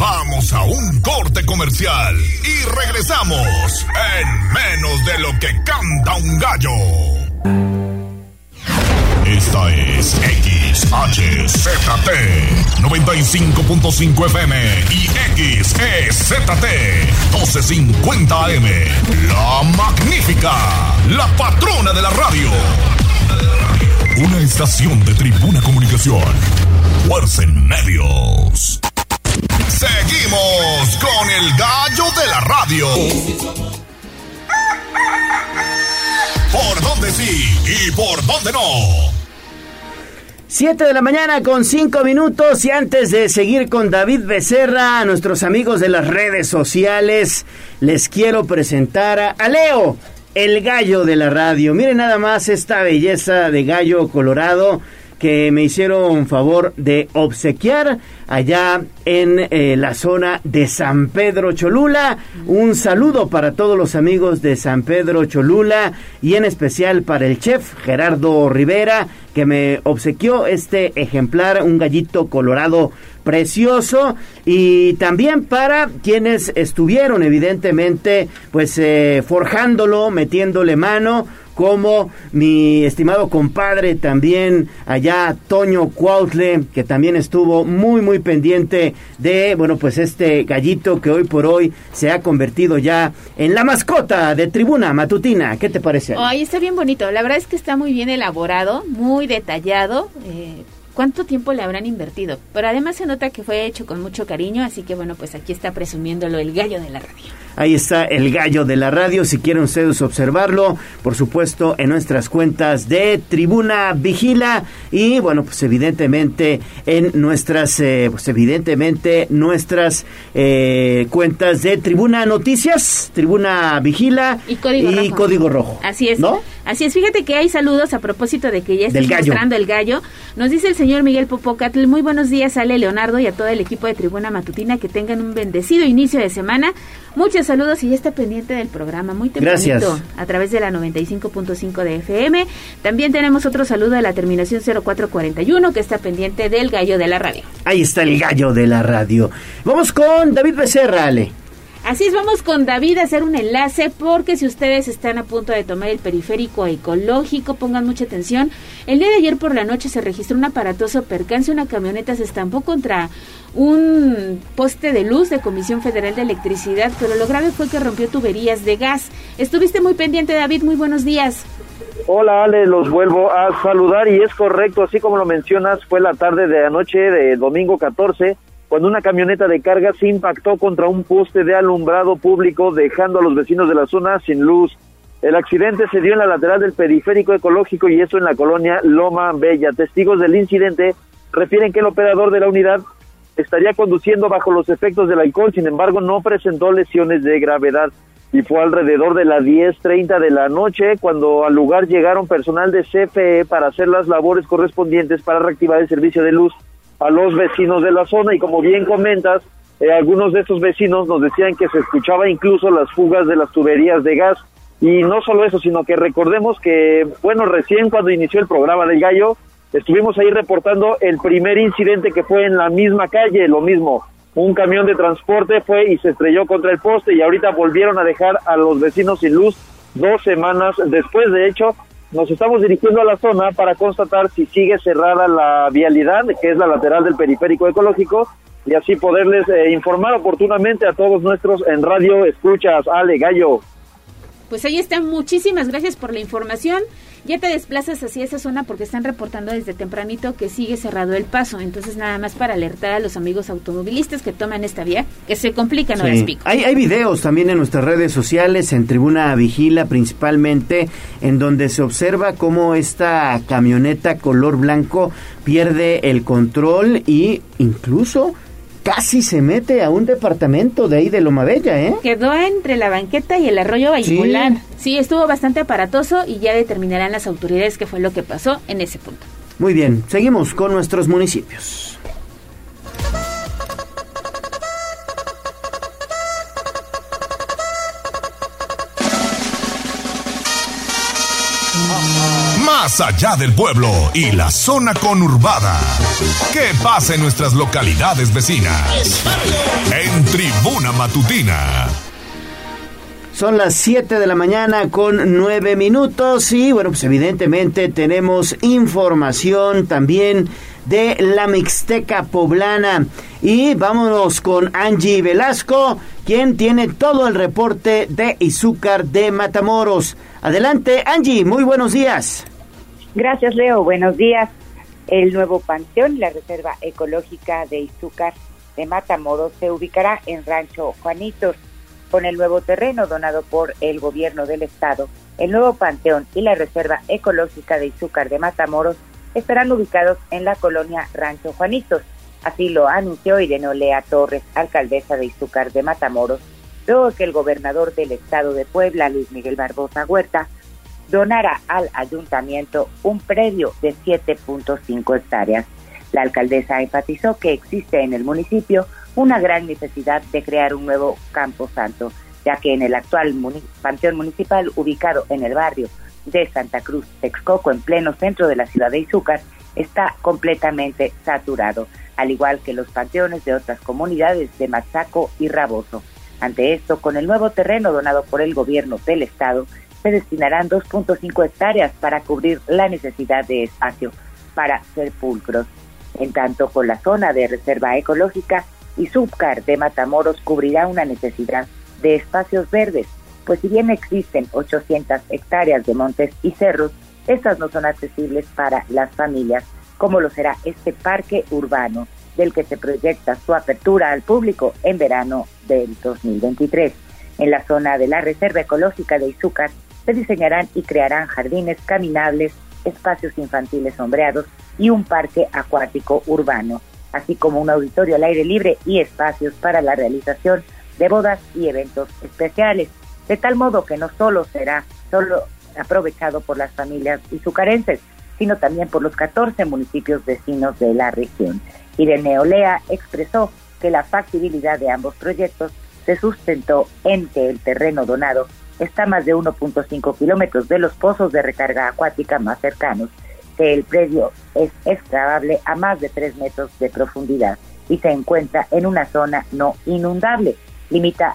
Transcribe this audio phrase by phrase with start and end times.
[0.07, 3.87] Vamos a un corte comercial y regresamos
[4.21, 6.77] en menos de lo que canta un gallo.
[9.25, 10.11] Esta es
[10.75, 12.11] XHZT
[12.83, 15.09] 95.5 FM y
[15.63, 16.65] XEZT
[17.33, 18.67] 1250 AM.
[19.29, 20.53] La magnífica,
[21.09, 22.51] la patrona de la radio.
[24.19, 26.23] Una estación de tribuna comunicación.
[27.09, 28.81] Fuerza medios.
[29.69, 32.89] Seguimos con el gallo de la radio.
[36.53, 39.15] ¿Por dónde sí y por dónde no?
[40.47, 45.05] 7 de la mañana con 5 minutos y antes de seguir con David Becerra, a
[45.05, 47.45] nuestros amigos de las redes sociales,
[47.81, 49.97] les quiero presentar a Leo,
[50.37, 51.75] el gallo de la radio.
[51.75, 54.81] Miren nada más esta belleza de gallo colorado
[55.25, 57.97] que me hicieron favor de obsequiar
[58.29, 62.19] allá en eh, la zona de San Pedro Cholula.
[62.47, 67.39] Un saludo para todos los amigos de San Pedro Cholula y en especial para el
[67.39, 72.93] chef Gerardo Rivera que me obsequió este ejemplar, un gallito colorado
[73.25, 83.29] precioso y también para quienes estuvieron evidentemente pues eh, forjándolo, metiéndole mano como mi estimado
[83.29, 90.45] compadre también allá, Toño Cuautle, que también estuvo muy, muy pendiente de, bueno, pues este
[90.45, 95.57] gallito que hoy por hoy se ha convertido ya en la mascota de Tribuna Matutina.
[95.57, 96.15] ¿Qué te parece?
[96.19, 97.11] Ay, está bien bonito.
[97.11, 100.11] La verdad es que está muy bien elaborado, muy detallado.
[100.27, 100.63] Eh,
[100.95, 102.39] cuánto tiempo le habrán invertido.
[102.53, 105.53] Pero además se nota que fue hecho con mucho cariño, así que bueno, pues aquí
[105.53, 107.44] está presumiéndolo el gallo de la radio.
[107.57, 112.29] Ahí está el gallo de la radio, si quieren ustedes observarlo, por supuesto, en nuestras
[112.29, 121.07] cuentas de Tribuna Vigila y bueno, pues evidentemente en nuestras, eh, pues evidentemente nuestras eh,
[121.11, 125.15] cuentas de Tribuna Noticias, Tribuna Vigila y Código, rojo.
[125.17, 125.81] Código Rojo.
[125.83, 126.19] Así es.
[126.19, 126.41] ¿No?
[126.65, 130.03] Así es, fíjate que hay saludos a propósito de que ya está mostrando el gallo.
[130.37, 133.61] Nos dice el señor Miguel Popocatl, muy buenos días, Ale Leonardo y a todo el
[133.61, 136.73] equipo de Tribuna Matutina, que tengan un bendecido inicio de semana.
[137.17, 140.03] Muchos saludos y ya está pendiente del programa, muy tempranito, Gracias.
[140.17, 142.47] a través de la 95.5 de FM.
[142.83, 147.19] También tenemos otro saludo de la terminación 0441, que está pendiente del gallo de la
[147.21, 147.43] radio.
[147.65, 149.31] Ahí está el gallo de la radio.
[149.65, 151.31] Vamos con David Becerra, Ale.
[151.85, 155.53] Así es, vamos con David a hacer un enlace porque si ustedes están a punto
[155.53, 158.51] de tomar el periférico ecológico, pongan mucha atención.
[158.87, 162.23] El día de ayer por la noche se registró un aparatoso percance, una camioneta se
[162.23, 163.11] estampó contra
[163.55, 168.09] un poste de luz de Comisión Federal de Electricidad, pero lo grave fue que rompió
[168.09, 169.11] tuberías de gas.
[169.37, 171.45] Estuviste muy pendiente, David, muy buenos días.
[172.07, 176.15] Hola Ale, los vuelvo a saludar y es correcto, así como lo mencionas, fue la
[176.15, 181.05] tarde de anoche de domingo 14 cuando una camioneta de carga se impactó contra un
[181.05, 184.77] poste de alumbrado público dejando a los vecinos de la zona sin luz.
[185.23, 188.81] El accidente se dio en la lateral del periférico ecológico y eso en la colonia
[188.83, 189.71] Loma Bella.
[189.73, 190.95] Testigos del incidente
[191.33, 192.81] refieren que el operador de la unidad
[193.37, 197.91] estaría conduciendo bajo los efectos del alcohol, sin embargo no presentó lesiones de gravedad
[198.33, 202.83] y fue alrededor de las 10.30 de la noche cuando al lugar llegaron personal de
[202.83, 206.53] CFE para hacer las labores correspondientes para reactivar el servicio de luz
[206.99, 208.35] a los vecinos de la zona.
[208.35, 209.43] Y como bien comentas,
[209.81, 213.51] eh, algunos de estos vecinos nos decían que se escuchaba incluso las fugas de las
[213.53, 214.39] tuberías de gas.
[214.81, 219.01] Y no solo eso, sino que recordemos que, bueno, recién cuando inició el programa del
[219.01, 219.37] gallo,
[219.73, 224.53] estuvimos ahí reportando el primer incidente que fue en la misma calle, lo mismo, un
[224.53, 228.39] camión de transporte fue y se estrelló contra el poste y ahorita volvieron a dejar
[228.47, 229.57] a los vecinos sin luz
[229.95, 231.77] dos semanas después, de hecho,
[232.15, 236.57] nos estamos dirigiendo a la zona para constatar si sigue cerrada la vialidad, que es
[236.57, 238.29] la lateral del periférico ecológico,
[238.65, 243.61] y así poderles eh, informar oportunamente a todos nuestros en radio escuchas, Ale Gallo.
[244.49, 246.83] Pues ahí está, muchísimas gracias por la información.
[247.27, 251.25] Ya te desplazas hacia esa zona porque están reportando desde tempranito que sigue cerrado el
[251.25, 251.59] paso.
[251.59, 255.53] Entonces nada más para alertar a los amigos automovilistas que toman esta vía, que se
[255.53, 256.25] complican horas Sí.
[256.25, 256.43] pico.
[256.45, 260.89] Hay, hay videos también en nuestras redes sociales, en Tribuna Vigila principalmente,
[261.23, 265.11] en donde se observa cómo esta camioneta color blanco
[265.45, 268.35] pierde el control y incluso
[268.85, 271.95] casi se mete a un departamento de ahí de Loma Bella, ¿eh?
[272.03, 274.63] Quedó entre la banqueta y el arroyo Bayimulán.
[274.79, 274.99] Sí.
[274.99, 278.99] estuvo bastante aparatoso y ya determinarán las autoridades qué fue lo que pasó en ese
[278.99, 279.27] punto.
[279.59, 281.99] Muy bien, seguimos con nuestros municipios.
[292.85, 295.81] Más allá del pueblo y la zona conurbada.
[296.53, 299.25] ¿Qué pasa en nuestras localidades vecinas?
[299.91, 301.89] En Tribuna Matutina.
[303.33, 309.87] Son las 7 de la mañana con 9 minutos y bueno, pues evidentemente tenemos información
[309.87, 310.51] también
[310.85, 313.07] de la Mixteca Poblana.
[313.41, 320.19] Y vámonos con Angie Velasco, quien tiene todo el reporte de Izúcar de Matamoros.
[320.43, 322.45] Adelante, Angie, muy buenos días.
[323.15, 323.85] Gracias, Leo.
[323.85, 324.51] Buenos días.
[325.07, 328.35] El nuevo panteón, la Reserva Ecológica de Izúcar
[328.77, 331.55] de Matamoros, se ubicará en Rancho Juanitos.
[332.11, 335.09] Con el nuevo terreno donado por el gobierno del estado,
[335.39, 338.97] el nuevo panteón y la Reserva Ecológica de Izúcar de Matamoros
[339.35, 342.03] estarán ubicados en la colonia Rancho Juanitos.
[342.43, 346.41] Así lo anunció Irene Lea Torres, alcaldesa de Izúcar de Matamoros,
[346.89, 350.49] luego que el gobernador del estado de Puebla, Luis Miguel Barbosa Huerta,
[351.09, 355.67] donara al ayuntamiento un predio de 7.5 hectáreas.
[356.13, 358.87] La alcaldesa enfatizó que existe en el municipio
[359.17, 362.13] una gran necesidad de crear un nuevo campo santo,
[362.45, 363.35] ya que en el actual
[363.83, 365.89] panteón municipal ubicado en el barrio
[366.27, 369.41] de Santa Cruz, Texcoco, en pleno centro de la ciudad de Izúcar,
[369.77, 376.03] está completamente saturado, al igual que los panteones de otras comunidades de Mazaco y Raboso.
[376.41, 379.67] Ante esto, con el nuevo terreno donado por el gobierno del estado,
[380.05, 384.13] se destinarán 2.5 hectáreas para cubrir la necesidad de espacio
[384.55, 385.67] para sepulcros.
[386.21, 388.67] En tanto, con la zona de reserva ecológica,
[388.99, 391.67] y Subcar de Matamoros cubrirá una necesidad
[392.03, 393.07] de espacios verdes,
[393.47, 396.93] pues si bien existen 800 hectáreas de montes y cerros,
[397.27, 399.65] estas no son accesibles para las familias,
[399.97, 404.99] como lo será este parque urbano, del que se proyecta su apertura al público en
[404.99, 406.93] verano del 2023.
[407.39, 409.71] En la zona de la Reserva Ecológica de Izúcar
[410.05, 412.53] se diseñarán y crearán jardines caminables,
[412.85, 414.47] espacios infantiles sombreados
[414.79, 416.81] y un parque acuático urbano,
[417.13, 420.63] así como un auditorio al aire libre y espacios para la realización
[420.99, 422.89] de bodas y eventos especiales,
[423.29, 425.45] de tal modo que no solo será solo
[425.79, 428.01] aprovechado por las familias izucarenses,
[428.39, 431.61] sino también por los 14 municipios vecinos de la región.
[431.97, 433.51] Irene Olea expresó
[433.81, 435.73] que la factibilidad de ambos proyectos
[436.05, 438.49] se sustentó en que el terreno donado
[438.79, 443.11] está a más de 1.5 kilómetros de los pozos de recarga acuática más cercanos,
[443.57, 447.59] que el predio es excavable a más de 3 metros de profundidad
[447.89, 450.57] y se encuentra en una zona no inundable,
[450.91, 451.35] limita,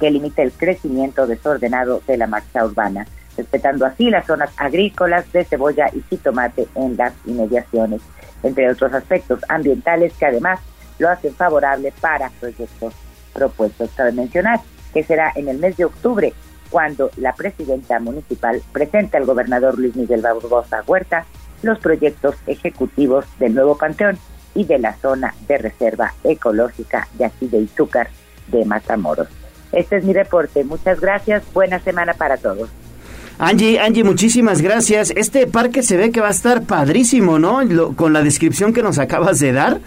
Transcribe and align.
que 0.00 0.10
limita 0.10 0.42
el 0.42 0.52
crecimiento 0.52 1.26
desordenado 1.26 2.02
de 2.06 2.16
la 2.16 2.26
marcha 2.26 2.64
urbana, 2.64 3.06
respetando 3.36 3.86
así 3.86 4.10
las 4.10 4.26
zonas 4.26 4.50
agrícolas 4.56 5.30
de 5.32 5.44
cebolla 5.44 5.88
y 5.92 6.02
jitomate 6.02 6.68
en 6.74 6.96
las 6.96 7.14
inmediaciones, 7.24 8.02
entre 8.42 8.70
otros 8.70 8.92
aspectos 8.92 9.40
ambientales 9.48 10.12
que 10.14 10.26
además 10.26 10.60
lo 10.98 11.08
hacen 11.08 11.34
favorable 11.34 11.92
para 12.00 12.30
proyectos 12.40 12.94
propuestos. 13.32 13.90
Cabe 13.96 14.12
mencionar 14.12 14.60
que 14.94 15.04
será 15.04 15.32
en 15.34 15.48
el 15.48 15.58
mes 15.58 15.76
de 15.76 15.84
octubre 15.84 16.32
cuando 16.70 17.10
la 17.16 17.34
presidenta 17.34 18.00
municipal 18.00 18.62
presente 18.72 19.16
al 19.16 19.26
gobernador 19.26 19.78
Luis 19.78 19.94
Miguel 19.94 20.22
Barbosa 20.22 20.82
Huerta 20.86 21.26
los 21.62 21.78
proyectos 21.78 22.36
ejecutivos 22.46 23.26
del 23.38 23.54
nuevo 23.54 23.76
panteón 23.76 24.18
y 24.54 24.64
de 24.64 24.78
la 24.78 24.94
zona 24.94 25.34
de 25.48 25.58
reserva 25.58 26.14
ecológica 26.22 27.08
de 27.14 27.24
aquí 27.26 27.48
de 27.48 27.58
Izúcar 27.58 28.08
de 28.48 28.64
Matamoros. 28.64 29.28
Este 29.72 29.96
es 29.96 30.04
mi 30.04 30.12
reporte. 30.12 30.62
Muchas 30.64 31.00
gracias. 31.00 31.42
Buena 31.52 31.80
semana 31.80 32.14
para 32.14 32.36
todos. 32.36 32.68
Angie, 33.38 33.80
Angie, 33.80 34.04
muchísimas 34.04 34.62
gracias. 34.62 35.12
Este 35.16 35.48
parque 35.48 35.82
se 35.82 35.96
ve 35.96 36.12
que 36.12 36.20
va 36.20 36.28
a 36.28 36.30
estar 36.30 36.62
padrísimo, 36.62 37.40
¿no? 37.40 37.60
con 37.96 38.12
la 38.12 38.22
descripción 38.22 38.72
que 38.72 38.82
nos 38.82 38.98
acabas 38.98 39.40
de 39.40 39.52
dar. 39.52 39.80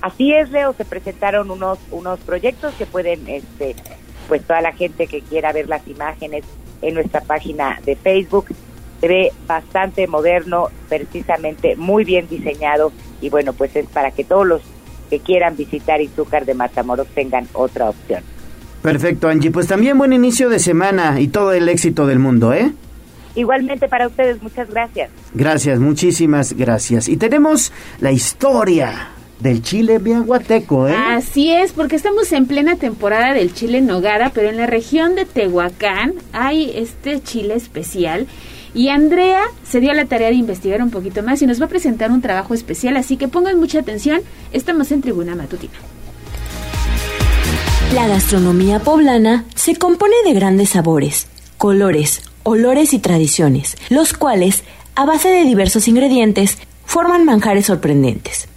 Así 0.00 0.32
es, 0.32 0.50
Leo, 0.50 0.72
se 0.74 0.84
presentaron 0.84 1.50
unos 1.50 1.78
unos 1.90 2.20
proyectos 2.20 2.74
que 2.74 2.86
pueden, 2.86 3.26
este, 3.28 3.74
pues 4.28 4.42
toda 4.42 4.60
la 4.60 4.72
gente 4.72 5.06
que 5.06 5.22
quiera 5.22 5.52
ver 5.52 5.68
las 5.68 5.86
imágenes 5.88 6.44
en 6.82 6.94
nuestra 6.94 7.20
página 7.20 7.80
de 7.84 7.96
Facebook, 7.96 8.46
se 9.00 9.08
ve 9.08 9.32
bastante 9.46 10.06
moderno, 10.06 10.68
precisamente 10.88 11.76
muy 11.76 12.04
bien 12.04 12.28
diseñado 12.28 12.92
y 13.20 13.30
bueno, 13.30 13.52
pues 13.52 13.74
es 13.74 13.86
para 13.86 14.10
que 14.10 14.24
todos 14.24 14.46
los 14.46 14.62
que 15.10 15.20
quieran 15.20 15.56
visitar 15.56 16.00
Izúcar 16.00 16.44
de 16.44 16.54
Matamoros 16.54 17.08
tengan 17.08 17.48
otra 17.52 17.88
opción. 17.90 18.22
Perfecto, 18.82 19.28
Angie. 19.28 19.50
Pues 19.50 19.66
también 19.66 19.98
buen 19.98 20.12
inicio 20.12 20.48
de 20.48 20.58
semana 20.58 21.20
y 21.20 21.28
todo 21.28 21.52
el 21.52 21.68
éxito 21.68 22.06
del 22.06 22.18
mundo, 22.18 22.52
¿eh? 22.52 22.72
Igualmente 23.34 23.88
para 23.88 24.06
ustedes, 24.06 24.42
muchas 24.42 24.68
gracias. 24.70 25.10
Gracias, 25.34 25.78
muchísimas 25.78 26.52
gracias. 26.52 27.08
Y 27.08 27.16
tenemos 27.16 27.72
la 28.00 28.12
historia 28.12 29.08
del 29.40 29.62
chile 29.62 29.98
miahuateco, 29.98 30.88
¿eh? 30.88 30.94
Así 30.96 31.52
es, 31.52 31.72
porque 31.72 31.96
estamos 31.96 32.32
en 32.32 32.46
plena 32.46 32.76
temporada 32.76 33.34
del 33.34 33.54
chile 33.54 33.80
nogada, 33.80 34.30
pero 34.34 34.48
en 34.48 34.56
la 34.56 34.66
región 34.66 35.14
de 35.14 35.24
Tehuacán 35.24 36.14
hay 36.32 36.72
este 36.74 37.22
chile 37.22 37.54
especial. 37.54 38.26
Y 38.74 38.88
Andrea 38.88 39.42
se 39.68 39.80
dio 39.80 39.92
la 39.94 40.04
tarea 40.04 40.28
de 40.28 40.34
investigar 40.34 40.82
un 40.82 40.90
poquito 40.90 41.22
más 41.22 41.40
y 41.40 41.46
nos 41.46 41.60
va 41.60 41.66
a 41.66 41.68
presentar 41.68 42.10
un 42.10 42.20
trabajo 42.20 42.54
especial, 42.54 42.96
así 42.96 43.16
que 43.16 43.28
pongan 43.28 43.58
mucha 43.58 43.80
atención, 43.80 44.20
estamos 44.52 44.92
en 44.92 45.00
Tribuna 45.00 45.34
Matutina. 45.34 45.74
La 47.94 48.06
gastronomía 48.06 48.80
poblana 48.80 49.46
se 49.54 49.76
compone 49.76 50.14
de 50.24 50.34
grandes 50.34 50.70
sabores, 50.70 51.26
colores, 51.56 52.22
olores 52.42 52.92
y 52.92 52.98
tradiciones, 52.98 53.78
los 53.88 54.12
cuales, 54.12 54.62
a 54.94 55.06
base 55.06 55.28
de 55.28 55.44
diversos 55.44 55.88
ingredientes, 55.88 56.58
forman 56.84 57.24
manjares 57.24 57.66
sorprendentes. 57.66 58.48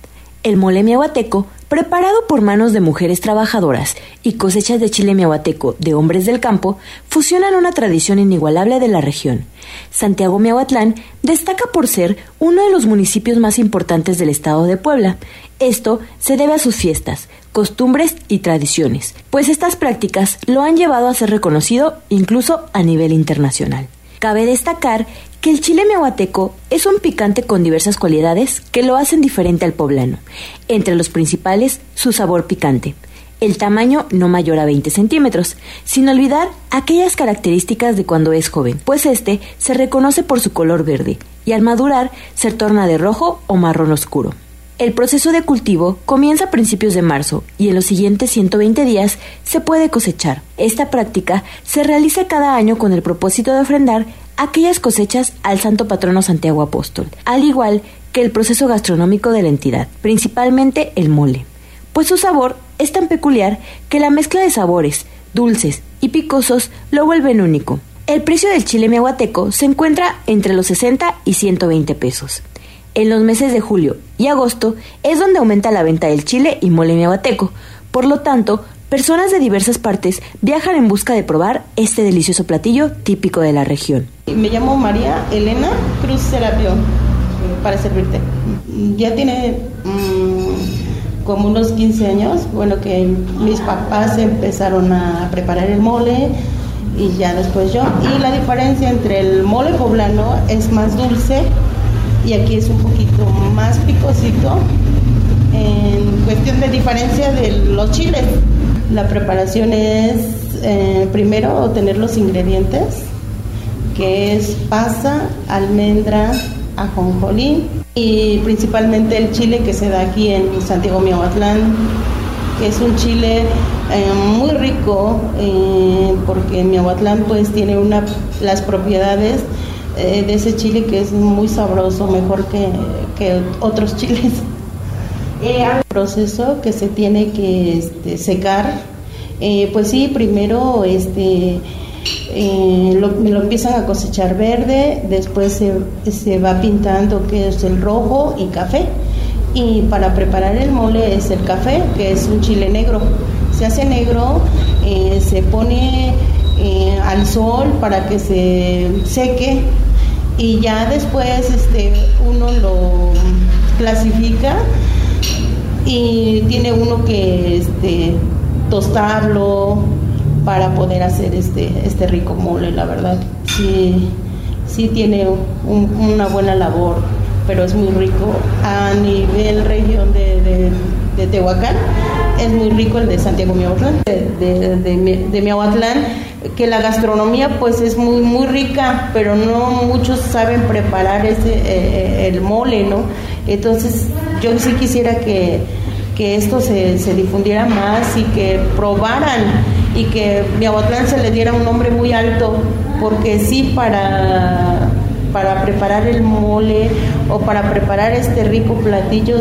El 0.44 0.58
mole 0.58 0.82
miahuateco, 0.82 1.46
preparado 1.68 2.26
por 2.28 2.42
manos 2.42 2.74
de 2.74 2.82
mujeres 2.82 3.22
trabajadoras 3.22 3.96
y 4.24 4.34
cosechas 4.34 4.80
de 4.80 4.90
chile 4.90 5.14
miahuateco 5.14 5.76
de 5.78 5.94
hombres 5.94 6.26
del 6.26 6.40
campo, 6.40 6.80
fusionan 7.08 7.54
una 7.54 7.74
tradición 7.74 8.18
inigualable 8.18 8.80
de 8.80 8.88
la 8.88 9.02
región. 9.02 9.46
Santiago 9.92 10.40
Miahuatlán 10.40 10.96
destaca 11.22 11.66
por 11.72 11.88
ser 11.88 12.18
uno 12.40 12.64
de 12.64 12.72
los 12.72 12.88
municipios 12.88 13.38
más 13.38 13.60
importantes 13.60 14.18
del 14.18 14.30
estado 14.30 14.66
de 14.66 14.78
Puebla. 14.78 15.18
Esto 15.60 16.00
se 16.20 16.38
debe 16.38 16.54
a 16.54 16.60
sus 16.60 16.76
fiestas, 16.76 17.30
costumbres 17.52 18.16
y 18.28 18.40
tradiciones, 18.40 19.14
pues 19.30 19.48
estas 19.48 19.76
prácticas 19.76 20.40
lo 20.48 20.64
han 20.64 20.76
llevado 20.76 21.08
a 21.08 21.14
ser 21.14 21.30
reconocido 21.30 22.00
incluso 22.10 22.66
a 22.74 22.82
nivel 22.82 23.12
internacional. 23.12 23.88
Cabe 24.18 24.48
destacar 24.48 25.06
que 25.42 25.50
el 25.50 25.60
chile 25.60 25.86
mehuateco 25.86 26.54
es 26.70 26.86
un 26.86 27.00
picante 27.00 27.44
con 27.44 27.64
diversas 27.64 27.98
cualidades 27.98 28.62
que 28.72 28.84
lo 28.84 28.96
hacen 28.96 29.22
diferente 29.22 29.66
al 29.66 29.74
poblano. 29.74 30.20
Entre 30.68 30.96
los 30.96 31.10
principales, 31.10 31.82
su 31.96 32.14
sabor 32.14 32.46
picante, 32.46 32.94
el 33.40 33.58
tamaño 33.58 34.06
no 34.12 34.30
mayor 34.30 34.60
a 34.60 34.66
20 34.66 34.92
centímetros, 34.92 35.58
sin 35.84 36.08
olvidar 36.08 36.50
aquellas 36.70 37.16
características 37.16 37.98
de 37.98 38.06
cuando 38.06 38.34
es 38.34 38.50
joven, 38.50 38.80
pues 38.86 39.08
este 39.08 39.42
se 39.58 39.74
reconoce 39.74 40.22
por 40.22 40.40
su 40.40 40.54
color 40.54 40.86
verde 40.86 41.18
y 41.44 41.54
al 41.54 41.64
madurar 41.64 42.12
se 42.36 42.52
torna 42.52 42.86
de 42.86 43.00
rojo 43.00 43.42
o 43.48 43.56
marrón 43.56 43.92
oscuro. 43.92 44.36
El 44.82 44.94
proceso 44.94 45.32
de 45.32 45.44
cultivo 45.44 46.00
comienza 46.08 46.46
a 46.46 46.50
principios 46.50 46.96
de 46.96 47.04
marzo 47.04 47.44
y 47.60 47.70
en 47.70 47.76
los 47.76 47.86
siguientes 47.86 48.32
120 48.32 48.84
días 48.84 49.20
se 49.44 49.62
puede 49.62 49.92
cosechar. 49.92 50.42
Esta 50.58 50.90
práctica 50.90 51.44
se 51.62 51.84
realiza 51.84 52.26
cada 52.26 52.56
año 52.56 52.80
con 52.80 52.92
el 52.92 53.04
propósito 53.04 53.54
de 53.54 53.60
ofrendar 53.60 54.08
aquellas 54.38 54.80
cosechas 54.80 55.34
al 55.44 55.60
Santo 55.60 55.88
Patrono 55.88 56.24
Santiago 56.24 56.64
Apóstol, 56.64 57.10
al 57.26 57.44
igual 57.44 57.84
que 58.12 58.22
el 58.22 58.32
proceso 58.32 58.68
gastronómico 58.68 59.30
de 59.30 59.44
la 59.44 59.50
entidad, 59.50 59.88
principalmente 60.02 60.94
el 60.96 61.10
mole, 61.10 61.46
pues 61.94 62.08
su 62.08 62.18
sabor 62.18 62.58
es 62.80 62.92
tan 62.92 63.08
peculiar 63.08 63.60
que 63.88 64.00
la 64.00 64.10
mezcla 64.10 64.42
de 64.42 64.50
sabores, 64.50 65.06
dulces 65.36 65.84
y 66.00 66.10
picosos 66.10 66.72
lo 66.90 67.06
vuelven 67.06 67.42
único. 67.42 67.80
El 68.08 68.24
precio 68.24 68.50
del 68.50 68.66
chile 68.66 68.90
miahuateco 68.90 69.52
se 69.52 69.66
encuentra 69.66 70.16
entre 70.26 70.56
los 70.56 70.66
60 70.66 71.18
y 71.24 71.36
120 71.36 71.94
pesos. 71.94 72.42
En 72.94 73.10
los 73.10 73.22
meses 73.22 73.54
de 73.54 73.62
julio 73.62 73.96
y 74.18 74.28
agosto 74.28 74.76
es 75.02 75.18
donde 75.18 75.40
aumenta 75.40 75.72
la 75.72 75.82
venta 75.82 76.08
del 76.08 76.26
chile 76.26 76.58
y 76.60 76.70
mole 76.70 76.94
miahuateco. 76.96 77.52
Por 77.90 78.04
lo 78.04 78.20
tanto, 78.20 78.66
personas 78.90 79.32
de 79.32 79.40
diversas 79.40 79.78
partes 79.78 80.22
viajan 80.42 80.76
en 80.76 80.90
busca 80.90 81.14
de 81.14 81.24
probar 81.24 81.64
este 81.78 82.04
delicioso 82.04 82.44
platillo 82.44 82.92
típico 82.92 83.40
de 83.40 83.54
la 83.54 83.64
región. 83.64 84.08
Me 84.28 84.50
llamo 84.50 84.76
María 84.76 85.26
Elena 85.32 85.70
Cruz 86.02 86.20
Serapio 86.20 86.72
para 87.64 87.78
servirte. 87.78 88.20
Ya 88.98 89.16
tiene 89.16 89.58
mm, 89.86 91.24
como 91.24 91.48
unos 91.48 91.72
15 91.72 92.08
años, 92.08 92.42
bueno, 92.52 92.82
que 92.82 93.08
mis 93.40 93.62
papás 93.62 94.18
empezaron 94.18 94.92
a 94.92 95.30
preparar 95.32 95.70
el 95.70 95.80
mole 95.80 96.28
y 96.98 97.18
ya 97.18 97.34
después 97.36 97.72
yo. 97.72 97.84
Y 98.04 98.20
la 98.20 98.34
diferencia 98.34 98.90
entre 98.90 99.22
el 99.22 99.44
mole 99.44 99.72
poblano 99.76 100.36
es 100.50 100.70
más 100.74 100.98
dulce 100.98 101.44
y 102.26 102.34
aquí 102.34 102.56
es 102.56 102.70
un 102.70 102.78
poquito 102.78 103.26
más 103.56 103.78
picosito 103.80 104.60
en 105.54 106.24
cuestión 106.26 106.60
de 106.60 106.70
diferencia 106.70 107.32
de 107.32 107.52
los 107.52 107.92
chiles. 107.92 108.24
La 108.94 109.08
preparación 109.08 109.74
es 109.74 110.18
eh, 110.64 111.08
primero 111.12 111.66
obtener 111.66 111.98
los 111.98 112.18
ingredientes, 112.18 113.04
que 113.96 114.36
es 114.36 114.56
pasa, 114.70 115.30
almendra, 115.48 116.32
ajonjolí 116.78 117.68
y 117.96 118.38
principalmente 118.40 119.18
el 119.18 119.32
chile 119.32 119.60
que 119.60 119.74
se 119.74 119.90
da 119.90 120.02
aquí 120.02 120.30
en 120.30 120.62
Santiago 120.62 121.00
Miahuatlán, 121.00 121.76
que 122.60 122.68
es 122.68 122.80
un 122.80 122.96
chile 122.96 123.40
eh, 123.40 124.14
muy 124.38 124.52
rico, 124.52 125.20
eh, 125.40 126.16
porque 126.26 126.64
Miahuatlán 126.64 127.26
pues 127.28 127.52
tiene 127.52 127.78
una, 127.78 128.06
las 128.42 128.62
propiedades 128.62 129.42
eh, 129.98 130.24
de 130.26 130.34
ese 130.34 130.56
chile 130.56 130.86
que 130.86 131.02
es 131.02 131.12
muy 131.12 131.48
sabroso, 131.48 132.08
mejor 132.08 132.46
que, 132.46 132.68
que 133.18 133.42
otros 133.60 133.96
chiles. 133.98 134.34
Eh, 135.44 135.66
proceso 135.88 136.62
que 136.62 136.72
se 136.72 136.88
tiene 136.88 137.32
que 137.32 137.78
este, 137.78 138.18
secar. 138.18 138.72
Eh, 139.40 139.70
pues 139.74 139.90
sí, 139.90 140.10
primero 140.14 140.84
este, 140.84 141.60
eh, 142.34 142.98
lo, 143.00 143.08
lo 143.10 143.42
empiezan 143.42 143.82
a 143.82 143.86
cosechar 143.86 144.38
verde, 144.38 145.04
después 145.10 145.54
se, 145.54 145.74
se 146.12 146.40
va 146.40 146.62
pintando 146.62 147.26
que 147.28 147.50
es 147.50 147.64
el 147.64 147.82
rojo 147.82 148.36
y 148.38 148.46
café. 148.48 148.86
Y 149.54 149.82
para 149.84 150.14
preparar 150.16 150.56
el 150.56 150.72
mole 150.72 151.16
es 151.16 151.30
el 151.30 151.44
café, 151.44 151.84
que 151.98 152.14
es 152.14 152.28
un 152.28 152.40
chile 152.40 152.70
negro. 152.70 153.02
Se 153.52 153.66
hace 153.66 153.84
negro, 153.84 154.42
eh, 154.86 155.20
se 155.22 155.44
pone 155.44 156.14
eh, 156.62 157.00
al 157.04 157.26
sol 157.26 157.68
para 157.80 158.08
que 158.08 158.20
se 158.20 158.88
seque 159.06 159.62
y 160.38 160.60
ya 160.60 160.86
después 160.86 161.50
este, 161.50 161.94
uno 162.28 162.52
lo 162.52 163.12
clasifica 163.78 164.56
y 165.86 166.42
tiene 166.48 166.72
uno 166.74 167.04
que 167.06 167.58
este, 167.58 168.14
tostarlo 168.70 169.80
para 170.46 170.74
poder 170.74 171.04
hacer 171.04 171.36
este, 171.36 171.72
este 171.86 172.08
rico 172.08 172.34
mole, 172.36 172.72
la 172.72 172.86
verdad. 172.86 173.18
Sí, 173.46 174.10
sí 174.68 174.88
tiene 174.94 175.28
un- 175.68 175.90
una 176.14 176.28
buena 176.28 176.56
labor, 176.56 176.98
pero 177.48 177.64
es 177.64 177.74
muy 177.76 177.90
rico. 177.90 178.32
A 178.64 178.94
nivel 178.94 179.66
región 179.66 180.14
de, 180.14 180.42
de, 180.42 180.72
Tehuacán, 181.28 181.76
es 182.40 182.52
muy 182.52 182.70
rico 182.72 182.98
el 182.98 183.08
de 183.08 183.20
Santiago 183.20 183.54
de, 184.06 184.28
de, 184.40 184.76
de, 184.78 185.28
de 185.32 185.42
que 186.56 186.68
la 186.68 186.82
gastronomía 186.82 187.60
pues 187.60 187.82
es 187.82 187.98
muy, 187.98 188.22
muy 188.22 188.48
rica, 188.48 189.10
pero 189.14 189.36
no 189.36 189.84
muchos 189.84 190.20
saben 190.20 190.62
preparar 190.64 191.26
ese, 191.26 191.54
eh, 191.54 191.62
eh, 191.66 192.28
el 192.28 192.42
mole, 192.42 192.84
¿no? 192.84 193.04
Entonces 193.48 194.08
yo 194.42 194.58
sí 194.58 194.74
quisiera 194.74 195.16
que, 195.20 195.62
que 196.16 196.36
esto 196.36 196.60
se, 196.60 196.98
se 196.98 197.14
difundiera 197.14 197.66
más 197.66 198.18
y 198.18 198.24
que 198.24 198.60
probaran 198.76 199.42
y 199.96 200.06
que 200.06 200.44
Miahuatlán 200.60 201.08
se 201.08 201.18
le 201.18 201.32
diera 201.32 201.54
un 201.54 201.64
nombre 201.64 201.92
muy 201.92 202.14
alto, 202.14 202.56
porque 203.00 203.40
sí 203.40 203.74
para, 203.76 204.90
para 205.34 205.62
preparar 205.64 206.08
el 206.08 206.24
mole 206.24 206.90
o 207.30 207.40
para 207.40 207.70
preparar 207.70 208.14
este 208.14 208.44
rico 208.46 208.74
platillo 208.76 209.40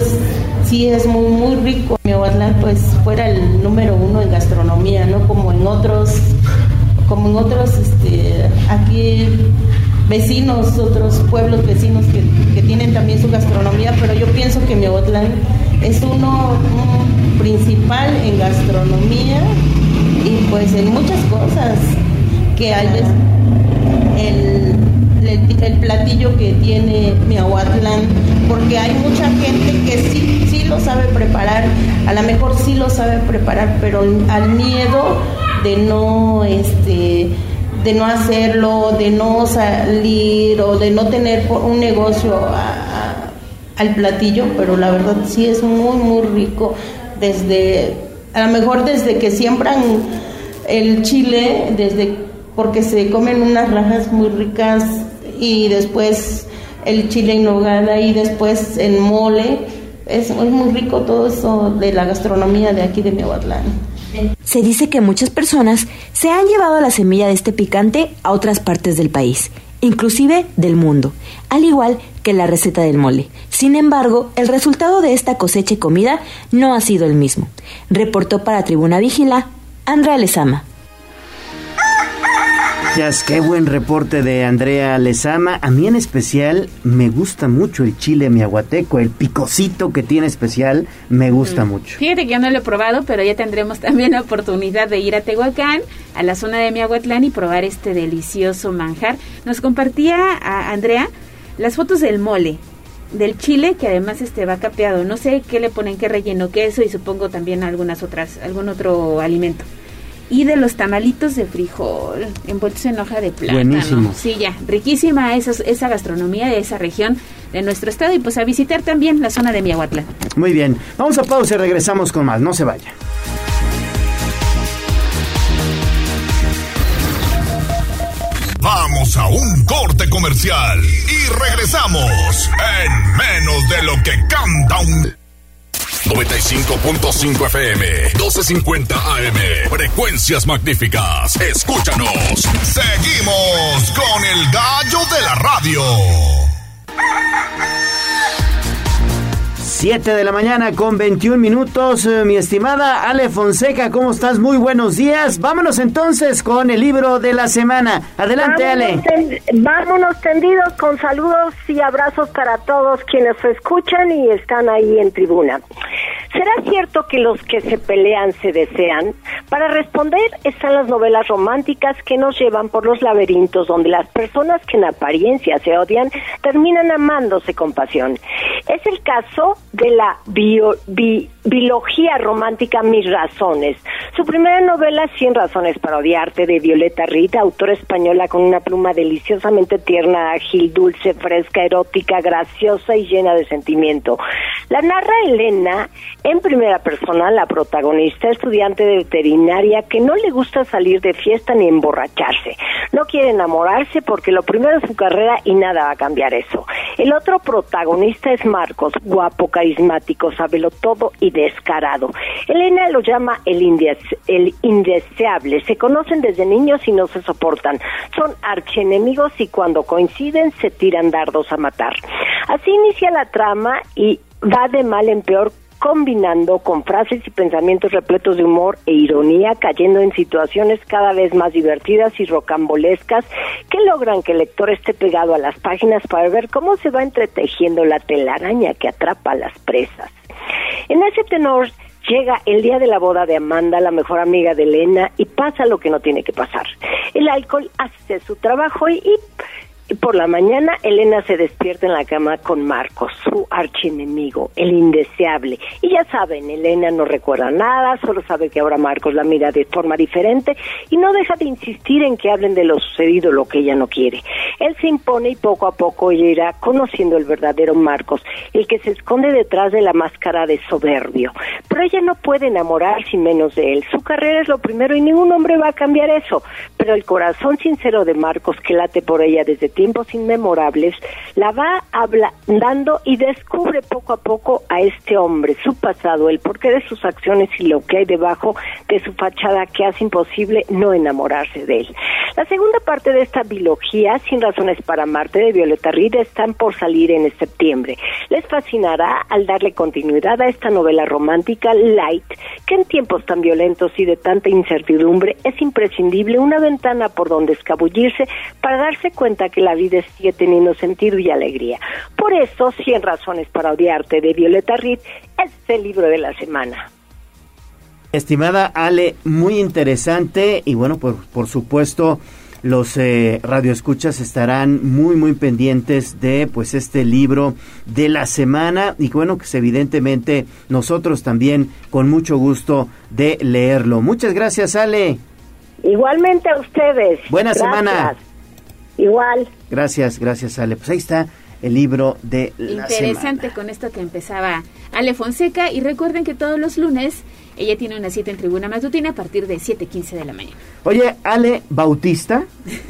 sí 0.65 0.89
es 0.89 1.07
muy 1.07 1.29
muy 1.29 1.57
rico. 1.57 1.99
Miahuatlán 2.05 2.55
pues 2.61 2.79
fuera 3.05 3.29
el 3.29 3.63
número 3.63 3.97
uno 3.97 4.23
en 4.23 4.31
gastronomía, 4.31 5.07
no 5.07 5.27
como 5.27 5.53
en 5.53 5.67
otros, 5.67 6.15
como 7.11 7.29
en 7.29 7.37
otros 7.45 7.77
este 7.77 8.49
aquí 8.69 9.27
vecinos, 10.09 10.79
otros 10.79 11.17
pueblos 11.29 11.67
vecinos 11.67 12.05
que, 12.07 12.23
que 12.55 12.63
tienen 12.63 12.95
también 12.95 13.21
su 13.21 13.29
gastronomía, 13.29 13.93
pero 14.01 14.15
yo 14.15 14.27
pienso 14.29 14.65
que 14.67 14.77
Miahuatlán 14.77 15.27
es 15.83 16.01
uno 16.03 16.53
un 16.53 17.39
principal 17.41 18.15
en 18.25 18.39
gastronomía 18.39 19.43
y 20.25 20.47
pues 20.51 20.73
en 20.73 20.93
muchas 20.93 21.19
cosas 21.25 21.79
que 22.57 22.73
hay. 22.73 22.87
Veces 22.87 23.09
el, 24.17 24.77
el, 25.27 25.63
el 25.65 25.79
platillo 25.79 26.37
que 26.37 26.53
tiene 26.63 27.15
Miahuatlán, 27.27 28.03
porque 28.49 28.79
hay 28.79 28.93
mucha 28.95 29.29
gente 29.31 29.73
que 29.85 30.11
sí, 30.11 30.47
sí 30.49 30.65
lo 30.69 30.79
sabe 30.79 31.07
preparar, 31.09 31.65
a 32.07 32.13
lo 32.13 32.23
mejor 32.23 32.57
sí 32.57 32.75
lo 32.75 32.89
sabe 32.89 33.19
preparar, 33.27 33.79
pero 33.81 34.03
al 34.29 34.49
miedo 34.51 35.40
de 35.63 35.77
no 35.77 36.45
este 36.45 37.29
de 37.85 37.95
no 37.95 38.05
hacerlo, 38.05 38.93
de 38.99 39.11
no 39.11 39.47
salir 39.47 40.61
o 40.61 40.77
de 40.79 40.91
no 40.91 41.07
tener 41.09 41.51
un 41.51 41.81
negocio 41.81 42.35
a- 42.37 43.31
al 43.77 43.95
platillo, 43.95 44.45
pero 44.57 44.77
la 44.77 44.91
verdad 44.91 45.17
sí 45.27 45.47
es 45.47 45.63
muy 45.63 45.97
muy 45.97 46.23
rico 46.27 46.75
desde 47.19 47.95
a 48.35 48.47
lo 48.47 48.53
mejor 48.53 48.85
desde 48.85 49.19
que 49.19 49.31
siembran 49.31 49.83
el 50.69 51.03
chile, 51.03 51.73
desde 51.77 52.15
porque 52.55 52.83
se 52.83 53.09
comen 53.11 53.41
unas 53.43 53.71
rajas 53.71 54.13
muy 54.13 54.29
ricas 54.29 54.85
y 55.39 55.69
después 55.69 56.47
el 56.85 57.09
chile 57.09 57.35
en 57.35 57.45
nogada 57.45 57.99
y 58.01 58.13
después 58.13 58.77
el 58.77 58.99
mole. 59.01 59.59
Es, 60.07 60.29
es 60.31 60.37
muy 60.37 60.71
rico 60.73 61.01
todo 61.03 61.29
eso 61.29 61.71
de 61.79 61.93
la 61.93 62.05
gastronomía 62.05 62.73
de 62.73 62.83
aquí 62.83 63.01
de 63.01 63.13
Miahuatlán. 63.13 63.63
Se 64.45 64.63
dice 64.63 64.89
que 64.89 65.01
muchas 65.01 65.31
personas 65.31 65.87
se 66.13 66.31
han 66.31 66.47
llevado 66.47 66.81
la 66.81 66.91
semilla 66.91 67.27
de 67.27 67.33
este 67.33 67.53
picante 67.53 68.11
a 68.23 68.33
otras 68.33 68.61
partes 68.61 68.97
del 68.97 69.11
país, 69.11 69.51
inclusive 69.81 70.47
del 70.57 70.77
mundo, 70.77 71.13
al 71.49 71.65
igual 71.65 71.99
que 72.23 72.33
la 72.33 72.47
receta 72.47 72.83
del 72.83 72.99
mole. 72.99 73.29
Sin 73.51 73.77
embargo, 73.77 74.31
el 74.37 74.49
resultado 74.49 75.01
de 75.01 75.13
esta 75.13 75.39
cosecha 75.39 75.75
y 75.75 75.79
comida 75.79 76.21
no 76.51 76.75
ha 76.75 76.81
sido 76.81 77.07
el 77.07 77.15
mismo. 77.15 77.49
Reportó 77.89 78.45
para 78.45 78.65
Tribuna 78.65 78.99
Vigila 78.99 79.49
Andrea 79.87 80.19
Lezama. 80.19 80.65
Gracias, 82.97 83.23
qué 83.23 83.41
buen 83.41 83.67
reporte 83.67 84.21
de 84.25 84.43
Andrea 84.43 84.99
Lezama. 84.99 85.61
A 85.63 85.71
mí 85.71 85.87
en 85.87 85.95
especial 85.95 86.69
me 86.83 87.09
gusta 87.09 87.47
mucho 87.47 87.85
el 87.85 87.97
chile 87.97 88.31
miahuateco, 88.31 88.99
el 88.99 89.11
picocito 89.11 89.93
que 89.93 90.03
tiene 90.03 90.27
especial, 90.27 90.89
me 91.09 91.31
gusta 91.31 91.65
mucho. 91.65 91.99
Fíjate 91.99 92.27
que 92.27 92.33
yo 92.33 92.41
no 92.41 92.51
lo 92.51 92.59
he 92.59 92.63
probado, 92.63 93.05
pero 93.05 93.23
ya 93.23 93.37
tendremos 93.37 93.79
también 93.79 94.11
la 94.11 94.23
oportunidad 94.23 94.89
de 94.89 94.99
ir 94.99 95.15
a 95.15 95.21
Tehuacán, 95.21 95.83
a 96.17 96.25
la 96.25 96.35
zona 96.35 96.59
de 96.59 96.73
Miahuatlán 96.73 97.23
y 97.23 97.31
probar 97.31 97.63
este 97.63 97.95
delicioso 97.95 98.73
manjar. 98.73 99.19
Nos 99.45 99.61
compartía 99.61 100.17
a 100.43 100.73
Andrea 100.73 101.09
las 101.59 101.77
fotos 101.77 102.01
del 102.01 102.19
mole, 102.19 102.59
del 103.13 103.39
chile 103.39 103.77
que 103.79 103.87
además 103.87 104.21
este 104.21 104.47
va 104.47 104.57
capeado. 104.57 105.05
No 105.05 105.17
sé 105.17 105.43
qué 105.49 105.61
le 105.61 105.71
ponen, 105.71 105.97
qué 105.97 106.09
relleno, 106.09 106.51
queso 106.51 106.83
y 106.83 106.89
supongo 106.89 107.29
también 107.29 107.63
algunas 107.63 108.03
otras, 108.03 108.41
algún 108.43 108.69
otro 108.69 109.21
alimento. 109.21 109.65
Y 110.31 110.45
de 110.45 110.57
los 110.57 110.77
tamalitos 110.77 111.35
de 111.35 111.45
frijol 111.45 112.27
envueltos 112.47 112.87
en 112.87 113.01
hoja 113.01 113.21
de 113.21 113.33
plátano. 113.33 113.59
Buenísimos. 113.59 114.17
Sí, 114.17 114.37
ya, 114.39 114.57
riquísima 114.67 115.35
esa, 115.35 115.51
esa 115.65 115.89
gastronomía 115.89 116.47
de 116.47 116.59
esa 116.59 116.79
región 116.79 117.19
de 117.53 117.63
nuestro 117.63 117.91
estado 117.91 118.15
y 118.15 118.21
pues 118.21 118.39
a 118.39 118.45
visitar 118.45 118.83
también 118.83 119.21
la 119.21 119.31
zona 119.31 119.51
de 119.51 119.61
Miahuatlán. 119.61 120.07
Muy 120.37 120.53
bien, 120.53 120.77
vamos 120.97 121.19
a 121.19 121.25
pausa 121.25 121.57
y 121.57 121.59
regresamos 121.59 122.13
con 122.13 122.25
más, 122.27 122.41
no 122.41 122.55
se 122.55 122.65
vaya. 122.65 122.93
Vamos 128.61 129.17
a 129.17 129.27
un 129.27 129.65
corte 129.65 130.09
comercial 130.11 130.79
y 130.83 131.33
regresamos 131.33 132.51
en 132.85 133.17
menos 133.17 133.69
de 133.71 133.83
lo 133.83 133.95
que 134.03 134.13
canta 134.29 134.81
un... 134.81 135.20
95.5 136.11 137.47
FM, 137.47 138.13
12.50 138.15 138.97
AM, 138.97 139.71
frecuencias 139.71 140.45
magníficas. 140.45 141.37
Escúchanos. 141.37 142.49
Seguimos 142.65 143.93
con 143.93 144.25
el 144.25 144.51
gallo 144.51 144.99
de 145.15 145.21
la 145.23 145.35
radio. 145.37 145.83
7 149.81 150.15
de 150.15 150.25
la 150.25 150.33
mañana 150.33 150.73
con 150.73 150.99
21 150.99 151.39
minutos, 151.39 152.05
eh, 152.05 152.25
mi 152.27 152.37
estimada 152.37 153.09
Ale 153.09 153.31
Fonseca, 153.31 153.91
¿cómo 153.91 154.11
estás? 154.11 154.39
Muy 154.39 154.59
buenos 154.59 154.99
días. 154.99 155.41
Vámonos 155.41 155.79
entonces 155.79 156.43
con 156.43 156.69
el 156.71 156.81
libro 156.81 157.19
de 157.19 157.33
la 157.33 157.49
semana. 157.49 158.03
Adelante, 158.19 158.67
Ale. 158.67 158.97
Vámonos, 158.97 159.05
ten- 159.47 159.63
vámonos 159.65 160.21
tendidos 160.21 160.75
con 160.79 160.99
saludos 160.99 161.55
y 161.67 161.81
abrazos 161.81 162.29
para 162.29 162.59
todos 162.59 163.03
quienes 163.05 163.43
escuchan 163.43 164.11
y 164.11 164.29
están 164.29 164.69
ahí 164.69 164.99
en 164.99 165.13
tribuna. 165.13 165.61
¿Será 166.33 166.53
cierto 166.71 167.07
que 167.09 167.19
los 167.19 167.43
que 167.43 167.61
se 167.63 167.77
pelean 167.79 168.33
se 168.35 168.53
desean? 168.53 169.15
Para 169.49 169.67
responder 169.69 170.31
están 170.45 170.75
las 170.75 170.87
novelas 170.89 171.27
románticas 171.27 171.97
que 172.05 172.19
nos 172.19 172.39
llevan 172.39 172.69
por 172.69 172.85
los 172.85 173.01
laberintos 173.03 173.67
donde 173.67 173.89
las 173.89 174.07
personas 174.11 174.61
que 174.67 174.77
en 174.77 174.85
apariencia 174.85 175.59
se 175.59 175.77
odian 175.77 176.09
terminan 176.43 176.91
amándose 176.93 177.55
con 177.55 177.73
pasión. 177.73 178.17
Es 178.69 178.87
el 178.87 179.03
caso 179.03 179.57
de 179.73 179.91
la 179.91 180.17
bio- 180.27 180.75
bi- 180.87 181.29
biología 181.45 182.19
romántica 182.19 182.83
Mis 182.83 183.11
Razones. 183.11 183.77
Su 184.17 184.25
primera 184.25 184.61
novela, 184.61 185.09
Cien 185.17 185.35
Razones 185.35 185.79
para 185.79 185.99
Odiarte, 185.99 186.47
de 186.47 186.59
Violeta 186.59 187.07
Rita, 187.07 187.41
autora 187.41 187.73
española 187.73 188.29
con 188.29 188.43
una 188.43 188.61
pluma 188.61 188.93
deliciosamente 188.93 189.79
tierna, 189.79 190.33
ágil, 190.33 190.73
dulce, 190.73 191.15
fresca, 191.15 191.65
erótica, 191.65 192.21
graciosa 192.21 192.97
y 192.97 193.07
llena 193.07 193.35
de 193.35 193.47
sentimiento. 193.47 194.19
La 194.69 194.83
narra 194.83 195.15
Elena 195.27 195.89
en 196.25 196.41
primera 196.41 196.79
persona, 196.81 197.31
la 197.31 197.47
protagonista, 197.47 198.29
estudiante 198.29 198.85
de 198.85 198.99
veterinaria 198.99 199.83
que 199.83 200.01
no 200.01 200.15
le 200.17 200.31
gusta 200.31 200.65
salir 200.65 201.01
de 201.01 201.15
fiesta 201.15 201.55
ni 201.55 201.69
emborracharse. 201.69 202.57
No 202.93 203.05
quiere 203.07 203.31
enamorarse 203.31 204.03
porque 204.03 204.33
lo 204.33 204.43
primero 204.43 204.79
es 204.79 204.89
su 204.89 204.95
carrera 204.95 205.39
y 205.45 205.55
nada 205.55 205.85
va 205.85 205.91
a 205.93 205.97
cambiar 205.97 206.35
eso. 206.35 206.67
El 206.99 207.13
otro 207.13 207.39
protagonista 207.39 208.33
es 208.33 208.45
Marcos, 208.45 208.93
guapo, 209.03 209.49
carismático, 209.49 210.33
sábelo 210.33 210.71
todo 210.71 211.13
y 211.21 211.30
descarado. 211.31 212.11
Elena 212.47 212.89
lo 212.91 213.01
llama 213.01 213.41
el, 213.45 213.61
el 214.27 214.55
indeseable. 214.63 215.65
Se 215.65 215.77
conocen 215.77 216.21
desde 216.21 216.47
niños 216.47 216.87
y 216.87 216.93
no 216.93 217.07
se 217.07 217.23
soportan. 217.23 217.79
Son 218.15 218.33
archienemigos 218.43 219.33
y 219.39 219.49
cuando 219.49 219.83
coinciden 219.83 220.53
se 220.53 220.71
tiran 220.71 221.11
dardos 221.11 221.51
a 221.53 221.57
matar. 221.57 221.95
Así 222.49 222.71
inicia 222.71 223.11
la 223.11 223.27
trama 223.27 223.81
y 223.95 224.21
va 224.43 224.69
de 224.69 224.83
mal 224.83 225.09
en 225.09 225.23
peor 225.23 225.53
combinando 225.81 226.59
con 226.59 226.85
frases 226.85 227.27
y 227.27 227.31
pensamientos 227.31 227.91
repletos 227.91 228.37
de 228.37 228.45
humor 228.45 228.79
e 228.87 228.93
ironía, 228.93 229.55
cayendo 229.59 230.01
en 230.01 230.13
situaciones 230.13 230.79
cada 230.87 231.13
vez 231.15 231.35
más 231.35 231.53
divertidas 231.53 232.13
y 232.21 232.27
rocambolescas 232.27 233.25
que 233.71 233.81
logran 233.87 234.23
que 234.23 234.33
el 234.33 234.39
lector 234.39 234.71
esté 234.71 234.95
pegado 234.95 235.35
a 235.35 235.39
las 235.39 235.59
páginas 235.59 236.07
para 236.07 236.29
ver 236.29 236.49
cómo 236.51 236.77
se 236.77 236.91
va 236.91 237.03
entretejiendo 237.03 237.85
la 237.85 237.99
telaraña 237.99 238.75
que 238.75 238.89
atrapa 238.89 239.33
a 239.33 239.37
las 239.37 239.59
presas. 239.61 240.13
En 240.89 241.03
ese 241.03 241.25
tenor 241.25 241.69
Llega 242.09 242.41
el 242.47 242.63
día 242.63 242.79
de 242.79 242.89
la 242.89 242.99
boda 242.99 243.25
de 243.25 243.37
Amanda, 243.37 243.79
la 243.79 243.93
mejor 243.93 244.19
amiga 244.19 244.55
de 244.55 244.65
Elena, 244.65 245.13
y 245.17 245.27
pasa 245.27 245.67
lo 245.67 245.79
que 245.79 245.91
no 245.91 246.01
tiene 246.01 246.25
que 246.25 246.33
pasar. 246.33 246.67
El 247.15 247.29
alcohol 247.29 247.71
hace 247.79 248.19
su 248.21 248.35
trabajo 248.37 248.89
y, 248.89 248.95
y 248.95 249.17
por 249.97 250.15
la 250.15 250.27
mañana, 250.27 250.77
Elena 250.83 251.23
se 251.23 251.37
despierta 251.37 251.87
en 251.87 251.93
la 251.93 252.05
cama 252.05 252.39
con 252.39 252.65
Marcos, 252.65 253.13
su 253.25 253.47
archienemigo, 253.51 254.51
el 254.57 254.71
indeseable. 254.71 255.59
Y 255.83 255.91
ya 255.91 256.05
saben, 256.05 256.49
Elena 256.49 256.91
no 256.91 257.05
recuerda 257.05 257.51
nada, 257.51 257.99
solo 258.05 258.23
sabe 258.23 258.51
que 258.51 258.61
ahora 258.61 258.77
Marcos 258.77 259.15
la 259.15 259.25
mira 259.25 259.51
de 259.51 259.65
forma 259.65 259.97
diferente 259.97 260.57
y 260.91 260.97
no 260.97 261.13
deja 261.13 261.35
de 261.37 261.47
insistir 261.47 262.03
en 262.03 262.17
que 262.17 262.31
hablen 262.31 262.55
de 262.55 262.65
lo 262.65 262.79
sucedido, 262.79 263.33
lo 263.33 263.47
que 263.47 263.59
ella 263.59 263.75
no 263.75 263.89
quiere. 263.89 264.23
Él 264.61 264.77
se 264.81 264.89
impone 264.89 265.31
y 265.31 265.37
poco 265.37 265.67
a 265.67 265.73
poco 265.73 266.11
ella 266.13 266.27
irá 266.27 266.53
conociendo 266.61 267.17
el 267.17 267.25
verdadero 267.25 267.75
Marcos, 267.75 268.23
el 268.53 268.67
que 268.67 268.79
se 268.79 268.91
esconde 268.91 269.33
detrás 269.33 269.73
de 269.73 269.81
la 269.81 269.93
máscara 269.93 270.47
de 270.47 270.61
soberbio. 270.69 271.33
Pero 271.69 271.83
ella 271.83 272.01
no 272.01 272.15
puede 272.15 272.47
enamorarse 272.47 273.17
menos 273.17 273.55
de 273.55 273.73
él. 273.73 273.85
Su 273.91 274.03
carrera 274.03 274.43
es 274.43 274.49
lo 274.49 274.59
primero 274.59 274.95
y 274.95 275.01
ningún 275.01 275.33
hombre 275.33 275.57
va 275.57 275.69
a 275.69 275.73
cambiar 275.73 276.11
eso. 276.11 276.43
Pero 276.77 276.95
el 276.95 277.05
corazón 277.05 277.57
sincero 277.59 278.05
de 278.05 278.15
Marcos 278.15 278.57
que 278.61 278.75
late 278.75 279.03
por 279.03 279.23
ella 279.23 279.45
desde 279.45 279.69
tiempos 279.81 280.13
inmemorables, 280.13 280.95
la 281.37 281.53
va 281.53 281.83
ablandando 281.91 283.01
y 283.07 283.17
descubre 283.17 283.81
poco 283.81 284.13
a 284.13 284.19
poco 284.19 284.63
a 284.69 284.83
este 284.83 285.17
hombre, 285.17 285.57
su 285.65 285.75
pasado, 285.75 286.29
el 286.29 286.39
porqué 286.39 286.71
de 286.71 286.87
sus 286.87 287.03
acciones 287.03 287.49
y 287.59 287.69
lo 287.69 287.81
que 287.81 287.97
hay 287.97 288.05
debajo 288.05 288.55
de 288.89 289.01
su 289.01 289.15
fachada 289.15 289.65
que 289.65 289.87
hace 289.87 290.05
imposible 290.05 290.67
no 290.69 290.93
enamorarse 290.93 291.65
de 291.65 291.79
él. 291.79 291.97
La 292.37 292.45
segunda 292.45 292.79
parte 292.81 293.13
de 293.13 293.23
esta 293.23 293.43
biología, 293.43 294.19
Sin 294.29 294.41
razones 294.41 294.79
para 294.83 295.07
Marte, 295.07 295.41
de 295.41 295.53
Violeta 295.53 295.91
Reed, 295.91 296.15
están 296.17 296.55
por 296.55 296.75
salir 296.75 297.11
en 297.11 297.31
septiembre. 297.39 297.97
Les 298.29 298.47
fascinará 298.47 299.27
al 299.31 299.47
darle 299.47 299.73
continuidad 299.73 300.41
a 300.41 300.49
esta 300.49 300.69
novela 300.71 301.07
romántica 301.07 301.73
light, 301.75 302.25
que 302.67 302.75
en 302.75 302.85
tiempos 302.85 303.25
tan 303.25 303.41
violentos 303.41 303.93
y 303.97 304.05
de 304.05 304.17
tanta 304.17 304.49
incertidumbre 304.49 305.37
es 305.43 305.61
imprescindible 305.61 306.39
una 306.39 306.59
ventana 306.59 307.09
por 307.09 307.29
donde 307.29 307.55
escabullirse 307.55 308.29
para 308.61 308.77
darse 308.77 309.11
cuenta 309.11 309.49
que 309.49 309.61
la 309.61 309.70
la 309.71 309.77
vida 309.77 310.03
sigue 310.17 310.33
teniendo 310.33 310.75
sentido 310.75 311.19
y 311.19 311.31
alegría. 311.31 311.79
Por 312.17 312.33
eso, 312.33 312.73
100 312.73 313.03
razones 313.03 313.49
para 313.49 313.73
odiarte 313.73 314.21
de 314.21 314.33
Violeta 314.33 314.77
Reed 314.77 314.99
es 315.45 315.53
el 315.69 315.85
libro 315.85 316.09
de 316.09 316.19
la 316.19 316.35
semana. 316.35 316.91
Estimada 318.13 318.67
Ale, 318.67 319.15
muy 319.25 319.61
interesante 319.61 320.63
y 320.65 320.75
bueno, 320.75 320.99
por, 320.99 321.25
por 321.27 321.47
supuesto 321.47 322.19
los 322.63 322.97
eh, 322.97 323.41
radioescuchas 323.43 324.21
estarán 324.21 324.87
muy 324.87 325.17
muy 325.17 325.33
pendientes 325.33 326.21
de 326.21 326.47
pues 326.53 326.75
este 326.75 327.07
libro 327.07 327.55
de 327.87 328.11
la 328.11 328.27
semana 328.27 328.97
y 328.99 329.09
bueno 329.09 329.39
pues 329.39 329.55
evidentemente 329.55 330.45
nosotros 330.69 331.23
también 331.23 331.71
con 331.89 332.11
mucho 332.11 332.37
gusto 332.37 332.89
de 333.09 333.39
leerlo. 333.41 334.03
Muchas 334.03 334.35
gracias 334.35 334.77
Ale. 334.77 335.19
Igualmente 335.83 336.51
a 336.51 336.61
ustedes. 336.61 337.21
Buena 337.31 337.55
semana. 337.55 338.15
Igual. 339.01 339.49
Gracias, 339.71 340.19
gracias 340.19 340.59
Ale. 340.59 340.77
Pues 340.77 340.91
ahí 340.91 340.99
está 340.99 341.27
el 341.63 341.75
libro 341.75 342.17
de 342.23 342.53
la 342.59 342.83
Interesante 342.83 343.51
con 343.51 343.69
esto 343.71 343.91
que 343.91 344.01
empezaba 344.01 344.63
Ale 344.93 345.15
Fonseca 345.15 345.71
y 345.71 345.81
recuerden 345.81 346.25
que 346.25 346.35
todos 346.35 346.59
los 346.59 346.79
lunes 346.79 347.23
ella 347.57 347.77
tiene 347.77 347.99
una 347.99 348.11
cita 348.11 348.31
en 348.31 348.39
Tribuna 348.39 348.69
Matutina 348.69 349.11
a 349.11 349.15
partir 349.15 349.47
de 349.47 349.57
7.15 349.57 350.11
de 350.13 350.25
la 350.25 350.33
mañana. 350.33 350.57
Oye, 350.85 351.17
Ale 351.23 351.63
Bautista, 351.69 352.45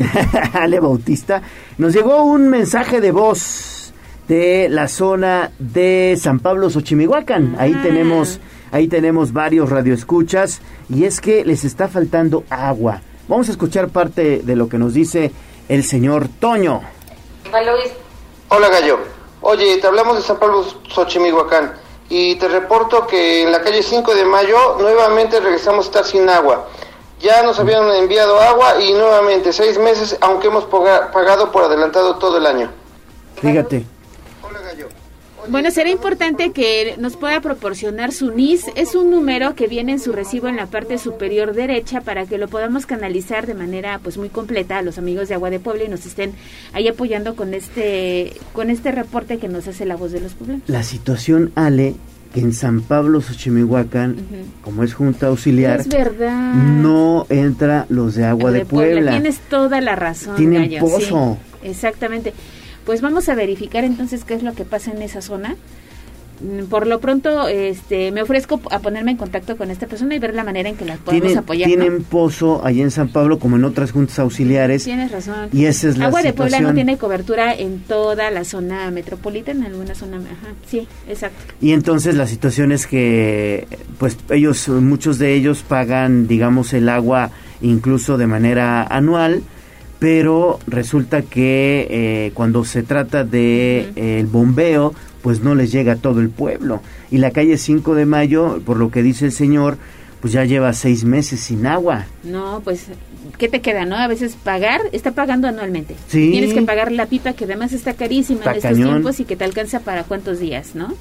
Ale 0.52 0.78
Bautista, 0.78 1.42
nos 1.78 1.92
llegó 1.92 2.24
un 2.24 2.48
mensaje 2.48 3.00
de 3.00 3.10
voz 3.10 3.92
de 4.28 4.68
la 4.68 4.86
zona 4.86 5.50
de 5.58 6.16
San 6.20 6.38
Pablo 6.38 6.70
Xochimihuacán. 6.70 7.56
Ahí 7.58 7.74
ah. 7.76 7.82
tenemos 7.82 8.40
ahí 8.70 8.86
tenemos 8.86 9.32
varios 9.32 9.68
radioescuchas 9.68 10.60
y 10.88 11.02
es 11.04 11.20
que 11.20 11.44
les 11.44 11.64
está 11.64 11.88
faltando 11.88 12.44
agua. 12.48 13.02
Vamos 13.28 13.48
a 13.48 13.52
escuchar 13.52 13.88
parte 13.88 14.42
de 14.44 14.56
lo 14.56 14.68
que 14.68 14.78
nos 14.78 14.94
dice 14.94 15.32
el 15.70 15.84
señor 15.84 16.26
Toño. 16.40 16.82
Hola 18.48 18.68
Gallo. 18.68 18.98
Oye, 19.40 19.76
te 19.78 19.86
hablamos 19.86 20.16
de 20.16 20.22
San 20.22 20.36
Pablo 20.36 20.66
Xochimilhuacán 20.88 21.74
y 22.08 22.34
te 22.34 22.48
reporto 22.48 23.06
que 23.06 23.44
en 23.44 23.52
la 23.52 23.62
calle 23.62 23.80
5 23.80 24.14
de 24.16 24.24
mayo 24.24 24.76
nuevamente 24.80 25.38
regresamos 25.38 25.86
a 25.86 25.88
estar 25.88 26.04
sin 26.04 26.28
agua. 26.28 26.66
Ya 27.20 27.44
nos 27.44 27.60
habían 27.60 27.88
enviado 27.94 28.40
agua 28.40 28.82
y 28.82 28.92
nuevamente 28.94 29.52
seis 29.52 29.78
meses, 29.78 30.16
aunque 30.20 30.48
hemos 30.48 30.64
pagado 30.64 31.52
por 31.52 31.62
adelantado 31.62 32.16
todo 32.16 32.38
el 32.38 32.46
año. 32.46 32.70
Fíjate. 33.40 33.84
Bueno, 35.48 35.70
será 35.70 35.90
importante 35.90 36.52
que 36.52 36.94
nos 36.98 37.16
pueda 37.16 37.40
proporcionar 37.40 38.12
su 38.12 38.32
NIS. 38.32 38.66
Es 38.74 38.94
un 38.94 39.10
número 39.10 39.54
que 39.54 39.66
viene 39.66 39.92
en 39.92 40.00
su 40.00 40.12
recibo 40.12 40.48
en 40.48 40.56
la 40.56 40.66
parte 40.66 40.98
superior 40.98 41.54
derecha 41.54 42.00
para 42.00 42.26
que 42.26 42.38
lo 42.38 42.48
podamos 42.48 42.86
canalizar 42.86 43.46
de 43.46 43.54
manera 43.54 43.98
pues 44.02 44.18
muy 44.18 44.28
completa 44.28 44.78
a 44.78 44.82
los 44.82 44.98
amigos 44.98 45.28
de 45.28 45.34
Agua 45.34 45.50
de 45.50 45.60
Puebla 45.60 45.84
y 45.84 45.88
nos 45.88 46.06
estén 46.06 46.32
ahí 46.72 46.88
apoyando 46.88 47.34
con 47.34 47.54
este 47.54 48.34
con 48.52 48.70
este 48.70 48.92
reporte 48.92 49.38
que 49.38 49.48
nos 49.48 49.66
hace 49.68 49.86
la 49.86 49.96
voz 49.96 50.12
de 50.12 50.20
los 50.20 50.34
pueblos. 50.34 50.60
La 50.66 50.82
situación, 50.82 51.52
Ale, 51.54 51.94
que 52.32 52.40
en 52.40 52.52
San 52.52 52.82
Pablo, 52.82 53.20
Xochimihuacán, 53.20 54.16
como 54.62 54.84
es 54.84 54.94
junta 54.94 55.28
auxiliar, 55.28 55.80
es 55.80 55.88
verdad. 55.88 56.54
no 56.54 57.26
entra 57.28 57.86
los 57.88 58.14
de 58.14 58.24
Agua 58.24 58.52
de, 58.52 58.64
Puebla. 58.64 59.12
Tienes 59.12 59.38
toda 59.48 59.80
la 59.80 59.96
razón. 59.96 60.36
Tienen 60.36 60.78
pozo. 60.78 61.38
exactamente 61.62 62.32
pues 62.84 63.00
vamos 63.00 63.28
a 63.28 63.34
verificar 63.34 63.84
entonces 63.84 64.24
qué 64.24 64.34
es 64.34 64.42
lo 64.42 64.54
que 64.54 64.64
pasa 64.64 64.90
en 64.90 65.02
esa 65.02 65.22
zona. 65.22 65.56
Mm, 66.40 66.64
por 66.66 66.86
lo 66.86 67.00
pronto, 67.00 67.48
este, 67.48 68.12
me 68.12 68.22
ofrezco 68.22 68.60
a 68.70 68.78
ponerme 68.78 69.10
en 69.10 69.16
contacto 69.18 69.56
con 69.56 69.70
esta 69.70 69.86
persona 69.86 70.14
y 70.14 70.18
ver 70.18 70.34
la 70.34 70.42
manera 70.42 70.68
en 70.68 70.76
que 70.76 70.84
la 70.84 70.96
podemos 70.96 71.36
apoyar. 71.36 71.68
Tienen 71.68 72.02
pozo 72.02 72.64
allá 72.64 72.82
en 72.82 72.90
San 72.90 73.08
Pablo 73.08 73.38
como 73.38 73.56
en 73.56 73.64
otras 73.64 73.92
juntas 73.92 74.18
auxiliares. 74.18 74.84
Tienes 74.84 75.10
razón. 75.10 75.50
Y 75.52 75.66
esa 75.66 75.88
es 75.88 75.98
la 75.98 76.06
Agua 76.06 76.22
de 76.22 76.32
Puebla 76.32 76.60
no 76.60 76.72
tiene 76.72 76.96
cobertura 76.96 77.54
en 77.54 77.80
toda 77.80 78.30
la 78.30 78.44
zona 78.44 78.90
metropolitana, 78.90 79.66
en 79.66 79.72
alguna 79.72 79.94
zona. 79.94 80.16
Ajá, 80.16 80.54
sí, 80.66 80.88
exacto. 81.08 81.54
Y 81.60 81.72
entonces 81.72 82.14
la 82.14 82.26
situación 82.26 82.72
es 82.72 82.86
que, 82.86 83.66
pues 83.98 84.16
ellos, 84.30 84.68
muchos 84.68 85.18
de 85.18 85.34
ellos 85.34 85.62
pagan, 85.66 86.26
digamos, 86.26 86.72
el 86.72 86.88
agua 86.88 87.30
incluso 87.60 88.16
de 88.16 88.26
manera 88.26 88.82
anual 88.84 89.42
pero 90.00 90.58
resulta 90.66 91.22
que 91.22 91.86
eh, 91.88 92.32
cuando 92.34 92.64
se 92.64 92.82
trata 92.82 93.22
de 93.22 93.92
el 93.94 94.26
bombeo, 94.26 94.92
pues 95.22 95.42
no 95.42 95.54
les 95.54 95.70
llega 95.70 95.92
a 95.92 95.96
todo 95.96 96.20
el 96.20 96.30
pueblo. 96.30 96.80
Y 97.10 97.18
la 97.18 97.30
calle 97.30 97.56
5 97.56 97.94
de 97.94 98.06
Mayo, 98.06 98.60
por 98.64 98.78
lo 98.78 98.90
que 98.90 99.02
dice 99.02 99.26
el 99.26 99.32
señor, 99.32 99.76
pues 100.20 100.32
ya 100.32 100.44
lleva 100.44 100.72
seis 100.72 101.04
meses 101.04 101.40
sin 101.40 101.66
agua. 101.66 102.06
No, 102.22 102.60
pues, 102.62 102.86
¿qué 103.38 103.48
te 103.48 103.60
queda, 103.60 103.86
no? 103.86 103.96
A 103.96 104.06
veces 104.06 104.36
pagar, 104.42 104.82
está 104.92 105.12
pagando 105.12 105.48
anualmente. 105.48 105.96
Sí. 106.08 106.30
Tienes 106.30 106.52
que 106.52 106.62
pagar 106.62 106.92
la 106.92 107.06
pipa, 107.06 107.32
que 107.32 107.44
además 107.44 107.72
está 107.72 107.94
carísima 107.94 108.44
en 108.44 108.56
estos 108.56 108.76
tiempos 108.76 109.20
y 109.20 109.24
que 109.24 109.36
te 109.36 109.44
alcanza 109.44 109.80
para 109.80 110.04
cuántos 110.04 110.38
días, 110.38 110.74
¿no? 110.74 110.94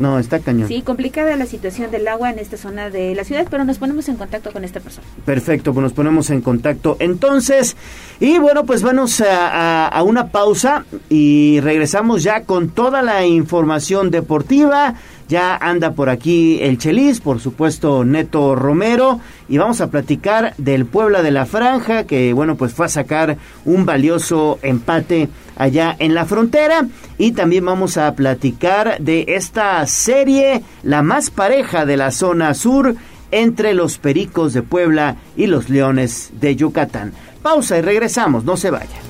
No, 0.00 0.18
está 0.18 0.40
cañón. 0.40 0.66
Sí, 0.66 0.80
complicada 0.80 1.36
la 1.36 1.44
situación 1.46 1.90
del 1.90 2.08
agua 2.08 2.30
en 2.30 2.38
esta 2.38 2.56
zona 2.56 2.88
de 2.88 3.14
la 3.14 3.22
ciudad, 3.22 3.46
pero 3.50 3.64
nos 3.64 3.78
ponemos 3.78 4.08
en 4.08 4.16
contacto 4.16 4.50
con 4.50 4.64
esta 4.64 4.80
persona. 4.80 5.06
Perfecto, 5.26 5.74
pues 5.74 5.82
nos 5.84 5.92
ponemos 5.92 6.30
en 6.30 6.40
contacto 6.40 6.96
entonces. 6.98 7.76
Y 8.18 8.38
bueno, 8.38 8.64
pues 8.64 8.82
vamos 8.82 9.20
a, 9.20 9.86
a 9.86 10.02
una 10.02 10.28
pausa 10.28 10.86
y 11.10 11.60
regresamos 11.60 12.22
ya 12.22 12.44
con 12.44 12.70
toda 12.70 13.02
la 13.02 13.26
información 13.26 14.10
deportiva. 14.10 14.94
Ya 15.30 15.54
anda 15.54 15.92
por 15.92 16.10
aquí 16.10 16.58
el 16.60 16.76
Chelis, 16.76 17.20
por 17.20 17.38
supuesto 17.38 18.04
Neto 18.04 18.56
Romero, 18.56 19.20
y 19.48 19.58
vamos 19.58 19.80
a 19.80 19.88
platicar 19.88 20.54
del 20.58 20.86
Puebla 20.86 21.22
de 21.22 21.30
la 21.30 21.46
Franja, 21.46 22.02
que 22.02 22.32
bueno, 22.32 22.56
pues 22.56 22.74
fue 22.74 22.86
a 22.86 22.88
sacar 22.88 23.38
un 23.64 23.86
valioso 23.86 24.58
empate 24.62 25.28
allá 25.56 25.94
en 26.00 26.14
la 26.14 26.24
frontera. 26.24 26.88
Y 27.16 27.30
también 27.30 27.64
vamos 27.64 27.96
a 27.96 28.12
platicar 28.16 28.98
de 28.98 29.24
esta 29.28 29.86
serie, 29.86 30.64
la 30.82 31.02
más 31.02 31.30
pareja 31.30 31.86
de 31.86 31.96
la 31.96 32.10
zona 32.10 32.52
sur, 32.54 32.96
entre 33.30 33.72
los 33.72 33.98
Pericos 33.98 34.52
de 34.52 34.62
Puebla 34.62 35.14
y 35.36 35.46
los 35.46 35.68
Leones 35.68 36.32
de 36.40 36.56
Yucatán. 36.56 37.12
Pausa 37.40 37.78
y 37.78 37.82
regresamos, 37.82 38.42
no 38.42 38.56
se 38.56 38.72
vayan. 38.72 39.09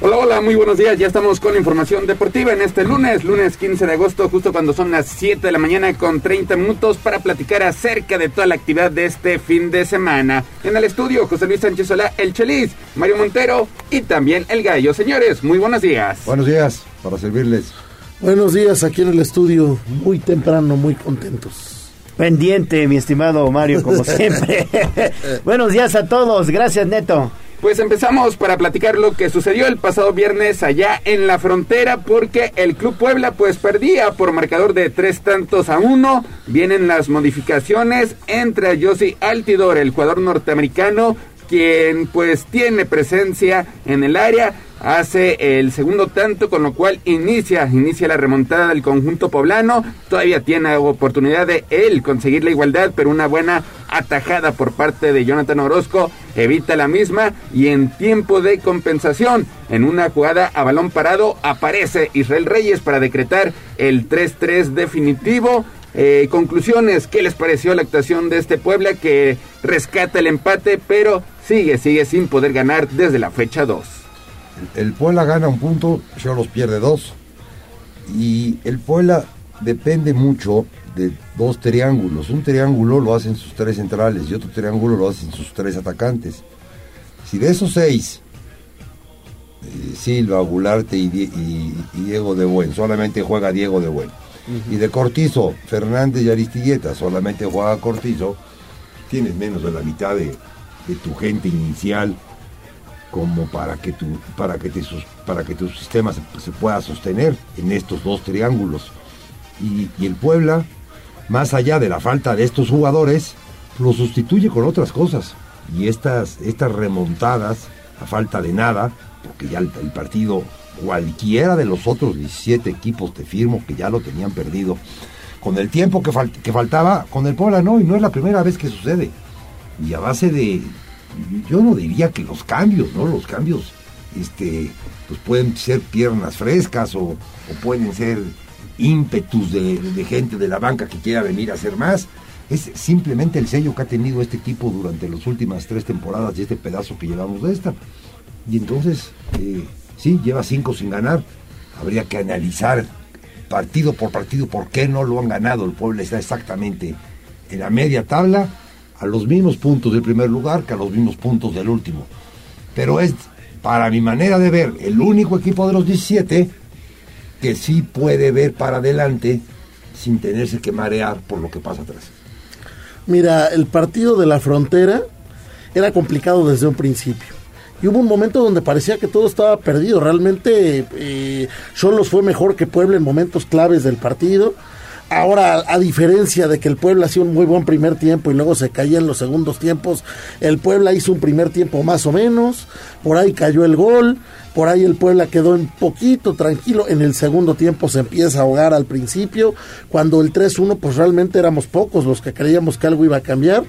Hola, 0.00 0.16
hola, 0.16 0.40
muy 0.40 0.54
buenos 0.54 0.78
días. 0.78 0.96
Ya 0.96 1.08
estamos 1.08 1.40
con 1.40 1.56
información 1.56 2.06
deportiva 2.06 2.52
en 2.52 2.62
este 2.62 2.84
lunes, 2.84 3.24
lunes 3.24 3.56
15 3.56 3.84
de 3.84 3.92
agosto, 3.94 4.28
justo 4.28 4.52
cuando 4.52 4.72
son 4.72 4.92
las 4.92 5.06
7 5.06 5.44
de 5.44 5.50
la 5.50 5.58
mañana 5.58 5.92
con 5.94 6.20
30 6.20 6.54
minutos 6.54 6.98
para 6.98 7.18
platicar 7.18 7.64
acerca 7.64 8.16
de 8.16 8.28
toda 8.28 8.46
la 8.46 8.54
actividad 8.54 8.92
de 8.92 9.06
este 9.06 9.40
fin 9.40 9.72
de 9.72 9.84
semana. 9.84 10.44
En 10.62 10.76
el 10.76 10.84
estudio, 10.84 11.26
José 11.26 11.46
Luis 11.46 11.60
Sánchez 11.60 11.88
Solá, 11.88 12.12
el 12.16 12.32
Chelis, 12.32 12.70
Mario 12.94 13.16
Montero 13.16 13.66
y 13.90 14.02
también 14.02 14.46
el 14.48 14.62
Gallo. 14.62 14.94
Señores, 14.94 15.42
muy 15.42 15.58
buenos 15.58 15.82
días. 15.82 16.20
Buenos 16.26 16.46
días, 16.46 16.84
para 17.02 17.18
servirles. 17.18 17.72
Buenos 18.20 18.54
días 18.54 18.84
aquí 18.84 19.02
en 19.02 19.08
el 19.08 19.18
estudio, 19.18 19.80
muy 19.88 20.20
temprano, 20.20 20.76
muy 20.76 20.94
contentos. 20.94 21.90
Pendiente, 22.16 22.86
mi 22.86 22.96
estimado 22.96 23.50
Mario, 23.50 23.82
como 23.82 24.04
siempre. 24.04 24.68
Buenos 25.44 25.72
días 25.72 25.96
a 25.96 26.06
todos, 26.06 26.50
gracias 26.50 26.86
Neto. 26.86 27.32
Pues 27.60 27.80
empezamos 27.80 28.36
para 28.36 28.56
platicar 28.56 28.96
lo 28.96 29.12
que 29.12 29.30
sucedió 29.30 29.66
el 29.66 29.78
pasado 29.78 30.12
viernes 30.12 30.62
allá 30.62 31.00
en 31.04 31.26
la 31.26 31.40
frontera 31.40 31.96
porque 31.96 32.52
el 32.54 32.76
Club 32.76 32.96
Puebla 32.96 33.32
pues 33.32 33.56
perdía 33.56 34.12
por 34.12 34.30
marcador 34.30 34.74
de 34.74 34.90
tres 34.90 35.22
tantos 35.22 35.68
a 35.68 35.80
uno. 35.80 36.24
Vienen 36.46 36.86
las 36.86 37.08
modificaciones 37.08 38.14
entre 38.28 38.80
Josie 38.80 39.16
Altidor, 39.20 39.76
el 39.76 39.90
jugador 39.90 40.18
norteamericano, 40.20 41.16
quien 41.48 42.06
pues 42.06 42.44
tiene 42.44 42.84
presencia 42.84 43.66
en 43.86 44.04
el 44.04 44.16
área 44.16 44.54
hace 44.80 45.58
el 45.58 45.72
segundo 45.72 46.06
tanto, 46.06 46.48
con 46.48 46.62
lo 46.62 46.72
cual 46.72 47.00
inicia, 47.04 47.66
inicia 47.66 48.08
la 48.08 48.16
remontada 48.16 48.68
del 48.68 48.82
conjunto 48.82 49.28
poblano. 49.28 49.84
Todavía 50.08 50.40
tiene 50.40 50.76
oportunidad 50.76 51.46
de 51.46 51.64
él 51.70 52.02
conseguir 52.02 52.44
la 52.44 52.50
igualdad, 52.50 52.92
pero 52.94 53.10
una 53.10 53.26
buena 53.26 53.64
atajada 53.88 54.52
por 54.52 54.72
parte 54.72 55.12
de 55.12 55.24
Jonathan 55.24 55.60
Orozco 55.60 56.10
evita 56.36 56.76
la 56.76 56.88
misma 56.88 57.32
y 57.52 57.68
en 57.68 57.90
tiempo 57.96 58.40
de 58.40 58.58
compensación, 58.58 59.46
en 59.70 59.84
una 59.84 60.10
jugada 60.10 60.50
a 60.54 60.62
balón 60.62 60.90
parado, 60.90 61.36
aparece 61.42 62.10
Israel 62.12 62.46
Reyes 62.46 62.80
para 62.80 63.00
decretar 63.00 63.52
el 63.78 64.08
3-3 64.08 64.66
definitivo. 64.66 65.64
Eh, 66.00 66.28
conclusiones, 66.30 67.08
¿qué 67.08 67.22
les 67.22 67.34
pareció 67.34 67.74
la 67.74 67.82
actuación 67.82 68.28
de 68.28 68.38
este 68.38 68.56
Puebla 68.56 68.94
que 68.94 69.36
rescata 69.64 70.20
el 70.20 70.28
empate, 70.28 70.78
pero 70.78 71.24
sigue, 71.44 71.76
sigue 71.76 72.04
sin 72.04 72.28
poder 72.28 72.52
ganar 72.52 72.88
desde 72.88 73.18
la 73.18 73.32
fecha 73.32 73.66
2? 73.66 73.84
El 74.76 74.92
Puebla 74.92 75.24
gana 75.24 75.48
un 75.48 75.58
punto, 75.58 76.00
los 76.24 76.46
pierde 76.46 76.78
dos. 76.78 77.14
Y 78.16 78.60
el 78.62 78.78
Puebla 78.78 79.24
depende 79.60 80.14
mucho 80.14 80.66
de 80.94 81.10
dos 81.36 81.58
triángulos. 81.58 82.30
Un 82.30 82.44
triángulo 82.44 83.00
lo 83.00 83.16
hacen 83.16 83.34
sus 83.34 83.54
tres 83.54 83.74
centrales 83.74 84.30
y 84.30 84.34
otro 84.34 84.50
triángulo 84.50 84.96
lo 84.96 85.08
hacen 85.08 85.32
sus 85.32 85.52
tres 85.52 85.76
atacantes. 85.76 86.44
Si 87.28 87.38
de 87.38 87.50
esos 87.50 87.72
seis, 87.72 88.20
eh, 89.64 89.96
Silva, 89.96 90.40
Gularte 90.42 90.96
y, 90.96 91.08
Diego 91.92 92.36
de 92.36 92.44
Buen, 92.44 92.72
solamente 92.72 93.20
juega 93.20 93.50
Diego 93.50 93.80
de 93.80 93.88
Buen. 93.88 94.10
Y 94.70 94.76
de 94.76 94.90
Cortizo, 94.90 95.54
Fernández 95.66 96.22
y 96.22 96.30
Aristilleta, 96.30 96.94
solamente 96.94 97.44
juega 97.44 97.76
Cortizo, 97.78 98.36
tienes 99.10 99.34
menos 99.34 99.62
de 99.62 99.70
la 99.70 99.80
mitad 99.80 100.16
de, 100.16 100.34
de 100.86 100.94
tu 101.02 101.14
gente 101.14 101.48
inicial 101.48 102.16
como 103.10 103.46
para 103.46 103.76
que 103.76 103.92
tu, 103.92 104.06
para 104.36 104.58
que 104.58 104.70
para 105.26 105.44
que 105.44 105.56
sistema 105.70 106.12
se, 106.12 106.50
pueda 106.52 106.80
sostener 106.82 107.36
en 107.56 107.72
estos 107.72 108.04
dos 108.04 108.22
triángulos. 108.22 108.90
Y, 109.60 109.88
el 110.04 110.14
Puebla, 110.14 110.64
más 111.28 111.54
allá 111.54 111.78
de 111.78 111.88
la 111.88 112.00
falta 112.00 112.36
de 112.36 112.44
estos 112.44 112.68
jugadores, 112.70 113.34
lo 113.78 113.92
sustituye 113.92 114.48
con 114.48 114.64
otras 114.64 114.92
cosas. 114.92 115.34
Y 115.76 115.88
estas, 115.88 116.38
estas 116.40 116.72
remontadas, 116.72 117.68
a 118.00 118.06
falta 118.06 118.40
de 118.40 118.52
nada, 118.52 118.92
porque 119.22 119.48
ya 119.48 119.58
el, 119.58 119.68
partido, 119.68 120.44
cualquiera 120.82 121.56
de 121.56 121.64
los 121.64 121.86
otros 121.86 122.16
17 122.16 122.70
equipos, 122.70 123.14
te 123.14 123.24
firmo 123.24 123.62
que 123.66 123.74
ya 123.74 123.90
lo 123.90 124.00
tenían 124.00 124.30
perdido. 124.30 124.76
Con 125.40 125.56
el 125.58 125.68
tiempo 125.68 126.02
que, 126.02 126.12
que 126.42 126.52
faltaba, 126.52 127.06
con 127.10 127.26
el 127.26 127.34
Puebla 127.34 127.62
no, 127.62 127.80
y 127.80 127.84
no 127.84 127.96
es 127.96 128.02
la 128.02 128.10
primera 128.10 128.42
vez 128.42 128.58
que 128.58 128.68
sucede. 128.68 129.10
Y 129.86 129.94
a 129.94 130.00
base 130.00 130.30
de, 130.30 130.60
yo 131.48 131.62
no 131.62 131.74
diría 131.74 132.10
que 132.10 132.24
los 132.24 132.44
cambios, 132.44 132.92
¿no? 132.94 133.06
Los 133.06 133.26
cambios, 133.26 133.72
este, 134.18 134.70
pues 135.06 135.20
pueden 135.20 135.56
ser 135.56 135.80
piernas 135.80 136.36
frescas 136.36 136.94
o, 136.94 137.16
pueden 137.62 137.92
ser 137.94 138.22
ímpetus 138.76 139.52
de, 139.52 140.04
gente 140.04 140.36
de 140.36 140.48
la 140.48 140.58
banca 140.58 140.86
que 140.86 140.98
quiera 140.98 141.22
venir 141.22 141.50
a 141.50 141.54
hacer 141.54 141.76
más. 141.76 142.06
Es 142.50 142.70
simplemente 142.74 143.38
el 143.38 143.46
sello 143.46 143.74
que 143.74 143.82
ha 143.82 143.86
tenido 143.86 144.22
este 144.22 144.38
equipo 144.38 144.70
durante 144.70 145.08
las 145.08 145.26
últimas 145.26 145.66
tres 145.66 145.84
temporadas 145.84 146.38
y 146.38 146.42
este 146.42 146.56
pedazo 146.56 146.98
que 146.98 147.06
llevamos 147.06 147.42
de 147.42 147.52
esta. 147.52 147.74
Y 148.50 148.56
entonces, 148.56 149.10
eh, 149.38 149.64
sí, 149.98 150.18
lleva 150.24 150.42
cinco 150.42 150.72
sin 150.72 150.88
ganar. 150.90 151.22
Habría 151.80 152.04
que 152.04 152.18
analizar 152.18 152.86
partido 153.48 153.92
por 153.92 154.10
partido 154.10 154.46
por 154.46 154.68
qué 154.68 154.88
no 154.88 155.04
lo 155.04 155.18
han 155.20 155.28
ganado. 155.28 155.64
El 155.64 155.72
pueblo 155.72 156.02
está 156.02 156.18
exactamente 156.18 156.94
en 157.50 157.58
la 157.58 157.70
media 157.70 158.04
tabla 158.04 158.48
a 159.00 159.06
los 159.06 159.26
mismos 159.26 159.56
puntos 159.56 159.92
del 159.92 160.02
primer 160.02 160.28
lugar 160.30 160.64
que 160.64 160.74
a 160.74 160.76
los 160.76 160.90
mismos 160.90 161.16
puntos 161.16 161.54
del 161.54 161.68
último. 161.68 162.06
Pero 162.74 163.00
es, 163.00 163.14
para 163.62 163.90
mi 163.90 164.00
manera 164.00 164.38
de 164.38 164.50
ver, 164.50 164.74
el 164.80 165.00
único 165.00 165.38
equipo 165.38 165.66
de 165.66 165.72
los 165.72 165.86
17 165.86 166.50
que 167.40 167.54
sí 167.54 167.82
puede 167.82 168.32
ver 168.32 168.54
para 168.54 168.78
adelante 168.78 169.40
sin 169.96 170.18
tenerse 170.18 170.60
que 170.60 170.72
marear 170.72 171.20
por 171.20 171.38
lo 171.38 171.50
que 171.50 171.60
pasa 171.60 171.82
atrás. 171.82 172.04
Mira, 173.06 173.46
el 173.46 173.66
partido 173.66 174.16
de 174.16 174.26
la 174.26 174.38
frontera 174.38 175.02
era 175.74 175.92
complicado 175.92 176.48
desde 176.48 176.66
un 176.66 176.74
principio. 176.74 177.37
Y 177.82 177.86
hubo 177.86 177.98
un 177.98 178.06
momento 178.06 178.42
donde 178.42 178.62
parecía 178.62 178.98
que 178.98 179.06
todo 179.06 179.26
estaba 179.26 179.58
perdido. 179.58 180.00
Realmente 180.00 180.84
eh, 180.96 181.48
Cholos 181.74 182.08
fue 182.08 182.22
mejor 182.22 182.56
que 182.56 182.66
Puebla 182.66 182.96
en 182.96 183.02
momentos 183.02 183.46
claves 183.46 183.84
del 183.84 183.96
partido. 183.96 184.54
Ahora, 185.10 185.64
a 185.66 185.78
diferencia 185.78 186.48
de 186.48 186.60
que 186.60 186.68
el 186.68 186.76
Puebla 186.76 187.06
hacía 187.06 187.22
un 187.22 187.32
muy 187.32 187.46
buen 187.46 187.64
primer 187.64 187.96
tiempo 187.96 188.30
y 188.30 188.34
luego 188.34 188.54
se 188.54 188.68
caía 188.68 188.98
en 188.98 189.06
los 189.06 189.16
segundos 189.16 189.58
tiempos, 189.58 190.04
el 190.40 190.58
Puebla 190.58 190.92
hizo 190.92 191.12
un 191.12 191.20
primer 191.20 191.48
tiempo 191.48 191.82
más 191.82 192.04
o 192.04 192.12
menos, 192.12 192.66
por 193.02 193.16
ahí 193.16 193.32
cayó 193.32 193.64
el 193.64 193.74
gol, 193.74 194.18
por 194.54 194.68
ahí 194.68 194.84
el 194.84 194.96
Puebla 194.96 195.26
quedó 195.26 195.54
un 195.54 195.68
poquito 195.68 196.34
tranquilo, 196.34 196.88
en 196.88 197.00
el 197.00 197.14
segundo 197.14 197.54
tiempo 197.54 197.88
se 197.88 198.00
empieza 198.00 198.40
a 198.40 198.42
ahogar 198.42 198.74
al 198.74 198.84
principio, 198.84 199.54
cuando 199.88 200.20
el 200.20 200.30
3-1 200.30 200.76
pues 200.78 200.96
realmente 200.96 201.38
éramos 201.38 201.66
pocos 201.66 202.04
los 202.04 202.20
que 202.20 202.34
creíamos 202.34 202.76
que 202.76 202.86
algo 202.86 203.06
iba 203.06 203.16
a 203.16 203.22
cambiar 203.22 203.64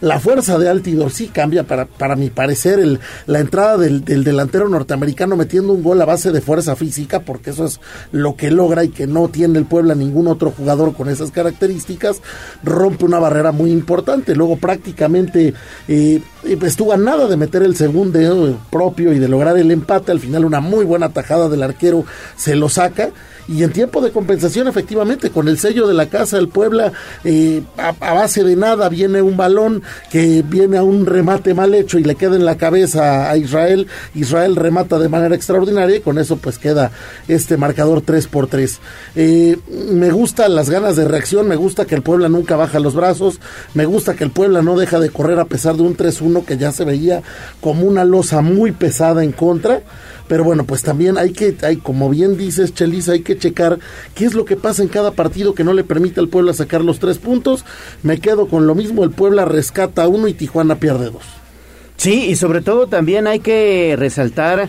la 0.00 0.20
fuerza 0.20 0.58
de 0.58 0.68
Altidor 0.68 1.10
sí 1.10 1.28
cambia 1.28 1.64
para, 1.64 1.86
para 1.86 2.16
mi 2.16 2.30
parecer 2.30 2.78
el, 2.78 3.00
la 3.26 3.40
entrada 3.40 3.76
del, 3.76 4.04
delantero 4.04 4.68
norteamericano 4.68 5.36
metiendo 5.36 5.72
un 5.72 5.82
gol 5.82 6.00
a 6.00 6.04
base 6.04 6.30
de 6.30 6.40
fuerza 6.40 6.76
física 6.76 7.20
porque 7.20 7.50
eso 7.50 7.64
es 7.64 7.80
lo 8.12 8.36
que 8.36 8.50
logra 8.50 8.84
y 8.84 8.90
que 8.90 9.06
no 9.06 9.28
tiene 9.28 9.58
el 9.58 9.64
Puebla 9.64 9.94
ningún 9.94 10.28
otro 10.28 10.50
jugador 10.50 10.94
con 10.94 11.08
esas 11.08 11.30
características 11.30 12.22
rompe 12.62 13.04
una 13.04 13.18
barrera 13.18 13.52
muy 13.52 13.70
importante. 13.70 14.34
Luego 14.34 14.56
prácticamente 14.56 15.54
eh, 15.88 16.22
estuvo 16.52 16.92
a 16.92 16.96
nada 16.96 17.26
de 17.26 17.36
meter 17.36 17.62
el 17.62 17.76
segundo 17.76 18.58
propio 18.70 19.12
y 19.12 19.18
de 19.18 19.28
lograr 19.28 19.56
el 19.58 19.70
empate. 19.70 20.12
Al 20.12 20.20
final 20.20 20.44
una 20.44 20.60
muy 20.60 20.84
buena 20.84 21.10
tajada 21.10 21.48
del 21.48 21.62
arquero 21.62 22.04
se 22.36 22.54
lo 22.54 22.68
saca. 22.68 23.10
Y 23.48 23.62
en 23.62 23.72
tiempo 23.72 24.02
de 24.02 24.10
compensación, 24.10 24.68
efectivamente, 24.68 25.30
con 25.30 25.48
el 25.48 25.58
sello 25.58 25.86
de 25.86 25.94
la 25.94 26.06
casa 26.06 26.36
del 26.36 26.48
Puebla, 26.48 26.92
eh, 27.24 27.62
a, 27.78 27.94
a 28.00 28.12
base 28.12 28.44
de 28.44 28.56
nada 28.56 28.90
viene 28.90 29.22
un 29.22 29.38
balón 29.38 29.82
que 30.10 30.42
viene 30.42 30.76
a 30.76 30.82
un 30.82 31.06
remate 31.06 31.54
mal 31.54 31.72
hecho 31.74 31.98
y 31.98 32.04
le 32.04 32.14
queda 32.14 32.36
en 32.36 32.44
la 32.44 32.58
cabeza 32.58 33.30
a 33.30 33.38
Israel. 33.38 33.86
Israel 34.14 34.54
remata 34.54 34.98
de 34.98 35.08
manera 35.08 35.34
extraordinaria 35.34 35.96
y 35.96 36.00
con 36.00 36.18
eso 36.18 36.36
pues 36.36 36.58
queda 36.58 36.90
este 37.26 37.56
marcador 37.56 38.02
3 38.02 38.26
por 38.26 38.48
3. 38.48 38.80
Eh, 39.16 39.56
me 39.92 40.10
gustan 40.10 40.54
las 40.54 40.68
ganas 40.68 40.96
de 40.96 41.08
reacción, 41.08 41.48
me 41.48 41.56
gusta 41.56 41.86
que 41.86 41.94
el 41.94 42.02
Puebla 42.02 42.28
nunca 42.28 42.56
baja 42.56 42.80
los 42.80 42.94
brazos, 42.94 43.40
me 43.72 43.86
gusta 43.86 44.14
que 44.14 44.24
el 44.24 44.30
Puebla 44.30 44.60
no 44.60 44.76
deja 44.76 45.00
de 45.00 45.08
correr 45.08 45.38
a 45.38 45.46
pesar 45.46 45.76
de 45.76 45.82
un 45.82 45.96
3-1 45.96 46.37
que 46.44 46.56
ya 46.56 46.72
se 46.72 46.84
veía 46.84 47.22
como 47.60 47.86
una 47.86 48.04
losa 48.04 48.40
muy 48.40 48.72
pesada 48.72 49.24
en 49.24 49.32
contra. 49.32 49.82
Pero 50.28 50.44
bueno, 50.44 50.64
pues 50.64 50.82
también 50.82 51.16
hay 51.16 51.32
que, 51.32 51.56
hay, 51.62 51.76
como 51.76 52.10
bien 52.10 52.36
dices, 52.36 52.74
Chelis, 52.74 53.08
hay 53.08 53.20
que 53.20 53.38
checar 53.38 53.78
qué 54.14 54.26
es 54.26 54.34
lo 54.34 54.44
que 54.44 54.56
pasa 54.56 54.82
en 54.82 54.88
cada 54.88 55.12
partido 55.12 55.54
que 55.54 55.64
no 55.64 55.72
le 55.72 55.84
permite 55.84 56.20
al 56.20 56.28
Puebla 56.28 56.52
sacar 56.52 56.84
los 56.84 56.98
tres 56.98 57.18
puntos. 57.18 57.64
Me 58.02 58.20
quedo 58.20 58.46
con 58.46 58.66
lo 58.66 58.74
mismo, 58.74 59.04
el 59.04 59.10
Puebla 59.10 59.46
rescata 59.46 60.06
uno 60.06 60.28
y 60.28 60.34
Tijuana 60.34 60.74
pierde 60.74 61.06
dos. 61.06 61.24
Sí, 61.96 62.26
y 62.26 62.36
sobre 62.36 62.60
todo 62.60 62.86
también 62.86 63.26
hay 63.26 63.40
que 63.40 63.96
resaltar 63.98 64.68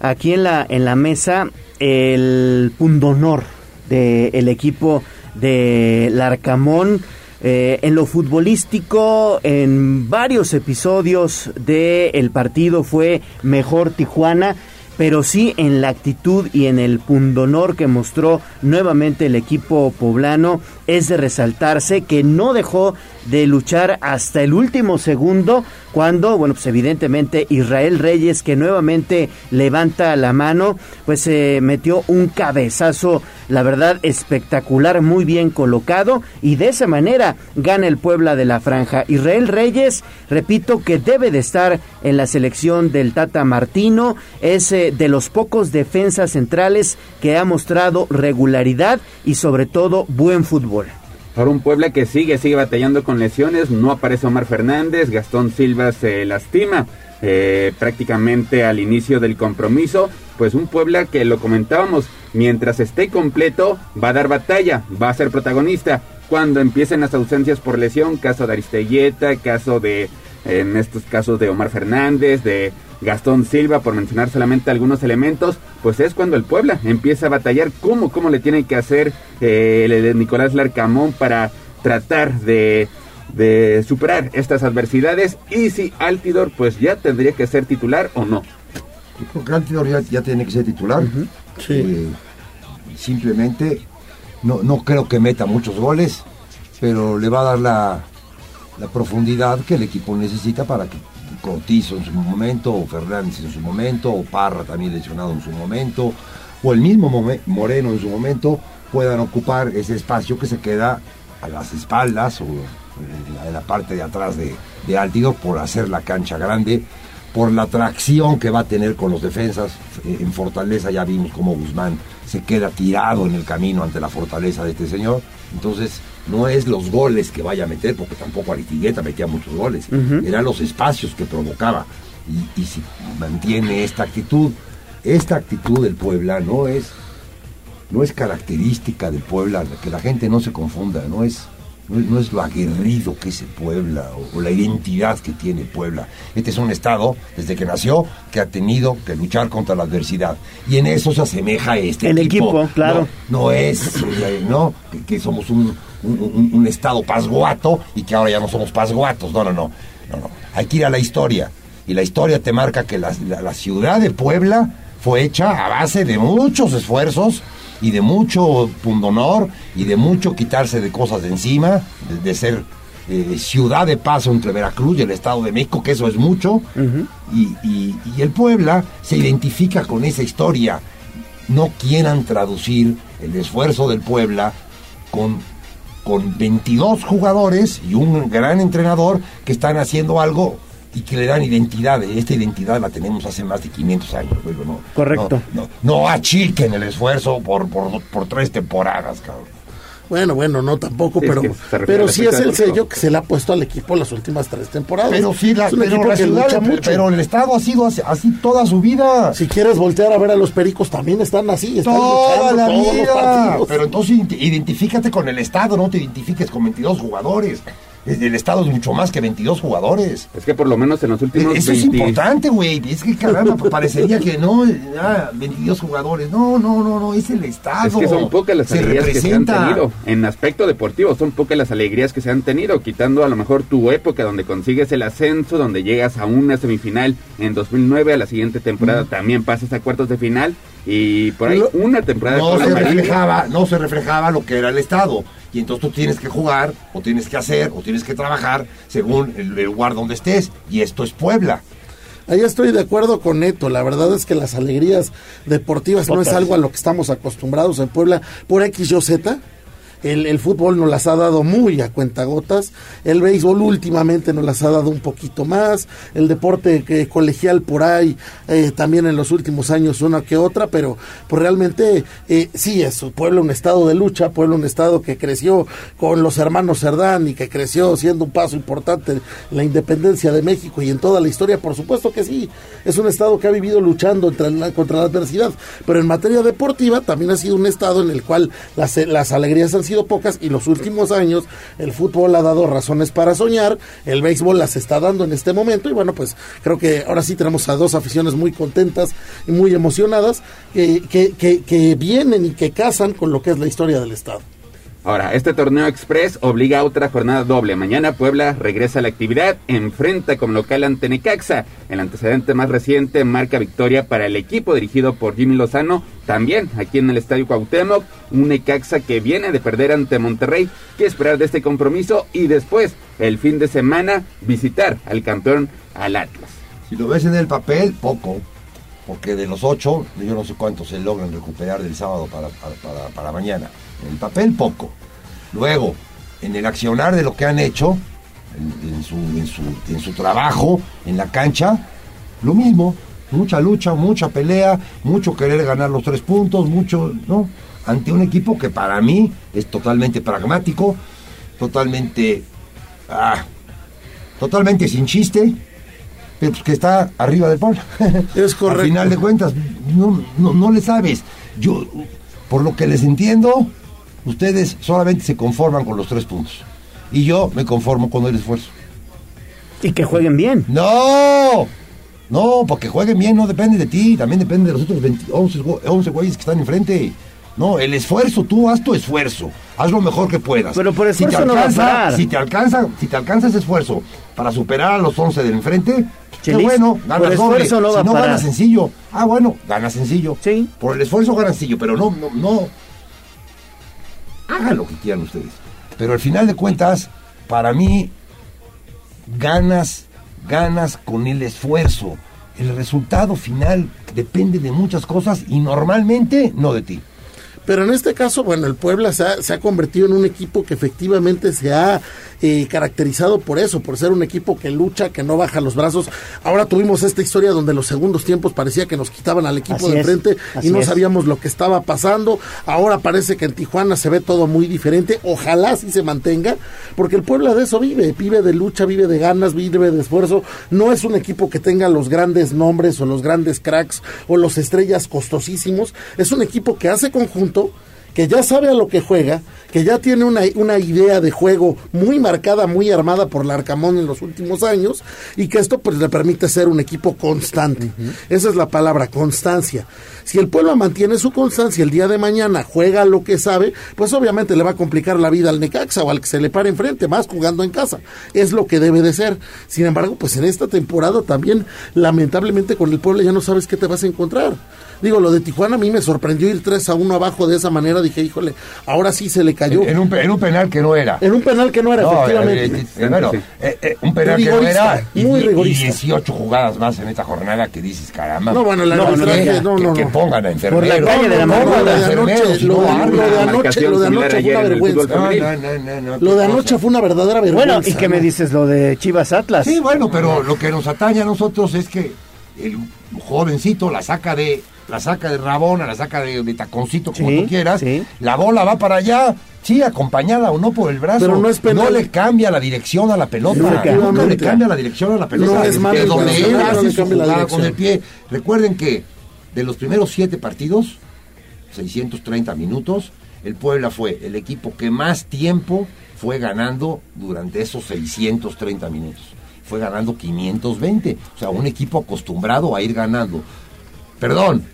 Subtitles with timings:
[0.00, 1.50] aquí en la, en la mesa
[1.80, 3.44] el pundonor
[3.88, 5.02] del equipo
[5.34, 7.02] de Larcamón.
[7.40, 14.56] Eh, en lo futbolístico, en varios episodios del partido fue mejor Tijuana
[14.98, 20.60] pero sí en la actitud y en el pundonor que mostró nuevamente el equipo poblano
[20.88, 22.94] es de resaltarse que no dejó
[23.26, 25.62] de luchar hasta el último segundo
[25.92, 32.28] cuando, bueno, pues evidentemente Israel Reyes que nuevamente levanta la mano, pues se metió un
[32.28, 38.46] cabezazo, la verdad espectacular, muy bien colocado y de esa manera gana el Puebla de
[38.46, 39.04] la Franja.
[39.08, 44.94] Israel Reyes, repito que debe de estar en la selección del Tata Martino, es eh,
[44.96, 50.77] de los pocos defensas centrales que ha mostrado regularidad y sobre todo buen fútbol.
[51.46, 56.24] Un Puebla que sigue, sigue batallando con lesiones, no aparece Omar Fernández, Gastón Silva se
[56.24, 56.86] lastima
[57.22, 63.78] eh, prácticamente al inicio del compromiso, pues un Puebla que lo comentábamos, mientras esté completo
[64.02, 66.02] va a dar batalla, va a ser protagonista.
[66.28, 70.10] Cuando empiecen las ausencias por lesión, caso de Aristelleta, caso de,
[70.44, 76.00] en estos casos de Omar Fernández, de Gastón Silva, por mencionar solamente algunos elementos, pues
[76.00, 80.18] es cuando el Puebla empieza a batallar cómo, cómo le tiene que hacer eh, el
[80.18, 81.50] Nicolás Larcamón para
[81.82, 82.88] tratar de,
[83.32, 88.42] de superar estas adversidades y si Altidor pues ya tendría que ser titular o no.
[89.20, 91.04] Yo creo que Altidor ya, ya tiene que ser titular.
[91.68, 92.06] Eh,
[92.96, 93.82] simplemente
[94.42, 96.24] no, no creo que meta muchos goles,
[96.80, 98.04] pero le va a dar la,
[98.78, 100.96] la profundidad que el equipo necesita para que
[101.40, 105.50] Cortizo en su momento, o Fernández en su momento, o Parra también lesionado en su
[105.50, 106.12] momento,
[106.62, 107.08] o el mismo
[107.46, 108.58] Moreno en su momento,
[108.90, 111.00] puedan ocupar ese espacio que se queda
[111.40, 114.56] a las espaldas o en la, en la parte de atrás de,
[114.86, 116.82] de por hacer la cancha grande,
[117.32, 119.72] por la tracción que va a tener con los defensas.
[120.04, 124.08] Eh, En Fortaleza ya vimos cómo Guzmán se queda tirado en el camino ante la
[124.08, 125.22] fortaleza de este señor.
[125.52, 126.00] Entonces,
[126.30, 129.88] no es los goles que vaya a meter, porque tampoco Aritigueta metía muchos goles,
[130.24, 131.86] eran los espacios que provocaba.
[132.28, 132.82] Y, y si
[133.18, 134.52] mantiene esta actitud,
[135.02, 136.90] esta actitud del Puebla no es,
[137.90, 141.46] no es característica del Puebla, que la gente no se confunda, no es,
[141.88, 145.62] no es, no es lo aguerrido que es Puebla o, o la identidad que tiene
[145.62, 146.06] Puebla.
[146.34, 150.36] Este es un estado, desde que nació, que ha tenido que luchar contra la adversidad.
[150.68, 153.08] Y en eso se asemeja este El equipo, claro.
[153.28, 154.74] No, no es, eh, ¿no?
[154.92, 158.70] Que, que somos un, un- un- un estado pasguato y que ahora ya no somos
[158.70, 159.32] pasguatos.
[159.32, 159.70] No, no, no.
[160.10, 160.30] no, no.
[160.54, 161.50] Hay que ir a la historia.
[161.86, 164.70] Y la historia te marca que la, la- la ciudad de Puebla
[165.00, 167.42] fue hecha a base de muchos esfuerzos
[167.80, 172.64] y de mucho pundonor y de mucho quitarse de cosas de encima, de, de ser
[173.08, 176.60] eh, ciudad de paso entre Veracruz y el Estado de México, que eso es mucho.
[177.32, 180.80] y, y- y el Puebla se identifica con esa historia.
[181.48, 184.52] No quieran traducir el esfuerzo del Puebla
[185.10, 185.38] con,
[186.04, 190.58] con 22 jugadores y un gran entrenador que están haciendo algo
[190.98, 192.02] y que le dan identidad.
[192.02, 194.32] Esta identidad la tenemos hace más de 500 años.
[194.66, 195.40] no, Correcto.
[195.54, 199.44] No, no, no achiquen el esfuerzo por, por, por tres temporadas, cabrón.
[200.08, 201.42] Bueno, bueno, no tampoco, Sí, pero,
[201.86, 204.70] pero sí es el sello que se le ha puesto al equipo las últimas tres
[204.70, 205.10] temporadas.
[205.12, 206.90] Pero sí, la, es un pero equipo la que ciudad, lucha pero, mucho.
[206.90, 209.34] pero el Estado ha sido así, así toda su vida.
[209.34, 212.86] Si quieres voltear a ver a los pericos, también están así, están Toda la todos
[212.86, 213.14] los vida.
[213.14, 213.68] partidos.
[213.68, 217.60] Pero entonces ident- identifícate con el Estado, no te identifiques con 22 jugadores.
[218.08, 220.28] El el Estado es mucho más que 22 jugadores.
[220.36, 222.82] Es que por lo menos en los últimos Eso es 20 importante, güey.
[222.88, 224.64] Es que caramba, parecería que no,
[225.00, 226.30] ah, 22 jugadores.
[226.30, 227.88] No, no, no, no, es el Estado.
[227.88, 229.92] Es que son pocas las Se alegrías que se han tenido.
[230.06, 233.62] En aspecto deportivo, son pocas las alegrías que se han tenido, quitando a lo mejor
[233.62, 238.26] tu época donde consigues el ascenso, donde llegas a una semifinal en 2009, a la
[238.26, 240.54] siguiente temporada también pasas a cuartos de final
[240.86, 244.78] y por ahí una temporada No se reflejaba, no se reflejaba lo que era el
[244.78, 245.22] Estado.
[245.52, 249.34] Y entonces tú tienes que jugar, o tienes que hacer, o tienes que trabajar según
[249.36, 251.62] el, el lugar donde estés, y esto es Puebla.
[252.28, 253.70] Ahí estoy de acuerdo con Neto.
[253.70, 255.12] La verdad es que las alegrías
[255.46, 259.38] deportivas no es algo a lo que estamos acostumbrados en Puebla por X, Y, Z.
[260.02, 262.72] El, el fútbol nos las ha dado muy a cuentagotas.
[263.04, 265.88] El béisbol últimamente nos las ha dado un poquito más.
[266.14, 268.16] El deporte que, colegial por ahí
[268.46, 270.68] eh, también en los últimos años una que otra.
[270.68, 270.96] Pero
[271.26, 274.30] pues realmente eh, sí es Puebla un estado de lucha.
[274.30, 275.66] Puebla un estado que creció
[275.98, 280.42] con los hermanos Cerdán y que creció siendo un paso importante en la independencia de
[280.42, 281.58] México y en toda la historia.
[281.58, 282.48] Por supuesto que sí.
[282.84, 285.52] Es un estado que ha vivido luchando contra la, contra la adversidad.
[285.86, 289.74] Pero en materia deportiva también ha sido un estado en el cual las, las alegrías
[289.74, 291.44] han sido pocas y los últimos años
[291.78, 295.88] el fútbol ha dado razones para soñar, el béisbol las está dando en este momento
[295.88, 299.10] y bueno, pues creo que ahora sí tenemos a dos aficiones muy contentas
[299.46, 300.42] y muy emocionadas
[300.72, 304.12] que, que, que, que vienen y que casan con lo que es la historia del
[304.12, 304.40] estado.
[305.04, 307.76] Ahora, este torneo express obliga a otra jornada doble.
[307.76, 311.64] Mañana Puebla regresa a la actividad, enfrenta como local ante Necaxa.
[311.88, 316.98] El antecedente más reciente marca victoria para el equipo dirigido por Jimmy Lozano, también aquí
[316.98, 320.68] en el Estadio Cuauhtémoc, un Necaxa que viene de perder ante Monterrey.
[320.98, 322.26] ¿Qué esperar de este compromiso?
[322.34, 326.50] Y después, el fin de semana, visitar al campeón al Atlas.
[326.90, 328.40] Si lo ves en el papel, poco.
[329.06, 332.74] Porque de los ocho, yo no sé cuántos se logran recuperar del sábado para, para,
[332.74, 333.70] para- para mañana.
[334.02, 334.90] En el papel, poco.
[335.52, 335.94] Luego,
[336.42, 337.96] en el accionar de lo que han hecho,
[338.56, 341.86] en, en su, en, su, en su trabajo, en la cancha,
[342.42, 342.94] lo mismo.
[343.30, 347.48] Mucha lucha, mucha pelea, mucho querer ganar los tres puntos, mucho, ¿no?
[347.84, 350.96] Ante un equipo que para mí es totalmente pragmático,
[351.58, 352.42] totalmente.
[353.10, 353.44] ah,
[354.40, 355.54] totalmente sin chiste,
[356.40, 357.84] pero pues que está arriba del Puebla.
[358.34, 358.82] Es correcto.
[358.82, 359.52] Al final de cuentas,
[359.94, 361.22] no, no, no le sabes.
[361.58, 361.84] Yo,
[362.48, 363.66] por lo que les entiendo,
[364.28, 366.60] ustedes solamente se conforman con los tres puntos.
[367.10, 368.68] Y yo me conformo con el esfuerzo.
[369.82, 370.64] Y que jueguen bien.
[370.68, 371.66] ¡No!
[372.30, 375.58] No, porque jueguen bien no depende de ti, también depende de los otros 20 11,
[375.60, 377.12] gü- 11 güeyes que están enfrente.
[377.56, 380.76] No, el esfuerzo, tú haz tu esfuerzo, haz lo mejor que puedas.
[380.76, 382.16] Pero por si te esfuerzo no va a alcanza, parar.
[382.16, 384.02] si te alcanza, si te alcanza ese esfuerzo
[384.36, 386.06] para superar a los 11 del enfrente, pues,
[386.42, 387.68] qué Chelis, bueno, por ganas doble.
[387.68, 390.36] no va si no ganas sencillo, ah bueno, ganas sencillo.
[390.40, 390.68] Sí.
[390.78, 392.68] Por el esfuerzo ganas sencillo, pero no, no, no.
[394.48, 395.52] Hagan lo que quieran ustedes.
[395.96, 397.10] Pero al final de cuentas,
[397.46, 398.10] para mí,
[399.38, 400.06] ganas,
[400.48, 402.16] ganas con el esfuerzo.
[402.58, 407.00] El resultado final depende de muchas cosas y normalmente no de ti.
[407.68, 410.64] Pero en este caso, bueno, el Puebla se ha, se ha convertido en un equipo
[410.64, 412.00] que efectivamente se ha
[412.40, 416.08] eh, caracterizado por eso, por ser un equipo que lucha, que no baja los brazos.
[416.44, 419.90] Ahora tuvimos esta historia donde los segundos tiempos parecía que nos quitaban al equipo Así
[419.90, 420.86] de es, enfrente y no es.
[420.86, 422.40] sabíamos lo que estaba pasando.
[422.64, 425.20] Ahora parece que en Tijuana se ve todo muy diferente.
[425.22, 426.56] Ojalá sí se mantenga,
[426.96, 430.42] porque el Puebla de eso vive, vive de lucha, vive de ganas, vive de esfuerzo.
[430.70, 434.56] No es un equipo que tenga los grandes nombres o los grandes cracks o los
[434.56, 435.92] estrellas costosísimos.
[436.16, 437.72] Es un equipo que hace conjunto apresentou
[438.18, 441.76] que ya sabe a lo que juega, que ya tiene una, una idea de juego
[441.92, 445.04] muy marcada, muy armada por Larcamón en los últimos años,
[445.36, 447.92] y que esto pues le permite ser un equipo constante.
[448.28, 449.86] Esa es la palabra, constancia.
[450.24, 454.12] Si el pueblo mantiene su constancia el día de mañana, juega lo que sabe, pues
[454.12, 456.70] obviamente le va a complicar la vida al Necaxa o al que se le pare
[456.70, 458.00] enfrente, más jugando en casa.
[458.34, 459.38] Es lo que debe de ser.
[459.68, 463.76] Sin embargo, pues en esta temporada también, lamentablemente con el pueblo ya no sabes qué
[463.76, 464.56] te vas a encontrar.
[465.00, 467.70] Digo, lo de Tijuana a mí me sorprendió ir 3 a 1 abajo de esa
[467.70, 468.02] manera.
[468.08, 468.54] Dije, híjole,
[468.86, 469.82] ahora sí se le cayó.
[469.82, 471.18] En, en un, en un penal que no era.
[471.20, 472.64] En un penal que no era, No, efectivamente.
[472.66, 473.30] eh, eh, bueno,
[473.60, 475.04] eh, eh, un penal que no Rigorista, era.
[475.14, 475.84] Muy y- y rigorista.
[475.84, 478.52] 18 jugadas más en esta jornada que dices, caramba.
[478.52, 480.10] No, bueno, el no, arbitraje, que- no, no, que no.
[480.10, 480.88] pongan a enfermeros.
[480.96, 483.10] Por la calle de la No, no, lo de anoche, lo no de- arman.
[483.10, 485.02] lo de anoche, Marcación lo de similar anoche fue una vergüenza.
[485.08, 487.74] No, no, no, no, no, Lo de anoche fue una verdadera vergüenza.
[487.74, 489.66] Bueno, ¿y qué me dices lo de Chivas Atlas?
[489.66, 492.12] Sí, bueno, pero lo que nos atañe a nosotros es que
[492.62, 492.76] el
[493.20, 497.40] jovencito la saca de la saca de rabona, la saca de, de taconcito, como Sí,
[497.42, 497.80] tú quieras.
[497.80, 498.02] sí.
[498.20, 501.20] La bola va para allá, sí, acompañada o no por el brazo.
[501.26, 501.84] Pero no es penal.
[501.84, 503.60] No le cambia la dirección a la pelota.
[503.60, 503.70] No,
[504.26, 505.52] le cambia la dirección a la pelota.
[505.52, 505.62] No
[505.92, 508.00] es donde él hace su jugada con el pie.
[508.30, 509.04] Recuerden que
[509.54, 510.96] de los primeros siete partidos,
[511.72, 513.12] 630 minutos,
[513.44, 515.86] el Puebla fue el equipo que más tiempo
[516.16, 519.22] fue ganando durante esos 630 minutos.
[519.68, 521.18] Fue ganando 520.
[521.36, 523.42] O sea, un equipo acostumbrado a ir ganando.
[524.18, 524.64] Perdón,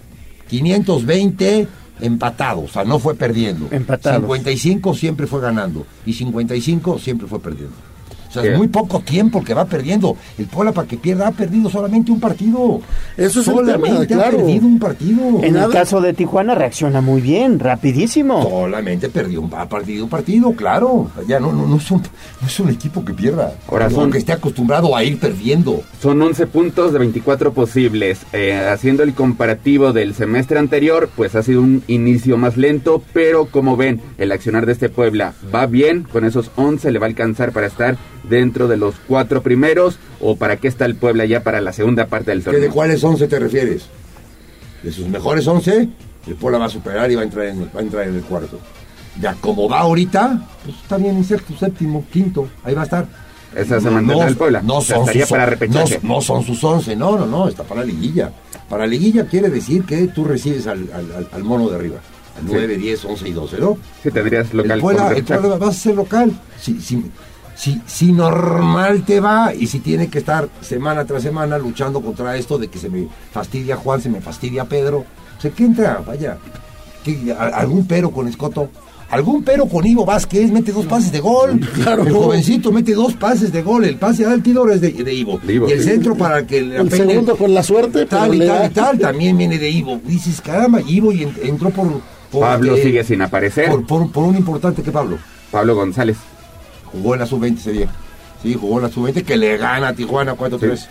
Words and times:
520 0.49 1.69
empatado, 2.01 2.63
o 2.63 2.69
sea, 2.69 2.85
no 2.85 2.99
fue 2.99 3.15
perdiendo. 3.15 3.69
Empatados. 3.71 4.23
55 4.23 4.95
siempre 4.95 5.27
fue 5.27 5.41
ganando 5.41 5.87
y 6.07 6.13
55 6.13 6.99
siempre 6.99 7.27
fue 7.27 7.41
perdiendo. 7.41 7.77
Sea, 8.35 8.43
¿Qué? 8.43 8.53
es 8.53 8.59
muy 8.59 8.69
poco 8.69 9.01
tiempo 9.01 9.39
el 9.39 9.45
que 9.45 9.55
va 9.55 9.65
perdiendo. 9.65 10.17
El 10.39 10.47
Puebla 10.47 10.73
para 10.73 10.87
que 10.89 10.97
pierda 10.97 11.29
ha 11.29 11.33
perdido 11.33 11.71
solamente 11.71 12.13
un 12.13 12.21
partido. 12.21 12.81
Eso 13.17 13.41
es 13.41 13.49
el 13.49 13.55
solamente 13.55 14.07
tema, 14.07 14.23
ha 14.23 14.25
claro. 14.29 14.37
perdido 14.39 14.67
un 14.67 14.79
partido. 14.79 15.43
En 15.43 15.57
el 15.57 15.71
caso 15.71 16.01
de 16.01 16.13
Tijuana 16.13 16.55
reacciona 16.55 17.01
muy 17.01 17.21
bien, 17.21 17.59
rapidísimo. 17.59 18.43
Solamente 18.43 19.09
perdió 19.09 19.41
un, 19.41 19.53
ha 19.55 19.69
perdido 19.69 20.05
un 20.05 20.11
partido, 20.11 20.53
claro. 20.53 21.11
Ya 21.27 21.39
no, 21.41 21.53
no, 21.53 21.67
no, 21.67 21.77
es 21.77 21.91
un, 21.91 22.03
no 22.41 22.47
es 22.47 22.61
un 22.61 22.71
equipo 22.71 23.05
que 23.05 23.13
pierda. 23.15 23.53
Son- 23.91 24.11
que 24.11 24.19
esté 24.19 24.33
acostumbrado 24.33 24.95
a 24.97 25.03
ir 25.05 25.19
perdiendo. 25.19 25.83
Son 26.01 26.21
11 26.21 26.47
puntos 26.47 26.93
de 26.93 26.99
24 26.99 27.53
posibles. 27.53 28.21
Eh, 28.33 28.55
haciendo 28.73 29.03
el 29.03 29.15
comparativo 29.15 29.93
del 29.93 30.15
semestre 30.15 30.59
anterior, 30.59 31.09
pues 31.17 31.35
ha 31.35 31.43
sido 31.43 31.61
un 31.63 31.83
inicio 31.89 32.37
más 32.37 32.57
lento, 32.57 33.03
pero 33.13 33.47
como 33.47 33.77
ven, 33.77 34.01
el 34.19 34.33
accionar 34.33 34.67
de 34.67 34.73
este 34.73 34.89
Puebla 34.89 35.35
va 35.55 35.67
bien. 35.67 36.03
Con 36.05 36.25
esos 36.25 36.51
11 36.57 36.91
le 36.93 36.99
va 36.99 37.07
a 37.07 37.09
alcanzar 37.09 37.53
para 37.53 37.67
estar 37.67 37.97
dentro 38.29 38.69
de 38.69 38.77
los 38.77 38.95
cuatro 39.07 39.43
primeros. 39.43 39.99
¿O 40.21 40.37
para 40.37 40.57
qué 40.57 40.69
está 40.69 40.85
el 40.87 40.95
Puebla 40.97 41.25
ya 41.25 41.43
para 41.43 41.61
la 41.61 41.73
segunda 41.73 42.07
parte 42.07 42.31
del 42.31 42.41
¿Que 42.41 42.45
torneo? 42.45 42.63
¿De 42.63 42.69
cuáles 42.71 43.03
11 43.05 43.27
te 43.29 43.39
refieres? 43.39 43.87
De 44.83 44.93
sus 44.93 45.09
mejores 45.09 45.47
11, 45.47 45.89
el 46.27 46.35
Puebla 46.35 46.59
va 46.59 46.67
a 46.67 46.71
superar 46.71 47.11
y 47.11 47.15
va 47.15 47.23
a 47.23 47.25
entrar 47.25 47.47
en, 47.47 47.65
va 47.65 47.81
a 47.81 47.83
entrar 47.83 48.07
en 48.09 48.15
el 48.17 48.23
cuarto. 48.23 48.59
Ya 49.21 49.35
como 49.35 49.69
va 49.69 49.81
ahorita, 49.81 50.47
pues 50.65 50.77
está 50.77 50.97
bien 50.97 51.17
en 51.17 51.25
sexto, 51.25 51.57
séptimo, 51.57 52.05
quinto, 52.13 52.49
ahí 52.65 52.75
va 52.75 52.83
a 52.83 52.85
estar. 52.85 53.07
Esa 53.55 53.81
se 53.81 53.89
mantendrá 53.89 54.27
el 54.27 54.37
Puebla. 54.37 54.61
No 54.63 54.79
O 54.79 54.83
sea, 54.83 54.97
son 54.97 55.05
estaría 55.05 55.23
sus, 55.27 55.31
para 55.31 55.57
no, 55.69 55.85
no 56.03 56.21
son 56.21 56.43
sus 56.45 56.63
11, 56.65 56.97
no, 56.97 57.17
no, 57.17 57.25
no, 57.27 57.49
está 57.49 57.63
para 57.63 57.81
la 57.81 57.87
liguilla. 57.87 58.33
Para 58.69 58.87
liguilla 58.87 59.27
quiere 59.27 59.49
decir 59.49 59.85
que 59.85 60.09
tú 60.09 60.25
recibes 60.25 60.67
al, 60.67 60.89
al, 60.93 61.13
al- 61.13 61.29
al 61.31 61.45
mono 61.45 61.69
de 61.69 61.77
arriba. 61.77 61.97
Al 62.37 62.43
Sí. 62.49 62.53
9, 62.53 62.77
10, 62.77 63.05
11 63.05 63.29
y 63.29 63.33
12, 63.33 63.59
¿no? 63.59 63.79
Sí, 64.03 64.11
tendrías 64.11 64.53
local. 64.53 64.73
El 64.73 64.81
Puebla, 64.81 65.13
el. 65.13 65.23
Puebla 65.25 65.57
vas 65.57 65.69
a 65.69 65.73
ser 65.81 65.95
local. 65.95 66.33
Si, 66.61 66.81
si, 66.81 67.05
si, 67.55 67.81
si 67.87 68.13
normal 68.13 69.05
te 69.05 69.21
va 69.21 69.53
y 69.55 69.67
si 69.67 69.81
tiene 69.81 70.09
que 70.09 70.19
estar 70.19 70.49
semana 70.61 71.05
tras 71.05 71.23
semana 71.23 71.57
luchando 71.59 72.01
contra 72.01 72.37
esto 72.37 72.59
de 72.59 72.69
que 72.69 72.79
se 72.79 72.89
me 72.91 73.07
fastidia 73.33 73.77
Juan, 73.77 74.01
se 74.01 74.09
me 74.11 74.21
fastidia 74.21 74.65
Pedro. 74.65 75.05
O 75.39 75.41
sea, 75.41 75.51
¿qué 75.51 75.65
entra? 75.65 76.03
Vaya. 76.07 76.37
¿Qué- 77.05 77.33
a- 77.39 77.47
¿Algún 77.59 77.87
pero 77.87 78.11
con 78.11 78.27
Escoto? 78.29 78.71
¿Algún 79.11 79.45
pero 79.45 79.67
con 79.67 79.87
Ivo 79.87 80.05
Vázquez? 80.05 80.51
Mete 80.51 80.73
dos 80.73 80.87
pases 80.87 81.13
de 81.13 81.21
gol. 81.21 81.61
Claro. 81.75 82.05
El 82.07 82.13
jovencito 82.13 82.73
mete 82.73 82.95
dos 82.95 83.13
pases 83.15 83.53
de 83.53 83.63
gol. 83.63 83.85
El 83.85 83.97
pase 83.97 84.25
al 84.25 84.43
tiro 84.43 84.69
es 84.71 84.81
de, 84.81 84.91
de 84.91 85.15
Ivo. 85.15 85.39
Ivo, 85.47 85.69
y 85.69 85.73
el 85.73 85.83
centro 85.85 86.17
para 86.17 86.47
que 86.47 86.59
El 86.59 86.91
segundo 86.91 87.37
con 87.37 87.53
la 87.55 87.63
suerte, 87.63 88.07
pero 88.07 88.09
tal 88.09 88.35
y 88.35 88.39
le 88.39 88.47
tal 88.47 88.59
da. 88.59 88.67
y 88.67 88.71
tal 88.71 88.99
también 88.99 89.37
viene 89.37 89.59
de 89.59 89.69
Ivo. 89.71 90.01
Dices, 90.05 90.41
caramba, 90.41 90.81
Ivo 90.81 91.13
y 91.13 91.23
en- 91.25 91.35
entró 91.43 91.71
por, 91.71 92.01
por 92.33 92.41
Pablo 92.41 92.75
eh, 92.77 92.83
sigue 92.83 93.05
sin 93.05 93.21
aparecer. 93.23 93.69
por, 93.71 93.87
por, 93.87 94.11
por 94.11 94.25
un 94.25 94.37
importante 94.37 94.83
que 94.83 94.91
Pablo. 94.91 95.19
Pablo 95.53 95.75
González. 95.77 96.17
Jugó 96.95 97.15
en 97.15 97.21
la 97.21 97.27
sub-20 97.27 97.59
ese 97.59 97.73
día. 97.73 97.89
Sí, 98.43 98.55
jugó 98.55 98.77
en 98.79 98.85
la 98.85 98.91
sub-20 98.91 99.25
que 99.25 99.37
le 99.37 99.57
gana 99.57 99.89
a 99.89 99.93
Tijuana 99.95 100.35
4-3. 100.37 100.87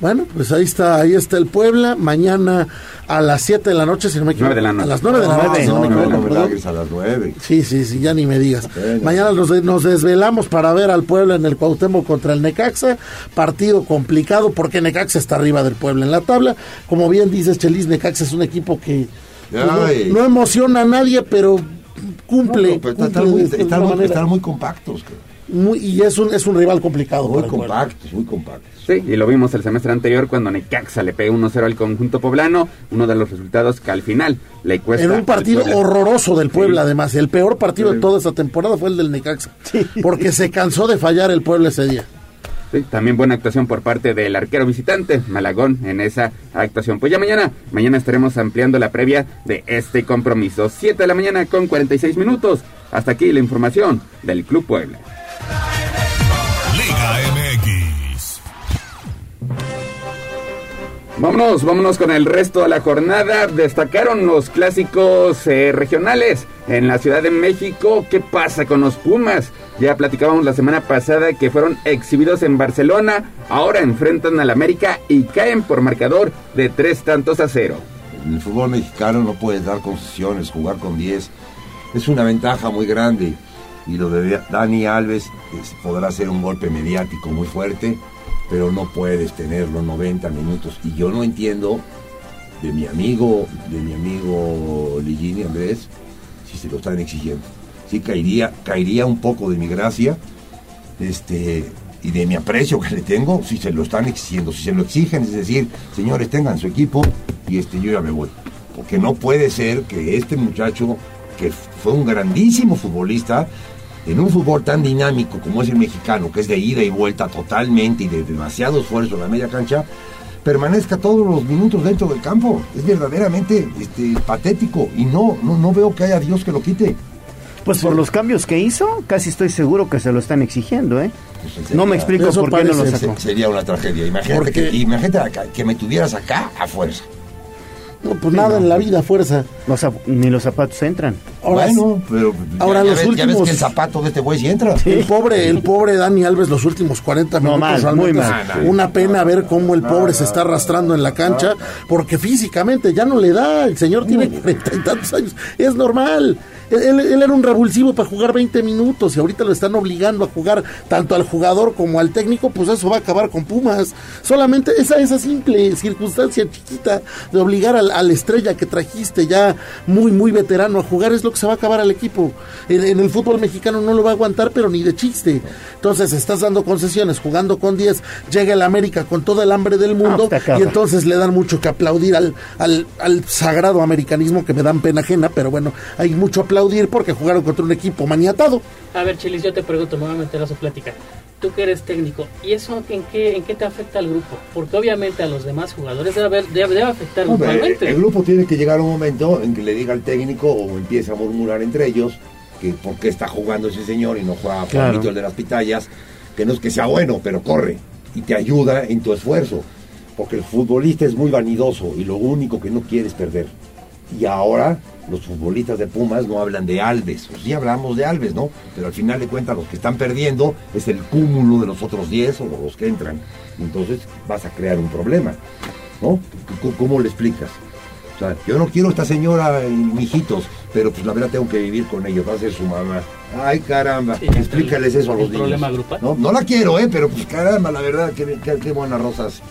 Bueno, 0.00 0.26
pues 0.34 0.50
ahí 0.50 0.64
está, 0.64 0.96
ahí 0.96 1.14
está 1.14 1.36
el 1.38 1.46
Puebla. 1.46 1.94
Mañana 1.96 2.66
a 3.06 3.20
las 3.20 3.40
7 3.42 3.70
de 3.70 3.74
la 3.76 3.86
noche, 3.86 4.10
si 4.10 4.18
no 4.18 4.24
me 4.24 4.32
equivoco. 4.32 4.52
Nueve 4.52 4.60
de 4.60 4.62
la 4.66 4.72
noche. 4.72 4.84
A 4.84 4.88
las 4.88 5.02
9 5.04 5.20
de 5.20 5.28
la 5.28 5.36
noche, 5.44 5.66
no, 5.66 5.78
no, 5.78 5.84
equivoco, 5.84 6.10
no 6.10 6.20
me 6.20 6.38
a 6.68 6.72
las 6.72 6.86
9. 6.90 7.34
Sí, 7.40 7.62
sí, 7.62 7.84
sí, 7.84 8.00
ya 8.00 8.12
ni 8.12 8.26
me 8.26 8.40
digas. 8.40 8.68
Mañana 9.02 9.30
nos, 9.30 9.48
de- 9.48 9.62
nos 9.62 9.84
desvelamos 9.84 10.48
para 10.48 10.72
ver 10.72 10.90
al 10.90 11.04
Puebla 11.04 11.36
en 11.36 11.46
el 11.46 11.56
Cuauhtémoc 11.56 12.04
contra 12.04 12.32
el 12.32 12.42
Necaxa. 12.42 12.98
Partido 13.36 13.84
complicado 13.84 14.50
porque 14.50 14.80
Necaxa 14.80 15.20
está 15.20 15.36
arriba 15.36 15.62
del 15.62 15.74
Puebla 15.74 16.04
en 16.04 16.10
la 16.10 16.20
tabla. 16.20 16.56
Como 16.88 17.08
bien 17.08 17.30
dices, 17.30 17.58
Chelis, 17.58 17.86
Necaxa 17.86 18.24
es 18.24 18.32
un 18.32 18.42
equipo 18.42 18.80
que 18.80 19.06
pues, 19.52 19.64
no, 19.64 19.84
Ay. 19.84 20.10
no 20.12 20.24
emociona 20.24 20.80
a 20.80 20.84
nadie, 20.84 21.22
pero 21.22 21.60
cumple. 22.26 22.74
No, 22.76 22.80
pero 22.80 22.94
cumple 22.94 23.06
están, 23.06 23.30
muy, 23.30 23.40
están 23.42 24.00
están 24.02 24.38
compactos. 24.40 25.04
Muy- 25.48 25.78
y 25.80 26.00
es 26.00 26.16
un, 26.18 26.32
es 26.32 26.46
un 26.46 26.56
rival 26.56 26.80
complicado. 26.80 27.28
Muy 27.28 27.42
compactos, 27.42 28.12
muy 28.12 28.24
compactos. 28.24 28.70
Sí, 28.86 28.94
y 29.06 29.16
lo 29.16 29.26
vimos 29.26 29.52
el 29.54 29.62
semestre 29.62 29.92
anterior 29.92 30.26
cuando 30.26 30.50
Necaxa 30.50 31.02
le 31.02 31.12
pegó 31.12 31.36
1-0 31.36 31.64
al 31.64 31.74
conjunto 31.76 32.20
poblano, 32.20 32.68
uno 32.90 33.06
de 33.06 33.14
los 33.14 33.30
resultados 33.30 33.80
que 33.80 33.90
al 33.90 34.02
final 34.02 34.38
le 34.64 34.80
cuesta. 34.80 35.04
En 35.04 35.10
un 35.12 35.24
partido 35.24 35.62
horroroso 35.76 36.36
del 36.36 36.48
Puebla, 36.50 36.82
Sí. 36.82 36.86
además. 36.86 37.14
El 37.14 37.28
peor 37.28 37.58
partido 37.58 37.92
de 37.92 38.00
toda 38.00 38.18
esta 38.18 38.32
temporada 38.32 38.76
fue 38.78 38.88
el 38.88 38.96
del 38.96 39.10
Necaxa. 39.10 39.50
Porque 40.02 40.32
se 40.32 40.50
cansó 40.50 40.86
de 40.86 40.96
fallar 40.96 41.30
el 41.30 41.42
Puebla 41.42 41.68
ese 41.68 41.86
día. 41.86 42.04
También 42.80 43.16
buena 43.16 43.34
actuación 43.34 43.66
por 43.66 43.82
parte 43.82 44.14
del 44.14 44.34
arquero 44.34 44.66
visitante, 44.66 45.20
Malagón, 45.28 45.78
en 45.84 46.00
esa 46.00 46.32
actuación. 46.54 46.98
Pues 46.98 47.12
ya 47.12 47.18
mañana, 47.18 47.52
mañana 47.70 47.98
estaremos 47.98 48.36
ampliando 48.38 48.78
la 48.78 48.90
previa 48.90 49.26
de 49.44 49.62
este 49.66 50.04
compromiso. 50.04 50.68
7 50.68 51.02
de 51.02 51.06
la 51.06 51.14
mañana 51.14 51.46
con 51.46 51.66
46 51.66 52.16
minutos. 52.16 52.60
Hasta 52.90 53.12
aquí 53.12 53.32
la 53.32 53.40
información 53.40 54.00
del 54.22 54.44
Club 54.44 54.66
Puebla. 54.66 54.98
Vámonos, 61.22 61.62
vámonos 61.62 61.98
con 61.98 62.10
el 62.10 62.24
resto 62.26 62.62
de 62.62 62.68
la 62.68 62.80
jornada. 62.80 63.46
Destacaron 63.46 64.26
los 64.26 64.50
clásicos 64.50 65.46
eh, 65.46 65.70
regionales 65.70 66.48
en 66.66 66.88
la 66.88 66.98
Ciudad 66.98 67.22
de 67.22 67.30
México. 67.30 68.04
¿Qué 68.10 68.18
pasa 68.18 68.64
con 68.64 68.80
los 68.80 68.96
Pumas? 68.96 69.52
Ya 69.78 69.96
platicábamos 69.96 70.44
la 70.44 70.52
semana 70.52 70.80
pasada 70.80 71.32
que 71.34 71.48
fueron 71.52 71.78
exhibidos 71.84 72.42
en 72.42 72.58
Barcelona. 72.58 73.30
Ahora 73.48 73.78
enfrentan 73.82 74.40
al 74.40 74.50
América 74.50 74.98
y 75.08 75.22
caen 75.22 75.62
por 75.62 75.80
marcador 75.80 76.32
de 76.54 76.68
tres 76.70 77.04
tantos 77.04 77.38
a 77.38 77.46
cero. 77.48 77.76
El 78.26 78.40
fútbol 78.40 78.70
mexicano 78.70 79.22
no 79.22 79.34
puedes 79.34 79.64
dar 79.64 79.78
concesiones, 79.80 80.50
jugar 80.50 80.78
con 80.78 80.98
10. 80.98 81.30
Es 81.94 82.08
una 82.08 82.24
ventaja 82.24 82.68
muy 82.70 82.84
grande. 82.86 83.34
Y 83.86 83.96
lo 83.96 84.10
de 84.10 84.40
Dani 84.50 84.86
Alves 84.86 85.26
es- 85.60 85.74
podrá 85.84 86.10
ser 86.10 86.28
un 86.28 86.42
golpe 86.42 86.68
mediático 86.68 87.28
muy 87.30 87.46
fuerte, 87.46 87.96
pero 88.52 88.70
no 88.70 88.84
puedes 88.92 89.32
tenerlo 89.32 89.80
90 89.80 90.28
minutos. 90.28 90.78
Y 90.84 90.94
yo 90.94 91.10
no 91.10 91.24
entiendo 91.24 91.80
de 92.60 92.70
mi 92.70 92.86
amigo, 92.86 93.46
de 93.70 93.80
mi 93.80 93.94
amigo 93.94 95.00
Ligini 95.02 95.42
Andrés, 95.42 95.88
si 96.50 96.58
se 96.58 96.68
lo 96.68 96.76
están 96.76 96.98
exigiendo. 96.98 97.40
Sí 97.88 98.00
caería, 98.00 98.52
caería 98.62 99.06
un 99.06 99.22
poco 99.22 99.50
de 99.50 99.56
mi 99.56 99.68
gracia, 99.68 100.18
este, 101.00 101.64
y 102.02 102.10
de 102.10 102.26
mi 102.26 102.34
aprecio 102.34 102.78
que 102.78 102.94
le 102.94 103.00
tengo, 103.00 103.42
si 103.42 103.56
se 103.56 103.72
lo 103.72 103.84
están 103.84 104.06
exigiendo, 104.06 104.52
si 104.52 104.64
se 104.64 104.72
lo 104.72 104.82
exigen, 104.82 105.22
es 105.22 105.32
decir, 105.32 105.68
señores, 105.96 106.28
tengan 106.28 106.58
su 106.58 106.66
equipo 106.66 107.00
y 107.48 107.56
este, 107.56 107.80
yo 107.80 107.90
ya 107.90 108.02
me 108.02 108.10
voy. 108.10 108.28
Porque 108.76 108.98
no 108.98 109.14
puede 109.14 109.48
ser 109.48 109.84
que 109.84 110.18
este 110.18 110.36
muchacho, 110.36 110.98
que 111.38 111.50
fue 111.50 111.94
un 111.94 112.04
grandísimo 112.04 112.76
futbolista, 112.76 113.48
en 114.06 114.18
un 114.20 114.28
fútbol 114.30 114.64
tan 114.64 114.82
dinámico 114.82 115.38
como 115.40 115.62
es 115.62 115.68
el 115.68 115.76
mexicano, 115.76 116.30
que 116.32 116.40
es 116.40 116.48
de 116.48 116.56
ida 116.58 116.82
y 116.82 116.90
vuelta 116.90 117.28
totalmente 117.28 118.04
y 118.04 118.08
de 118.08 118.22
demasiado 118.24 118.80
esfuerzo 118.80 119.14
en 119.14 119.20
la 119.20 119.28
media 119.28 119.48
cancha, 119.48 119.84
permanezca 120.42 120.96
todos 120.96 121.24
los 121.26 121.44
minutos 121.44 121.84
dentro 121.84 122.08
del 122.08 122.20
campo. 122.20 122.60
Es 122.76 122.84
verdaderamente 122.84 123.68
este, 123.80 124.14
patético 124.26 124.88
y 124.96 125.04
no, 125.04 125.36
no, 125.42 125.56
no 125.56 125.72
veo 125.72 125.94
que 125.94 126.04
haya 126.04 126.18
Dios 126.20 126.44
que 126.44 126.50
lo 126.52 126.60
quite. 126.62 126.96
Pues 127.64 127.78
por 127.78 127.94
los 127.94 128.10
cambios 128.10 128.44
que 128.44 128.58
hizo, 128.58 129.04
casi 129.06 129.28
estoy 129.28 129.48
seguro 129.48 129.88
que 129.88 130.00
se 130.00 130.10
lo 130.10 130.18
están 130.18 130.42
exigiendo, 130.42 131.00
¿eh? 131.00 131.12
Pues, 131.42 131.72
No 131.72 131.86
me 131.86 131.94
explico 131.94 132.32
por 132.32 132.50
qué 132.50 132.64
no 132.64 132.74
lo 132.74 132.86
sacó. 132.90 133.14
Se- 133.14 133.22
Sería 133.22 133.48
una 133.48 133.62
tragedia. 133.64 134.04
Imagínate, 134.04 134.36
Porque- 134.36 134.70
que, 134.70 134.76
imagínate 134.78 135.18
acá, 135.18 135.44
que 135.54 135.64
me 135.64 135.76
tuvieras 135.76 136.12
acá 136.14 136.50
a 136.58 136.66
fuerza. 136.66 137.04
No, 138.02 138.14
pues 138.16 138.34
nada 138.34 138.58
en 138.58 138.68
la 138.68 138.78
vida, 138.78 139.00
fuerza. 139.04 139.44
Los 139.68 139.80
zap- 139.84 140.04
ni 140.06 140.28
los 140.28 140.42
zapatos 140.42 140.82
entran. 140.82 141.14
Ahora, 141.44 141.66
bueno, 141.66 142.02
pero 142.08 142.34
ahora 142.60 142.80
ya, 142.80 142.84
ya 142.84 142.90
los 142.90 142.98
ves, 143.06 143.16
ya 143.16 143.26
ves 143.26 143.34
últimos- 143.36 143.44
que 143.44 143.50
el 143.50 143.56
zapato 143.58 144.00
de 144.02 144.08
este 144.08 144.20
güey 144.20 144.38
sí 144.38 144.46
entra. 144.46 144.76
El 144.84 145.04
pobre, 145.04 145.48
el 145.48 145.60
pobre 145.62 145.96
Dani 145.96 146.24
Alves 146.24 146.48
los 146.48 146.64
últimos 146.64 147.00
40 147.00 147.40
No, 147.40 147.56
minutos 147.56 147.60
mal, 147.60 147.82
realmente 147.82 148.12
muy 148.12 148.22
es 148.22 148.28
mal. 148.30 148.66
una 148.66 148.92
pena 148.92 149.24
ver 149.24 149.44
cómo 149.46 149.74
el 149.74 149.82
pobre 149.82 150.14
se 150.14 150.24
está 150.24 150.42
arrastrando 150.42 150.94
en 150.94 151.02
la 151.02 151.12
cancha 151.14 151.54
porque 151.88 152.18
físicamente 152.18 152.94
ya 152.94 153.04
no 153.04 153.18
le 153.18 153.32
da, 153.32 153.64
el 153.66 153.76
señor 153.76 154.06
tiene 154.06 154.28
cuarenta 154.28 154.70
y 154.74 154.78
tantos 154.80 155.12
años, 155.14 155.34
es 155.58 155.74
normal. 155.74 156.38
Él, 156.70 156.80
él- 157.00 157.00
él 157.00 157.22
era 157.22 157.32
un 157.34 157.42
revulsivo 157.42 157.92
para 157.92 158.08
jugar 158.08 158.32
20 158.32 158.62
minutos 158.62 159.14
y 159.14 159.20
ahorita 159.20 159.44
lo 159.44 159.52
están 159.52 159.74
obligando 159.74 160.24
a 160.24 160.28
jugar 160.28 160.62
tanto 160.88 161.14
al 161.14 161.22
jugador 161.22 161.74
como 161.74 162.00
al 162.00 162.12
técnico, 162.12 162.48
pues 162.48 162.70
eso 162.70 162.88
va 162.88 162.96
a 162.96 163.00
acabar 163.00 163.28
con 163.28 163.44
Pumas. 163.44 163.94
Solamente 164.22 164.72
esa, 164.78 164.96
esa 164.96 165.18
simple 165.18 165.76
circunstancia 165.76 166.48
chiquita 166.50 167.02
de 167.30 167.38
obligar 167.40 167.76
al, 167.76 167.90
al 167.90 168.10
estrella 168.10 168.56
que 168.56 168.64
trajiste 168.64 169.26
ya 169.26 169.54
muy, 169.86 170.12
muy 170.12 170.30
veterano 170.30 170.78
a 170.78 170.82
jugar 170.82 171.12
es 171.12 171.22
lo 171.24 171.31
que 171.32 171.38
se 171.38 171.46
va 171.46 171.52
a 171.52 171.56
acabar 171.56 171.80
al 171.80 171.90
equipo. 171.90 172.32
En, 172.68 172.84
en 172.84 173.00
el 173.00 173.10
fútbol 173.10 173.40
mexicano 173.40 173.80
no 173.80 173.94
lo 173.94 174.02
va 174.02 174.10
a 174.10 174.12
aguantar, 174.12 174.50
pero 174.52 174.68
ni 174.68 174.82
de 174.82 174.94
chiste. 174.94 175.42
Entonces 175.74 176.12
estás 176.12 176.40
dando 176.40 176.64
concesiones, 176.64 177.18
jugando 177.18 177.58
con 177.58 177.76
10, 177.76 178.02
llega 178.30 178.54
el 178.54 178.62
América 178.62 179.04
con 179.04 179.22
toda 179.24 179.44
el 179.44 179.52
hambre 179.52 179.78
del 179.78 179.94
mundo 179.94 180.28
te 180.28 180.36
acaba. 180.36 180.58
y 180.58 180.62
entonces 180.62 181.04
le 181.06 181.16
dan 181.16 181.32
mucho 181.34 181.60
que 181.60 181.68
aplaudir 181.68 182.14
al, 182.14 182.34
al, 182.58 182.86
al 182.98 183.24
sagrado 183.24 183.82
americanismo 183.82 184.44
que 184.44 184.54
me 184.54 184.62
dan 184.62 184.80
pena 184.80 185.00
ajena, 185.00 185.28
pero 185.28 185.50
bueno, 185.50 185.72
hay 185.98 186.10
mucho 186.10 186.42
aplaudir 186.42 186.88
porque 186.88 187.12
jugaron 187.12 187.42
contra 187.42 187.64
un 187.64 187.72
equipo 187.72 188.06
maniatado. 188.06 188.62
A 188.94 189.02
ver, 189.02 189.16
Chilis, 189.18 189.42
yo 189.42 189.52
te 189.52 189.62
pregunto, 189.62 189.96
me 189.96 190.06
voy 190.06 190.14
a 190.14 190.18
meter 190.18 190.42
a 190.42 190.46
su 190.46 190.54
plática. 190.54 190.92
Tú 191.42 191.52
que 191.52 191.64
eres 191.64 191.82
técnico, 191.82 192.26
¿y 192.44 192.52
eso 192.52 192.82
en 192.88 193.02
qué, 193.02 193.36
en 193.36 193.42
qué 193.42 193.54
te 193.56 193.64
afecta 193.64 193.98
al 193.98 194.08
grupo? 194.08 194.36
Porque 194.54 194.76
obviamente 194.76 195.22
a 195.24 195.26
los 195.26 195.44
demás 195.44 195.74
jugadores 195.74 196.14
debe, 196.14 196.26
haber- 196.26 196.46
debe, 196.48 196.68
debe 196.76 196.82
afectar 196.84 197.26
Hombre, 197.28 197.48
grupalmente. 197.48 197.88
el 197.90 197.96
grupo 197.96 198.22
tiene 198.22 198.46
que 198.46 198.56
llegar 198.56 198.78
a 198.78 198.82
un 198.82 198.90
momento 198.92 199.42
en 199.42 199.52
que 199.54 199.62
le 199.62 199.74
diga 199.74 199.92
al 199.92 200.02
técnico 200.02 200.50
o 200.52 200.78
empiece 200.78 201.10
a 201.10 201.16
murmurar 201.16 201.60
entre 201.62 201.84
ellos 201.86 202.14
que 202.60 202.72
por 202.74 202.94
qué 202.94 203.08
está 203.08 203.26
jugando 203.26 203.68
ese 203.68 203.84
señor 203.84 204.18
y 204.18 204.22
no 204.22 204.36
juega 204.40 204.64
Claro. 204.66 204.88
Juanito 204.92 205.08
el 205.08 205.14
de 205.16 205.22
las 205.22 205.32
pitayas. 205.32 205.88
que 206.36 206.46
no 206.46 206.52
es 206.54 206.60
que 206.60 206.70
sea 206.70 206.86
bueno, 206.86 207.20
pero 207.22 207.42
corre 207.42 207.76
y 208.14 208.20
te 208.22 208.34
ayuda 208.36 208.84
en 208.84 209.00
tu 209.00 209.12
esfuerzo. 209.12 209.62
Porque 210.16 210.36
el 210.36 210.44
futbolista 210.44 211.04
es 211.06 211.14
muy 211.14 211.30
vanidoso 211.30 211.92
y 211.96 212.04
lo 212.04 212.16
único 212.16 212.60
que 212.60 212.70
no 212.70 212.82
quiere 212.82 213.08
es 213.08 213.14
perder. 213.14 213.46
Y 214.18 214.26
ahora 214.26 214.78
los 215.10 215.22
futbolistas 215.22 215.78
de 215.78 215.86
Pumas 215.86 216.26
no 216.26 216.38
hablan 216.38 216.66
de 216.66 216.80
Alves. 216.80 217.26
Pues 217.28 217.42
sí 217.42 217.52
hablamos 217.52 217.96
de 217.96 218.04
Alves, 218.04 218.34
¿no? 218.34 218.50
Pero 218.74 218.86
al 218.86 218.92
final 218.92 219.20
de 219.20 219.26
cuentas 219.26 219.56
los 219.56 219.66
que 219.66 219.76
están 219.76 219.96
perdiendo 219.96 220.54
es 220.74 220.88
el 220.88 220.98
cúmulo 220.98 221.60
de 221.60 221.66
los 221.66 221.82
otros 221.82 222.10
10 222.10 222.40
o 222.42 222.46
los 222.46 222.76
que 222.76 222.86
entran. 222.86 223.20
Entonces 223.58 224.00
vas 224.28 224.44
a 224.44 224.50
crear 224.50 224.78
un 224.78 224.88
problema, 224.88 225.34
¿no? 226.00 226.18
¿Cómo, 226.78 227.00
le 227.00 227.08
explicas? 227.08 227.50
O 228.16 228.18
sea, 228.18 228.36
yo 228.46 228.58
no 228.58 228.66
quiero 228.66 228.88
a 228.88 228.90
esta 228.90 229.04
señora, 229.04 229.60
mijitos, 229.68 230.44
pero 230.72 230.92
pues 230.92 231.04
la 231.04 231.12
verdad 231.12 231.30
tengo 231.30 231.48
que 231.48 231.58
vivir 231.58 231.86
con 231.86 232.06
ellos, 232.06 232.28
va 232.28 232.34
a 232.34 232.38
ser 232.38 232.52
su 232.52 232.64
mamá. 232.64 233.00
Ay, 233.42 233.60
caramba, 233.60 234.16
explícales 234.20 234.94
eso 234.94 235.12
a 235.12 235.16
los 235.16 235.24
niños. 235.24 235.40
problema 235.40 235.70
grupal? 235.70 235.98
No, 236.02 236.14
no 236.14 236.32
la 236.32 236.44
quiero, 236.44 236.78
¿eh? 236.78 236.88
Pero 236.90 237.08
pues 237.08 237.26
caramba, 237.26 237.72
la 237.72 237.80
verdad, 237.80 238.12
qué, 238.14 238.38
qué, 238.44 238.56
qué 238.56 238.72
buenas 238.72 239.00
rosas. 239.00 239.42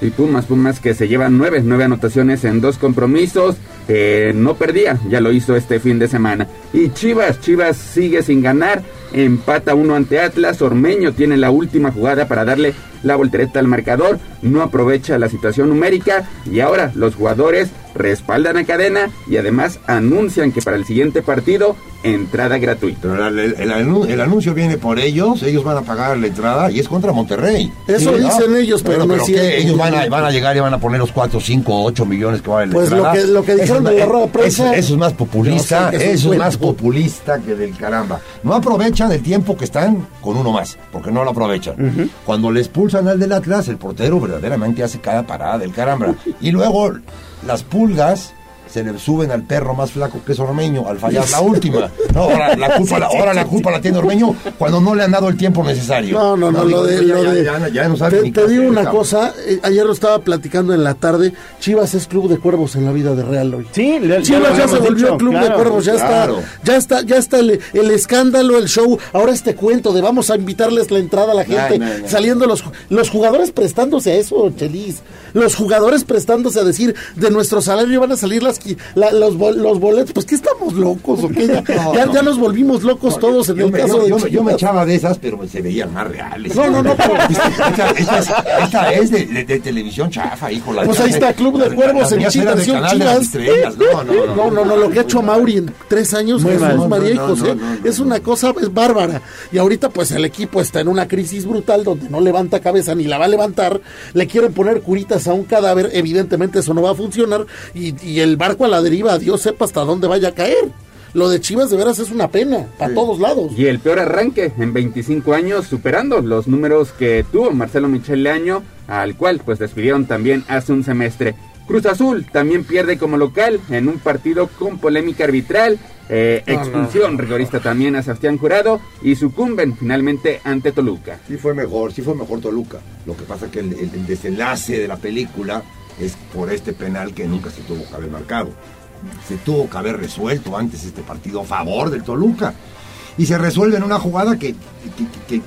Y 0.00 0.10
Pumas, 0.10 0.46
Pumas 0.46 0.80
que 0.80 0.94
se 0.94 1.08
llevan 1.08 1.38
nueve, 1.38 1.60
nueve 1.64 1.84
anotaciones 1.84 2.44
en 2.44 2.60
dos 2.60 2.78
compromisos. 2.78 3.56
eh, 3.88 4.32
no 4.34 4.54
perdía, 4.54 4.98
ya 5.08 5.20
lo 5.20 5.32
hizo 5.32 5.54
este 5.56 5.78
fin 5.80 5.98
de 5.98 6.08
semana. 6.08 6.48
Y 6.72 6.90
Chivas, 6.90 7.40
Chivas 7.40 7.76
sigue 7.76 8.22
sin 8.22 8.42
ganar. 8.42 8.82
Empata 9.12 9.74
uno 9.74 9.94
ante 9.94 10.20
Atlas. 10.20 10.60
Ormeño 10.60 11.12
tiene 11.12 11.36
la 11.36 11.50
última 11.50 11.92
jugada 11.92 12.26
para 12.26 12.44
darle 12.44 12.74
la 13.06 13.16
voltereta 13.16 13.58
al 13.60 13.68
marcador. 13.68 14.18
No 14.42 14.62
aprovecha 14.62 15.18
la 15.18 15.28
situación 15.28 15.68
numérica. 15.68 16.28
Y 16.50 16.60
ahora 16.60 16.92
los 16.94 17.14
jugadores 17.14 17.70
respaldan 17.94 18.58
a 18.58 18.64
cadena 18.64 19.08
y 19.26 19.38
además 19.38 19.78
anuncian 19.86 20.52
que 20.52 20.60
para 20.60 20.76
el 20.76 20.84
siguiente 20.84 21.22
partido 21.22 21.76
entrada 22.02 22.58
gratuita. 22.58 23.00
Pero 23.02 23.26
el, 23.28 23.38
el 23.38 23.70
el 24.10 24.20
anuncio 24.20 24.52
viene 24.54 24.76
por 24.76 24.98
ellos, 25.00 25.42
ellos 25.42 25.64
van 25.64 25.78
a 25.78 25.80
pagar 25.82 26.16
la 26.18 26.26
entrada 26.26 26.70
y 26.70 26.78
es 26.78 26.88
contra 26.88 27.10
Monterrey. 27.12 27.72
Eso 27.88 28.12
dicen 28.16 28.54
ellos, 28.54 28.82
pero 28.84 29.06
no 29.06 29.14
es 29.14 29.20
¿qué? 29.22 29.26
cierto. 29.32 29.56
Ellos 29.56 29.76
van 29.78 29.94
a, 29.94 30.06
van 30.08 30.24
a 30.24 30.30
llegar 30.30 30.56
y 30.56 30.60
van 30.60 30.74
a 30.74 30.78
poner 30.78 31.00
los 31.00 31.10
4, 31.10 31.40
5, 31.40 31.84
8 31.84 32.06
millones 32.06 32.42
que 32.42 32.50
vale 32.50 32.66
la 32.66 32.72
Pues 32.74 32.90
lo 32.90 32.96
entrada. 32.98 33.16
que- 33.16 33.26
lo 33.32 33.42
que 33.44 33.54
dijeron 33.56 33.86
Eso 33.86 33.94
de 33.94 33.98
la 33.98 34.06
rueda 34.06 34.26
prensa- 34.26 34.66
Eso, 34.66 34.74
eso 34.74 34.92
es 34.94 34.98
más 35.00 35.12
populista, 35.14 35.90
Yo 35.92 35.98
sé 35.98 36.12
eso 36.12 36.32
es 36.32 36.38
más 36.38 36.56
populista 36.58 37.38
que 37.40 37.54
del 37.56 37.74
caramba. 37.76 38.20
No 38.44 38.54
aprovechan 38.54 39.10
el 39.10 39.22
tiempo 39.22 39.56
que 39.56 39.64
están 39.64 40.06
con 40.20 40.36
uno 40.36 40.52
más, 40.52 40.78
porque 40.92 41.10
no 41.10 41.24
lo 41.24 41.30
aprovechan. 41.30 42.10
Cuando 42.24 42.52
le 42.52 42.60
expulsan 42.60 42.95
al 42.98 43.18
del 43.18 43.32
Atlas, 43.32 43.68
el 43.68 43.76
portero 43.76 44.20
verdaderamente 44.20 44.82
hace 44.82 45.00
cada 45.00 45.26
parada 45.26 45.58
del 45.58 45.72
caramba. 45.72 46.14
Y 46.40 46.50
luego 46.50 46.92
las 47.46 47.62
pulgas 47.62 48.32
se 48.70 48.82
le 48.84 48.98
suben 48.98 49.30
al 49.30 49.42
perro 49.42 49.74
más 49.74 49.92
flaco 49.92 50.20
que 50.24 50.32
es 50.32 50.38
Ormeño 50.40 50.86
al 50.88 50.98
fallar 50.98 51.28
la 51.30 51.40
última. 51.40 51.90
No, 52.14 52.22
ahora 52.22 52.56
la 52.56 52.76
culpa, 52.76 52.98
la, 52.98 53.06
ahora 53.06 53.32
la, 53.34 53.44
culpa 53.46 53.70
la 53.70 53.80
tiene 53.80 53.98
Ormeño 53.98 54.34
cuando 54.58 54.80
no 54.80 54.94
le 54.94 55.02
han 55.04 55.10
dado 55.12 55.28
el 55.28 55.36
tiempo 55.36 55.62
necesario. 55.64 56.18
No, 56.18 56.36
no, 56.36 56.50
no, 56.52 56.64
lo 56.64 56.84
de... 56.84 57.06
ya- 57.06 57.14
lo 57.14 57.24
ya- 57.24 57.30
de- 57.32 57.44
ya- 57.44 57.68
ya 57.68 57.88
no 57.88 57.96
sabe 57.96 58.30
te 58.30 58.48
digo 58.48 58.64
una 58.68 58.90
cosa, 58.90 59.32
eh, 59.46 59.60
ayer 59.62 59.84
lo 59.86 59.92
estaba 59.92 60.18
platicando 60.20 60.74
en 60.74 60.82
la 60.84 60.94
tarde, 60.94 61.32
Chivas 61.60 61.94
es 61.94 62.06
club 62.06 62.28
de 62.28 62.38
cuervos 62.38 62.76
en 62.76 62.84
la 62.84 62.92
vida 62.92 63.14
de 63.14 63.22
Real 63.22 63.54
hoy. 63.54 63.66
Sí, 63.72 63.98
le- 64.00 64.22
Chivas 64.22 64.56
ya, 64.56 64.68
se 64.68 64.78
volvió 64.78 65.06
dicho, 65.06 65.16
club 65.18 65.38
de 65.38 65.52
cuervos, 65.52 65.84
ya 65.84 65.94
claro. 65.94 66.38
está, 66.38 66.62
ya 66.64 66.76
está, 66.76 67.02
ya 67.02 67.16
está 67.16 67.38
el, 67.38 67.60
el 67.72 67.90
escándalo, 67.90 68.58
el 68.58 68.68
show, 68.68 68.98
ahora 69.12 69.32
este 69.32 69.54
cuento 69.54 69.92
de 69.92 70.00
vamos 70.02 70.30
a 70.30 70.36
invitarles 70.36 70.90
la 70.90 70.98
entrada 70.98 71.32
a 71.32 71.34
la 71.34 71.44
gente, 71.44 71.78
no, 71.78 71.86
no. 71.98 72.08
saliendo 72.08 72.46
los, 72.46 72.64
los 72.90 73.10
jugadores 73.10 73.52
prestándose 73.52 74.12
a 74.12 74.14
eso, 74.16 74.50
Chelis, 74.56 74.96
los 75.36 75.54
jugadores 75.54 76.04
prestándose 76.04 76.58
a 76.60 76.64
decir 76.64 76.94
de 77.14 77.30
nuestro 77.30 77.60
salario 77.60 78.00
van 78.00 78.12
a 78.12 78.16
salir 78.16 78.42
las, 78.42 78.58
la- 78.94 79.12
los, 79.12 79.36
bol- 79.36 79.56
los 79.62 79.78
boletos, 79.78 80.12
pues 80.12 80.24
que 80.26 80.34
estamos 80.34 80.74
locos 80.74 81.22
o 81.22 81.28
qué, 81.28 81.46
ya, 81.46 81.60
No, 81.76 81.94
ya, 81.94 82.06
no. 82.06 82.12
ya 82.14 82.22
nos 82.22 82.38
volvimos 82.38 82.82
locos 82.82 83.18
todos 83.20 83.48
en 83.50 83.56
Yo 83.56 83.66
el 83.66 83.72
me, 83.72 83.78
caso 83.78 83.96
yo- 83.98 84.02
de 84.02 84.08
yo 84.08 84.18
me- 84.18 84.30
yo 84.30 84.42
me 84.44 84.52
echaba 84.54 84.84
de 84.86 84.94
esas, 84.94 85.18
pero 85.18 85.38
se 85.46 85.60
veían 85.60 85.92
más 85.92 86.08
reales. 86.08 86.54
No, 86.56 86.68
no, 86.70 86.82
no, 86.82 86.96
pero- 86.96 87.14
Esta, 87.28 87.90
esta 87.90 88.18
es, 88.18 88.26
esta 88.64 88.92
es 88.94 89.10
de, 89.10 89.26
de- 89.26 89.44
de 89.44 89.60
televisión 89.60 90.10
chafa, 90.10 90.50
hijo. 90.50 90.72
la 90.72 90.84
Pues 90.84 90.98
ahí 91.00 91.10
está, 91.10 91.32
Club 91.34 91.58
de 91.62 91.74
Cuervos 91.74 92.10
en 92.12 92.20
de 92.20 92.28
Chivas. 92.28 92.66
No, 92.66 94.04
no, 94.04 94.14
no. 94.14 94.36
No, 94.36 94.50
no, 94.50 94.64
no, 94.64 94.76
lo 94.76 94.90
que 94.90 95.00
ha 95.00 95.02
hecho 95.02 95.22
Mauri 95.22 95.58
en 95.58 95.72
tres 95.88 96.14
años, 96.14 96.42
Muy 96.42 96.52
Jesús 96.52 96.68
mal. 96.76 96.88
María 96.88 97.10
y 97.14 97.16
José, 97.16 97.54
no, 97.54 97.54
no, 97.56 97.74
no, 97.80 97.88
es 97.88 97.98
una 97.98 98.20
cosa 98.20 98.52
es 98.60 98.72
bárbara. 98.72 99.20
Y 99.52 99.58
ahorita 99.58 99.90
pues 99.90 100.10
el 100.12 100.24
equipo 100.24 100.60
está 100.60 100.80
en 100.80 100.88
una 100.88 101.06
crisis 101.08 101.44
brutal 101.46 101.84
donde 101.84 102.08
no 102.08 102.20
levanta 102.20 102.60
cabeza 102.60 102.94
ni 102.94 103.04
la 103.04 103.18
va 103.18 103.26
a 103.26 103.28
levantar, 103.28 103.80
le 104.14 104.26
quieren 104.26 104.52
poner 104.52 104.80
curitas 104.82 105.25
a 105.28 105.34
un 105.34 105.44
cadáver, 105.44 105.90
evidentemente 105.92 106.60
eso 106.60 106.74
no 106.74 106.82
va 106.82 106.90
a 106.90 106.94
funcionar 106.94 107.46
y, 107.74 107.94
y 108.06 108.20
el 108.20 108.36
barco 108.36 108.64
a 108.64 108.68
la 108.68 108.82
deriva, 108.82 109.18
Dios 109.18 109.42
sepa 109.42 109.64
hasta 109.64 109.84
dónde 109.84 110.06
vaya 110.08 110.28
a 110.28 110.32
caer. 110.32 110.72
Lo 111.16 111.30
de 111.30 111.40
Chivas 111.40 111.70
de 111.70 111.78
veras 111.78 111.98
es 111.98 112.10
una 112.10 112.28
pena, 112.28 112.66
para 112.78 112.92
todos 112.92 113.18
lados. 113.18 113.50
Y 113.56 113.68
el 113.68 113.78
peor 113.78 114.00
arranque 114.00 114.52
en 114.58 114.74
25 114.74 115.32
años, 115.32 115.66
superando 115.66 116.20
los 116.20 116.46
números 116.46 116.92
que 116.92 117.24
tuvo 117.32 117.52
Marcelo 117.52 117.88
Michel 117.88 118.22
Leaño, 118.22 118.62
al 118.86 119.16
cual 119.16 119.40
pues 119.42 119.58
despidieron 119.58 120.04
también 120.04 120.44
hace 120.46 120.74
un 120.74 120.84
semestre. 120.84 121.34
Cruz 121.66 121.84
Azul 121.86 122.26
también 122.30 122.64
pierde 122.64 122.96
como 122.98 123.16
local 123.16 123.60
en 123.70 123.88
un 123.88 123.98
partido 123.98 124.48
con 124.48 124.78
polémica 124.78 125.24
arbitral, 125.24 125.78
eh, 126.08 126.44
No, 126.46 126.54
no. 126.54 126.60
expulsión 126.62 127.18
rigorista 127.18 127.58
también 127.60 127.96
a 127.96 128.02
Sebastián 128.02 128.38
Jurado 128.38 128.80
y 129.02 129.16
sucumben 129.16 129.76
finalmente 129.76 130.40
ante 130.44 130.70
Toluca. 130.72 131.18
Sí 131.26 131.36
fue 131.36 131.54
mejor, 131.54 131.92
sí 131.92 132.02
fue 132.02 132.14
mejor 132.14 132.40
Toluca. 132.40 132.78
Lo 133.04 133.16
que 133.16 133.24
pasa 133.24 133.50
que 133.50 133.60
el, 133.60 133.72
el- 133.72 133.90
el 133.94 134.06
desenlace 134.06 134.78
de 134.78 134.86
la 134.88 134.96
película 134.96 135.62
es 136.00 136.16
por 136.32 136.52
este 136.52 136.72
penal 136.72 137.12
que 137.14 137.26
nunca 137.26 137.50
se 137.50 137.62
tuvo 137.62 137.88
que 137.88 137.94
haber 137.94 138.10
marcado. 138.10 138.50
Se 139.26 139.36
tuvo 139.38 139.68
que 139.68 139.76
haber 139.76 139.96
resuelto 139.98 140.56
antes 140.56 140.84
este 140.84 141.02
partido 141.02 141.40
a 141.40 141.44
favor 141.44 141.90
del 141.90 142.02
Toluca. 142.04 142.54
Y 143.18 143.26
se 143.26 143.38
resuelve 143.38 143.76
en 143.78 143.82
una 143.82 143.98
jugada 143.98 144.38
que, 144.38 144.52
que- 144.52 145.06
que- 145.28 145.40
que 145.40 145.42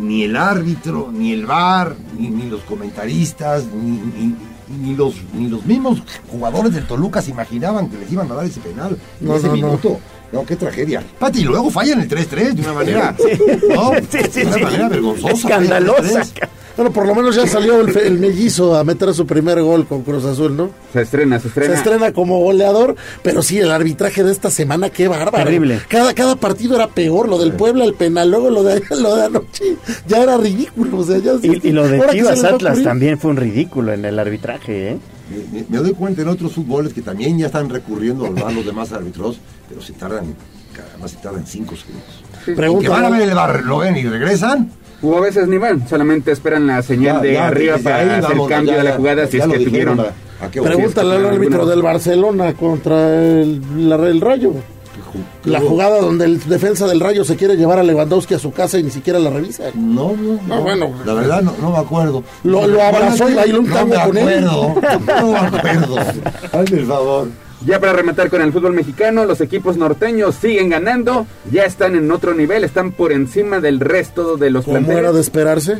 ni 0.00 0.24
el 0.24 0.36
árbitro, 0.36 1.10
ni 1.12 1.32
el 1.32 1.46
VAR, 1.46 1.94
ni, 2.18 2.28
ni 2.30 2.48
los 2.50 2.60
comentaristas, 2.62 3.64
ni, 3.66 3.90
ni- 3.92 4.36
ni 4.70 4.94
los, 4.94 5.14
ni 5.34 5.48
los 5.48 5.64
mismos 5.66 6.02
jugadores 6.30 6.72
del 6.74 6.86
Toluca 6.86 7.20
se 7.22 7.30
imaginaban 7.30 7.88
que 7.88 7.98
les 7.98 8.12
iban 8.12 8.30
a 8.30 8.34
dar 8.34 8.44
ese 8.46 8.60
penal 8.60 8.96
en 9.20 9.26
No, 9.26 9.36
ese 9.36 9.46
no, 9.48 9.56
no. 9.56 9.66
minuto. 9.66 10.00
No, 10.32 10.44
qué 10.46 10.54
tragedia. 10.54 11.02
Pati, 11.18 11.40
y 11.40 11.44
luego 11.44 11.70
fallan 11.70 12.00
el 12.00 12.08
3-3 12.08 12.52
de 12.54 12.62
una 12.62 12.72
manera, 12.72 13.16
¿no? 13.74 13.92
Sí, 14.10 14.18
sí, 14.30 14.40
de 14.40 14.46
una 14.46 14.54
sí. 14.56 14.62
manera 14.62 14.88
vergonzosa. 14.88 15.32
Escandalosa. 15.34 16.22
3-3. 16.70 16.76
Bueno, 16.76 16.92
por 16.92 17.06
lo 17.06 17.14
menos 17.14 17.34
ya 17.36 17.46
salió 17.46 17.80
el, 17.80 18.18
mellizo 18.18 18.76
a 18.76 18.84
meter 18.84 19.12
su 19.14 19.26
primer 19.26 19.60
gol 19.62 19.86
con 19.86 20.02
Cruz 20.02 20.24
Azul, 20.24 20.56
¿no? 20.56 20.70
Se 20.92 21.02
estrena, 21.02 21.36
se 21.38 21.42
Se 21.42 21.48
estrena. 21.48 21.74
estrena 21.74 22.12
como 22.12 22.38
goleador, 22.40 22.96
pero 23.22 23.42
sí, 23.42 23.58
el 23.58 23.70
arbitraje 23.70 24.22
de 24.24 24.32
esta 24.32 24.50
semana, 24.50 24.90
qué 24.90 25.08
bárbaro. 25.08 25.44
Terrible. 25.44 25.80
Cada, 25.88 26.14
cada 26.14 26.36
partido 26.36 26.76
era 26.76 26.88
peor, 26.88 27.28
lo 27.28 27.38
del 27.38 27.52
Puebla, 27.52 27.84
el 27.84 27.94
penal, 27.94 28.30
luego 28.30 28.50
lo 28.50 28.62
de, 28.62 28.82
lo 29.00 29.16
de 29.16 29.24
anoche, 29.26 29.76
ya 30.06 30.22
era 30.22 30.36
ridículo. 30.36 30.98
O 30.98 31.04
sea, 31.04 31.18
ya, 31.18 31.32
Y, 31.42 31.68
y 31.68 31.72
lo 31.72 31.86
de 31.88 31.96
¿ahora 31.98 32.12
qué 32.12 32.18
se 32.18 32.24
Chivas 32.24 32.44
Atlas 32.44 32.82
también 32.82 33.18
fue 33.18 33.30
un 33.30 33.36
ridículo 33.36 33.92
en 33.92 34.04
el 34.04 34.18
arbitraje, 34.18 34.90
¿eh? 34.92 34.98
Me, 35.30 35.60
me- 35.60 35.66
me 35.68 35.78
doy 35.78 35.92
cuenta 35.92 36.22
en 36.22 36.28
otros 36.28 36.52
fútboles 36.52 36.92
que 36.92 37.02
también 37.02 37.38
ya 37.38 37.46
están 37.46 37.68
recurriendo 37.68 38.26
a 38.26 38.50
los 38.52 38.66
demás 38.66 38.92
árbitros, 38.92 39.38
pero 39.68 39.80
se 39.80 39.92
tardan, 39.92 40.34
caramba, 40.74 41.06
se 41.06 41.16
tardan 41.18 41.46
5 41.46 41.74
segundos. 41.76 42.56
Pregunta, 42.56 42.80
Y 42.82 42.86
que 42.86 42.88
van 42.88 43.04
a 43.04 43.10
ver 43.10 43.28
el 43.28 43.34
bar, 43.34 43.62
lo 43.64 43.78
ven 43.78 43.96
y 43.96 44.02
regresan. 44.04 44.72
O 45.02 45.16
a 45.16 45.20
veces 45.20 45.48
ni 45.48 45.56
van, 45.58 45.88
solamente 45.88 46.30
esperan 46.32 46.66
la 46.66 46.82
señal 46.82 47.16
Ya, 47.16 47.22
de 47.22 47.32
ya, 47.32 47.46
arriba 47.46 47.76
para 47.82 47.96
hacer 48.18 48.22
vamos, 48.22 48.48
cambio 48.48 48.72
ya, 48.72 48.78
de 48.78 48.84
la 48.84 48.90
ya, 48.90 48.96
jugada 48.96 49.26
si 49.26 49.38
ya 49.38 49.44
es 49.44 49.50
que 49.50 49.58
dijeron, 49.58 49.96
tuvieron. 49.96 50.14
¿a- 50.40 50.44
a 50.46 50.50
qué 50.50 50.60
Pregúntale 50.62 51.08
al 51.10 51.16
alguna- 51.16 51.34
árbitro 51.36 51.66
del 51.66 51.82
Barcelona 51.82 52.52
contra 52.54 53.22
el, 53.22 53.88
la- 53.88 53.96
el 54.08 54.20
Rayo. 54.20 54.52
La 55.44 55.60
jugada 55.60 56.00
donde 56.00 56.24
el 56.26 56.38
defensa 56.48 56.86
del 56.86 57.00
Rayo 57.00 57.24
se 57.24 57.34
quiere 57.34 57.56
llevar 57.56 57.78
a 57.78 57.82
Lewandowski 57.82 58.34
a 58.34 58.38
su 58.38 58.52
casa 58.52 58.78
y 58.78 58.82
ni 58.84 58.90
siquiera 58.90 59.18
la 59.18 59.30
revisa. 59.30 59.64
No, 59.74 60.12
no, 60.16 60.38
no. 60.46 60.60
bueno. 60.62 60.90
La 61.04 61.14
verdad 61.14 61.42
no, 61.42 61.54
no 61.60 61.70
me 61.72 61.78
acuerdo. 61.78 62.22
Lo- 62.44 62.66
lo 62.66 62.82
abrazó 62.82 63.28
y 63.28 63.34
bailó 63.34 63.60
un 63.60 63.68
no 63.68 63.74
tango 63.74 63.94
me 63.96 64.04
con 64.04 64.18
él. 64.18 64.44
acuerdo, 64.46 64.74
No 65.22 65.32
me 65.32 65.38
acuerdo. 65.38 65.96
Hazme 66.52 66.78
el 66.78 66.86
favor. 66.86 67.28
Ya 67.66 67.78
para 67.78 67.92
rematar 67.92 68.30
con 68.30 68.40
el 68.40 68.52
fútbol 68.52 68.72
mexicano, 68.72 69.24
los 69.26 69.40
equipos 69.40 69.76
norteños 69.76 70.34
siguen 70.36 70.70
ganando, 70.70 71.26
ya 71.52 71.64
están 71.64 71.94
en 71.94 72.10
otro 72.10 72.32
nivel, 72.34 72.64
están 72.64 72.92
por 72.92 73.12
encima 73.12 73.60
del 73.60 73.80
resto 73.80 74.36
de 74.38 74.50
los 74.50 74.64
¿Cómo 74.64 74.90
era 74.92 75.12
de 75.12 75.20
esperarse? 75.20 75.78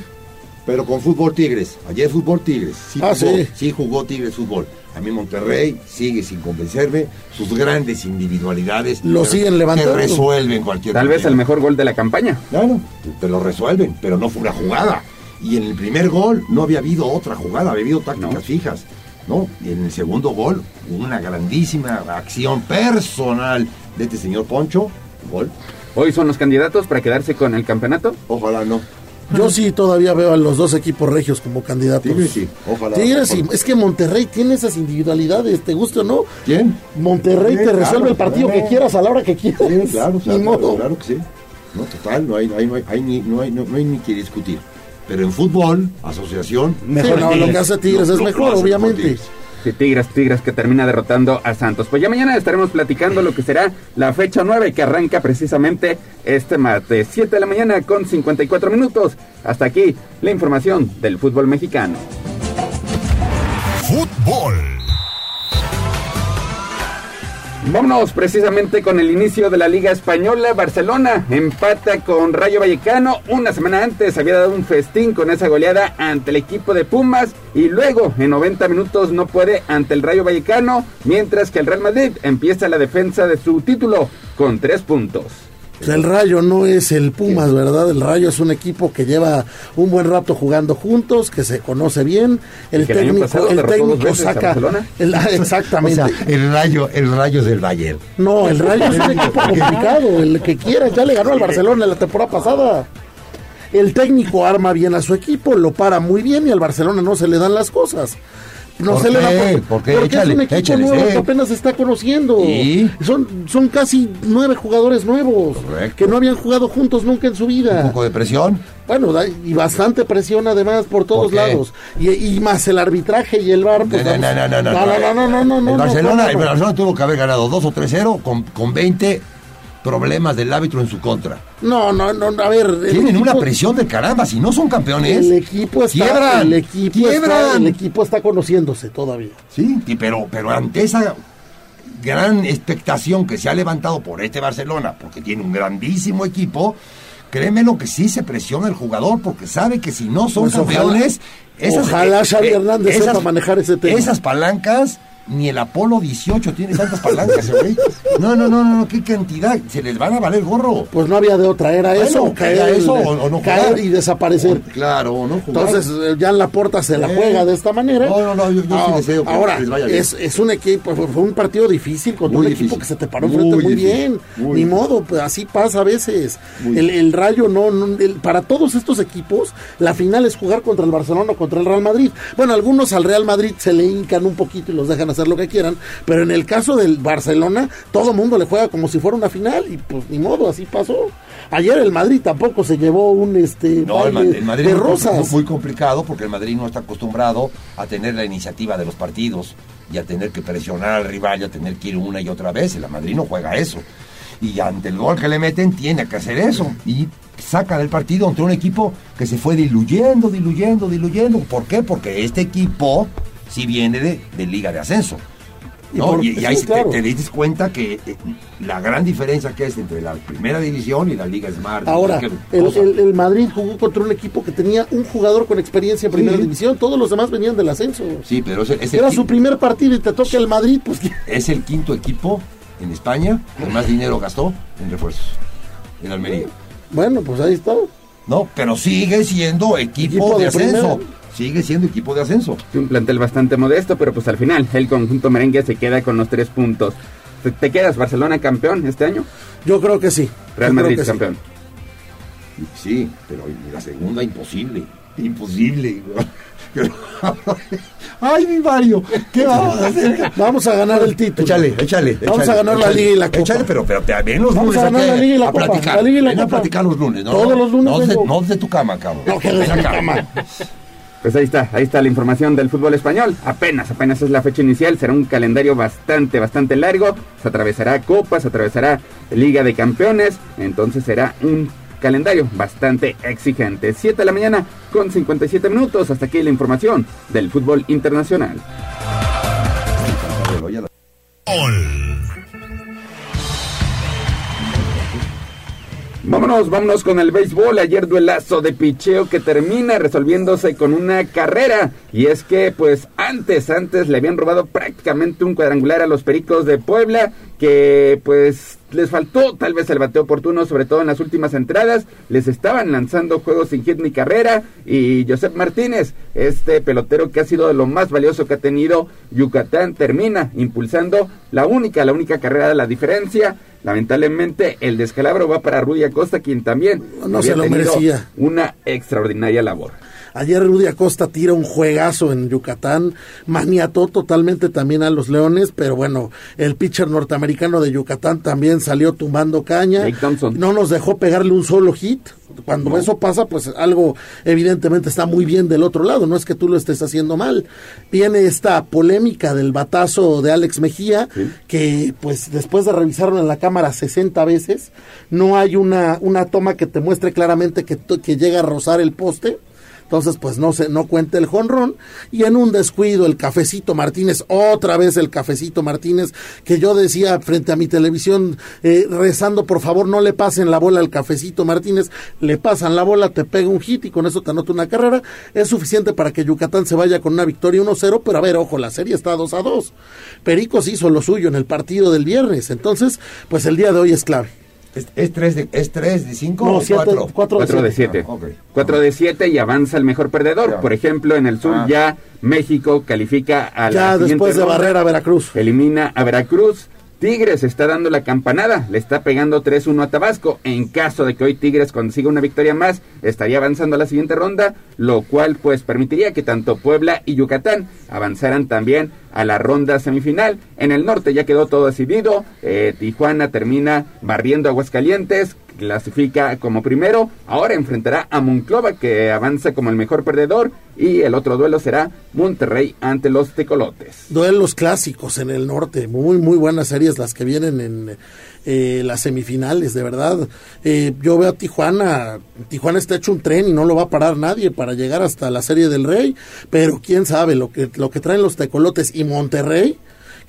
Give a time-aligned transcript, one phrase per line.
[0.66, 1.78] Pero con fútbol Tigres.
[1.88, 2.76] Ayer fútbol Tigres.
[2.92, 3.48] Sí Ah, jugó, sí.
[3.54, 4.66] sí jugó Tigres fútbol.
[4.94, 7.06] A mí Monterrey sigue sin convencerme.
[7.34, 9.04] Sus grandes individualidades.
[9.04, 9.94] Lo siguen levantando.
[9.96, 12.38] Que resuelven cualquier Tal vez el mejor gol de la campaña.
[12.50, 12.78] Claro,
[13.20, 15.02] te lo resuelven, pero no fue una jugada.
[15.42, 18.84] Y en el primer gol no había habido otra jugada, había habido tácticas fijas.
[19.30, 19.48] ¿No?
[19.64, 23.66] Y en el segundo gol, una grandísima acción personal
[23.96, 24.90] de este señor Poncho.
[25.30, 25.50] Gol.
[25.94, 28.14] Hoy son los candidatos para quedarse con el campeonato.
[28.28, 28.80] Ojalá no.
[29.36, 32.10] Yo sí todavía veo a los dos equipos regios como candidatos.
[32.10, 32.96] Tigres sí, ojalá.
[32.96, 33.44] Tigres sí.
[33.52, 36.24] Es que Monterrey tiene esas individualidades, te guste o no.
[36.44, 36.76] ¿Quién?
[36.96, 38.62] Monterrey Sí, te resuelve claro, el partido claro.
[38.62, 39.60] que quieras a la hora que quieras.
[39.68, 41.18] Sí, claro, claro, claro que sí.
[41.74, 41.84] ¿no?
[41.84, 44.58] Total, no hay, no hay, no hay, no hay, no, hay ni que discutir.
[45.10, 46.76] Pero en fútbol, asociación...
[46.86, 49.18] Mejor sí, no, lo que hace Tigres es mejor, obviamente.
[49.64, 51.88] Sí, Tigres, Tigres que termina derrotando a Santos.
[51.90, 56.58] Pues ya mañana estaremos platicando lo que será la fecha 9 que arranca precisamente este
[56.58, 59.14] martes, 7 de la mañana con 54 minutos.
[59.42, 61.96] Hasta aquí la información del fútbol mexicano.
[63.88, 64.79] Fútbol.
[67.72, 70.54] Vámonos precisamente con el inicio de la Liga Española.
[70.54, 73.20] Barcelona empata con Rayo Vallecano.
[73.28, 77.30] Una semana antes había dado un festín con esa goleada ante el equipo de Pumas.
[77.54, 80.84] Y luego en 90 minutos no puede ante el Rayo Vallecano.
[81.04, 85.49] Mientras que el Real Madrid empieza la defensa de su título con tres puntos.
[85.86, 87.90] El Rayo no es el Pumas, ¿verdad?
[87.90, 89.44] El Rayo es un equipo que lleva
[89.76, 92.38] un buen rato jugando juntos, que se conoce bien.
[92.70, 94.56] El técnico, el, técnico saca.
[94.98, 96.02] El, exactamente.
[96.02, 97.98] O sea, el Rayo, el Rayo del Bayern.
[98.18, 100.22] No, el Rayo es un equipo complicado.
[100.22, 102.86] El que quiera, ya le ganó al Barcelona la temporada pasada.
[103.72, 107.16] El técnico arma bien a su equipo, lo para muy bien y al Barcelona no
[107.16, 108.16] se le dan las cosas.
[108.82, 111.50] No se le da por, porque, porque échale, es un equipo échale, nuevo que apenas
[111.50, 112.40] está conociendo.
[112.44, 112.90] ¿Y?
[113.02, 115.96] Son, son casi nueve jugadores nuevos Correcto.
[115.96, 117.80] que no habían jugado juntos nunca en su vida.
[117.82, 118.60] Un poco de presión.
[118.86, 119.12] Bueno,
[119.44, 121.72] y bastante presión además por todos lados.
[121.98, 123.86] Y, y más el arbitraje y el VAR.
[123.86, 126.24] Pues, No, no, no, no, no, no, no, no, no, no, no, el no, Barcelona,
[126.24, 126.44] no, el no.
[126.44, 129.20] Barcelona tuvo que haber ganado 2 o 3-0 con, con 20
[129.82, 131.38] problemas del árbitro en su contra.
[131.62, 132.90] No, no, no, a ver.
[132.90, 135.24] Tienen una presión de caramba, si no son campeones.
[135.26, 137.22] El equipo está, quiebran, el equipo quiebran.
[137.46, 139.30] está, el equipo está conociéndose todavía.
[139.48, 141.14] Sí, y pero, pero ante esa
[142.02, 146.74] gran expectación que se ha levantado por este Barcelona, porque tiene un grandísimo equipo,
[147.30, 150.54] créeme lo que sí se presiona el jugador, porque sabe que si no son Pues
[150.56, 151.20] ojalá- campeones,
[151.78, 153.98] ojalá Xavi eh, Hernández sepa manejar ese tema.
[153.98, 154.98] Esas palancas,
[155.30, 157.76] ni el Apolo 18 tiene tantas palancas, ¿eh, güey.
[158.18, 160.84] No, no, no, no, qué cantidad, se les van a valer gorro.
[160.90, 163.78] Pues no había de otra, era Bueno, eso, caer, era eso o- o no caer
[163.78, 164.60] y desaparecer.
[164.60, 165.66] Claro, o no jugar.
[165.68, 167.14] Entonces eh, ya en la puerta se la Eh.
[167.16, 168.06] juega de esta manera.
[168.08, 169.98] No, no, no, yo- yo sí deseo que ahora les vaya bien.
[169.98, 173.06] es, es un equipo, fue un partido difícil contra Muy un equipo que se te
[173.06, 174.18] paró enfrente muy bien.
[174.36, 176.38] Muy Ni modo, pues así pasa a veces.
[176.64, 180.84] El, el Rayo no, no- el- para todos estos equipos la final es jugar contra
[180.84, 182.10] el Barcelona o contra el Real Madrid.
[182.36, 185.36] Bueno, algunos al Real Madrid se le hincan un poquito y los dejan hacer lo
[185.36, 189.16] que quieran, pero en el caso del Barcelona todo mundo le juega como si fuera
[189.16, 191.08] una final y pues ni modo, así pasó.
[191.52, 194.72] Ayer el Madrid tampoco se llevó un este No, el, Ma- baile el Madrid de
[194.72, 195.32] es rosas.
[195.32, 199.54] muy complicado porque el Madrid no está acostumbrado a tener la iniciativa de los partidos
[199.92, 202.52] y a tener que presionar al rival y a tener que ir una y otra
[202.52, 202.76] vez.
[202.76, 203.78] El Madrid no juega eso.
[204.40, 206.70] Y ante el gol que le meten tiene que hacer eso.
[206.86, 211.40] Y saca del partido ante un equipo que se fue diluyendo, diluyendo, diluyendo.
[211.40, 211.82] ¿Por qué?
[211.82, 213.08] Porque este equipo
[213.50, 215.16] sí viene de, de Liga de Ascenso.
[215.92, 216.22] Y ¿no?
[216.22, 216.90] Y, y ahí sí, te- claro.
[216.90, 218.16] te, dices cuenta que eh,
[218.60, 221.88] la gran diferencia que es entre la primera división y la Liga Smart.
[221.88, 225.58] Ahora, que- el, el- el Madrid jugó contra un equipo que tenía un jugador con
[225.58, 226.42] experiencia en primera Sí.
[226.44, 228.04] división, todos los demás venían del ascenso.
[228.24, 231.48] Sí, pero es es Era su primer partido y te toca el Madrid, pues es
[231.48, 232.40] el quinto equipo
[232.80, 235.24] en España que más dinero gastó en refuerzos.
[236.04, 236.46] En Almería.
[236.92, 237.74] bueno, pues ahí está.
[238.28, 240.96] No, pero sigue siendo equipo, Equipo de, de ascenso.
[240.98, 241.19] primera.
[241.40, 242.54] Sigue siendo equipo de ascenso.
[242.74, 246.28] Un plantel bastante modesto, pero pues al final el conjunto merengue se queda con los
[246.28, 246.92] tres puntos.
[247.42, 249.24] ¿Te- ¿Te quedas Barcelona campeón este año?
[249.64, 250.28] Yo creo que sí.
[250.58, 251.36] Real Yo creo Madrid que campeón.
[252.76, 254.82] Sí, pero la segunda imposible.
[255.16, 256.02] Imposible.
[258.20, 259.02] Ay, mi Mario,
[259.32, 260.30] ¿qué vamos a hacer?
[260.36, 261.42] Vamos a ganar el título.
[261.46, 262.18] Échale, échale.
[262.20, 262.90] Vamos échale, a ganar la.
[262.90, 263.38] Liga y la Copa.
[263.40, 265.48] Échale, pero, pero te ven los Vamos lunes a ganar aquí la Liga y la
[265.48, 265.96] a Copa, platicar.
[265.96, 266.56] la Liga y la Ven a Copa.
[266.56, 267.30] platicar los lunes, ¿no?
[267.30, 269.22] Todos los lunes No, de, no de tu cama, cabrón.
[269.26, 269.82] No, que mi acá.
[269.90, 270.28] cama.
[271.22, 273.36] Pues ahí está, ahí está la información del fútbol español.
[273.44, 274.98] Apenas, apenas es la fecha inicial.
[274.98, 277.14] Será un calendario bastante, bastante largo.
[277.42, 280.38] Se atravesará Copas, se atravesará Liga de Campeones.
[280.56, 281.70] Entonces será un
[282.00, 283.92] calendario bastante exigente.
[283.92, 286.10] 7 de la mañana con 57 minutos.
[286.10, 288.56] Hasta aquí la información del fútbol internacional.
[296.22, 297.78] Vámonos, vámonos con el béisbol.
[297.78, 301.92] Ayer duelazo de picheo que termina resolviéndose con una carrera.
[302.12, 306.66] Y es que, pues, antes, antes le habían robado prácticamente un cuadrangular a los Pericos
[306.66, 307.32] de Puebla.
[307.58, 312.04] Que, pues, les faltó tal vez el bateo oportuno, sobre todo en las últimas entradas.
[312.28, 314.64] Les estaban lanzando juegos sin hit ni carrera.
[314.84, 319.08] Y Josep Martínez, este pelotero que ha sido de lo más valioso que ha tenido
[319.30, 323.56] Yucatán, termina impulsando la única, la única carrera de la diferencia.
[323.82, 328.26] Lamentablemente el descalabro va para Rudy Acosta, quien también No había se lo tenido merecía.
[328.36, 329.92] una extraordinaria labor.
[330.34, 333.14] Ayer Rudy Acosta tira un juegazo en Yucatán,
[333.46, 339.12] maniató totalmente también a los Leones, pero bueno, el pitcher norteamericano de Yucatán también salió
[339.12, 340.06] tumbando caña.
[340.58, 342.28] No nos dejó pegarle un solo hit.
[342.64, 346.56] Cuando eso pasa, pues algo evidentemente está muy bien del otro lado, no es que
[346.56, 347.66] tú lo estés haciendo mal.
[348.10, 351.28] Viene esta polémica del batazo de Alex Mejía,
[351.68, 354.90] que pues después de revisarlo en la cámara 60 veces,
[355.30, 359.12] no hay una, una toma que te muestre claramente que, que llega a rozar el
[359.12, 359.58] poste
[360.10, 361.94] entonces, pues no se, no cuenta el jonrón.
[362.32, 366.32] Y en un descuido, el cafecito Martínez, otra vez el cafecito Martínez,
[366.64, 370.78] que yo decía frente a mi televisión, eh, rezando, por favor, no le pasen la
[370.78, 372.10] bola al cafecito Martínez,
[372.40, 375.22] le pasan la bola, te pega un hit y con eso te anota una carrera.
[375.54, 378.78] Es suficiente para que Yucatán se vaya con una victoria 1-0, pero a ver, ojo,
[378.78, 379.92] la serie está 2 a 2.
[380.42, 382.70] Pericos hizo lo suyo en el partido del viernes.
[382.70, 384.48] Entonces, pues el día de hoy es clave.
[384.94, 387.28] ¿Es, es 3 de, es tres de 5 No, o siete- 4?
[387.32, 388.24] cuatro de 4 de 7.
[388.72, 390.80] 4 de 7 y avanza el mejor perdedor.
[390.80, 391.86] Por ejemplo, en el sur Ah.
[391.88, 394.78] ya México califica a la Ya siguiente después de ronda.
[394.78, 395.54] barrer a Veracruz.
[395.54, 396.88] Elimina a Veracruz.
[397.20, 400.58] Tigres está dando la campanada, le está pegando 3-1 a Tabasco.
[400.64, 404.34] En caso de que hoy Tigres consiga una victoria más, estaría avanzando a la siguiente
[404.34, 409.98] ronda, lo cual pues permitiría que tanto Puebla y Yucatán avanzaran también a la ronda
[409.98, 410.56] semifinal.
[410.78, 417.30] En el norte ya quedó todo decidido, eh, Tijuana termina barriendo Aguascalientes, clasifica como primero,
[417.46, 422.10] ahora enfrentará a Monclova que avanza como el mejor perdedor y el otro duelo será
[422.34, 424.26] Monterrey ante los Tecolotes.
[424.28, 428.18] Duelos clásicos en el norte, muy, muy buenas series las que vienen en
[428.66, 430.46] eh, las semifinales, de verdad.
[430.84, 434.10] Eh, yo veo a Tijuana, Tijuana está hecho un tren y no lo va a
[434.10, 436.36] parar nadie para llegar hasta la serie del Rey,
[436.68, 439.98] pero quién sabe lo que, lo que traen los tecolotes y Monterrey.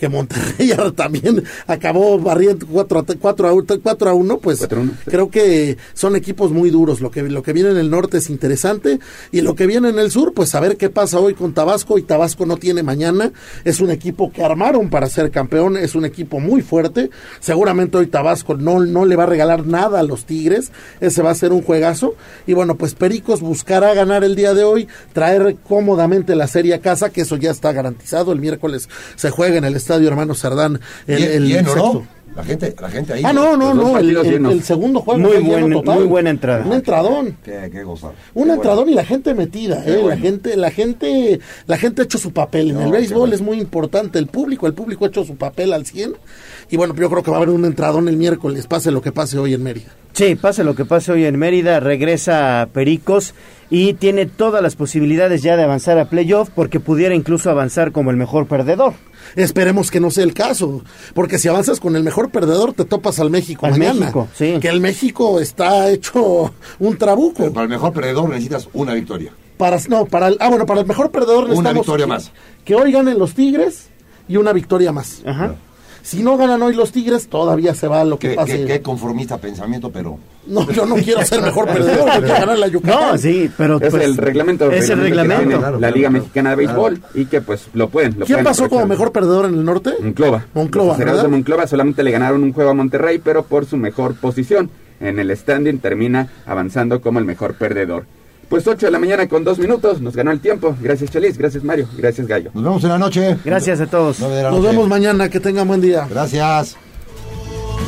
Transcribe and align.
Que 0.01 0.09
Monterrey 0.09 0.73
también 0.95 1.43
acabó 1.67 2.17
barriendo 2.17 2.65
4 2.65 2.99
a, 2.99 3.05
4 3.05 3.47
a, 3.47 3.79
4 3.83 4.09
a 4.09 4.13
1, 4.15 4.37
pues 4.39 4.67
creo 5.05 5.29
que 5.29 5.77
son 5.93 6.15
equipos 6.15 6.49
muy 6.51 6.71
duros. 6.71 7.01
Lo 7.01 7.11
que, 7.11 7.21
lo 7.21 7.43
que 7.43 7.53
viene 7.53 7.69
en 7.69 7.77
el 7.77 7.91
norte 7.91 8.17
es 8.17 8.31
interesante 8.31 8.99
y 9.31 9.41
lo 9.41 9.53
que 9.53 9.67
viene 9.67 9.89
en 9.89 9.99
el 9.99 10.09
sur, 10.09 10.33
pues 10.33 10.55
a 10.55 10.59
ver 10.59 10.77
qué 10.77 10.89
pasa 10.89 11.19
hoy 11.19 11.35
con 11.35 11.53
Tabasco 11.53 11.99
y 11.99 12.01
Tabasco 12.01 12.47
no 12.47 12.57
tiene 12.57 12.81
mañana. 12.81 13.31
Es 13.63 13.79
un 13.79 13.91
equipo 13.91 14.31
que 14.31 14.43
armaron 14.43 14.89
para 14.89 15.05
ser 15.05 15.29
campeón, 15.29 15.77
es 15.77 15.93
un 15.93 16.03
equipo 16.03 16.39
muy 16.39 16.63
fuerte. 16.63 17.11
Seguramente 17.39 17.99
hoy 17.99 18.07
Tabasco 18.07 18.55
no, 18.55 18.83
no 18.83 19.05
le 19.05 19.15
va 19.15 19.25
a 19.25 19.27
regalar 19.27 19.67
nada 19.67 19.99
a 19.99 20.03
los 20.03 20.25
Tigres, 20.25 20.71
ese 20.99 21.21
va 21.21 21.29
a 21.29 21.35
ser 21.35 21.53
un 21.53 21.61
juegazo. 21.61 22.15
Y 22.47 22.53
bueno, 22.53 22.75
pues 22.75 22.95
Pericos 22.95 23.41
buscará 23.41 23.93
ganar 23.93 24.23
el 24.23 24.35
día 24.35 24.55
de 24.55 24.63
hoy, 24.63 24.87
traer 25.13 25.57
cómodamente 25.63 26.35
la 26.35 26.47
serie 26.47 26.73
a 26.73 26.81
casa, 26.81 27.11
que 27.11 27.21
eso 27.21 27.35
ya 27.35 27.51
está 27.51 27.71
garantizado. 27.71 28.31
El 28.31 28.39
miércoles 28.39 28.89
se 29.15 29.29
juega 29.29 29.57
en 29.57 29.65
el 29.65 29.75
Estadio 29.75 29.90
Hermano 29.99 30.33
Cerdán. 30.33 30.79
El, 31.07 31.23
el 31.23 31.47
lleno, 31.47 31.69
sexto. 31.69 31.93
¿no? 31.93 32.21
La 32.35 32.45
gente, 32.45 32.73
la 32.79 32.89
gente 32.89 33.13
ahí. 33.13 33.23
Ah, 33.25 33.33
no, 33.33 33.57
no, 33.57 33.73
no, 33.73 33.97
el, 33.97 34.63
segundo 34.63 35.01
juego 35.01 35.19
Muy 35.19 35.37
buen- 35.39 35.69
total. 35.73 35.95
muy 35.97 36.07
buena 36.07 36.29
entrada. 36.29 36.65
Un 36.65 36.73
entradón. 36.73 37.37
Qué, 37.43 37.69
qué 37.69 37.83
gozar. 37.83 38.13
Un 38.33 38.47
Qué 38.47 38.53
entradón 38.53 38.87
y 38.87 38.93
la 38.93 39.03
gente 39.03 39.33
metida, 39.33 39.83
eh, 39.85 40.01
la 40.07 40.15
gente, 40.15 40.55
la 40.55 40.71
gente, 40.71 41.41
la 41.67 41.77
gente 41.77 42.01
ha 42.01 42.05
hecho 42.05 42.17
su 42.17 42.31
papel. 42.31 42.71
En 42.71 42.79
el 42.81 42.91
béisbol 42.91 43.19
bueno. 43.19 43.35
es 43.35 43.41
muy 43.41 43.59
importante 43.59 44.17
el 44.17 44.27
público, 44.27 44.65
el 44.65 44.73
público 44.73 45.03
ha 45.03 45.09
hecho 45.09 45.25
su 45.25 45.35
papel 45.35 45.73
al 45.73 45.85
100 45.85 46.13
y 46.69 46.77
bueno, 46.77 46.95
yo 46.95 47.09
creo 47.09 47.21
que 47.21 47.31
va 47.31 47.37
a 47.37 47.41
haber 47.41 47.49
un 47.49 47.65
entradón 47.65 48.07
el 48.07 48.15
miércoles, 48.15 48.65
pase 48.65 48.91
lo 48.91 49.01
que 49.01 49.11
pase 49.11 49.37
hoy 49.37 49.53
en 49.53 49.63
Mérida. 49.63 49.91
Sí, 50.13 50.35
pase 50.35 50.63
lo 50.63 50.73
que 50.73 50.85
pase 50.85 51.11
hoy 51.11 51.25
en 51.25 51.37
Mérida, 51.37 51.81
regresa 51.81 52.61
a 52.61 52.65
Pericos 52.67 53.33
y 53.69 53.93
tiene 53.93 54.25
todas 54.25 54.63
las 54.63 54.77
posibilidades 54.77 55.41
ya 55.41 55.57
de 55.57 55.63
avanzar 55.63 55.99
a 55.99 56.05
playoff 56.05 56.49
porque 56.53 56.79
pudiera 56.79 57.13
incluso 57.13 57.49
avanzar 57.49 57.91
como 57.91 58.09
el 58.11 58.15
mejor 58.17 58.47
perdedor. 58.47 58.93
Esperemos 59.35 59.91
que 59.91 59.99
no 59.99 60.11
sea 60.11 60.23
el 60.23 60.33
caso, 60.33 60.81
porque 61.13 61.37
si 61.39 61.47
avanzas 61.47 61.79
con 61.79 61.95
el 61.95 62.03
mejor 62.03 62.29
perdedor 62.31 62.73
te 62.73 62.85
topas 62.85 63.19
al 63.19 63.29
México 63.29 63.65
Al 63.65 63.73
mañana. 63.73 63.99
México, 63.99 64.27
sí. 64.35 64.57
Que 64.61 64.69
el 64.69 64.81
México 64.81 65.39
está 65.39 65.89
hecho 65.89 66.53
un 66.79 66.97
trabuco. 66.97 67.37
Pero 67.37 67.53
para 67.53 67.63
el 67.65 67.69
mejor 67.69 67.93
perdedor 67.93 68.29
necesitas 68.29 68.67
una 68.73 68.93
victoria. 68.93 69.31
Para, 69.57 69.77
no, 69.89 70.05
para 70.05 70.27
el, 70.29 70.37
ah, 70.39 70.49
bueno, 70.49 70.65
para 70.65 70.81
el 70.81 70.87
mejor 70.87 71.11
perdedor 71.11 71.43
Una 71.43 71.49
necesitamos 71.49 71.85
victoria 71.85 72.05
que, 72.05 72.09
más. 72.09 72.31
que 72.65 72.75
hoy 72.75 72.91
ganen 72.91 73.19
los 73.19 73.33
Tigres 73.35 73.89
y 74.27 74.37
una 74.37 74.53
victoria 74.53 74.91
más. 74.91 75.21
Si 76.03 76.23
no 76.23 76.35
ganan 76.37 76.61
hoy 76.63 76.73
los 76.75 76.91
Tigres, 76.91 77.27
todavía 77.27 77.75
se 77.75 77.87
va 77.87 78.03
lo 78.03 78.17
que 78.17 78.29
Qué, 78.29 78.35
pase. 78.35 78.57
qué- 78.59 78.65
qué 78.65 78.81
conformista 78.81 79.37
pensamiento, 79.37 79.91
pero. 79.91 80.17
No, 80.47 80.69
yo 80.71 80.85
no 80.87 80.95
quiero 80.95 81.23
ser 81.23 81.41
mejor 81.41 81.65
perdedor, 81.73 82.07
yo 82.15 82.19
quiero 82.21 82.33
ganar 82.39 82.57
la 82.57 82.67
Yucatán. 82.67 83.11
No, 83.11 83.17
sí, 83.17 83.49
pero 83.55 83.79
es 83.79 83.91
pues, 83.91 84.03
el 84.03 84.17
reglamento. 84.17 84.71
es 84.71 84.89
el 84.89 84.97
que 84.97 85.03
reglamento. 85.03 85.43
tiene 85.43 85.57
Claro, 85.59 85.79
la 85.79 85.91
Liga 85.91 86.09
claro. 86.09 86.23
Mexicana 86.23 86.49
de 86.51 86.55
Béisbol 86.55 87.01
y 87.13 87.25
que 87.25 87.41
pues 87.41 87.67
lo 87.73 87.89
pueden. 87.89 88.11
Lo 88.17 88.25
¿Quién 88.25 88.37
pueden 88.37 88.45
pasó 88.45 88.67
como 88.69 88.85
mejor 88.87 89.11
perdedor 89.11 89.45
en 89.45 89.53
el 89.53 89.63
norte? 89.63 89.91
Monclova. 90.01 90.45
Monclova, 90.53 90.97
Los 90.97 91.21
de 91.21 91.27
Monclova 91.27 91.67
solamente 91.67 92.01
le 92.03 92.11
ganaron 92.11 92.43
un 92.43 92.53
juego 92.53 92.71
a 92.71 92.73
Monterrey, 92.73 93.19
pero 93.23 93.43
por 93.43 93.65
su 93.67 93.77
mejor 93.77 94.15
posición. 94.15 94.69
En 94.99 95.19
el 95.19 95.35
standing 95.35 95.79
termina 95.79 96.27
avanzando 96.45 97.01
como 97.01 97.19
el 97.19 97.25
mejor 97.25 97.55
perdedor. 97.55 98.05
Pues 98.51 98.67
8 98.67 98.87
de 98.87 98.91
la 98.91 98.99
mañana 98.99 99.29
con 99.29 99.45
2 99.45 99.59
minutos, 99.59 100.01
nos 100.01 100.13
ganó 100.13 100.29
el 100.29 100.41
tiempo. 100.41 100.75
Gracias 100.81 101.09
Chelis, 101.09 101.37
gracias 101.37 101.63
Mario, 101.63 101.87
gracias 101.97 102.27
Gallo. 102.27 102.51
Nos 102.53 102.63
vemos 102.65 102.83
en 102.83 102.89
la 102.89 102.97
noche. 102.97 103.37
Gracias 103.45 103.79
a 103.79 103.87
todos. 103.87 104.19
Nos 104.19 104.61
vemos 104.61 104.89
mañana, 104.89 105.29
que 105.29 105.39
tengan 105.39 105.69
buen 105.69 105.79
día. 105.79 106.05
Gracias. 106.09 106.75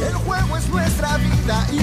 El 0.08 0.14
juego 0.14 0.58
es 0.58 0.70
nuestra 0.70 1.18
vida 1.18 1.68
y 1.74 1.83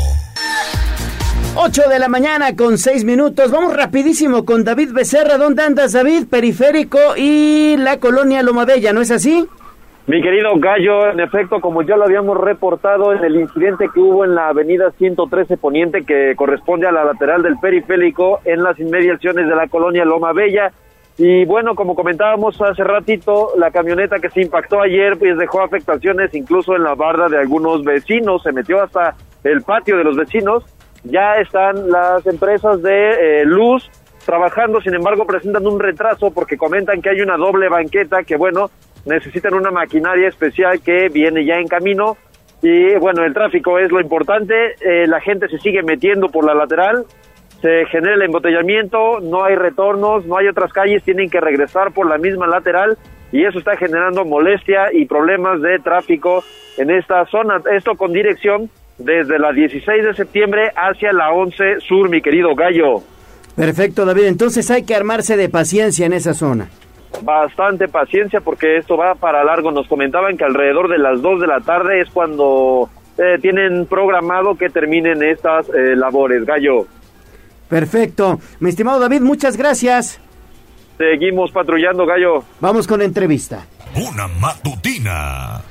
8 1.53 1.89
de 1.89 1.99
la 1.99 2.07
mañana 2.07 2.55
con 2.55 2.77
6 2.77 3.03
minutos. 3.03 3.51
Vamos 3.51 3.75
rapidísimo 3.75 4.45
con 4.45 4.63
David 4.63 4.93
Becerra. 4.93 5.37
¿Dónde 5.37 5.63
andas, 5.63 5.91
David? 5.91 6.27
Periférico 6.29 6.97
y 7.17 7.75
la 7.77 7.99
colonia 7.99 8.41
Loma 8.41 8.63
Bella, 8.63 8.93
¿no 8.93 9.01
es 9.01 9.11
así? 9.11 9.45
Mi 10.07 10.21
querido 10.21 10.51
Gallo, 10.55 11.11
en 11.11 11.19
efecto, 11.19 11.59
como 11.59 11.81
ya 11.83 11.97
lo 11.97 12.05
habíamos 12.05 12.37
reportado 12.37 13.13
en 13.13 13.23
el 13.23 13.35
incidente 13.35 13.89
que 13.93 13.99
hubo 13.99 14.23
en 14.23 14.33
la 14.33 14.47
avenida 14.47 14.91
113 14.97 15.57
Poniente, 15.57 16.03
que 16.05 16.35
corresponde 16.37 16.87
a 16.87 16.91
la 16.91 17.03
lateral 17.03 17.43
del 17.43 17.57
periférico, 17.57 18.39
en 18.45 18.63
las 18.63 18.79
inmediaciones 18.79 19.47
de 19.47 19.55
la 19.55 19.67
colonia 19.67 20.05
Loma 20.05 20.31
Bella, 20.31 20.71
Y 21.17 21.45
bueno, 21.45 21.75
como 21.75 21.95
comentábamos 21.95 22.59
hace 22.61 22.83
ratito, 22.83 23.49
la 23.57 23.69
camioneta 23.71 24.19
que 24.19 24.29
se 24.29 24.41
impactó 24.41 24.81
ayer 24.81 25.17
pues 25.19 25.37
dejó 25.37 25.61
afectaciones 25.61 26.33
incluso 26.33 26.75
en 26.75 26.83
la 26.83 26.95
barda 26.95 27.27
de 27.27 27.37
algunos 27.37 27.83
vecinos, 27.83 28.41
se 28.41 28.51
metió 28.51 28.81
hasta 28.81 29.15
el 29.43 29.61
patio 29.61 29.97
de 29.97 30.03
los 30.05 30.15
vecinos. 30.15 30.63
Ya 31.03 31.35
están 31.35 31.89
las 31.89 32.25
empresas 32.27 32.81
de 32.81 33.41
eh, 33.41 33.45
luz 33.45 33.89
trabajando, 34.25 34.81
sin 34.81 34.93
embargo 34.93 35.25
presentan 35.25 35.65
un 35.65 35.79
retraso 35.79 36.31
porque 36.31 36.57
comentan 36.57 37.01
que 37.01 37.09
hay 37.09 37.21
una 37.21 37.37
doble 37.37 37.69
banqueta 37.69 38.23
que 38.23 38.35
bueno, 38.35 38.69
necesitan 39.05 39.53
una 39.55 39.71
maquinaria 39.71 40.27
especial 40.27 40.81
que 40.81 41.09
viene 41.09 41.45
ya 41.45 41.55
en 41.55 41.67
camino. 41.67 42.17
Y 42.61 42.93
bueno, 42.97 43.23
el 43.23 43.33
tráfico 43.33 43.79
es 43.79 43.91
lo 43.91 43.99
importante, 43.99 44.53
eh, 44.81 45.07
la 45.07 45.19
gente 45.19 45.47
se 45.47 45.57
sigue 45.57 45.81
metiendo 45.81 46.29
por 46.29 46.45
la 46.45 46.53
lateral, 46.53 47.05
se 47.59 47.85
genera 47.87 48.13
el 48.13 48.21
embotellamiento, 48.21 49.19
no 49.19 49.43
hay 49.43 49.55
retornos, 49.55 50.25
no 50.27 50.37
hay 50.37 50.47
otras 50.47 50.71
calles, 50.71 51.03
tienen 51.03 51.29
que 51.29 51.39
regresar 51.39 51.91
por 51.91 52.07
la 52.07 52.19
misma 52.19 52.45
lateral. 52.45 52.97
Y 53.31 53.45
eso 53.45 53.59
está 53.59 53.77
generando 53.77 54.25
molestia 54.25 54.91
y 54.91 55.05
problemas 55.05 55.61
de 55.61 55.79
tráfico 55.79 56.43
en 56.77 56.91
esta 56.91 57.25
zona. 57.27 57.61
Esto 57.71 57.95
con 57.95 58.11
dirección 58.11 58.69
desde 59.03 59.39
la 59.39 59.51
16 59.51 60.03
de 60.03 60.13
septiembre 60.13 60.71
hacia 60.75 61.11
la 61.13 61.31
11 61.31 61.79
sur, 61.87 62.09
mi 62.09 62.21
querido 62.21 62.55
Gallo. 62.55 63.03
Perfecto, 63.55 64.05
David. 64.05 64.25
Entonces 64.25 64.69
hay 64.71 64.83
que 64.83 64.95
armarse 64.95 65.37
de 65.37 65.49
paciencia 65.49 66.05
en 66.05 66.13
esa 66.13 66.33
zona. 66.33 66.69
Bastante 67.23 67.87
paciencia 67.87 68.39
porque 68.39 68.77
esto 68.77 68.97
va 68.97 69.15
para 69.15 69.43
largo. 69.43 69.71
Nos 69.71 69.87
comentaban 69.87 70.37
que 70.37 70.45
alrededor 70.45 70.89
de 70.89 70.97
las 70.97 71.21
2 71.21 71.41
de 71.41 71.47
la 71.47 71.59
tarde 71.59 72.01
es 72.01 72.09
cuando 72.09 72.89
eh, 73.17 73.37
tienen 73.41 73.85
programado 73.85 74.55
que 74.55 74.69
terminen 74.69 75.21
estas 75.21 75.67
eh, 75.69 75.95
labores. 75.95 76.45
Gallo. 76.45 76.87
Perfecto. 77.67 78.39
Mi 78.59 78.69
estimado 78.69 78.99
David, 78.99 79.21
muchas 79.21 79.57
gracias. 79.57 80.19
Seguimos 80.97 81.51
patrullando, 81.51 82.05
Gallo. 82.05 82.43
Vamos 82.59 82.87
con 82.87 82.99
la 82.99 83.05
entrevista. 83.05 83.65
Una 83.95 84.27
matutina. 84.27 85.61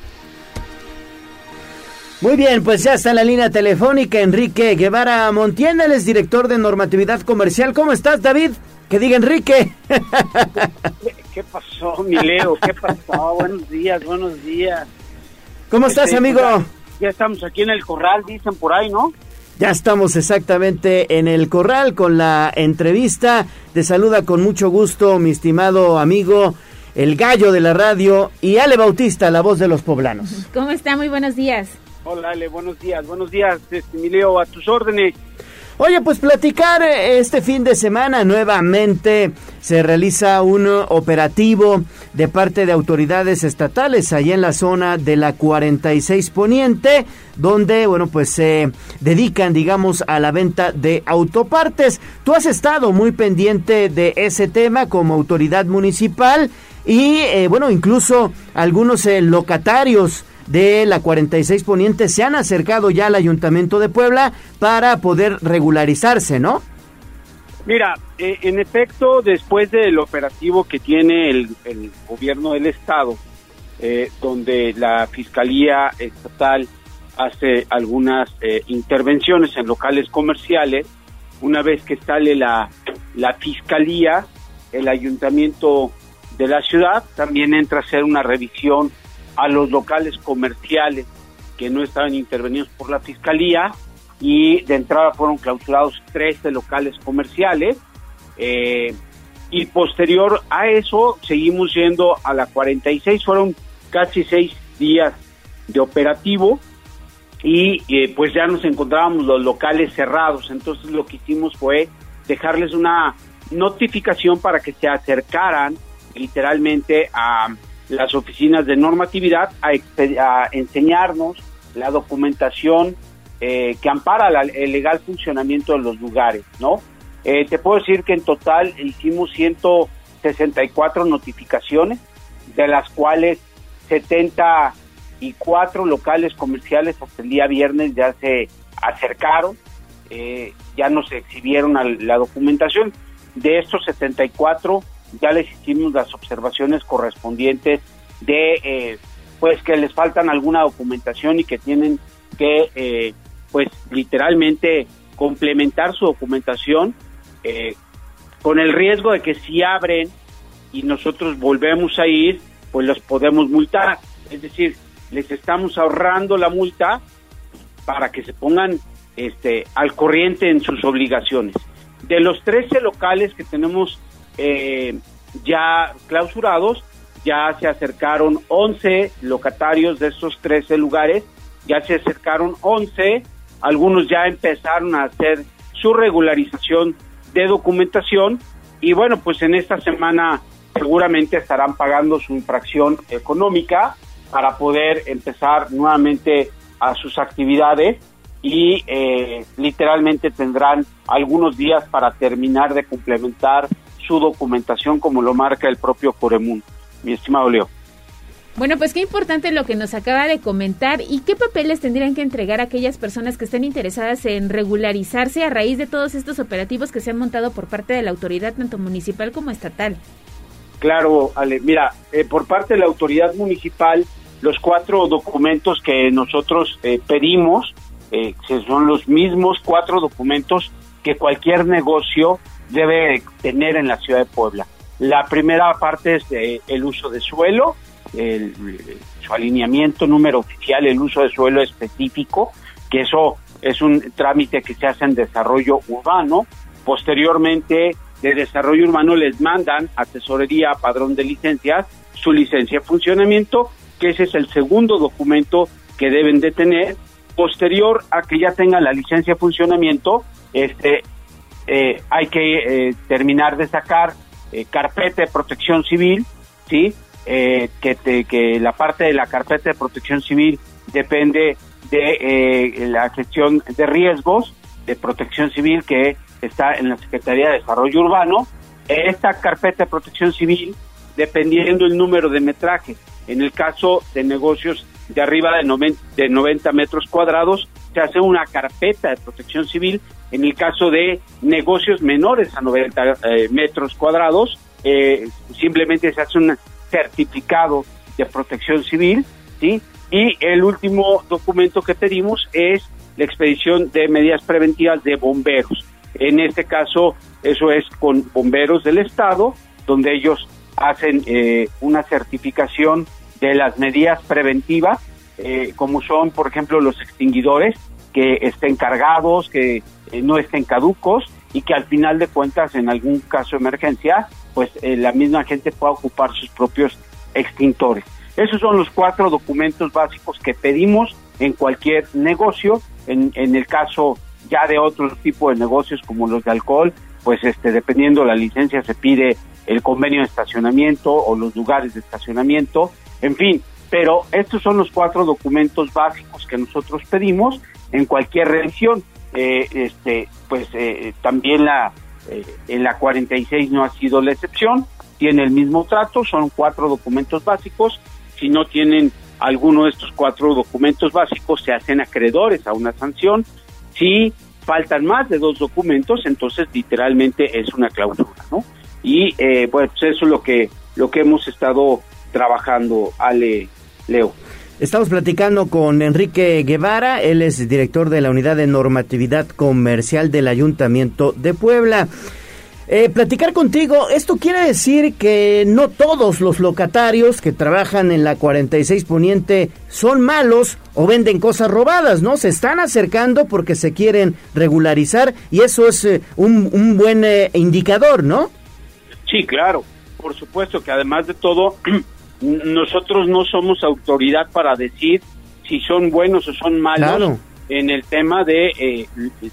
Muy 2.21 2.37
bien, 2.37 2.63
pues 2.63 2.83
ya 2.83 2.95
está 2.95 3.11
en 3.11 3.17
la 3.17 3.25
línea 3.25 3.49
telefónica 3.51 4.21
Enrique 4.21 4.75
Guevara 4.77 5.31
Montiel, 5.33 5.81
él 5.81 5.93
es 5.93 6.05
director 6.05 6.49
de 6.49 6.59
normatividad 6.59 7.23
comercial. 7.23 7.73
¿Cómo 7.73 7.93
estás, 7.93 8.21
David? 8.21 8.51
Que 8.91 8.99
diga 8.99 9.17
Enrique. 9.17 9.73
¿Qué 11.35 11.43
pasó, 11.45 12.03
mi 12.03 12.17
Leo? 12.17 12.57
¿Qué 12.61 12.75
pasó? 12.75 13.35
buenos 13.37 13.69
días, 13.71 14.05
buenos 14.05 14.43
días. 14.45 14.87
¿Cómo 15.71 15.87
estás, 15.87 16.07
Este, 16.07 16.17
amigo? 16.19 16.41
pues, 16.41 16.65
Ya, 17.01 17.07
ya 17.07 17.09
estamos 17.09 17.43
aquí 17.43 17.63
en 17.63 17.71
el 17.71 17.85
corral, 17.87 18.23
dicen 18.27 18.55
por 18.57 18.75
ahí, 18.75 18.91
¿no? 18.91 19.13
Ya 19.59 19.71
estamos 19.71 20.17
exactamente 20.17 21.19
en 21.19 21.27
el 21.29 21.49
corral 21.49 21.95
con 21.95 22.19
la 22.19 22.53
entrevista. 22.55 23.47
Te 23.73 23.83
saluda 23.83 24.25
con 24.27 24.43
mucho 24.43 24.69
gusto 24.69 25.19
mi 25.19 25.31
estimado 25.31 25.99
amigo, 25.99 26.55
el 26.95 27.17
gallo 27.17 27.53
de 27.53 27.61
la 27.61 27.73
radio, 27.73 28.31
y 28.43 28.57
Ale 28.59 28.77
Bautista, 28.77 29.31
la 29.31 29.41
voz 29.43 29.59
de 29.59 29.69
los 29.69 29.83
poblanos. 29.83 30.47
¿Cómo 30.53 30.71
está? 30.71 30.97
Muy 30.97 31.09
buenos 31.09 31.37
días. 31.37 31.69
Hola, 32.03 32.31
Ale, 32.31 32.49
buenos 32.49 32.79
días, 32.79 33.07
buenos 33.07 33.31
días, 33.31 33.61
este, 33.71 33.99
mi 33.99 34.09
Leo, 34.09 34.41
a 34.41 34.47
tus 34.47 34.67
órdenes. 34.69 35.15
Oye, 35.77 36.01
pues 36.01 36.19
platicar 36.19 36.83
eh, 36.83 37.19
este 37.19 37.43
fin 37.43 37.63
de 37.63 37.75
semana 37.75 38.25
nuevamente 38.25 39.33
se 39.61 39.83
realiza 39.83 40.41
un 40.43 40.67
operativo 40.67 41.83
de 42.15 42.29
parte 42.29 42.65
de 42.65 42.73
autoridades 42.73 43.45
estatales 43.45 44.13
allá 44.15 44.35
en 44.35 44.41
la 44.41 44.53
zona 44.55 44.97
de 44.97 45.17
la 45.17 45.35
46 45.35 46.31
Poniente, 46.31 47.05
donde, 47.37 47.87
bueno, 47.87 48.07
pues 48.07 48.31
se 48.31 48.73
dedican, 49.01 49.53
digamos, 49.53 50.03
a 50.07 50.21
la 50.21 50.33
venta 50.33 50.73
de 50.73 51.03
autopartes. 51.05 52.01
Tú 52.25 52.35
has 52.35 52.47
estado 52.47 52.93
muy 52.93 53.13
pendiente 53.13 53.91
de 53.91 54.15
ese 54.17 54.49
tema 54.49 54.89
como 54.89 55.15
autoridad 55.15 55.67
municipal 55.67 56.51
y, 56.87 57.19
eh, 57.19 57.47
bueno, 57.49 57.71
incluso 57.71 58.33
algunos 58.55 59.05
eh, 59.07 59.21
locatarios 59.21 60.25
de 60.51 60.85
la 60.85 61.01
46 61.01 61.63
Poniente 61.63 62.09
se 62.09 62.25
han 62.25 62.35
acercado 62.35 62.91
ya 62.91 63.07
al 63.07 63.15
Ayuntamiento 63.15 63.79
de 63.79 63.89
Puebla 63.89 64.33
para 64.59 64.97
poder 64.99 65.39
regularizarse, 65.43 66.41
¿no? 66.41 66.63
Mira, 67.67 67.95
eh, 68.19 68.39
en 68.43 68.59
efecto, 68.59 69.23
después 69.23 69.71
del 69.71 69.99
operativo 69.99 70.65
que 70.65 70.81
tiene 70.81 71.31
el, 71.31 71.93
gobierno 72.09 72.53
del 72.53 72.67
Estado, 72.67 73.17
eh, 73.79 74.11
donde 74.21 74.75
la 74.77 75.07
Fiscalía 75.07 75.91
Estatal 75.99 76.67
hace 77.17 77.67
algunas 77.71 78.35
eh, 78.41 78.63
intervenciones 78.67 79.57
en 79.57 79.67
locales 79.67 80.09
comerciales, 80.11 80.87
una 81.43 81.63
vez 81.63 81.83
que 81.85 81.97
sale 81.97 82.35
la, 82.35 82.69
la 83.15 83.35
Fiscalía, 83.35 84.27
el 84.73 84.89
Ayuntamiento 84.89 85.93
de 86.37 86.49
la 86.49 86.63
ciudad 86.63 87.05
también 87.15 87.55
entra 87.55 87.79
a 87.79 87.83
hacer 87.83 88.03
una 88.03 88.23
revisión 88.23 88.91
a 89.37 89.49
los 89.49 89.71
locales 89.71 90.19
comerciales 90.19 91.07
que 91.57 91.71
no 91.71 91.83
estaban 91.83 92.15
intervenidos 92.15 92.69
por 92.77 92.91
la 92.91 93.01
Fiscalía 93.01 93.73
y 94.21 94.63
de 94.63 94.75
entrada 94.75 95.13
fueron 95.13 95.37
clausurados 95.39 96.03
13 96.13 96.51
locales 96.51 96.97
comerciales 97.05 97.77
eh, 98.37 98.95
y 99.51 99.67
posterior 99.67 100.43
a 100.49 100.69
eso 100.69 101.19
seguimos 101.23 101.75
yendo 101.75 102.17
a 102.23 102.33
la 102.33 102.47
46, 102.47 103.25
fueron 103.25 103.55
casi 103.91 104.25
seis 104.25 104.55
días 104.79 105.13
de 105.67 105.81
operativo 105.81 106.61
y 107.43 107.83
eh, 107.89 108.13
pues 108.15 108.33
ya 108.35 108.47
nos 108.47 108.65
encontrábamos 108.65 109.25
los 109.25 109.43
locales 109.43 109.93
cerrados, 109.95 110.51
entonces 110.51 110.91
lo 110.91 111.05
que 111.05 111.17
hicimos 111.17 111.55
fue 111.57 111.89
dejarles 112.29 112.73
una 112.75 113.17
notificación 113.51 114.41
para 114.41 114.61
que 114.61 114.73
se 114.73 114.89
acercaran 114.89 115.75
literalmente 116.15 117.11
a 117.13 117.49
las 117.91 118.15
oficinas 118.15 118.65
de 118.67 118.77
normatividad 118.77 119.51
a, 119.61 119.69
a 119.69 120.49
enseñarnos 120.53 121.37
la 121.75 121.91
documentación 121.91 122.97
eh, 123.41 123.77
que 123.81 123.89
ampara 123.89 124.31
la- 124.31 124.43
el 124.43 124.73
legal 124.73 124.99
funcionamiento 125.01 125.73
de 125.73 125.79
los 125.81 126.01
lugares, 126.01 126.45
¿no? 126.59 126.81
Eh, 127.25 127.45
te 127.47 127.59
puedo 127.59 127.79
decir 127.79 128.03
que 128.05 128.15
en 128.15 128.23
total 128.23 128.75
hicimos 128.81 129.31
164 129.33 131.05
notificaciones, 131.05 131.99
de 132.57 132.67
las 132.69 132.89
cuales 132.91 133.39
74 133.89 135.85
locales 135.85 136.35
comerciales 136.35 136.97
hasta 137.01 137.23
el 137.23 137.29
día 137.31 137.47
viernes 137.47 137.95
ya 137.95 138.13
se 138.15 138.49
acercaron, 138.83 139.57
eh, 140.11 140.53
ya 140.77 140.89
nos 140.89 141.11
exhibieron 141.13 141.77
al- 141.77 142.07
la 142.07 142.17
documentación. 142.17 142.93
De 143.35 143.59
estos 143.59 143.85
74 143.85 144.83
ya 145.21 145.33
les 145.33 145.51
hicimos 145.51 145.93
las 145.93 146.13
observaciones 146.15 146.85
correspondientes 146.85 147.81
de 148.21 148.55
eh, 148.63 148.99
pues 149.39 149.63
que 149.63 149.77
les 149.77 149.93
faltan 149.93 150.29
alguna 150.29 150.61
documentación 150.63 151.41
y 151.41 151.45
que 151.45 151.59
tienen 151.59 151.99
que 152.37 152.71
eh, 152.75 153.15
pues 153.51 153.69
literalmente 153.91 154.87
complementar 155.17 155.95
su 155.95 156.07
documentación 156.07 156.95
eh, 157.43 157.75
con 158.43 158.59
el 158.59 158.73
riesgo 158.73 159.13
de 159.13 159.21
que 159.21 159.35
si 159.35 159.63
abren 159.63 160.09
y 160.73 160.83
nosotros 160.83 161.39
volvemos 161.39 161.99
a 161.99 162.07
ir 162.07 162.41
pues 162.71 162.87
los 162.87 163.01
podemos 163.01 163.49
multar. 163.49 163.99
Es 164.31 164.43
decir 164.43 164.77
les 165.11 165.31
estamos 165.31 165.77
ahorrando 165.77 166.37
la 166.37 166.51
multa 166.51 167.01
para 167.85 168.13
que 168.13 168.23
se 168.23 168.33
pongan 168.33 168.79
este 169.17 169.67
al 169.75 169.95
corriente 169.95 170.51
en 170.51 170.61
sus 170.61 170.85
obligaciones. 170.85 171.55
De 172.03 172.21
los 172.21 172.43
13 172.45 172.81
locales 172.81 173.35
que 173.35 173.45
tenemos 173.45 173.99
eh, 174.39 174.99
ya 175.45 175.93
clausurados, 176.07 176.83
ya 177.25 177.57
se 177.59 177.69
acercaron 177.69 178.41
11 178.49 179.13
locatarios 179.23 179.99
de 179.99 180.09
estos 180.09 180.39
13 180.41 180.77
lugares, 180.79 181.25
ya 181.67 181.81
se 181.83 181.97
acercaron 181.97 182.55
11, 182.61 183.23
algunos 183.61 184.09
ya 184.09 184.27
empezaron 184.27 184.95
a 184.95 185.05
hacer 185.05 185.45
su 185.75 185.95
regularización 185.95 186.97
de 187.33 187.47
documentación 187.47 188.39
y 188.81 188.93
bueno, 188.93 189.21
pues 189.21 189.43
en 189.43 189.55
esta 189.55 189.81
semana 189.81 190.41
seguramente 190.75 191.37
estarán 191.37 191.77
pagando 191.77 192.19
su 192.19 192.35
infracción 192.35 192.99
económica 193.09 193.97
para 194.31 194.57
poder 194.57 195.03
empezar 195.07 195.71
nuevamente 195.73 196.51
a 196.79 196.95
sus 196.95 197.19
actividades 197.19 197.99
y 198.43 198.83
eh, 198.87 199.45
literalmente 199.59 200.31
tendrán 200.31 200.87
algunos 201.07 201.57
días 201.57 201.85
para 201.91 202.13
terminar 202.13 202.73
de 202.73 202.85
complementar 202.85 203.69
su 204.11 204.19
documentación 204.19 204.99
como 204.99 205.23
lo 205.23 205.35
marca 205.35 205.69
el 205.69 205.77
propio 205.77 206.13
Coremun, 206.13 206.65
mi 207.05 207.13
estimado 207.13 207.49
Leo. 207.49 207.69
Bueno, 208.57 208.77
pues 208.77 208.93
qué 208.93 209.03
importante 209.03 209.53
lo 209.53 209.65
que 209.65 209.77
nos 209.77 209.95
acaba 209.95 210.27
de 210.27 210.41
comentar 210.41 211.01
y 211.01 211.21
qué 211.21 211.37
papeles 211.37 211.79
tendrían 211.79 212.17
que 212.17 212.23
entregar 212.23 212.61
aquellas 212.61 212.99
personas 212.99 213.39
que 213.39 213.45
estén 213.45 213.63
interesadas 213.63 214.27
en 214.27 214.49
regularizarse 214.49 215.45
a 215.45 215.51
raíz 215.51 215.79
de 215.79 215.87
todos 215.87 216.17
estos 216.17 216.41
operativos 216.41 216.91
que 216.91 216.99
se 216.99 217.11
han 217.11 217.19
montado 217.19 217.53
por 217.53 217.69
parte 217.69 217.93
de 217.93 218.03
la 218.03 218.11
autoridad 218.11 218.55
tanto 218.55 218.79
municipal 218.79 219.31
como 219.31 219.53
estatal. 219.53 219.97
Claro, 220.81 221.31
Ale, 221.37 221.61
mira, 221.61 221.93
eh, 222.11 222.25
por 222.25 222.49
parte 222.49 222.75
de 222.75 222.81
la 222.81 222.87
autoridad 222.87 223.33
municipal, 223.35 224.05
los 224.41 224.59
cuatro 224.59 225.07
documentos 225.07 225.81
que 225.81 226.11
nosotros 226.11 226.81
eh, 226.83 226.99
pedimos 227.07 227.73
eh, 228.11 228.35
que 228.49 228.61
son 228.63 228.89
los 228.89 229.07
mismos 229.07 229.59
cuatro 229.65 230.01
documentos 230.01 230.73
que 231.05 231.15
cualquier 231.15 231.65
negocio 231.65 232.41
debe 232.71 233.23
tener 233.43 233.77
en 233.77 233.89
la 233.89 233.97
ciudad 233.99 234.21
de 234.21 234.27
Puebla. 234.27 234.67
La 234.99 235.25
primera 235.25 235.73
parte 235.75 236.17
es 236.17 236.25
eh, 236.33 236.61
el 236.69 236.85
uso 236.85 237.09
de 237.09 237.21
suelo, 237.21 237.77
el- 238.17 238.55
su 239.21 239.33
alineamiento 239.33 240.07
número 240.07 240.41
oficial, 240.41 240.87
el 240.87 241.01
uso 241.01 241.23
de 241.23 241.29
suelo 241.31 241.63
específico, 241.63 242.53
que 242.91 243.03
eso 243.03 243.37
es 243.63 243.81
un 243.83 244.13
trámite 244.15 244.63
que 244.63 244.75
se 244.75 244.87
hace 244.87 245.05
en 245.05 245.15
desarrollo 245.15 245.81
urbano. 245.89 246.47
Posteriormente, 246.85 247.91
de 248.21 248.35
desarrollo 248.35 248.85
urbano 248.89 249.17
les 249.17 249.41
mandan 249.41 249.89
a 249.97 250.05
padrón 250.75 251.15
de 251.15 251.25
licencias, 251.25 251.87
su 252.15 252.33
licencia 252.33 252.81
de 252.81 252.85
funcionamiento, 252.85 253.71
que 253.99 254.11
ese 254.11 254.25
es 254.25 254.35
el 254.35 254.49
segundo 254.49 254.99
documento 254.99 255.69
que 255.97 256.11
deben 256.11 256.41
de 256.41 256.51
tener. 256.53 256.97
Posterior 257.37 258.03
a 258.11 258.21
que 258.23 258.39
ya 258.39 258.53
tengan 258.53 258.85
la 258.85 258.93
licencia 258.93 259.35
de 259.35 259.41
funcionamiento, 259.41 260.25
este, 260.53 261.03
eh, 261.67 262.03
hay 262.11 262.27
que 262.29 262.89
eh, 262.89 262.95
terminar 263.09 263.57
de 263.57 263.67
sacar 263.67 264.13
eh, 264.53 264.65
carpeta 264.69 265.23
de 265.23 265.29
protección 265.31 265.85
civil, 265.85 266.25
¿sí? 266.69 266.95
Eh, 267.27 267.69
que, 267.81 267.95
te- 267.95 268.25
que 268.25 268.59
la 268.59 268.73
parte 268.73 269.05
de 269.05 269.13
la 269.13 269.27
carpeta 269.27 269.71
de 269.71 269.77
protección 269.79 270.21
civil 270.23 270.59
depende 270.93 271.57
de 271.91 272.13
eh, 272.21 272.87
la 272.89 273.11
gestión 273.11 273.63
de 273.77 273.87
riesgos 273.87 274.55
de 274.87 274.97
protección 274.97 275.51
civil 275.51 275.85
que 275.85 276.17
está 276.41 276.75
en 276.75 276.89
la 276.89 276.97
Secretaría 276.97 277.51
de 277.51 277.59
Desarrollo 277.59 278.01
Urbano. 278.01 278.47
Esta 278.89 279.35
carpeta 279.35 279.85
de 279.85 279.91
protección 279.91 280.33
civil, 280.33 280.75
dependiendo 281.17 281.85
el 281.85 281.97
número 281.97 282.29
de 282.29 282.41
metraje, 282.41 282.97
en 283.27 283.43
el 283.43 283.53
caso 283.53 284.03
de 284.15 284.25
negocios 284.25 284.87
de 285.09 285.23
arriba 285.23 285.57
de 285.57 285.65
90, 285.65 286.01
de 286.17 286.29
90 286.29 286.73
metros 286.73 287.07
cuadrados, 287.11 287.69
se 287.93 288.01
hace 288.01 288.21
una 288.21 288.45
carpeta 288.47 289.11
de 289.11 289.17
protección 289.17 289.67
civil. 289.67 290.01
En 290.31 290.45
el 290.45 290.55
caso 290.55 290.91
de 290.91 291.21
negocios 291.43 292.03
menores 292.03 292.57
a 292.57 292.61
90 292.61 293.03
eh, 293.03 293.49
metros 293.51 293.95
cuadrados, 293.95 294.59
eh, 294.85 295.29
simplemente 295.59 296.13
se 296.13 296.21
hace 296.21 296.39
un 296.39 296.57
certificado 296.91 297.85
de 298.17 298.27
protección 298.27 298.85
civil, 298.85 299.25
¿sí? 299.59 299.81
Y 300.11 300.37
el 300.41 300.63
último 300.63 301.23
documento 301.29 301.83
que 301.83 301.95
pedimos 301.95 302.49
es 302.53 302.89
la 303.17 303.25
expedición 303.25 303.91
de 303.91 304.09
medidas 304.09 304.43
preventivas 304.43 305.03
de 305.05 305.17
bomberos. 305.17 305.85
En 306.15 306.41
este 306.41 306.65
caso, 306.65 307.15
eso 307.43 307.71
es 307.71 307.85
con 307.99 308.25
bomberos 308.33 308.83
del 308.83 308.99
Estado, 308.99 309.55
donde 309.87 310.15
ellos 310.15 310.49
hacen 310.81 311.23
eh, 311.27 311.69
una 311.81 312.03
certificación 312.03 313.07
de 313.41 313.55
las 313.55 313.79
medidas 313.79 314.21
preventivas, 314.23 314.99
eh, 315.39 315.73
como 315.77 316.03
son, 316.03 316.31
por 316.31 316.49
ejemplo, 316.49 316.81
los 316.81 317.01
extinguidores, 317.01 317.79
que 318.13 318.39
estén 318.43 318.77
cargados, 318.77 319.49
que 319.49 319.83
eh, 320.13 320.23
no 320.23 320.39
estén 320.39 320.65
caducos 320.65 321.25
y 321.53 321.63
que 321.63 321.75
al 321.75 321.85
final 321.85 322.19
de 322.19 322.29
cuentas, 322.29 322.75
en 322.75 322.89
algún 322.89 323.21
caso 323.21 323.51
de 323.57 323.61
emergencia, 323.61 324.29
pues 324.55 324.71
eh, 324.83 324.97
la 324.97 325.13
misma 325.13 325.45
gente 325.45 325.71
pueda 325.73 325.93
ocupar 325.93 326.33
sus 326.33 326.49
propios 326.51 326.99
extintores. 327.35 328.05
Esos 328.37 328.61
son 328.61 328.77
los 328.77 328.91
cuatro 328.91 329.31
documentos 329.31 329.93
básicos 329.93 330.39
que 330.39 330.55
pedimos 330.55 331.15
en 331.39 331.53
cualquier 331.53 332.07
negocio. 332.15 332.81
En, 333.07 333.33
en 333.35 333.55
el 333.55 333.67
caso 333.67 334.19
ya 334.49 334.67
de 334.67 334.79
otro 334.79 335.11
tipo 335.23 335.51
de 335.51 335.57
negocios 335.57 336.01
como 336.07 336.27
los 336.27 336.45
de 336.45 336.51
alcohol, 336.51 336.93
pues 337.23 337.43
este 337.45 337.71
dependiendo 337.71 338.25
la 338.25 338.35
licencia 338.35 338.83
se 338.83 338.95
pide 338.95 339.37
el 339.71 339.83
convenio 339.83 340.21
de 340.21 340.27
estacionamiento 340.27 341.15
o 341.15 341.37
los 341.37 341.55
lugares 341.55 341.95
de 341.95 342.01
estacionamiento, 342.01 342.91
en 343.23 343.37
fin, 343.37 343.63
pero 343.89 344.23
estos 344.33 344.61
son 344.63 344.79
los 344.79 344.91
cuatro 344.91 345.25
documentos 345.25 345.93
básicos 345.93 346.45
que 346.45 346.59
nosotros 346.59 347.03
pedimos 347.09 347.61
en 347.93 348.05
cualquier 348.05 348.49
revisión. 348.49 349.05
Eh, 349.33 349.69
este, 349.71 350.29
pues 350.49 350.67
eh, 350.73 351.15
también 351.23 351.65
la 351.65 351.93
eh, 352.29 352.45
en 352.67 352.83
la 352.83 352.99
46 352.99 353.71
no 353.71 353.85
ha 353.85 353.91
sido 353.91 354.21
la 354.21 354.33
excepción, 354.33 354.87
tiene 355.19 355.45
el 355.45 355.53
mismo 355.53 355.85
trato, 355.85 356.25
son 356.25 356.49
cuatro 356.49 356.89
documentos 356.89 357.45
básicos. 357.45 358.01
Si 358.41 358.49
no 358.49 358.65
tienen 358.65 359.13
alguno 359.39 359.85
de 359.85 359.91
estos 359.91 360.11
cuatro 360.17 360.53
documentos 360.53 361.13
básicos, 361.13 361.63
se 361.63 361.73
hacen 361.73 362.01
acreedores 362.01 362.67
a 362.67 362.73
una 362.73 362.91
sanción. 362.93 363.45
Si 363.95 364.33
faltan 364.63 365.05
más 365.05 365.29
de 365.29 365.39
dos 365.39 365.61
documentos, 365.61 366.23
entonces 366.25 366.67
literalmente 366.73 367.61
es 367.61 367.73
una 367.73 367.89
clausura, 367.89 368.45
¿no? 368.51 368.65
Y 369.03 369.35
eh, 369.39 369.69
pues 369.71 369.91
eso 369.97 370.25
es 370.25 370.31
lo 370.31 370.43
que 370.43 370.71
lo 370.97 371.11
que 371.11 371.21
hemos 371.21 371.47
estado 371.49 372.03
trabajando, 372.33 373.13
Ale, 373.19 373.69
Leo. 374.09 374.33
Estamos 374.81 375.11
platicando 375.11 375.67
con 375.67 376.01
Enrique 376.01 376.63
Guevara, 376.67 377.21
él 377.23 377.43
es 377.43 377.69
director 377.69 378.09
de 378.09 378.23
la 378.23 378.31
Unidad 378.31 378.57
de 378.57 378.67
Normatividad 378.67 379.47
Comercial 379.47 380.31
del 380.31 380.49
Ayuntamiento 380.49 381.35
de 381.37 381.53
Puebla. 381.53 382.09
Eh, 382.89 383.09
platicar 383.09 383.53
contigo, 383.53 384.09
esto 384.09 384.37
quiere 384.37 384.65
decir 384.67 385.15
que 385.15 385.65
no 385.67 385.91
todos 385.91 386.41
los 386.41 386.59
locatarios 386.59 387.41
que 387.41 387.53
trabajan 387.53 388.11
en 388.11 388.25
la 388.25 388.35
46 388.37 389.05
Poniente 389.05 389.71
son 389.89 390.23
malos 390.23 390.77
o 390.95 391.07
venden 391.07 391.39
cosas 391.39 391.71
robadas, 391.71 392.21
¿no? 392.21 392.37
Se 392.37 392.49
están 392.49 392.81
acercando 392.81 393.45
porque 393.45 393.77
se 393.77 393.93
quieren 393.93 394.35
regularizar 394.55 395.35
y 395.53 395.61
eso 395.61 395.87
es 395.87 396.05
eh, 396.05 396.23
un, 396.37 396.69
un 396.73 396.97
buen 396.97 397.23
eh, 397.23 397.51
indicador, 397.53 398.25
¿no? 398.25 398.51
Sí, 399.31 399.47
claro, 399.47 399.85
por 400.17 400.35
supuesto 400.35 400.83
que 400.83 400.91
además 400.91 401.27
de 401.27 401.35
todo, 401.35 401.77
nosotros 402.41 403.29
no 403.29 403.45
somos 403.45 403.83
autoridad 403.85 404.51
para 404.51 404.75
decir 404.75 405.23
si 405.69 405.81
son 405.81 406.11
buenos 406.11 406.49
o 406.49 406.53
son 406.53 406.81
malos 406.81 407.17
Claro. 407.17 407.39
en 407.69 407.91
el 407.91 408.05
tema 408.05 408.45
de 408.45 408.71
eh, 408.79 409.07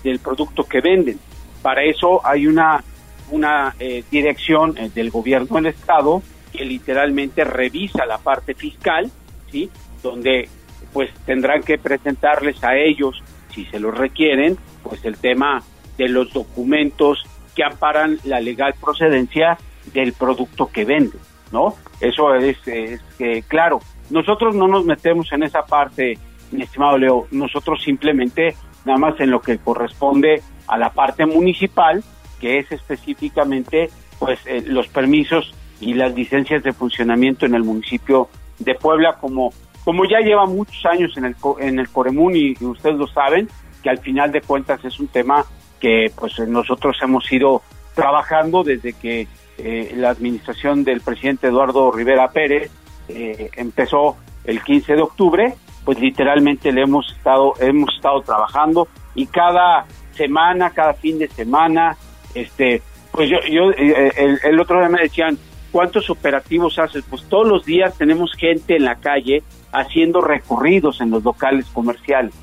del 0.03 0.19
producto 0.19 0.63
que 0.63 0.81
venden. 0.81 1.19
Para 1.61 1.83
eso 1.83 2.25
hay 2.25 2.47
una 2.47 2.83
una 3.29 3.75
eh, 3.79 4.03
dirección 4.09 4.77
eh, 4.77 4.89
del 4.93 5.11
gobierno 5.11 5.57
del 5.57 5.67
estado 5.67 6.23
que 6.53 6.63
literalmente 6.65 7.43
revisa 7.43 8.05
la 8.05 8.17
parte 8.17 8.53
fiscal, 8.55 9.11
sí, 9.51 9.69
donde 10.01 10.49
pues 10.93 11.11
tendrán 11.25 11.61
que 11.61 11.77
presentarles 11.77 12.63
a 12.63 12.77
ellos 12.77 13.21
si 13.53 13.65
se 13.65 13.79
los 13.79 13.95
requieren, 13.95 14.57
pues 14.81 15.03
el 15.03 15.17
tema 15.17 15.61
de 15.97 16.07
los 16.07 16.31
documentos 16.31 17.23
que 17.57 17.63
amparan 17.63 18.19
la 18.23 18.39
legal 18.39 18.75
procedencia 18.79 19.57
del 19.91 20.13
producto 20.13 20.67
que 20.67 20.85
venden, 20.85 21.19
¿no? 21.51 21.73
Eso 21.99 22.35
es, 22.35 22.55
es 22.67 23.01
que, 23.17 23.41
claro, 23.47 23.79
nosotros 24.11 24.53
no 24.53 24.67
nos 24.67 24.85
metemos 24.85 25.33
en 25.33 25.41
esa 25.41 25.65
parte, 25.65 26.19
mi 26.51 26.61
estimado 26.61 26.99
Leo, 26.99 27.27
nosotros 27.31 27.81
simplemente 27.83 28.55
nada 28.85 28.99
más 28.99 29.19
en 29.19 29.31
lo 29.31 29.41
que 29.41 29.57
corresponde 29.57 30.43
a 30.67 30.77
la 30.77 30.91
parte 30.91 31.25
municipal, 31.25 32.03
que 32.39 32.59
es 32.59 32.71
específicamente 32.71 33.89
pues 34.19 34.39
eh, 34.45 34.61
los 34.63 34.87
permisos 34.87 35.55
y 35.81 35.95
las 35.95 36.13
licencias 36.13 36.61
de 36.61 36.73
funcionamiento 36.73 37.47
en 37.47 37.55
el 37.55 37.63
municipio 37.63 38.29
de 38.59 38.75
Puebla 38.75 39.17
como 39.19 39.51
como 39.83 40.05
ya 40.05 40.19
lleva 40.19 40.45
muchos 40.45 40.85
años 40.85 41.15
en 41.17 41.25
el 41.25 41.35
en 41.59 41.79
el 41.79 41.89
Coremún 41.89 42.35
y, 42.35 42.55
y 42.59 42.65
ustedes 42.65 42.97
lo 42.97 43.07
saben 43.07 43.47
que 43.81 43.89
al 43.89 43.99
final 43.99 44.31
de 44.31 44.41
cuentas 44.41 44.83
es 44.85 44.99
un 44.99 45.07
tema 45.07 45.45
que 45.79 46.11
pues 46.15 46.39
nosotros 46.39 46.97
hemos 47.01 47.31
ido 47.31 47.61
trabajando 47.93 48.63
desde 48.63 48.93
que 48.93 49.27
eh, 49.57 49.93
la 49.95 50.09
administración 50.09 50.83
del 50.83 51.01
presidente 51.01 51.47
Eduardo 51.47 51.91
Rivera 51.91 52.29
Pérez 52.29 52.71
eh, 53.09 53.49
empezó 53.55 54.17
el 54.43 54.63
15 54.63 54.95
de 54.95 55.01
octubre, 55.01 55.53
pues 55.83 55.99
literalmente 55.99 56.71
le 56.71 56.83
hemos 56.83 57.11
estado 57.11 57.53
hemos 57.59 57.95
estado 57.95 58.21
trabajando 58.21 58.87
y 59.15 59.25
cada 59.25 59.85
semana, 60.13 60.69
cada 60.69 60.93
fin 60.93 61.19
de 61.19 61.27
semana, 61.27 61.97
este, 62.33 62.81
pues 63.11 63.29
yo, 63.29 63.37
yo 63.49 63.71
eh, 63.71 64.11
el, 64.15 64.39
el 64.43 64.59
otro 64.59 64.79
día 64.79 64.89
me 64.89 65.01
decían 65.01 65.37
cuántos 65.71 66.09
operativos 66.09 66.77
haces, 66.79 67.03
pues 67.09 67.23
todos 67.27 67.47
los 67.47 67.65
días 67.65 67.97
tenemos 67.97 68.31
gente 68.33 68.75
en 68.75 68.85
la 68.85 68.95
calle 68.95 69.43
haciendo 69.71 70.21
recorridos 70.21 71.01
en 71.01 71.11
los 71.11 71.23
locales 71.23 71.65
comerciales 71.73 72.33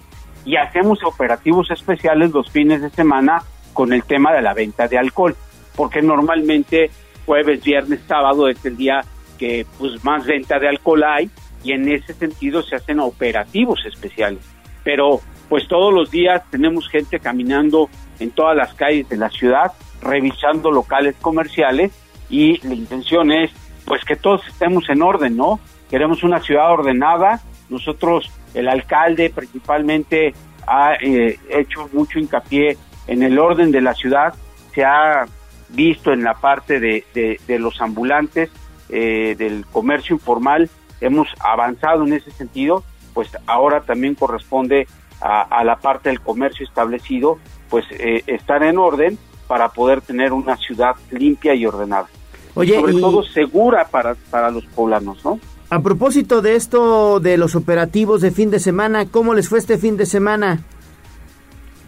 y 0.45 0.57
hacemos 0.57 1.03
operativos 1.05 1.71
especiales 1.71 2.33
los 2.33 2.51
fines 2.51 2.83
de 2.83 2.91
semana 2.91 3.43
con 3.73 3.93
el 3.93 4.05
tema 4.05 4.33
de 4.33 4.43
la 4.43 4.55
venta 4.55 4.89
de 4.89 4.99
alcohol, 4.99 5.37
porque 5.77 6.03
normalmente 6.03 6.91
jueves, 7.27 7.62
viernes, 7.62 8.01
sábado 8.07 8.49
es 8.49 8.65
el 8.65 8.77
día 8.77 9.05
que 9.39 9.66
pues 9.79 10.05
más 10.05 10.27
venta 10.27 10.59
de 10.59 10.69
alcohol 10.69 11.03
hay 11.05 11.31
y 11.62 11.73
en 11.73 11.89
ese 11.89 12.15
sentido 12.15 12.62
se 12.62 12.77
hacen 12.77 13.01
operativos 13.01 13.85
especiales. 13.87 14.41
Pero 14.85 15.21
pues 15.49 15.66
todos 15.66 15.93
los 15.93 16.11
días 16.11 16.43
tenemos 16.51 16.89
gente 16.89 17.19
caminando 17.19 17.89
en 18.19 18.31
todas 18.31 18.57
las 18.57 18.75
calles 18.75 19.09
de 19.09 19.16
la 19.16 19.31
ciudad, 19.31 19.73
revisando 20.03 20.71
locales 20.71 21.16
comerciales 21.21 21.93
y 22.29 22.65
la 22.66 22.75
intención 22.75 23.33
es 23.33 23.51
pues 23.85 24.05
que 24.05 24.16
todos 24.16 24.47
estemos 24.47 24.89
en 24.89 25.03
orden, 25.03 25.37
¿no? 25.37 25.61
Queremos 25.91 26.23
una 26.23 26.41
ciudad 26.41 26.73
ordenada. 26.73 27.41
Nosotros, 27.69 28.31
el 28.55 28.69
alcalde 28.69 29.31
principalmente 29.31 30.35
ha 30.66 30.95
eh, 31.01 31.39
hecho 31.51 31.89
mucho 31.93 32.19
hincapié 32.19 32.77
en 33.07 33.23
el 33.23 33.39
orden 33.39 33.70
de 33.70 33.81
la 33.81 33.95
ciudad. 33.95 34.35
Se 34.74 34.85
ha 34.85 35.27
visto 35.70 36.12
en 36.12 36.23
la 36.24 36.35
parte 36.35 36.81
de, 36.81 37.05
de- 37.15 37.41
de 37.47 37.59
los 37.59 37.81
ambulantes, 37.81 38.51
eh, 38.91 39.35
del 39.36 39.65
comercio 39.66 40.15
informal, 40.15 40.69
hemos 41.01 41.28
avanzado 41.41 42.05
en 42.05 42.12
ese 42.12 42.31
sentido, 42.31 42.85
pues 43.12 43.28
ahora 43.47 43.81
también 43.81 44.15
corresponde 44.15 44.86
a, 45.20 45.43
a 45.43 45.65
la 45.65 45.77
parte 45.77 46.11
del 46.11 46.20
comercio 46.20 46.65
establecido, 46.66 47.39
pues 47.70 47.85
eh, 47.91 48.23
estar 48.27 48.62
en 48.62 48.78
orden 48.78 49.19
para 49.49 49.69
poder 49.70 50.01
tener 50.01 50.32
una 50.32 50.57
ciudad 50.57 50.95
limpia 51.11 51.55
y 51.55 51.66
ordenada. 51.66 52.07
Oye, 52.55 52.74
sobre 52.74 52.93
y- 52.95 53.01
todo 53.01 53.23
segura 53.24 53.86
para, 53.89 54.15
para 54.31 54.51
los 54.51 54.65
poblanos, 54.66 55.24
¿no? 55.24 55.41
A 55.75 55.81
propósito 55.81 56.41
de 56.41 56.55
esto 56.55 57.19
de 57.19 57.37
los 57.37 57.57
operativos 57.57 58.21
de 58.21 58.31
fin 58.31 58.49
de 58.49 58.61
semana, 58.61 59.07
¿cómo 59.11 59.35
les 59.35 59.49
fue 59.49 59.59
este 59.59 59.77
fin 59.77 59.97
de 59.97 60.07
semana? 60.07 60.61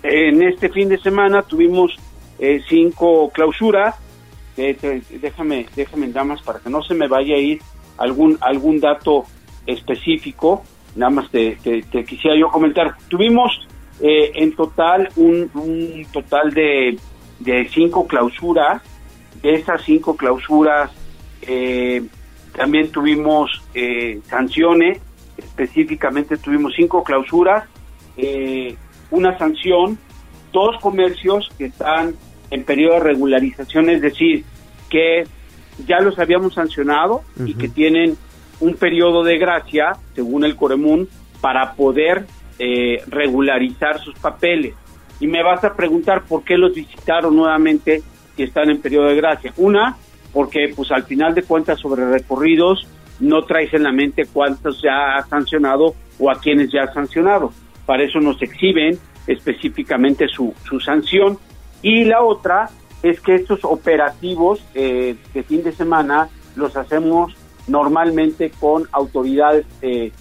En 0.02 0.42
este 0.42 0.70
fin 0.70 0.88
de 0.88 0.98
semana 0.98 1.42
tuvimos 1.42 1.94
eh, 2.40 2.60
cinco 2.68 3.30
clausuras. 3.30 3.94
Eh, 4.56 4.76
déjame, 5.22 5.66
déjame 5.76 6.08
nada 6.08 6.24
más 6.24 6.42
para 6.42 6.58
que 6.58 6.68
no 6.68 6.82
se 6.82 6.94
me 6.94 7.06
vaya 7.06 7.36
a 7.36 7.38
ir 7.38 7.60
algún 7.96 8.36
algún 8.40 8.80
dato 8.80 9.22
específico. 9.68 10.64
Nada 10.96 11.10
más 11.10 11.30
te 11.30 11.56
quisiera 12.08 12.36
yo 12.36 12.48
comentar. 12.48 12.96
Tuvimos 13.08 13.68
eh, 14.00 14.32
en 14.34 14.56
total 14.56 15.10
un, 15.14 15.48
un 15.54 16.04
total 16.12 16.52
de, 16.52 16.98
de 17.38 17.68
cinco 17.72 18.08
clausuras. 18.08 18.82
De 19.40 19.54
esas 19.54 19.80
cinco 19.84 20.16
clausuras 20.16 20.90
eh, 21.42 22.02
también 22.56 22.90
tuvimos 22.90 23.62
eh, 23.74 24.20
sanciones. 24.28 25.00
Específicamente 25.36 26.36
tuvimos 26.36 26.72
cinco 26.74 27.04
clausuras. 27.04 27.64
eh, 28.16 28.76
una 29.10 29.38
sanción, 29.38 29.98
dos 30.52 30.76
comercios 30.80 31.48
que 31.56 31.66
están 31.66 32.14
en 32.50 32.64
periodo 32.64 32.94
de 32.94 33.00
regularización, 33.00 33.88
es 33.90 34.00
decir, 34.02 34.44
que 34.90 35.24
ya 35.86 36.00
los 36.00 36.18
habíamos 36.18 36.54
sancionado 36.54 37.22
y 37.44 37.54
que 37.54 37.68
tienen 37.68 38.16
un 38.58 38.74
periodo 38.74 39.22
de 39.22 39.38
gracia, 39.38 39.92
según 40.14 40.44
el 40.44 40.56
Coremún, 40.56 41.08
para 41.40 41.74
poder 41.74 42.26
eh, 42.58 43.02
regularizar 43.06 44.00
sus 44.00 44.18
papeles. 44.18 44.74
Y 45.20 45.26
me 45.26 45.42
vas 45.42 45.62
a 45.64 45.74
preguntar 45.74 46.24
por 46.24 46.42
qué 46.42 46.56
los 46.56 46.74
visitaron 46.74 47.36
nuevamente 47.36 48.02
si 48.34 48.42
están 48.42 48.70
en 48.70 48.80
periodo 48.80 49.06
de 49.06 49.16
gracia. 49.16 49.52
Una, 49.56 49.96
porque 50.32 50.72
pues 50.74 50.90
al 50.90 51.04
final 51.04 51.34
de 51.34 51.42
cuentas 51.42 51.80
sobre 51.80 52.08
recorridos 52.08 52.86
no 53.20 53.44
traes 53.44 53.72
en 53.74 53.82
la 53.82 53.92
mente 53.92 54.26
cuántos 54.30 54.82
ya 54.82 55.16
ha 55.16 55.26
sancionado 55.26 55.94
o 56.18 56.30
a 56.30 56.38
quienes 56.38 56.70
ya 56.70 56.84
ha 56.84 56.92
sancionado. 56.92 57.52
Para 57.86 58.04
eso 58.04 58.20
nos 58.20 58.40
exhiben 58.42 58.98
específicamente 59.26 60.28
su, 60.28 60.52
su 60.68 60.80
sanción. 60.80 61.38
Y 61.82 62.04
la 62.04 62.22
otra 62.22 62.68
es 63.02 63.20
que 63.20 63.34
estos 63.34 63.60
operativos 63.64 64.62
eh, 64.74 65.16
de 65.32 65.42
fin 65.42 65.62
de 65.62 65.72
semana 65.72 66.28
los 66.56 66.76
hacemos 66.76 67.34
normalmente 67.68 68.50
con 68.50 68.88
autoridades 68.92 69.66
eh, 69.82 70.12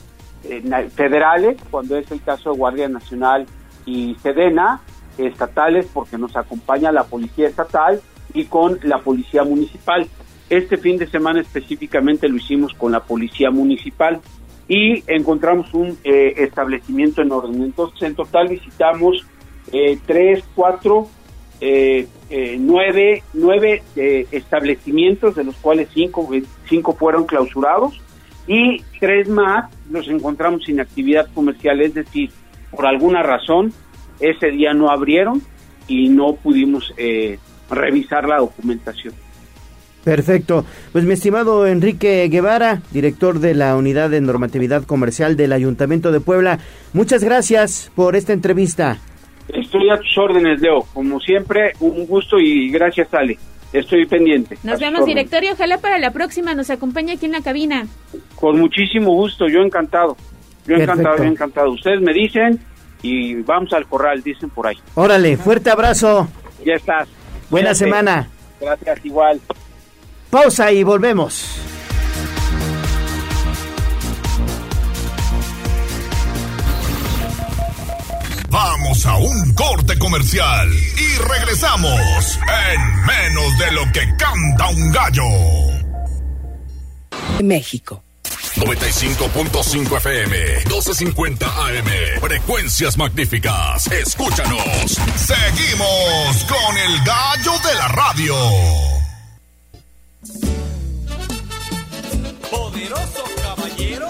eh, 0.44 0.90
federales, 0.94 1.58
cuando 1.72 1.98
es 1.98 2.10
el 2.12 2.22
caso 2.22 2.52
de 2.52 2.58
Guardia 2.58 2.88
Nacional 2.90 3.46
y 3.86 4.16
Sedena, 4.22 4.82
estatales, 5.18 5.88
porque 5.94 6.18
nos 6.18 6.36
acompaña 6.36 6.92
la 6.92 7.06
Policía 7.06 7.48
Estatal 7.48 8.02
y 8.36 8.46
con 8.46 8.80
la 8.84 9.00
Policía 9.00 9.44
Municipal. 9.44 10.08
Este 10.50 10.78
fin 10.78 10.98
de 10.98 11.08
semana 11.08 11.42
específicamente 11.42 12.30
lo 12.30 12.36
hicimos 12.36 12.74
con 12.74 12.92
la 12.92 13.00
Policía 13.00 13.50
Municipal 13.50 14.20
y 14.68 15.04
encontramos 15.08 15.74
un 15.74 15.98
eh, 16.04 16.34
establecimiento 16.38 17.22
en 17.22 17.32
orden. 17.32 17.64
Entonces, 17.64 18.02
en 18.04 18.16
total 18.16 18.50
visitamos 18.50 19.26
eh, 19.72 19.98
tres, 20.06 20.44
cuatro, 20.54 21.08
eh, 21.62 22.08
nueve, 22.60 23.24
nueve 23.34 23.82
establecimientos, 23.96 25.36
de 25.36 25.46
los 25.46 25.56
cuales 25.56 25.88
cinco, 25.94 26.30
cinco 26.68 26.94
fueron 26.94 27.26
clausurados 27.26 28.02
y 28.48 28.84
tres 29.00 29.30
más 29.30 29.72
los 29.90 30.08
encontramos 30.08 30.64
sin 30.66 30.80
actividad 30.80 31.28
comercial, 31.34 31.82
es 31.82 31.94
decir, 31.94 32.32
por 32.72 32.86
alguna 32.86 33.24
razón 33.24 33.74
ese 34.20 34.52
día 34.52 34.74
no 34.74 34.90
abrieron 34.90 35.42
y 35.88 36.10
no 36.10 36.36
pudimos 36.36 36.94
revisar 37.70 38.28
la 38.28 38.38
documentación. 38.38 39.14
Perfecto. 40.04 40.66
Pues 40.92 41.04
mi 41.04 41.14
estimado 41.14 41.66
Enrique 41.66 42.28
Guevara, 42.30 42.82
director 42.92 43.40
de 43.40 43.56
la 43.56 43.76
Unidad 43.76 44.12
de 44.12 44.22
Normatividad 44.22 44.84
Comercial 44.84 45.36
del 45.36 45.52
Ayuntamiento 45.52 46.12
de 46.12 46.20
Puebla, 46.20 46.60
muchas 46.94 47.24
gracias 47.24 47.92
por 47.96 48.16
esta 48.16 48.32
entrevista. 48.32 49.00
Estoy 49.48 49.90
a 49.90 49.98
tus 49.98 50.18
órdenes, 50.18 50.62
Leo. 50.62 50.84
Como 50.94 51.20
siempre, 51.20 51.74
un 51.80 52.06
gusto 52.06 52.38
y 52.40 52.70
gracias, 52.70 53.12
Ale. 53.14 53.38
Estoy 53.74 54.06
pendiente. 54.06 54.58
Nos 54.64 54.80
vemos, 54.80 55.02
órdenes. 55.02 55.16
director, 55.16 55.44
y 55.44 55.50
ojalá 55.50 55.80
para 55.80 55.98
la 55.98 56.12
próxima 56.12 56.54
nos 56.54 56.70
acompañe 56.70 57.14
aquí 57.14 57.26
en 57.26 57.32
la 57.32 57.42
cabina. 57.42 57.88
Con 58.36 58.60
muchísimo 58.60 59.12
gusto, 59.14 59.48
yo 59.48 59.62
encantado. 59.62 60.16
Yo 60.68 60.76
encantado, 60.76 61.18
yo 61.18 61.24
encantado. 61.24 61.72
Ustedes 61.72 62.00
me 62.02 62.14
dicen 62.14 62.60
y 63.02 63.36
vamos 63.42 63.74
al 63.74 63.88
corral, 63.88 64.22
dicen 64.24 64.50
por 64.50 64.68
ahí. 64.68 64.78
Órale, 64.94 65.36
fuerte 65.38 65.72
abrazo. 65.72 66.28
Ya 66.64 66.74
estás. 66.74 67.08
Buena 67.50 67.76
semana. 67.76 68.30
Gracias, 68.60 69.06
igual. 69.06 69.42
Pausa 70.30 70.72
y 70.72 70.84
volvemos. 70.84 71.62
Vamos 78.50 79.06
a 79.06 79.18
un 79.18 79.54
corte 79.54 80.00
comercial 80.00 80.70
y 80.72 81.18
regresamos 81.18 82.40
en 82.74 83.06
menos 83.06 83.58
de 83.58 83.72
lo 83.74 83.82
que 83.92 84.16
canta 84.18 84.70
un 84.70 84.92
gallo. 84.94 85.24
México. 87.44 88.05
95.5 88.56 89.98
FM, 89.98 90.38
1250 90.66 91.46
AM, 91.46 92.20
frecuencias 92.22 92.98
magníficas. 92.98 93.88
Escúchanos. 93.92 94.98
Seguimos 95.18 96.46
con 96.46 96.78
el 96.78 97.04
gallo 97.04 97.52
de 97.68 97.76
la 97.76 97.88
radio. 97.90 98.36
Poderoso 102.50 103.24
caballero. 103.44 104.10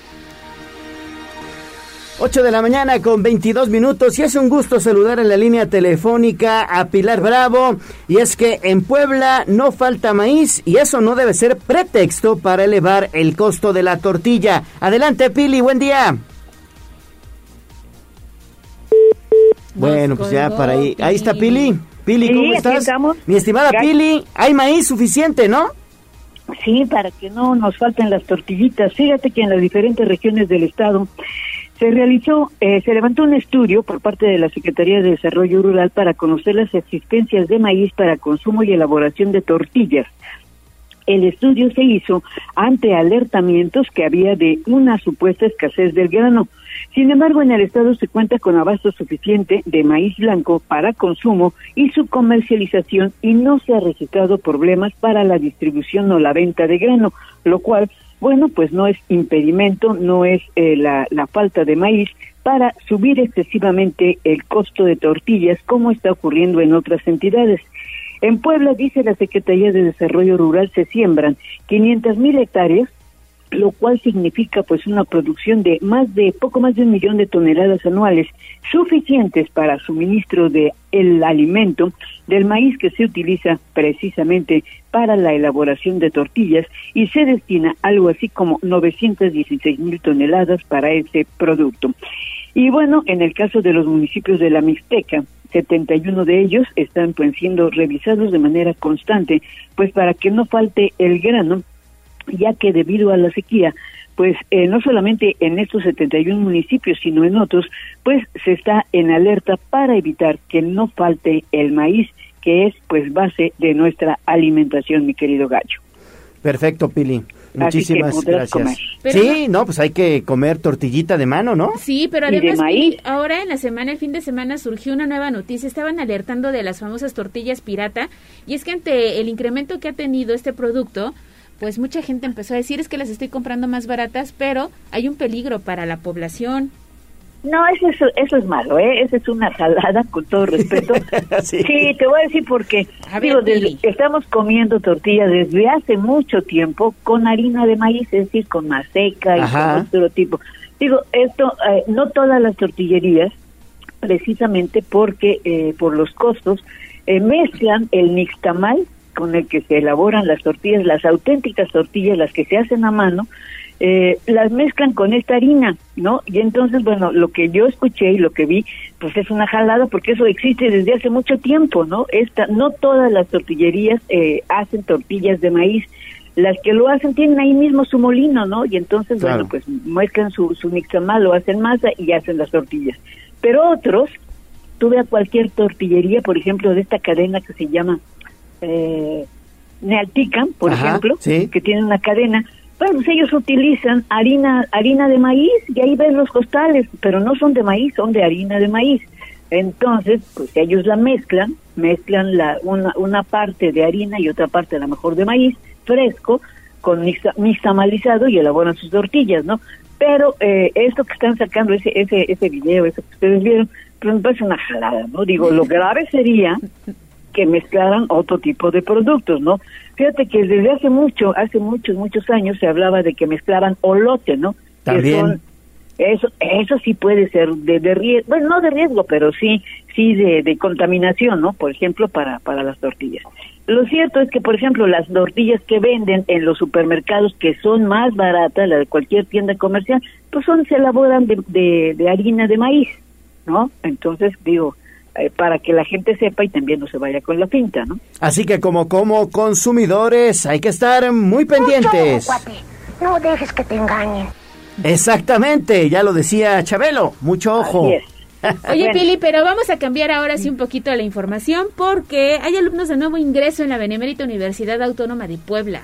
8 2.23 2.43
de 2.43 2.51
la 2.51 2.61
mañana 2.61 3.01
con 3.01 3.23
22 3.23 3.69
minutos 3.69 4.19
y 4.19 4.21
es 4.21 4.35
un 4.35 4.47
gusto 4.47 4.79
saludar 4.79 5.17
en 5.17 5.27
la 5.27 5.37
línea 5.37 5.67
telefónica 5.67 6.61
a 6.61 6.85
Pilar 6.85 7.19
Bravo 7.19 7.77
y 8.07 8.17
es 8.17 8.35
que 8.35 8.59
en 8.61 8.83
Puebla 8.83 9.43
no 9.47 9.71
falta 9.71 10.13
maíz 10.13 10.61
y 10.63 10.77
eso 10.77 11.01
no 11.01 11.15
debe 11.15 11.33
ser 11.33 11.57
pretexto 11.57 12.37
para 12.37 12.65
elevar 12.65 13.09
el 13.13 13.35
costo 13.35 13.73
de 13.73 13.81
la 13.81 13.97
tortilla. 13.97 14.61
Adelante 14.79 15.31
Pili, 15.31 15.61
buen 15.61 15.79
día. 15.79 16.15
Bueno, 19.73 20.15
pues 20.15 20.29
ya 20.29 20.55
para 20.55 20.73
ahí. 20.73 20.95
Ahí 20.99 21.15
está 21.15 21.33
Pili. 21.33 21.73
Pili, 22.05 22.31
¿cómo 22.35 22.53
estás? 22.53 22.75
estamos. 22.75 23.17
Mi 23.25 23.37
estimada 23.37 23.71
Gracias. 23.71 23.91
Pili, 23.91 24.23
hay 24.35 24.53
maíz 24.53 24.87
suficiente, 24.87 25.49
¿no? 25.49 25.69
Sí, 26.63 26.85
para 26.85 27.09
que 27.09 27.31
no 27.31 27.55
nos 27.55 27.75
falten 27.77 28.11
las 28.11 28.23
tortillitas. 28.25 28.93
Fíjate 28.93 29.31
que 29.31 29.41
en 29.41 29.49
las 29.49 29.59
diferentes 29.59 30.07
regiones 30.07 30.47
del 30.49 30.63
estado 30.63 31.07
se 31.81 31.89
realizó, 31.89 32.51
eh, 32.59 32.79
se 32.85 32.93
levantó 32.93 33.23
un 33.23 33.33
estudio 33.33 33.81
por 33.81 34.01
parte 34.01 34.27
de 34.27 34.37
la 34.37 34.49
Secretaría 34.49 35.01
de 35.01 35.09
Desarrollo 35.09 35.63
Rural 35.63 35.89
para 35.89 36.13
conocer 36.13 36.53
las 36.53 36.71
existencias 36.75 37.47
de 37.47 37.57
maíz 37.57 37.91
para 37.93 38.17
consumo 38.17 38.61
y 38.61 38.71
elaboración 38.71 39.31
de 39.31 39.41
tortillas. 39.41 40.05
El 41.07 41.23
estudio 41.23 41.71
se 41.71 41.81
hizo 41.81 42.21
ante 42.55 42.93
alertamientos 42.93 43.87
que 43.95 44.05
había 44.05 44.35
de 44.35 44.59
una 44.67 44.99
supuesta 44.99 45.47
escasez 45.47 45.95
del 45.95 46.09
grano. 46.09 46.47
Sin 46.93 47.09
embargo, 47.09 47.41
en 47.41 47.49
el 47.49 47.61
estado 47.61 47.95
se 47.95 48.07
cuenta 48.07 48.37
con 48.37 48.57
abasto 48.57 48.91
suficiente 48.91 49.63
de 49.65 49.83
maíz 49.83 50.15
blanco 50.17 50.59
para 50.59 50.93
consumo 50.93 51.55
y 51.73 51.89
su 51.89 52.05
comercialización 52.05 53.11
y 53.23 53.33
no 53.33 53.57
se 53.57 53.73
ha 53.73 53.79
registrado 53.79 54.37
problemas 54.37 54.93
para 54.99 55.23
la 55.23 55.39
distribución 55.39 56.11
o 56.11 56.19
la 56.19 56.31
venta 56.31 56.67
de 56.67 56.77
grano, 56.77 57.11
lo 57.43 57.57
cual, 57.57 57.89
bueno, 58.21 58.47
pues 58.47 58.71
no 58.71 58.87
es 58.87 58.97
impedimento, 59.09 59.93
no 59.93 60.23
es 60.23 60.41
eh, 60.55 60.77
la, 60.77 61.07
la 61.09 61.27
falta 61.27 61.65
de 61.65 61.75
maíz 61.75 62.09
para 62.43 62.73
subir 62.87 63.19
excesivamente 63.19 64.19
el 64.23 64.45
costo 64.45 64.85
de 64.85 64.95
tortillas 64.95 65.59
como 65.65 65.91
está 65.91 66.11
ocurriendo 66.11 66.61
en 66.61 66.73
otras 66.73 67.05
entidades. 67.07 67.61
En 68.21 68.39
Puebla, 68.39 68.75
dice 68.75 69.03
la 69.03 69.15
Secretaría 69.15 69.71
de 69.71 69.83
Desarrollo 69.83 70.37
Rural, 70.37 70.71
se 70.73 70.85
siembran 70.85 71.35
500 71.65 72.17
mil 72.17 72.37
hectáreas 72.37 72.87
lo 73.51 73.71
cual 73.71 73.99
significa 73.99 74.63
pues 74.63 74.87
una 74.87 75.03
producción 75.03 75.61
de 75.61 75.77
más 75.81 76.13
de 76.15 76.33
poco 76.39 76.59
más 76.59 76.75
de 76.75 76.83
un 76.83 76.91
millón 76.91 77.17
de 77.17 77.27
toneladas 77.27 77.85
anuales 77.85 78.27
suficientes 78.71 79.49
para 79.49 79.77
suministro 79.79 80.49
de 80.49 80.73
el 80.91 81.23
alimento 81.23 81.91
del 82.27 82.45
maíz 82.45 82.77
que 82.77 82.89
se 82.89 83.05
utiliza 83.05 83.59
precisamente 83.73 84.63
para 84.89 85.15
la 85.15 85.33
elaboración 85.33 85.99
de 85.99 86.11
tortillas 86.11 86.65
y 86.93 87.07
se 87.07 87.25
destina 87.25 87.75
algo 87.81 88.09
así 88.09 88.29
como 88.29 88.59
916 88.61 89.79
mil 89.79 89.99
toneladas 89.99 90.63
para 90.63 90.91
ese 90.91 91.25
producto. 91.37 91.91
Y 92.53 92.69
bueno, 92.69 93.03
en 93.05 93.21
el 93.21 93.33
caso 93.33 93.61
de 93.61 93.73
los 93.73 93.85
municipios 93.85 94.39
de 94.39 94.49
la 94.49 94.61
Mixteca, 94.61 95.23
71 95.51 96.25
de 96.25 96.41
ellos 96.41 96.67
están 96.75 97.13
pues 97.13 97.35
siendo 97.35 97.69
revisados 97.69 98.31
de 98.31 98.39
manera 98.39 98.73
constante, 98.73 99.41
pues 99.75 99.91
para 99.91 100.13
que 100.13 100.31
no 100.31 100.45
falte 100.45 100.93
el 100.97 101.19
grano 101.19 101.63
ya 102.27 102.53
que 102.53 102.73
debido 102.73 103.11
a 103.11 103.17
la 103.17 103.31
sequía, 103.31 103.73
pues 104.15 104.35
eh, 104.51 104.67
no 104.67 104.81
solamente 104.81 105.35
en 105.39 105.59
estos 105.59 105.83
71 105.83 106.39
municipios, 106.39 106.99
sino 107.01 107.23
en 107.23 107.37
otros, 107.37 107.65
pues 108.03 108.27
se 108.43 108.53
está 108.53 108.85
en 108.91 109.11
alerta 109.11 109.57
para 109.69 109.97
evitar 109.97 110.39
que 110.49 110.61
no 110.61 110.87
falte 110.87 111.43
el 111.51 111.71
maíz, 111.71 112.09
que 112.41 112.67
es 112.67 112.75
pues 112.87 113.11
base 113.13 113.53
de 113.57 113.73
nuestra 113.73 114.19
alimentación, 114.25 115.05
mi 115.05 115.13
querido 115.13 115.47
gallo. 115.47 115.79
Perfecto, 116.41 116.89
Pili. 116.89 117.23
Muchísimas 117.53 118.23
gracias. 118.23 118.77
Sí, 119.03 119.47
no, 119.49 119.65
pues 119.65 119.79
hay 119.79 119.89
que 119.89 120.23
comer 120.23 120.57
tortillita 120.59 121.17
de 121.17 121.25
mano, 121.25 121.55
¿no? 121.55 121.73
Sí, 121.77 122.07
pero 122.09 122.27
además 122.27 122.57
maíz. 122.57 122.97
Ahora 123.03 123.41
en 123.41 123.49
la 123.49 123.57
semana, 123.57 123.91
el 123.91 123.97
fin 123.97 124.11
de 124.11 124.21
semana 124.21 124.57
surgió 124.57 124.93
una 124.93 125.05
nueva 125.05 125.31
noticia. 125.31 125.67
Estaban 125.67 125.99
alertando 125.99 126.51
de 126.51 126.63
las 126.63 126.79
famosas 126.79 127.13
tortillas 127.13 127.61
pirata 127.61 128.09
y 128.47 128.53
es 128.53 128.63
que 128.63 128.71
ante 128.71 129.19
el 129.19 129.27
incremento 129.27 129.79
que 129.79 129.89
ha 129.89 129.93
tenido 129.93 130.33
este 130.33 130.53
producto, 130.53 131.13
pues 131.61 131.77
mucha 131.77 132.01
gente 132.01 132.25
empezó 132.25 132.55
a 132.55 132.57
decir 132.57 132.79
es 132.79 132.89
que 132.89 132.97
las 132.97 133.07
estoy 133.09 133.27
comprando 133.27 133.67
más 133.67 133.85
baratas, 133.85 134.33
pero 134.35 134.71
hay 134.91 135.07
un 135.07 135.13
peligro 135.15 135.59
para 135.59 135.85
la 135.85 135.97
población. 135.97 136.71
No, 137.43 137.67
eso 137.67 137.87
es, 137.87 137.97
eso 138.15 138.35
es 138.37 138.45
malo, 138.45 138.79
¿eh? 138.79 139.03
Esa 139.03 139.17
es 139.17 139.27
una 139.29 139.51
jalada, 139.53 140.03
con 140.09 140.25
todo 140.25 140.47
respeto. 140.47 140.95
sí. 141.43 141.63
te 141.99 142.07
voy 142.07 142.19
a 142.19 142.23
decir 142.23 142.43
porque 142.47 142.87
digo, 143.21 143.43
desde- 143.43 143.77
estamos 143.83 144.25
comiendo 144.25 144.79
tortillas 144.79 145.29
desde 145.29 145.69
hace 145.69 145.97
mucho 145.97 146.41
tiempo 146.41 146.95
con 147.03 147.27
harina 147.27 147.67
de 147.67 147.75
maíz, 147.75 148.07
es 148.11 148.25
decir, 148.25 148.47
con 148.47 148.67
maseca 148.67 149.37
y 149.37 149.41
con 149.41 149.81
otro 149.81 150.09
tipo. 150.09 150.39
Digo, 150.79 151.01
esto, 151.11 151.53
eh, 151.69 151.83
no 151.85 152.09
todas 152.09 152.41
las 152.41 152.55
tortillerías, 152.55 153.31
precisamente 153.99 154.81
porque 154.81 155.39
eh, 155.43 155.75
por 155.77 155.95
los 155.95 156.09
costos, 156.13 156.63
eh, 157.05 157.19
mezclan 157.19 157.87
el 157.91 158.15
nixtamal 158.15 158.79
con 159.15 159.35
el 159.35 159.47
que 159.47 159.61
se 159.61 159.77
elaboran 159.77 160.27
las 160.27 160.41
tortillas, 160.41 160.83
las 160.85 161.03
auténticas 161.05 161.69
tortillas, 161.71 162.17
las 162.17 162.31
que 162.33 162.45
se 162.45 162.57
hacen 162.57 162.85
a 162.85 162.91
mano, 162.91 163.27
eh, 163.79 164.19
las 164.27 164.51
mezclan 164.51 164.93
con 164.93 165.11
esta 165.13 165.35
harina, 165.35 165.75
¿no? 165.95 166.21
Y 166.27 166.39
entonces, 166.39 166.83
bueno, 166.83 167.11
lo 167.11 167.29
que 167.29 167.49
yo 167.49 167.65
escuché 167.65 168.11
y 168.11 168.17
lo 168.19 168.29
que 168.29 168.45
vi, 168.45 168.63
pues 168.99 169.17
es 169.17 169.31
una 169.31 169.47
jalada 169.47 169.87
porque 169.87 170.11
eso 170.11 170.25
existe 170.27 170.69
desde 170.69 170.93
hace 170.93 171.09
mucho 171.09 171.37
tiempo, 171.39 171.83
¿no? 171.85 172.05
Esta, 172.11 172.45
no 172.47 172.69
todas 172.69 173.11
las 173.11 173.27
tortillerías 173.27 173.99
eh, 174.09 174.43
hacen 174.49 174.83
tortillas 174.83 175.41
de 175.41 175.49
maíz. 175.49 175.85
Las 176.35 176.57
que 176.63 176.73
lo 176.73 176.87
hacen 176.87 177.13
tienen 177.15 177.39
ahí 177.39 177.53
mismo 177.53 177.83
su 177.83 177.97
molino, 177.97 178.45
¿no? 178.45 178.65
Y 178.65 178.77
entonces, 178.77 179.19
Claro. 179.19 179.47
bueno, 179.47 179.49
pues 179.49 179.67
mezclan 179.67 180.29
su, 180.31 180.53
su 180.55 180.69
nixtamal, 180.69 181.23
lo 181.23 181.33
hacen 181.33 181.59
masa 181.59 181.89
y 181.97 182.11
hacen 182.11 182.37
las 182.37 182.51
tortillas. 182.51 182.97
Pero 183.41 183.67
otros, 183.71 184.11
tú 184.77 184.89
ve 184.89 184.99
a 184.99 185.03
cualquier 185.03 185.49
tortillería, 185.49 186.21
por 186.21 186.37
ejemplo, 186.37 186.73
de 186.73 186.81
esta 186.81 186.99
cadena 186.99 187.41
que 187.41 187.53
se 187.53 187.67
llama 187.67 187.99
eh, 188.61 189.25
Nealtican, 189.81 190.49
por 190.57 190.71
Ajá, 190.71 190.87
ejemplo, 190.89 191.15
sí. 191.19 191.47
que 191.47 191.59
tiene 191.61 191.83
una 191.83 191.99
cadena, 191.99 192.43
bueno, 192.77 192.95
pues 192.95 193.07
ellos 193.09 193.31
utilizan 193.33 194.05
harina, 194.09 194.65
harina 194.71 195.07
de 195.07 195.17
maíz 195.17 195.51
y 195.67 195.79
ahí 195.81 195.95
ven 195.95 196.15
los 196.17 196.29
costales, 196.29 196.87
pero 196.99 197.19
no 197.19 197.35
son 197.35 197.53
de 197.53 197.63
maíz, 197.63 197.93
son 197.95 198.11
de 198.11 198.23
harina 198.23 198.59
de 198.59 198.67
maíz. 198.67 199.01
Entonces, 199.49 200.21
pues 200.35 200.49
ellos 200.55 200.85
la 200.85 200.95
mezclan, 200.95 201.55
mezclan 201.75 202.37
la, 202.37 202.57
una, 202.63 202.93
una 202.95 203.23
parte 203.23 203.71
de 203.71 203.83
harina 203.83 204.19
y 204.19 204.29
otra 204.29 204.47
parte 204.47 204.77
a 204.77 204.79
lo 204.79 204.87
mejor 204.87 205.15
de 205.15 205.25
maíz 205.25 205.57
fresco 205.83 206.41
con 206.79 207.03
nixta- 207.05 207.33
nixtamalizado 207.37 208.27
y 208.27 208.37
elaboran 208.39 208.75
sus 208.75 208.89
tortillas, 208.89 209.43
¿no? 209.45 209.59
Pero 209.99 210.35
eh, 210.39 210.71
esto 210.73 211.03
que 211.03 211.13
están 211.13 211.37
sacando, 211.37 211.73
ese, 211.73 211.91
ese, 211.99 212.31
ese 212.31 212.49
video, 212.49 212.85
eso 212.85 213.01
que 213.03 213.13
ustedes 213.15 213.43
vieron, 213.43 213.69
pues 213.99 214.15
me 214.15 214.21
parece 214.21 214.43
una 214.43 214.57
jalada, 214.57 215.05
¿no? 215.11 215.25
Digo, 215.25 215.51
lo 215.51 215.65
grave 215.65 216.07
sería 216.09 216.57
que 217.31 217.45
mezclaran 217.45 218.05
otro 218.09 218.37
tipo 218.39 218.71
de 218.71 218.81
productos, 218.81 219.41
¿no? 219.41 219.59
Fíjate 219.95 220.27
que 220.27 220.43
desde 220.45 220.71
hace 220.71 220.89
mucho, 220.89 221.33
hace 221.37 221.59
muchos, 221.59 221.95
muchos 221.95 222.29
años 222.29 222.57
se 222.59 222.67
hablaba 222.67 223.01
de 223.03 223.13
que 223.13 223.27
mezclaban 223.27 223.77
olote, 223.81 224.37
¿no? 224.37 224.53
Que 224.53 224.59
También. 224.83 225.19
son- 225.19 225.41
eso, 225.97 226.29
eso 226.39 226.79
sí 226.79 226.95
puede 226.95 227.29
ser 227.29 227.49
de, 227.49 227.79
de 227.79 227.93
riesgo, 227.93 228.29
bueno, 228.29 228.49
no 228.49 228.61
de 228.61 228.71
riesgo, 228.71 229.03
pero 229.03 229.31
sí, 229.33 229.61
sí 229.95 230.15
de, 230.15 230.41
de 230.41 230.57
contaminación, 230.57 231.41
¿no? 231.41 231.53
Por 231.53 231.69
ejemplo, 231.69 232.07
para, 232.07 232.39
para 232.39 232.63
las 232.63 232.79
tortillas. 232.79 233.23
Lo 233.67 233.85
cierto 233.85 234.19
es 234.19 234.29
que, 234.31 234.41
por 234.41 234.55
ejemplo, 234.55 234.87
las 234.87 235.07
tortillas 235.07 235.61
que 235.61 235.77
venden 235.79 236.23
en 236.27 236.43
los 236.43 236.57
supermercados, 236.57 237.35
que 237.35 237.53
son 237.59 237.85
más 237.85 238.15
baratas, 238.15 238.67
la 238.67 238.77
de 238.77 238.87
cualquier 238.87 239.25
tienda 239.25 239.53
comercial, 239.55 240.01
pues 240.31 240.43
son, 240.45 240.65
se 240.65 240.75
elaboran 240.75 241.27
de, 241.27 241.37
de, 241.47 241.93
de 241.95 242.09
harina 242.09 242.47
de 242.47 242.57
maíz, 242.57 242.89
¿no? 243.45 243.69
Entonces, 243.83 244.33
digo, 244.43 244.75
eh, 245.15 245.29
para 245.29 245.59
que 245.59 245.73
la 245.73 245.83
gente 245.83 246.15
sepa 246.17 246.43
y 246.43 246.49
también 246.49 246.79
no 246.79 246.87
se 246.87 246.97
vaya 246.97 247.19
con 247.21 247.39
la 247.39 247.47
finta, 247.47 247.83
¿no? 247.85 247.99
Así 248.19 248.45
que 248.45 248.59
como 248.59 248.87
como 248.87 249.29
consumidores 249.29 250.45
hay 250.45 250.59
que 250.59 250.69
estar 250.69 251.11
muy 251.11 251.45
pendientes. 251.45 252.29
No 253.01 253.19
dejes 253.19 253.51
que 253.51 253.63
te 253.63 253.75
engañen. 253.75 254.27
Exactamente, 254.83 255.89
ya 255.89 256.03
lo 256.03 256.13
decía 256.13 256.63
Chabelo, 256.63 257.13
mucho 257.21 257.59
ojo. 257.59 257.91
Oye, 258.69 258.89
Pili, 258.93 259.17
pero 259.17 259.43
vamos 259.43 259.69
a 259.69 259.77
cambiar 259.77 260.11
ahora 260.11 260.37
sí 260.37 260.49
un 260.49 260.57
poquito 260.57 260.93
la 260.95 261.03
información 261.03 261.67
porque 261.75 262.39
hay 262.41 262.55
alumnos 262.55 262.87
de 262.87 262.97
nuevo 262.97 263.17
ingreso 263.17 263.63
en 263.63 263.69
la 263.69 263.77
Benemérita 263.77 264.23
Universidad 264.23 264.81
Autónoma 264.81 265.27
de 265.27 265.37
Puebla. 265.37 265.83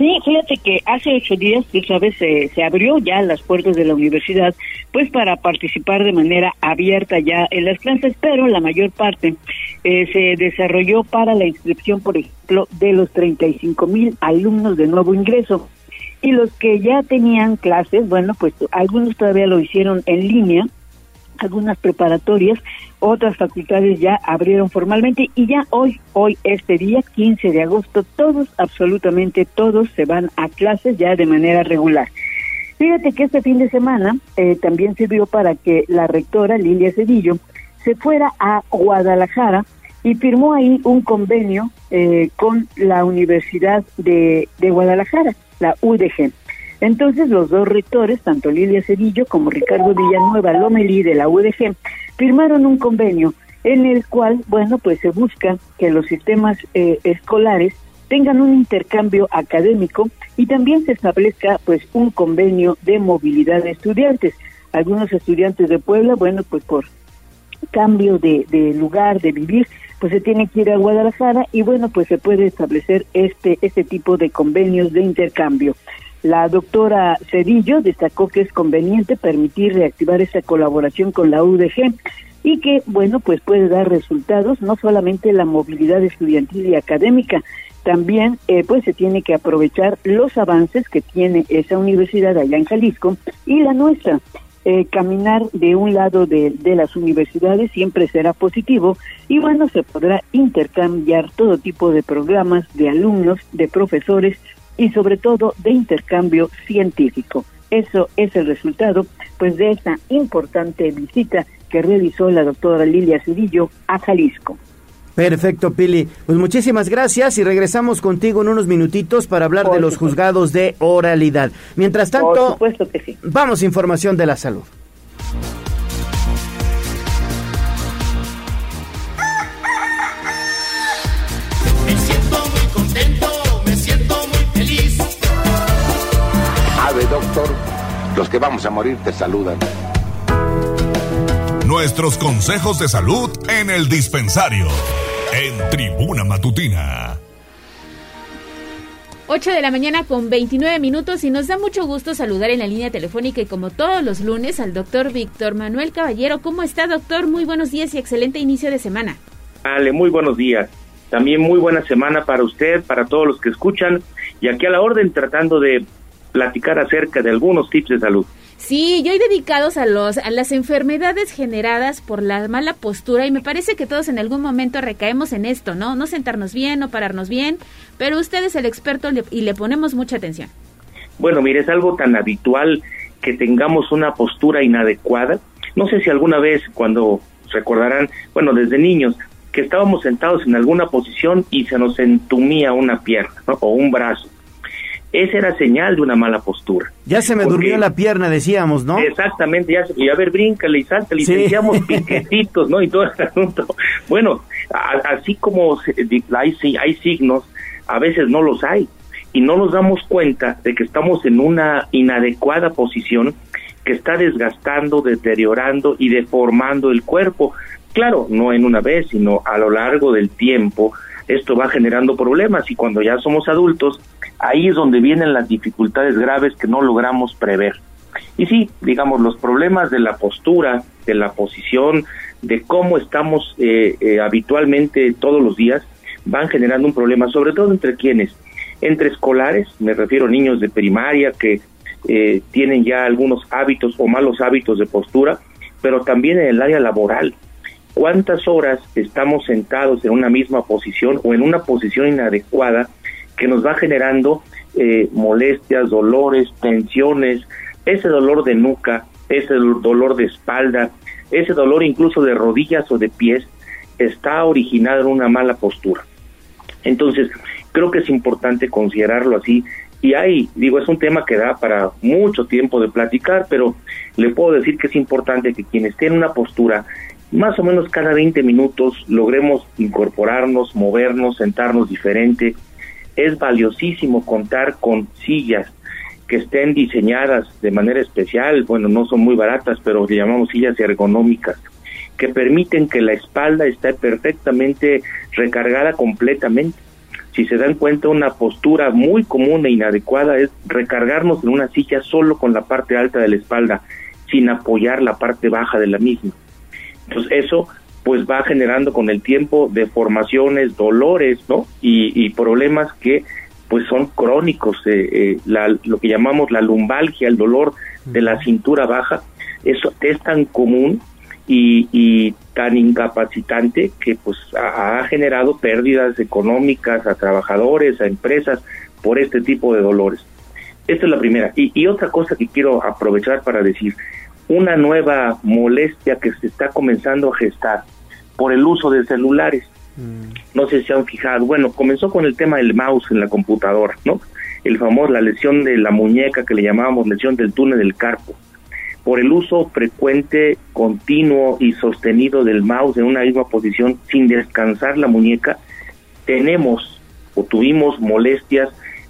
Sí, 0.00 0.18
fíjate 0.24 0.56
que 0.56 0.80
hace 0.86 1.16
ocho 1.16 1.36
días, 1.36 1.66
tú 1.70 1.82
sabes, 1.82 2.16
se 2.16 2.48
se 2.54 2.62
abrió 2.62 2.96
ya 2.96 3.20
las 3.20 3.42
puertas 3.42 3.76
de 3.76 3.84
la 3.84 3.94
universidad, 3.94 4.54
pues 4.94 5.10
para 5.10 5.36
participar 5.36 6.04
de 6.04 6.14
manera 6.14 6.54
abierta 6.62 7.18
ya 7.18 7.46
en 7.50 7.66
las 7.66 7.78
clases, 7.80 8.16
pero 8.18 8.48
la 8.48 8.60
mayor 8.60 8.90
parte 8.92 9.34
eh, 9.84 10.08
se 10.10 10.42
desarrolló 10.42 11.04
para 11.04 11.34
la 11.34 11.44
inscripción, 11.44 12.00
por 12.00 12.16
ejemplo, 12.16 12.66
de 12.78 12.94
los 12.94 13.10
35 13.10 13.86
mil 13.88 14.16
alumnos 14.22 14.78
de 14.78 14.86
nuevo 14.86 15.12
ingreso. 15.12 15.68
Y 16.22 16.32
los 16.32 16.50
que 16.54 16.80
ya 16.80 17.02
tenían 17.02 17.56
clases, 17.56 18.08
bueno, 18.08 18.32
pues 18.40 18.54
algunos 18.70 19.14
todavía 19.18 19.46
lo 19.46 19.60
hicieron 19.60 20.02
en 20.06 20.26
línea, 20.26 20.66
algunas 21.40 21.76
preparatorias, 21.78 22.58
otras 23.00 23.36
facultades 23.36 23.98
ya 23.98 24.20
abrieron 24.24 24.70
formalmente 24.70 25.30
y 25.34 25.46
ya 25.46 25.66
hoy, 25.70 26.00
hoy, 26.12 26.38
este 26.44 26.78
día, 26.78 27.00
15 27.14 27.50
de 27.50 27.62
agosto, 27.62 28.04
todos, 28.16 28.48
absolutamente 28.58 29.44
todos 29.46 29.88
se 29.96 30.04
van 30.04 30.30
a 30.36 30.48
clases 30.48 30.96
ya 30.96 31.16
de 31.16 31.26
manera 31.26 31.62
regular. 31.62 32.08
Fíjate 32.78 33.12
que 33.12 33.24
este 33.24 33.42
fin 33.42 33.58
de 33.58 33.68
semana 33.68 34.16
eh, 34.36 34.56
también 34.56 34.94
sirvió 34.94 35.26
para 35.26 35.54
que 35.54 35.84
la 35.88 36.06
rectora 36.06 36.56
Lilia 36.56 36.92
Cedillo 36.92 37.38
se 37.84 37.94
fuera 37.94 38.32
a 38.38 38.62
Guadalajara 38.70 39.64
y 40.02 40.14
firmó 40.14 40.54
ahí 40.54 40.80
un 40.84 41.02
convenio 41.02 41.70
eh, 41.90 42.30
con 42.36 42.68
la 42.76 43.04
Universidad 43.04 43.84
de, 43.98 44.48
de 44.58 44.70
Guadalajara, 44.70 45.34
la 45.58 45.74
UDG. 45.80 46.32
Entonces 46.80 47.28
los 47.28 47.50
dos 47.50 47.68
rectores, 47.68 48.20
tanto 48.20 48.50
Lilia 48.50 48.82
Cedillo 48.82 49.26
como 49.26 49.50
Ricardo 49.50 49.94
Villanueva 49.94 50.52
Lomelí 50.54 51.02
de 51.02 51.14
la 51.14 51.28
UDG, 51.28 51.74
firmaron 52.16 52.64
un 52.64 52.78
convenio 52.78 53.34
en 53.64 53.84
el 53.84 54.06
cual, 54.06 54.40
bueno, 54.48 54.78
pues 54.78 55.00
se 55.00 55.10
busca 55.10 55.58
que 55.78 55.90
los 55.90 56.06
sistemas 56.06 56.58
eh, 56.72 56.98
escolares 57.04 57.74
tengan 58.08 58.40
un 58.40 58.54
intercambio 58.54 59.28
académico 59.30 60.08
y 60.36 60.46
también 60.46 60.84
se 60.84 60.92
establezca 60.92 61.60
pues 61.64 61.86
un 61.92 62.10
convenio 62.10 62.78
de 62.82 62.98
movilidad 62.98 63.62
de 63.62 63.72
estudiantes. 63.72 64.34
Algunos 64.72 65.12
estudiantes 65.12 65.68
de 65.68 65.78
Puebla, 65.78 66.14
bueno, 66.14 66.42
pues 66.48 66.64
por 66.64 66.86
cambio 67.70 68.18
de, 68.18 68.46
de 68.50 68.72
lugar 68.72 69.20
de 69.20 69.32
vivir, 69.32 69.68
pues 70.00 70.12
se 70.12 70.20
tiene 70.20 70.48
que 70.48 70.62
ir 70.62 70.70
a 70.70 70.78
Guadalajara 70.78 71.46
y 71.52 71.62
bueno, 71.62 71.90
pues 71.90 72.08
se 72.08 72.18
puede 72.18 72.46
establecer 72.46 73.06
este, 73.12 73.58
este 73.60 73.84
tipo 73.84 74.16
de 74.16 74.30
convenios 74.30 74.92
de 74.92 75.02
intercambio. 75.02 75.76
La 76.22 76.48
doctora 76.48 77.16
Cedillo 77.30 77.80
destacó 77.80 78.28
que 78.28 78.42
es 78.42 78.52
conveniente 78.52 79.16
permitir 79.16 79.74
reactivar 79.74 80.20
esa 80.20 80.42
colaboración 80.42 81.12
con 81.12 81.30
la 81.30 81.42
UDG 81.42 81.94
y 82.42 82.60
que, 82.60 82.82
bueno, 82.86 83.20
pues 83.20 83.40
puede 83.40 83.68
dar 83.68 83.88
resultados, 83.88 84.60
no 84.60 84.76
solamente 84.76 85.32
la 85.32 85.44
movilidad 85.44 86.02
estudiantil 86.02 86.66
y 86.66 86.74
académica, 86.74 87.42
también 87.82 88.38
eh, 88.48 88.64
pues 88.66 88.84
se 88.84 88.92
tiene 88.92 89.22
que 89.22 89.34
aprovechar 89.34 89.98
los 90.04 90.36
avances 90.36 90.88
que 90.88 91.00
tiene 91.00 91.46
esa 91.48 91.78
universidad 91.78 92.36
allá 92.36 92.56
en 92.56 92.64
Jalisco 92.64 93.16
y 93.46 93.62
la 93.62 93.72
nuestra. 93.72 94.20
Eh, 94.66 94.84
caminar 94.90 95.42
de 95.54 95.74
un 95.74 95.94
lado 95.94 96.26
de, 96.26 96.50
de 96.50 96.76
las 96.76 96.94
universidades 96.94 97.70
siempre 97.72 98.06
será 98.08 98.34
positivo 98.34 98.98
y 99.26 99.38
bueno, 99.38 99.70
se 99.70 99.82
podrá 99.82 100.22
intercambiar 100.32 101.30
todo 101.30 101.56
tipo 101.56 101.90
de 101.90 102.02
programas 102.02 102.66
de 102.74 102.90
alumnos, 102.90 103.38
de 103.52 103.68
profesores 103.68 104.38
y 104.80 104.88
sobre 104.92 105.18
todo 105.18 105.54
de 105.58 105.70
intercambio 105.70 106.50
científico. 106.66 107.44
Eso 107.70 108.08
es 108.16 108.34
el 108.34 108.46
resultado 108.46 109.06
pues 109.38 109.58
de 109.58 109.72
esta 109.72 109.98
importante 110.08 110.90
visita 110.90 111.46
que 111.68 111.82
realizó 111.82 112.30
la 112.30 112.44
doctora 112.44 112.86
Lilia 112.86 113.22
Cedillo 113.22 113.70
a 113.86 113.98
Jalisco. 113.98 114.56
Perfecto, 115.14 115.72
Pili. 115.74 116.08
Pues 116.24 116.38
muchísimas 116.38 116.88
gracias 116.88 117.36
y 117.36 117.44
regresamos 117.44 118.00
contigo 118.00 118.40
en 118.40 118.48
unos 118.48 118.66
minutitos 118.66 119.26
para 119.26 119.44
hablar 119.44 119.70
de 119.70 119.80
los 119.80 119.98
juzgados 119.98 120.50
de 120.52 120.76
oralidad. 120.78 121.52
Mientras 121.76 122.10
tanto, 122.10 122.58
vamos 123.22 123.60
a 123.60 123.64
información 123.66 124.16
de 124.16 124.26
la 124.26 124.36
salud. 124.38 124.62
Doctor, 137.10 137.48
los 138.16 138.28
que 138.28 138.38
vamos 138.38 138.64
a 138.64 138.70
morir 138.70 138.96
te 139.04 139.12
saludan. 139.12 139.58
Nuestros 141.66 142.16
consejos 142.16 142.78
de 142.78 142.88
salud 142.88 143.30
en 143.48 143.68
el 143.68 143.88
dispensario. 143.88 144.66
En 145.32 145.70
Tribuna 145.70 146.24
Matutina. 146.24 147.16
8 149.26 149.50
de 149.52 149.60
la 149.62 149.70
mañana 149.70 150.04
con 150.04 150.28
29 150.30 150.80
minutos 150.80 151.22
y 151.22 151.30
nos 151.30 151.46
da 151.46 151.58
mucho 151.58 151.86
gusto 151.86 152.14
saludar 152.14 152.50
en 152.50 152.58
la 152.60 152.66
línea 152.66 152.90
telefónica 152.90 153.40
y 153.40 153.46
como 153.46 153.70
todos 153.70 154.02
los 154.02 154.20
lunes 154.20 154.58
al 154.58 154.72
doctor 154.72 155.12
Víctor 155.12 155.54
Manuel 155.54 155.92
Caballero. 155.92 156.40
¿Cómo 156.40 156.62
está 156.62 156.88
doctor? 156.88 157.28
Muy 157.28 157.44
buenos 157.44 157.70
días 157.70 157.94
y 157.94 157.98
excelente 157.98 158.40
inicio 158.40 158.70
de 158.70 158.78
semana. 158.78 159.16
Ale, 159.62 159.92
muy 159.92 160.10
buenos 160.10 160.36
días. 160.36 160.68
También 161.10 161.40
muy 161.40 161.58
buena 161.58 161.82
semana 161.82 162.24
para 162.24 162.42
usted, 162.42 162.82
para 162.82 163.04
todos 163.04 163.26
los 163.26 163.40
que 163.40 163.50
escuchan 163.50 164.02
y 164.40 164.48
aquí 164.48 164.66
a 164.66 164.70
la 164.70 164.80
orden 164.80 165.12
tratando 165.12 165.60
de 165.60 165.84
platicar 166.32 166.78
acerca 166.78 167.22
de 167.22 167.30
algunos 167.30 167.68
tips 167.70 167.88
de 167.90 167.98
salud. 168.00 168.26
Sí, 168.56 169.02
y 169.02 169.08
hoy 169.08 169.18
dedicados 169.18 169.78
a, 169.78 169.86
los, 169.86 170.18
a 170.18 170.30
las 170.30 170.52
enfermedades 170.52 171.32
generadas 171.32 172.02
por 172.02 172.22
la 172.22 172.46
mala 172.46 172.74
postura 172.74 173.26
y 173.26 173.30
me 173.30 173.40
parece 173.40 173.74
que 173.74 173.86
todos 173.86 174.08
en 174.08 174.18
algún 174.18 174.42
momento 174.42 174.80
recaemos 174.82 175.32
en 175.32 175.46
esto, 175.46 175.74
¿no? 175.74 175.96
No 175.96 176.06
sentarnos 176.06 176.52
bien, 176.52 176.78
no 176.78 176.90
pararnos 176.90 177.30
bien, 177.30 177.56
pero 177.96 178.18
usted 178.18 178.44
es 178.44 178.54
el 178.56 178.66
experto 178.66 179.10
le- 179.10 179.24
y 179.30 179.40
le 179.42 179.54
ponemos 179.54 179.94
mucha 179.94 180.16
atención. 180.16 180.50
Bueno, 181.18 181.40
mire, 181.40 181.60
es 181.60 181.68
algo 181.70 181.96
tan 181.96 182.16
habitual 182.16 182.82
que 183.22 183.32
tengamos 183.32 183.90
una 183.92 184.12
postura 184.14 184.62
inadecuada. 184.62 185.38
No 185.74 185.88
sé 185.88 186.00
si 186.02 186.10
alguna 186.10 186.38
vez, 186.38 186.62
cuando 186.74 187.20
recordarán, 187.52 188.10
bueno, 188.34 188.52
desde 188.52 188.76
niños, 188.78 189.16
que 189.52 189.62
estábamos 189.62 190.02
sentados 190.02 190.46
en 190.46 190.54
alguna 190.54 190.86
posición 190.86 191.44
y 191.50 191.64
se 191.64 191.78
nos 191.78 191.98
entumía 191.98 192.72
una 192.72 193.00
pierna 193.00 193.34
¿no? 193.48 193.56
o 193.60 193.70
un 193.70 193.90
brazo. 193.90 194.28
Esa 195.12 195.38
era 195.38 195.56
señal 195.56 195.96
de 195.96 196.02
una 196.02 196.14
mala 196.14 196.38
postura. 196.40 196.92
Ya 197.04 197.20
se 197.20 197.34
me 197.34 197.42
Porque- 197.42 197.56
durmió 197.56 197.78
la 197.78 197.94
pierna, 197.96 198.30
decíamos, 198.30 198.84
¿no? 198.84 198.98
Exactamente, 198.98 199.72
ya, 199.72 199.84
se- 199.84 199.94
y 199.96 200.08
a 200.08 200.14
ver, 200.14 200.30
bríncale 200.30 200.78
y 200.78 200.84
sáltale, 200.84 201.22
y 201.22 201.24
Sí. 201.24 201.34
sentíamos 201.34 201.78
piquetitos, 201.88 202.70
¿no? 202.70 202.80
Y 202.80 202.88
todo 202.88 203.02
el 203.02 203.10
asunto. 203.26 203.66
Bueno, 204.08 204.42
a- 204.72 205.14
así 205.14 205.34
como 205.34 205.80
se- 205.80 205.94
hay, 206.36 206.56
hay 206.80 206.94
signos, 206.96 207.44
a 207.88 207.98
veces 207.98 208.28
no 208.28 208.40
los 208.42 208.62
hay. 208.62 208.88
Y 209.32 209.40
no 209.40 209.56
nos 209.56 209.72
damos 209.72 210.00
cuenta 210.08 210.58
de 210.64 210.74
que 210.74 210.84
estamos 210.84 211.24
en 211.26 211.38
una 211.40 211.86
inadecuada 211.92 212.70
posición 212.70 213.34
que 213.84 213.92
está 213.92 214.16
desgastando, 214.16 215.02
deteriorando 215.02 215.96
y 215.98 216.08
deformando 216.08 216.90
el 216.90 217.02
cuerpo. 217.02 217.52
Claro, 217.92 218.26
no 218.30 218.52
en 218.52 218.64
una 218.64 218.80
vez, 218.80 219.08
sino 219.08 219.42
a 219.44 219.56
lo 219.58 219.70
largo 219.70 220.12
del 220.12 220.30
tiempo, 220.30 220.92
esto 221.34 221.56
va 221.56 221.68
generando 221.68 222.16
problemas 222.16 222.70
y 222.70 222.74
cuando 222.74 223.02
ya 223.02 223.18
somos 223.18 223.48
adultos, 223.48 224.00
ahí 224.38 224.68
es 224.68 224.74
donde 224.74 225.00
vienen 225.00 225.32
las 225.32 225.48
dificultades 225.48 226.18
graves 226.18 226.54
que 226.56 226.66
no 226.66 226.80
logramos 226.80 227.34
prever. 227.34 227.80
Y 228.36 228.46
sí, 228.46 228.70
digamos, 228.80 229.20
los 229.20 229.36
problemas 229.36 229.90
de 229.90 230.00
la 230.00 230.16
postura, 230.16 230.82
de 231.06 231.14
la 231.14 231.32
posición, 231.32 232.04
de 232.42 232.62
cómo 232.62 232.98
estamos 232.98 233.54
eh, 233.58 233.96
eh, 234.00 234.20
habitualmente 234.20 235.14
todos 235.18 235.42
los 235.42 235.56
días, 235.56 235.86
van 236.24 236.48
generando 236.48 236.88
un 236.88 236.94
problema, 236.94 237.28
sobre 237.28 237.52
todo 237.52 237.70
entre 237.70 237.96
quienes, 237.96 238.34
entre 238.80 239.08
escolares, 239.08 239.68
me 239.78 239.94
refiero 239.94 240.26
a 240.26 240.30
niños 240.30 240.60
de 240.60 240.68
primaria 240.68 241.32
que 241.32 241.60
eh, 242.08 242.42
tienen 242.50 242.84
ya 242.84 243.04
algunos 243.04 243.46
hábitos 243.50 243.94
o 243.98 244.06
malos 244.06 244.40
hábitos 244.40 244.78
de 244.78 244.86
postura, 244.86 245.38
pero 245.82 246.00
también 246.00 246.38
en 246.38 246.46
el 246.46 246.62
área 246.62 246.80
laboral. 246.80 247.34
¿Cuántas 247.94 248.46
horas 248.48 248.80
estamos 248.94 249.44
sentados 249.46 250.04
en 250.04 250.12
una 250.12 250.30
misma 250.30 250.64
posición 250.64 251.20
o 251.24 251.34
en 251.34 251.42
una 251.42 251.60
posición 251.64 252.08
inadecuada 252.08 252.88
que 253.36 253.48
nos 253.48 253.64
va 253.64 253.74
generando 253.74 254.42
eh, 254.76 255.08
molestias, 255.12 255.90
dolores, 255.90 256.48
tensiones, 256.60 257.42
ese 257.84 258.08
dolor 258.08 258.44
de 258.44 258.54
nuca, 258.54 259.06
ese 259.28 259.54
do- 259.54 259.80
dolor 259.80 260.14
de 260.16 260.24
espalda, 260.26 260.90
ese 261.30 261.52
dolor 261.52 261.82
incluso 261.82 262.22
de 262.22 262.34
rodillas 262.34 262.90
o 262.92 262.98
de 262.98 263.08
pies, 263.08 263.46
está 263.98 264.44
originado 264.44 265.02
en 265.02 265.06
una 265.08 265.28
mala 265.28 265.54
postura. 265.54 266.02
Entonces, 266.84 267.30
creo 267.72 267.90
que 267.90 267.98
es 267.98 268.08
importante 268.08 268.68
considerarlo 268.68 269.36
así. 269.36 269.64
Y 270.02 270.14
ahí, 270.14 270.48
digo, 270.54 270.78
es 270.78 270.88
un 270.88 270.98
tema 270.98 271.26
que 271.26 271.36
da 271.36 271.56
para 271.56 271.90
mucho 272.00 272.46
tiempo 272.46 272.80
de 272.80 272.88
platicar, 272.88 273.46
pero 273.50 273.74
le 274.16 274.30
puedo 274.30 274.52
decir 274.52 274.78
que 274.78 274.86
es 274.86 274.96
importante 274.96 275.52
que 275.52 275.64
quienes 275.64 275.94
tienen 275.96 276.16
una 276.18 276.32
postura, 276.32 276.86
más 277.32 277.58
o 277.58 277.62
menos 277.62 277.88
cada 277.90 278.12
20 278.12 278.42
minutos, 278.42 279.04
logremos 279.08 279.66
incorporarnos, 279.78 280.74
movernos, 280.74 281.36
sentarnos 281.36 281.88
diferente. 281.88 282.54
Es 283.16 283.38
valiosísimo 283.38 284.24
contar 284.26 284.76
con 284.80 285.08
sillas 285.24 285.70
que 286.26 286.36
estén 286.36 286.74
diseñadas 286.74 287.48
de 287.60 287.70
manera 287.70 288.00
especial, 288.00 288.62
bueno, 288.64 288.88
no 288.88 289.04
son 289.06 289.20
muy 289.20 289.34
baratas, 289.34 289.78
pero 289.82 290.06
le 290.06 290.16
llamamos 290.16 290.48
sillas 290.48 290.78
ergonómicas, 290.78 291.60
que 292.16 292.28
permiten 292.28 292.88
que 292.88 293.00
la 293.00 293.12
espalda 293.12 293.66
esté 293.66 293.94
perfectamente 293.94 295.02
recargada 295.32 295.92
completamente. 295.92 296.78
Si 297.32 297.46
se 297.46 297.56
dan 297.56 297.74
cuenta, 297.74 298.08
una 298.08 298.30
postura 298.30 298.90
muy 298.90 299.24
común 299.24 299.66
e 299.66 299.70
inadecuada 299.70 300.38
es 300.38 300.50
recargarnos 300.66 301.42
en 301.42 301.50
una 301.50 301.68
silla 301.68 302.00
solo 302.02 302.38
con 302.38 302.52
la 302.52 302.62
parte 302.62 302.96
alta 302.96 303.18
de 303.18 303.28
la 303.28 303.36
espalda, 303.36 303.82
sin 304.30 304.48
apoyar 304.48 305.02
la 305.02 305.18
parte 305.18 305.48
baja 305.48 305.78
de 305.78 305.88
la 305.88 305.98
misma. 305.98 306.32
Entonces 307.10 307.44
eso 307.44 307.68
pues 308.02 308.24
va 308.24 308.42
generando 308.44 308.92
con 308.92 309.10
el 309.10 309.20
tiempo 309.20 309.68
deformaciones, 309.70 310.76
dolores, 310.76 311.38
¿no? 311.48 311.66
Y, 311.82 312.12
y 312.24 312.30
problemas 312.30 312.92
que 312.94 313.24
pues 313.68 313.86
son 313.88 314.06
crónicos, 314.06 314.78
eh, 314.86 315.08
eh, 315.12 315.38
la- 315.44 315.76
lo 315.84 315.98
que 315.98 316.08
llamamos 316.08 316.50
la 316.50 316.60
lumbalgia, 316.60 317.28
el 317.28 317.36
dolor 317.36 317.72
de 318.04 318.20
la 318.22 318.40
cintura 318.42 318.86
baja, 318.86 319.22
eso 319.64 319.92
es 320.00 320.18
tan 320.20 320.44
común 320.46 321.00
y, 321.46 321.88
y 321.92 322.34
tan 322.54 322.76
incapacitante 322.76 323.92
que 324.02 324.16
pues 324.16 324.38
ha, 324.56 324.98
ha 325.00 325.04
generado 325.08 325.58
pérdidas 325.58 326.18
económicas 326.18 327.06
a 327.06 327.14
trabajadores, 327.14 328.00
a 328.00 328.06
empresas 328.06 328.60
por 329.02 329.18
este 329.18 329.40
tipo 329.40 329.74
de 329.74 329.82
dolores. 329.82 330.24
Esta 330.88 331.06
es 331.06 331.10
la 331.10 331.18
primera. 331.18 331.52
Y, 331.54 331.70
y 331.74 331.86
otra 331.86 332.08
cosa 332.10 332.34
que 332.34 332.48
quiero 332.48 332.82
aprovechar 332.84 333.42
para 333.42 333.62
decir, 333.62 333.94
una 334.50 334.76
nueva 334.76 335.38
molestia 335.44 336.16
que 336.16 336.32
se 336.32 336.48
está 336.48 336.70
comenzando 336.70 337.32
a 337.32 337.36
gestar 337.36 337.84
por 338.36 338.52
el 338.52 338.66
uso 338.66 338.90
de 338.90 339.04
celulares. 339.04 339.64
No 340.54 340.66
sé 340.66 340.82
si 340.82 340.92
han 340.92 341.06
fijado. 341.06 341.46
Bueno, 341.46 341.70
comenzó 341.72 342.10
con 342.10 342.24
el 342.24 342.36
tema 342.36 342.56
del 342.56 342.74
mouse 342.74 343.10
en 343.12 343.20
la 343.20 343.28
computadora, 343.28 343.94
¿no? 344.04 344.20
El 344.64 344.76
famoso, 344.78 345.12
la 345.12 345.20
lesión 345.20 345.62
de 345.62 345.76
la 345.76 345.92
muñeca 345.92 346.44
que 346.44 346.54
le 346.54 346.62
llamábamos 346.62 347.06
lesión 347.06 347.36
del 347.36 347.52
túnel 347.52 347.78
del 347.78 347.94
carpo. 347.94 348.34
Por 349.04 349.20
el 349.20 349.30
uso 349.30 349.70
frecuente, 349.72 350.58
continuo 350.72 351.56
y 351.60 351.72
sostenido 351.74 352.42
del 352.42 352.62
mouse 352.62 352.96
en 352.96 353.04
una 353.04 353.20
misma 353.20 353.46
posición 353.46 353.98
sin 354.10 354.26
descansar 354.26 354.98
la 354.98 355.06
muñeca, 355.06 355.58
tenemos 356.24 357.00
o 357.36 357.44
tuvimos 357.44 358.00
molestias 358.00 358.68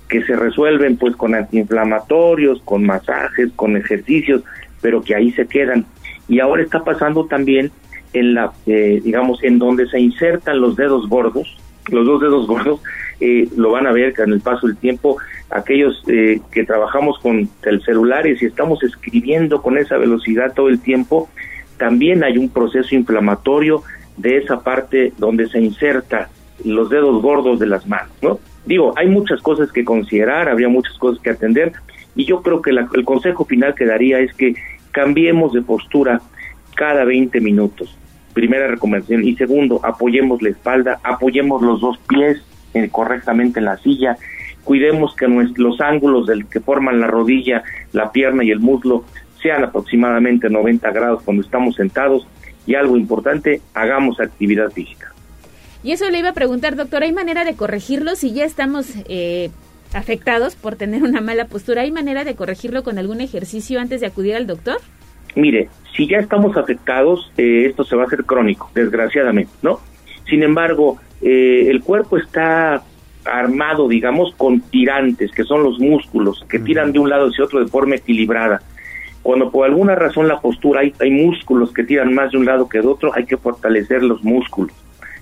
que 0.08 0.22
se 0.24 0.36
resuelven 0.36 0.98
pues 0.98 1.16
con 1.16 1.34
antiinflamatorios, 1.34 2.60
con 2.62 2.84
masajes, 2.84 3.50
con 3.56 3.76
ejercicios, 3.76 4.42
pero 4.80 5.02
que 5.02 5.14
ahí 5.14 5.30
se 5.32 5.46
quedan. 5.46 5.86
Y 6.28 6.40
ahora 6.40 6.62
está 6.62 6.84
pasando 6.84 7.26
también 7.26 7.70
en 8.12 8.34
la, 8.34 8.52
eh, 8.66 9.00
digamos, 9.04 9.42
en 9.44 9.58
donde 9.58 9.86
se 9.88 10.00
insertan 10.00 10.60
los 10.60 10.76
dedos 10.76 11.08
gordos, 11.08 11.56
los 11.90 12.06
dos 12.06 12.20
dedos 12.20 12.46
gordos, 12.46 12.80
eh, 13.20 13.48
lo 13.56 13.70
van 13.72 13.86
a 13.86 13.92
ver 13.92 14.12
que 14.14 14.22
en 14.22 14.32
el 14.32 14.40
paso 14.40 14.66
del 14.66 14.76
tiempo, 14.76 15.16
aquellos 15.50 16.02
eh, 16.08 16.40
que 16.52 16.64
trabajamos 16.64 17.18
con 17.18 17.48
el 17.62 17.82
celulares 17.82 18.40
y 18.42 18.46
estamos 18.46 18.82
escribiendo 18.82 19.60
con 19.62 19.76
esa 19.78 19.96
velocidad 19.96 20.52
todo 20.54 20.68
el 20.68 20.80
tiempo, 20.80 21.28
también 21.78 22.22
hay 22.24 22.38
un 22.38 22.48
proceso 22.48 22.94
inflamatorio 22.94 23.82
de 24.16 24.36
esa 24.38 24.60
parte 24.60 25.12
donde 25.18 25.48
se 25.48 25.60
inserta 25.60 26.28
los 26.64 26.90
dedos 26.90 27.22
gordos 27.22 27.58
de 27.58 27.66
las 27.66 27.86
manos, 27.86 28.12
¿no? 28.22 28.38
Digo, 28.66 28.92
hay 28.96 29.08
muchas 29.08 29.40
cosas 29.40 29.72
que 29.72 29.84
considerar, 29.84 30.48
habría 30.48 30.68
muchas 30.68 30.96
cosas 30.98 31.22
que 31.22 31.30
atender 31.30 31.72
y 32.14 32.26
yo 32.26 32.42
creo 32.42 32.60
que 32.60 32.72
la- 32.72 32.88
el 32.94 33.04
consejo 33.04 33.44
final 33.46 33.74
que 33.74 33.86
daría 33.86 34.20
es 34.20 34.34
que 34.34 34.54
cambiemos 34.92 35.52
de 35.52 35.62
postura 35.62 36.20
cada 36.74 37.04
20 37.04 37.40
minutos. 37.40 37.96
Primera 38.32 38.68
recomendación. 38.68 39.24
Y 39.24 39.36
segundo, 39.36 39.80
apoyemos 39.82 40.40
la 40.42 40.50
espalda, 40.50 41.00
apoyemos 41.02 41.62
los 41.62 41.80
dos 41.80 41.98
pies 42.08 42.42
correctamente 42.92 43.58
en 43.58 43.64
la 43.64 43.76
silla 43.78 44.16
cuidemos 44.64 45.14
que 45.16 45.26
los 45.56 45.80
ángulos 45.80 46.26
del 46.26 46.46
que 46.46 46.60
forman 46.60 47.00
la 47.00 47.06
rodilla, 47.06 47.62
la 47.92 48.12
pierna 48.12 48.44
y 48.44 48.50
el 48.50 48.60
muslo 48.60 49.04
sean 49.42 49.64
aproximadamente 49.64 50.48
90 50.48 50.90
grados 50.90 51.22
cuando 51.24 51.42
estamos 51.42 51.74
sentados 51.76 52.26
y 52.66 52.74
algo 52.74 52.96
importante, 52.96 53.60
hagamos 53.74 54.20
actividad 54.20 54.70
física. 54.70 55.12
Y 55.82 55.92
eso 55.92 56.08
le 56.10 56.18
iba 56.18 56.28
a 56.28 56.34
preguntar, 56.34 56.76
doctor, 56.76 57.02
¿hay 57.02 57.12
manera 57.12 57.44
de 57.44 57.56
corregirlo 57.56 58.14
si 58.14 58.32
ya 58.32 58.44
estamos 58.44 58.86
eh, 59.08 59.50
afectados 59.94 60.56
por 60.56 60.76
tener 60.76 61.02
una 61.02 61.20
mala 61.20 61.46
postura? 61.46 61.82
¿Hay 61.82 61.92
manera 61.92 62.24
de 62.24 62.34
corregirlo 62.34 62.82
con 62.82 62.98
algún 62.98 63.20
ejercicio 63.20 63.80
antes 63.80 64.00
de 64.00 64.06
acudir 64.06 64.34
al 64.34 64.46
doctor? 64.46 64.78
Mire, 65.36 65.68
si 65.96 66.08
ya 66.08 66.18
estamos 66.18 66.56
afectados, 66.56 67.32
eh, 67.36 67.66
esto 67.68 67.84
se 67.84 67.96
va 67.96 68.04
a 68.04 68.06
hacer 68.06 68.24
crónico, 68.24 68.70
desgraciadamente, 68.74 69.52
¿no? 69.62 69.80
Sin 70.28 70.42
embargo, 70.42 70.98
eh, 71.22 71.66
el 71.68 71.82
cuerpo 71.82 72.16
está 72.16 72.82
armado, 73.24 73.88
digamos, 73.88 74.34
con 74.36 74.60
tirantes, 74.60 75.30
que 75.32 75.44
son 75.44 75.62
los 75.62 75.78
músculos, 75.78 76.44
que 76.48 76.58
tiran 76.58 76.92
de 76.92 76.98
un 76.98 77.10
lado 77.10 77.28
hacia 77.28 77.44
otro 77.44 77.60
de 77.60 77.66
forma 77.66 77.96
equilibrada. 77.96 78.62
Cuando 79.22 79.50
por 79.50 79.66
alguna 79.66 79.94
razón 79.94 80.28
la 80.28 80.40
postura 80.40 80.80
hay, 80.80 80.94
hay 80.98 81.10
músculos 81.10 81.72
que 81.72 81.84
tiran 81.84 82.14
más 82.14 82.32
de 82.32 82.38
un 82.38 82.46
lado 82.46 82.68
que 82.68 82.80
de 82.80 82.86
otro, 82.86 83.14
hay 83.14 83.26
que 83.26 83.36
fortalecer 83.36 84.02
los 84.02 84.24
músculos. 84.24 84.74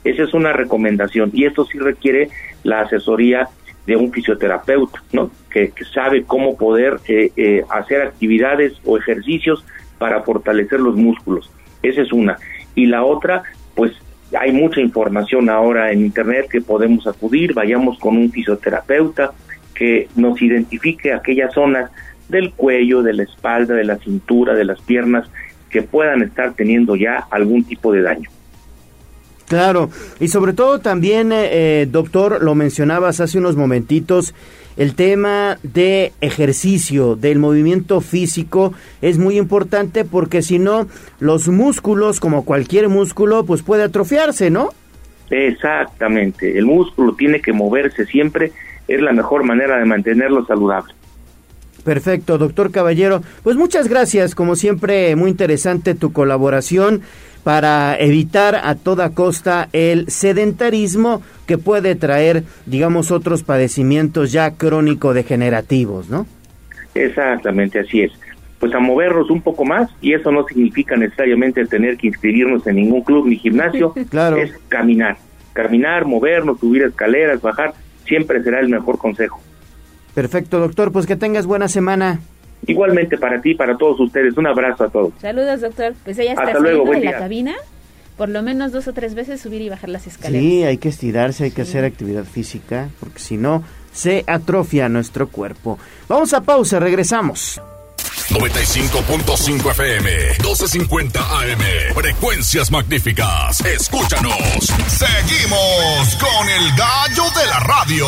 Esa 0.04 0.22
es 0.22 0.34
una 0.34 0.52
recomendación 0.52 1.30
y 1.32 1.44
esto 1.44 1.64
sí 1.64 1.78
requiere 1.78 2.28
la 2.62 2.82
asesoría 2.82 3.48
de 3.88 3.96
un 3.96 4.12
fisioterapeuta, 4.12 5.02
¿no? 5.12 5.30
Que, 5.50 5.72
sabe 5.94 6.22
cómo 6.24 6.58
poder 6.58 7.00
eh, 7.08 7.32
eh, 7.36 7.64
hacer 7.70 8.02
actividades 8.02 8.74
o 8.84 8.98
ejercicios 8.98 9.64
para 9.96 10.22
fortalecer 10.22 10.78
los 10.78 10.94
músculos. 10.94 11.50
Esa 11.82 12.02
es 12.02 12.12
una. 12.12 12.36
Y 12.74 12.84
la 12.84 13.02
otra, 13.02 13.44
pues 13.74 13.92
hay 14.38 14.52
mucha 14.52 14.82
información 14.82 15.48
ahora 15.48 15.90
en 15.90 16.02
Internet 16.02 16.48
que 16.50 16.60
podemos 16.60 17.06
acudir, 17.06 17.54
vayamos 17.54 17.98
con 17.98 18.18
un 18.18 18.30
fisioterapeuta 18.30 19.32
que 19.74 20.08
nos 20.16 20.42
identifique 20.42 21.14
aquellas 21.14 21.54
zonas 21.54 21.90
del 22.28 22.52
cuello, 22.52 23.02
de 23.02 23.14
la 23.14 23.22
espalda, 23.22 23.74
de 23.74 23.84
la 23.84 23.96
cintura, 23.96 24.54
de 24.54 24.66
las 24.66 24.82
piernas 24.82 25.30
que 25.70 25.80
puedan 25.80 26.20
estar 26.20 26.52
teniendo 26.52 26.94
ya 26.94 27.24
algún 27.30 27.64
tipo 27.64 27.90
de 27.90 28.02
daño. 28.02 28.28
Claro, 29.48 29.88
y 30.20 30.28
sobre 30.28 30.52
todo 30.52 30.78
también, 30.78 31.32
eh, 31.32 31.48
eh, 31.82 31.88
doctor, 31.90 32.42
lo 32.42 32.54
mencionabas 32.54 33.20
hace 33.20 33.38
unos 33.38 33.56
momentitos, 33.56 34.34
el 34.76 34.94
tema 34.94 35.58
de 35.62 36.12
ejercicio, 36.20 37.16
del 37.16 37.38
movimiento 37.38 38.02
físico, 38.02 38.74
es 39.00 39.18
muy 39.18 39.38
importante 39.38 40.04
porque 40.04 40.42
si 40.42 40.58
no, 40.58 40.86
los 41.18 41.48
músculos, 41.48 42.20
como 42.20 42.44
cualquier 42.44 42.90
músculo, 42.90 43.44
pues 43.44 43.62
puede 43.62 43.84
atrofiarse, 43.84 44.50
¿no? 44.50 44.68
Exactamente, 45.30 46.58
el 46.58 46.66
músculo 46.66 47.14
tiene 47.14 47.40
que 47.40 47.52
moverse 47.52 48.04
siempre, 48.04 48.52
es 48.86 49.00
la 49.00 49.12
mejor 49.12 49.44
manera 49.44 49.78
de 49.78 49.86
mantenerlo 49.86 50.44
saludable. 50.44 50.92
Perfecto, 51.84 52.36
doctor 52.36 52.70
Caballero. 52.70 53.22
Pues 53.42 53.56
muchas 53.56 53.88
gracias, 53.88 54.34
como 54.34 54.56
siempre, 54.56 55.16
muy 55.16 55.30
interesante 55.30 55.94
tu 55.94 56.12
colaboración 56.12 57.02
para 57.44 57.96
evitar 57.98 58.56
a 58.56 58.74
toda 58.74 59.10
costa 59.10 59.68
el 59.72 60.10
sedentarismo 60.10 61.22
que 61.46 61.58
puede 61.58 61.94
traer, 61.94 62.44
digamos, 62.66 63.10
otros 63.10 63.42
padecimientos 63.42 64.32
ya 64.32 64.52
crónico-degenerativos, 64.52 66.10
¿no? 66.10 66.26
Exactamente, 66.94 67.80
así 67.80 68.02
es. 68.02 68.12
Pues 68.58 68.74
a 68.74 68.80
movernos 68.80 69.30
un 69.30 69.40
poco 69.40 69.64
más, 69.64 69.90
y 70.00 70.14
eso 70.14 70.32
no 70.32 70.44
significa 70.46 70.96
necesariamente 70.96 71.64
tener 71.66 71.96
que 71.96 72.08
inscribirnos 72.08 72.66
en 72.66 72.76
ningún 72.76 73.02
club 73.02 73.26
ni 73.26 73.36
gimnasio, 73.36 73.94
claro. 74.10 74.36
es 74.36 74.52
caminar. 74.68 75.16
Caminar, 75.52 76.04
movernos, 76.04 76.60
subir 76.60 76.82
escaleras, 76.82 77.40
bajar, 77.40 77.74
siempre 78.04 78.42
será 78.42 78.60
el 78.60 78.68
mejor 78.68 78.98
consejo. 78.98 79.40
Perfecto, 80.14 80.58
doctor, 80.58 80.92
pues 80.92 81.06
que 81.06 81.16
tengas 81.16 81.46
buena 81.46 81.68
semana. 81.68 82.20
Igualmente 82.68 83.16
para 83.18 83.40
ti, 83.40 83.54
para 83.54 83.76
todos 83.76 83.98
ustedes. 83.98 84.36
Un 84.36 84.46
abrazo 84.46 84.84
a 84.84 84.88
todos. 84.90 85.12
Saludos, 85.20 85.60
doctor. 85.60 85.94
Pues 86.04 86.18
ella 86.18 86.32
está 86.32 86.44
Hasta 86.44 86.58
luego, 86.60 86.92
en 86.94 87.04
la 87.04 87.18
cabina. 87.18 87.54
Por 88.16 88.28
lo 88.28 88.42
menos 88.42 88.72
dos 88.72 88.88
o 88.88 88.92
tres 88.92 89.14
veces 89.14 89.40
subir 89.40 89.62
y 89.62 89.68
bajar 89.68 89.88
las 89.90 90.06
escaleras. 90.06 90.42
Sí, 90.42 90.64
hay 90.64 90.78
que 90.78 90.88
estirarse, 90.88 91.44
hay 91.44 91.50
que 91.52 91.62
hacer 91.62 91.84
actividad 91.84 92.24
física, 92.24 92.88
porque 92.98 93.20
si 93.20 93.36
no, 93.36 93.62
se 93.92 94.24
atrofia 94.26 94.88
nuestro 94.88 95.28
cuerpo. 95.28 95.78
Vamos 96.08 96.34
a 96.34 96.42
pausa, 96.42 96.80
regresamos. 96.80 97.60
95.5 98.30 99.70
FM, 99.70 100.10
1250 100.38 101.20
AM, 101.20 101.94
frecuencias 101.94 102.70
magníficas. 102.70 103.64
Escúchanos. 103.64 104.66
Seguimos 104.86 106.16
con 106.16 106.48
el 106.48 106.76
gallo 106.76 107.24
de 107.34 107.46
la 107.46 107.60
radio. 107.60 108.06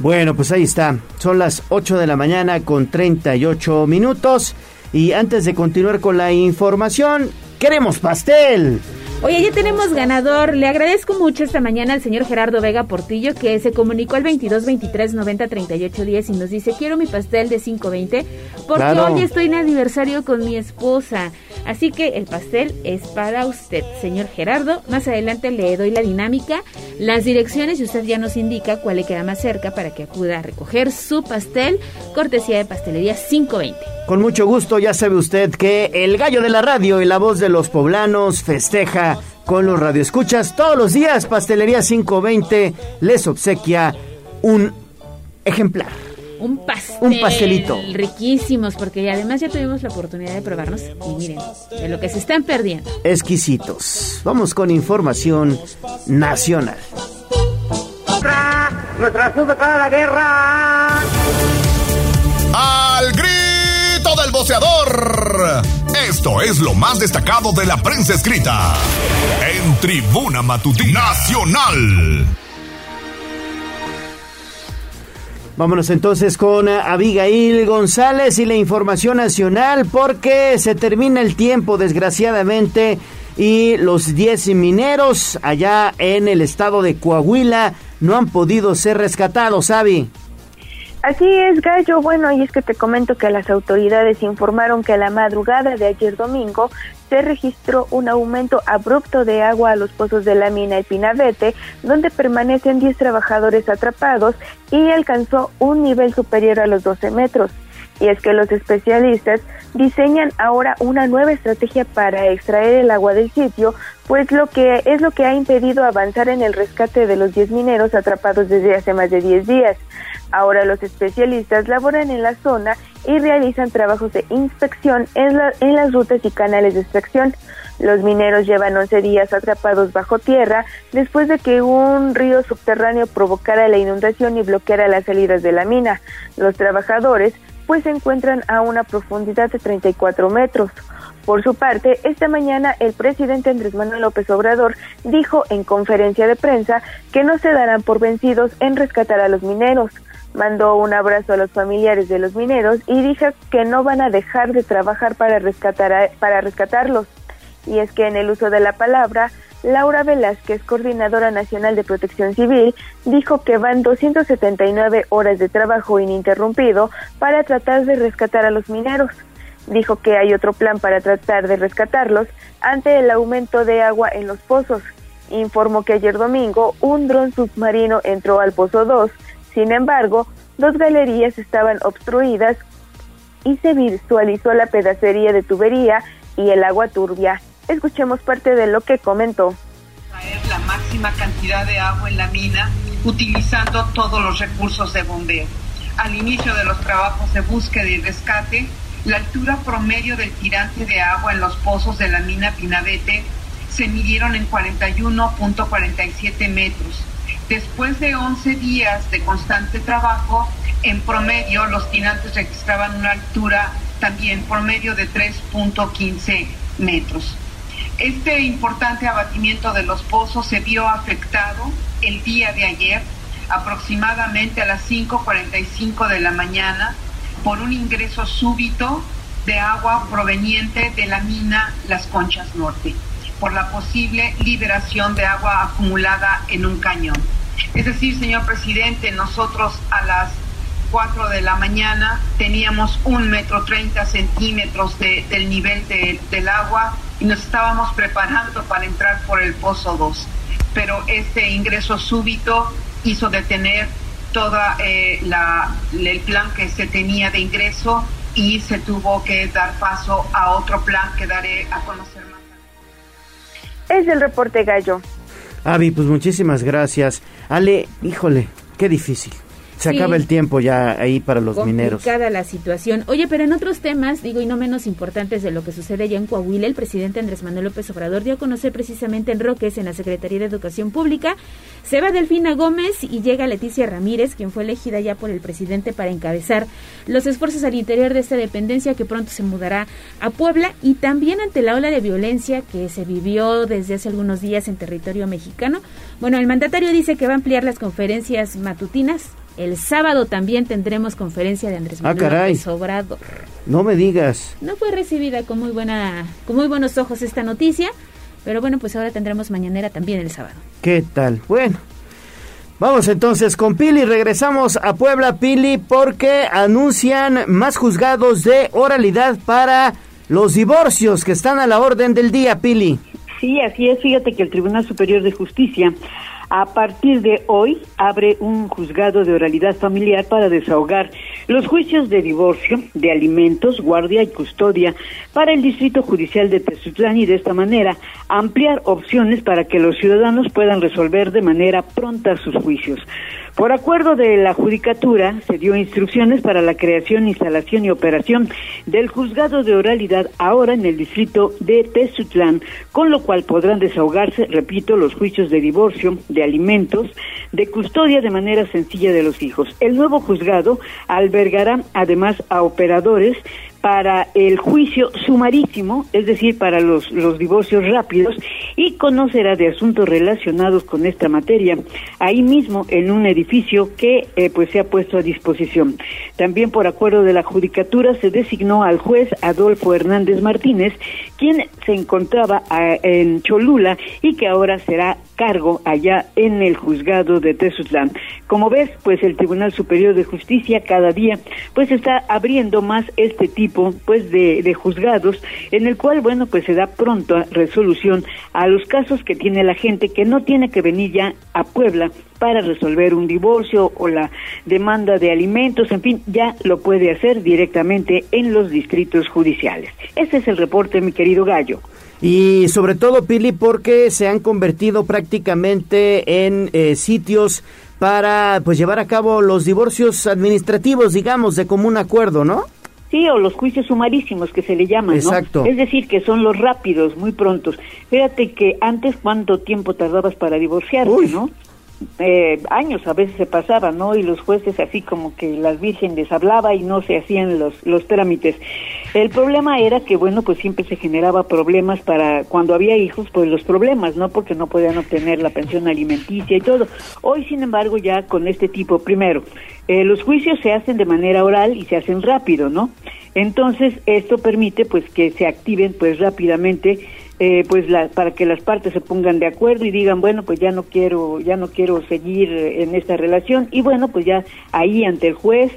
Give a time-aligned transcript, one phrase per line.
[0.00, 0.98] Bueno, pues ahí está.
[1.18, 4.54] Son las 8 de la mañana con 38 minutos.
[4.94, 8.80] Y antes de continuar con la información, queremos pastel.
[9.22, 10.54] Oye, ya tenemos ganador.
[10.54, 14.64] Le agradezco mucho esta mañana al señor Gerardo Vega Portillo que se comunicó al 22
[14.64, 18.24] 23 90 38 10 y nos dice, quiero mi pastel de 520
[18.66, 21.32] porque hoy estoy en aniversario con mi esposa.
[21.66, 24.82] Así que el pastel es para usted, señor Gerardo.
[24.88, 26.62] Más adelante le doy la dinámica,
[26.98, 30.38] las direcciones y usted ya nos indica cuál le queda más cerca para que acuda
[30.38, 31.78] a recoger su pastel,
[32.14, 33.78] cortesía de pastelería 520.
[34.06, 37.38] Con mucho gusto, ya sabe usted que el gallo de la radio y la voz
[37.38, 39.09] de los poblanos festeja
[39.44, 41.26] con los radioescuchas todos los días.
[41.26, 43.94] Pastelería 520 les obsequia
[44.42, 44.72] un
[45.44, 45.88] ejemplar.
[46.40, 46.96] Un pastel.
[47.00, 47.78] Un pastelito.
[47.92, 50.80] Riquísimos, porque además ya tuvimos la oportunidad de probarnos.
[50.80, 51.38] Y miren,
[51.70, 52.90] de lo que se están perdiendo.
[53.04, 54.20] Exquisitos.
[54.24, 55.58] Vamos con información
[56.06, 56.78] nacional.
[59.00, 61.00] Nuestra para la guerra.
[62.52, 65.79] Al grito del boceador.
[66.08, 68.74] Esto es lo más destacado de la prensa escrita
[69.52, 72.26] en Tribuna Matutina Nacional.
[75.58, 82.98] Vámonos entonces con Abigail González y la información nacional porque se termina el tiempo desgraciadamente
[83.36, 89.70] y los 10 mineros allá en el estado de Coahuila no han podido ser rescatados,
[89.70, 90.08] Avi.
[91.02, 92.02] Así es, Gallo.
[92.02, 95.86] Bueno, y es que te comento que las autoridades informaron que a la madrugada de
[95.86, 96.70] ayer domingo
[97.08, 102.10] se registró un aumento abrupto de agua a los pozos de la mina Epinavete, donde
[102.10, 104.34] permanecen 10 trabajadores atrapados
[104.70, 107.50] y alcanzó un nivel superior a los 12 metros.
[107.98, 109.40] Y es que los especialistas
[109.72, 113.74] diseñan ahora una nueva estrategia para extraer el agua del sitio,
[114.06, 117.50] pues lo que es lo que ha impedido avanzar en el rescate de los 10
[117.50, 119.76] mineros atrapados desde hace más de 10 días.
[120.32, 122.76] Ahora los especialistas laboran en la zona
[123.06, 127.34] y realizan trabajos de inspección en, en las rutas y canales de extracción.
[127.78, 133.68] Los mineros llevan 11 días atrapados bajo tierra después de que un río subterráneo provocara
[133.68, 136.00] la inundación y bloqueara las salidas de la mina.
[136.36, 137.34] Los trabajadores
[137.66, 140.70] pues se encuentran a una profundidad de 34 metros.
[141.24, 146.36] Por su parte, esta mañana el presidente Andrés Manuel López Obrador dijo en conferencia de
[146.36, 149.92] prensa que no se darán por vencidos en rescatar a los mineros.
[150.34, 154.10] Mandó un abrazo a los familiares de los mineros y dijo que no van a
[154.10, 157.06] dejar de trabajar para, rescatar a- para rescatarlos.
[157.66, 159.30] Y es que en el uso de la palabra,
[159.62, 166.90] Laura Velázquez, coordinadora nacional de protección civil, dijo que van 279 horas de trabajo ininterrumpido
[167.18, 169.10] para tratar de rescatar a los mineros.
[169.66, 172.28] Dijo que hay otro plan para tratar de rescatarlos
[172.60, 174.82] ante el aumento de agua en los pozos.
[175.28, 179.10] Informó que ayer domingo un dron submarino entró al pozo 2.
[179.54, 180.26] Sin embargo,
[180.58, 182.56] dos galerías estaban obstruidas
[183.44, 186.02] y se visualizó la pedacería de tubería
[186.36, 187.40] y el agua turbia.
[187.68, 189.54] Escuchemos parte de lo que comentó.
[190.10, 192.70] traer la máxima cantidad de agua en la mina
[193.04, 195.46] utilizando todos los recursos de bombeo.
[195.96, 198.66] Al inicio de los trabajos de búsqueda y rescate,
[199.04, 203.24] la altura promedio del tirante de agua en los pozos de la mina Pinabete
[203.70, 207.04] se midieron en 41.47 metros.
[207.50, 210.48] Después de 11 días de constante trabajo,
[210.84, 216.46] en promedio los tirantes registraban una altura también promedio de 3.15
[216.78, 217.36] metros.
[217.98, 221.72] Este importante abatimiento de los pozos se vio afectado
[222.02, 223.02] el día de ayer,
[223.48, 226.94] aproximadamente a las 5.45 de la mañana,
[227.42, 229.02] por un ingreso súbito
[229.44, 232.94] de agua proveniente de la mina Las Conchas Norte,
[233.40, 237.16] por la posible liberación de agua acumulada en un cañón.
[237.74, 240.30] Es decir, señor presidente, nosotros a las
[240.90, 246.94] 4 de la mañana teníamos un metro 30 centímetros de- del nivel de- del agua
[247.20, 250.26] y nos estábamos preparando para entrar por el pozo 2.
[250.74, 252.72] Pero este ingreso súbito
[253.04, 253.88] hizo detener
[254.32, 255.20] toda eh,
[255.92, 258.04] el plan que se tenía de ingreso
[258.34, 262.19] y se tuvo que dar paso a otro plan que daré a conocer.
[263.90, 265.00] Es el reporte gallo.
[265.64, 267.22] Avi, pues muchísimas gracias.
[267.48, 269.32] Ale, híjole, qué difícil.
[269.80, 269.96] Se Sí.
[269.96, 272.02] acaba el tiempo ya ahí para los mineros.
[272.02, 273.02] complicada la situación.
[273.06, 276.18] Oye, pero en otros temas, digo, y no menos importantes de lo que sucede ya
[276.18, 279.86] en Coahuila, el presidente Andrés Manuel López Obrador dio a conocer precisamente en Roques, en
[279.86, 281.34] la Secretaría de Educación Pública,
[281.82, 285.94] se va Delfina Gómez y llega Leticia Ramírez, quien fue elegida ya por el presidente
[285.94, 286.66] para encabezar
[287.06, 289.86] los esfuerzos al interior de esta dependencia que pronto se mudará
[290.20, 294.42] a Puebla y también ante la ola de violencia que se vivió desde hace algunos
[294.42, 295.80] días en territorio mexicano.
[296.20, 299.30] Bueno, el mandatario dice que va a ampliar las conferencias matutinas.
[299.56, 302.52] El sábado también tendremos conferencia de Andrés Ah, Manuel caray.
[302.54, 303.18] López Obrador.
[303.66, 304.56] No me digas.
[304.60, 307.90] No fue recibida con muy buena, con muy buenos ojos esta noticia,
[308.44, 310.54] pero bueno, pues ahora tendremos mañanera también el sábado.
[310.82, 311.40] ¿Qué tal?
[311.48, 311.78] Bueno.
[312.78, 319.92] Vamos entonces con Pili, regresamos a Puebla, Pili, porque anuncian más juzgados de oralidad para
[320.30, 322.98] los divorcios que están a la orden del día, Pili.
[323.38, 324.00] Sí, así es.
[324.00, 325.92] Fíjate que el Tribunal Superior de Justicia,
[326.50, 331.10] a partir de hoy, abre un juzgado de oralidad familiar para desahogar
[331.46, 334.94] los juicios de divorcio, de alimentos, guardia y custodia
[335.32, 337.96] para el Distrito Judicial de Tezutlán y de esta manera
[338.28, 342.98] ampliar opciones para que los ciudadanos puedan resolver de manera pronta sus juicios.
[343.54, 348.48] Por acuerdo de la Judicatura, se dio instrucciones para la creación, instalación y operación
[348.86, 352.62] del juzgado de oralidad ahora en el distrito de Tezutlán,
[352.92, 357.08] con lo cual podrán desahogarse, repito, los juicios de divorcio, de alimentos,
[357.52, 359.76] de custodia de manera sencilla de los hijos.
[359.80, 363.36] El nuevo juzgado albergará además a operadores
[363.80, 368.36] para el juicio sumarísimo, es decir, para los, los divorcios rápidos,
[368.76, 371.78] y conocerá de asuntos relacionados con esta materia,
[372.18, 375.96] ahí mismo en un edificio que eh, pues se ha puesto a disposición.
[376.36, 380.92] También por acuerdo de la Judicatura se designó al juez Adolfo Hernández Martínez,
[381.36, 387.40] quien se encontraba ah, en Cholula y que ahora será cargo allá en el juzgado
[387.40, 388.10] de Tezutlán.
[388.46, 391.38] Como ves, pues el Tribunal Superior de Justicia cada día
[391.74, 396.66] pues está abriendo más este tipo pues de, de juzgados en el cual bueno pues
[396.66, 400.82] se da pronto resolución a los casos que tiene la gente que no tiene que
[400.82, 404.30] venir ya a Puebla para resolver un divorcio o la
[404.66, 409.90] demanda de alimentos, en fin, ya lo puede hacer directamente en los distritos judiciales.
[410.16, 411.80] Ese es el reporte, mi querido Gallo.
[412.22, 417.64] Y sobre todo, Pili, porque se han convertido prácticamente en eh, sitios
[417.98, 422.64] para pues llevar a cabo los divorcios administrativos, digamos, de común acuerdo, ¿no?
[423.10, 425.22] Sí, o los juicios sumarísimos que se le llaman, ¿no?
[425.22, 425.64] Exacto.
[425.64, 427.76] Es decir, que son los rápidos, muy prontos.
[428.08, 431.50] Fíjate que antes, ¿cuánto tiempo tardabas para divorciarte, no?
[432.18, 434.14] eh, años a veces se pasaban, ¿no?
[434.14, 437.74] Y los jueces así como que las virgen les hablaba y no se hacían los,
[437.84, 438.56] los trámites.
[439.12, 443.48] El problema era que, bueno, pues siempre se generaba problemas para cuando había hijos, pues
[443.48, 444.28] los problemas, ¿no?
[444.28, 446.86] Porque no podían obtener la pensión alimenticia y todo.
[447.20, 449.42] Hoy, sin embargo, ya con este tipo, primero,
[449.88, 452.90] eh, los juicios se hacen de manera oral y se hacen rápido, ¿no?
[453.34, 457.08] Entonces, esto permite, pues, que se activen, pues, rápidamente
[457.42, 460.60] eh, pues la, para que las partes se pongan de acuerdo y digan bueno pues
[460.60, 465.06] ya no quiero ya no quiero seguir en esta relación y bueno pues ya ahí
[465.06, 465.72] ante el juez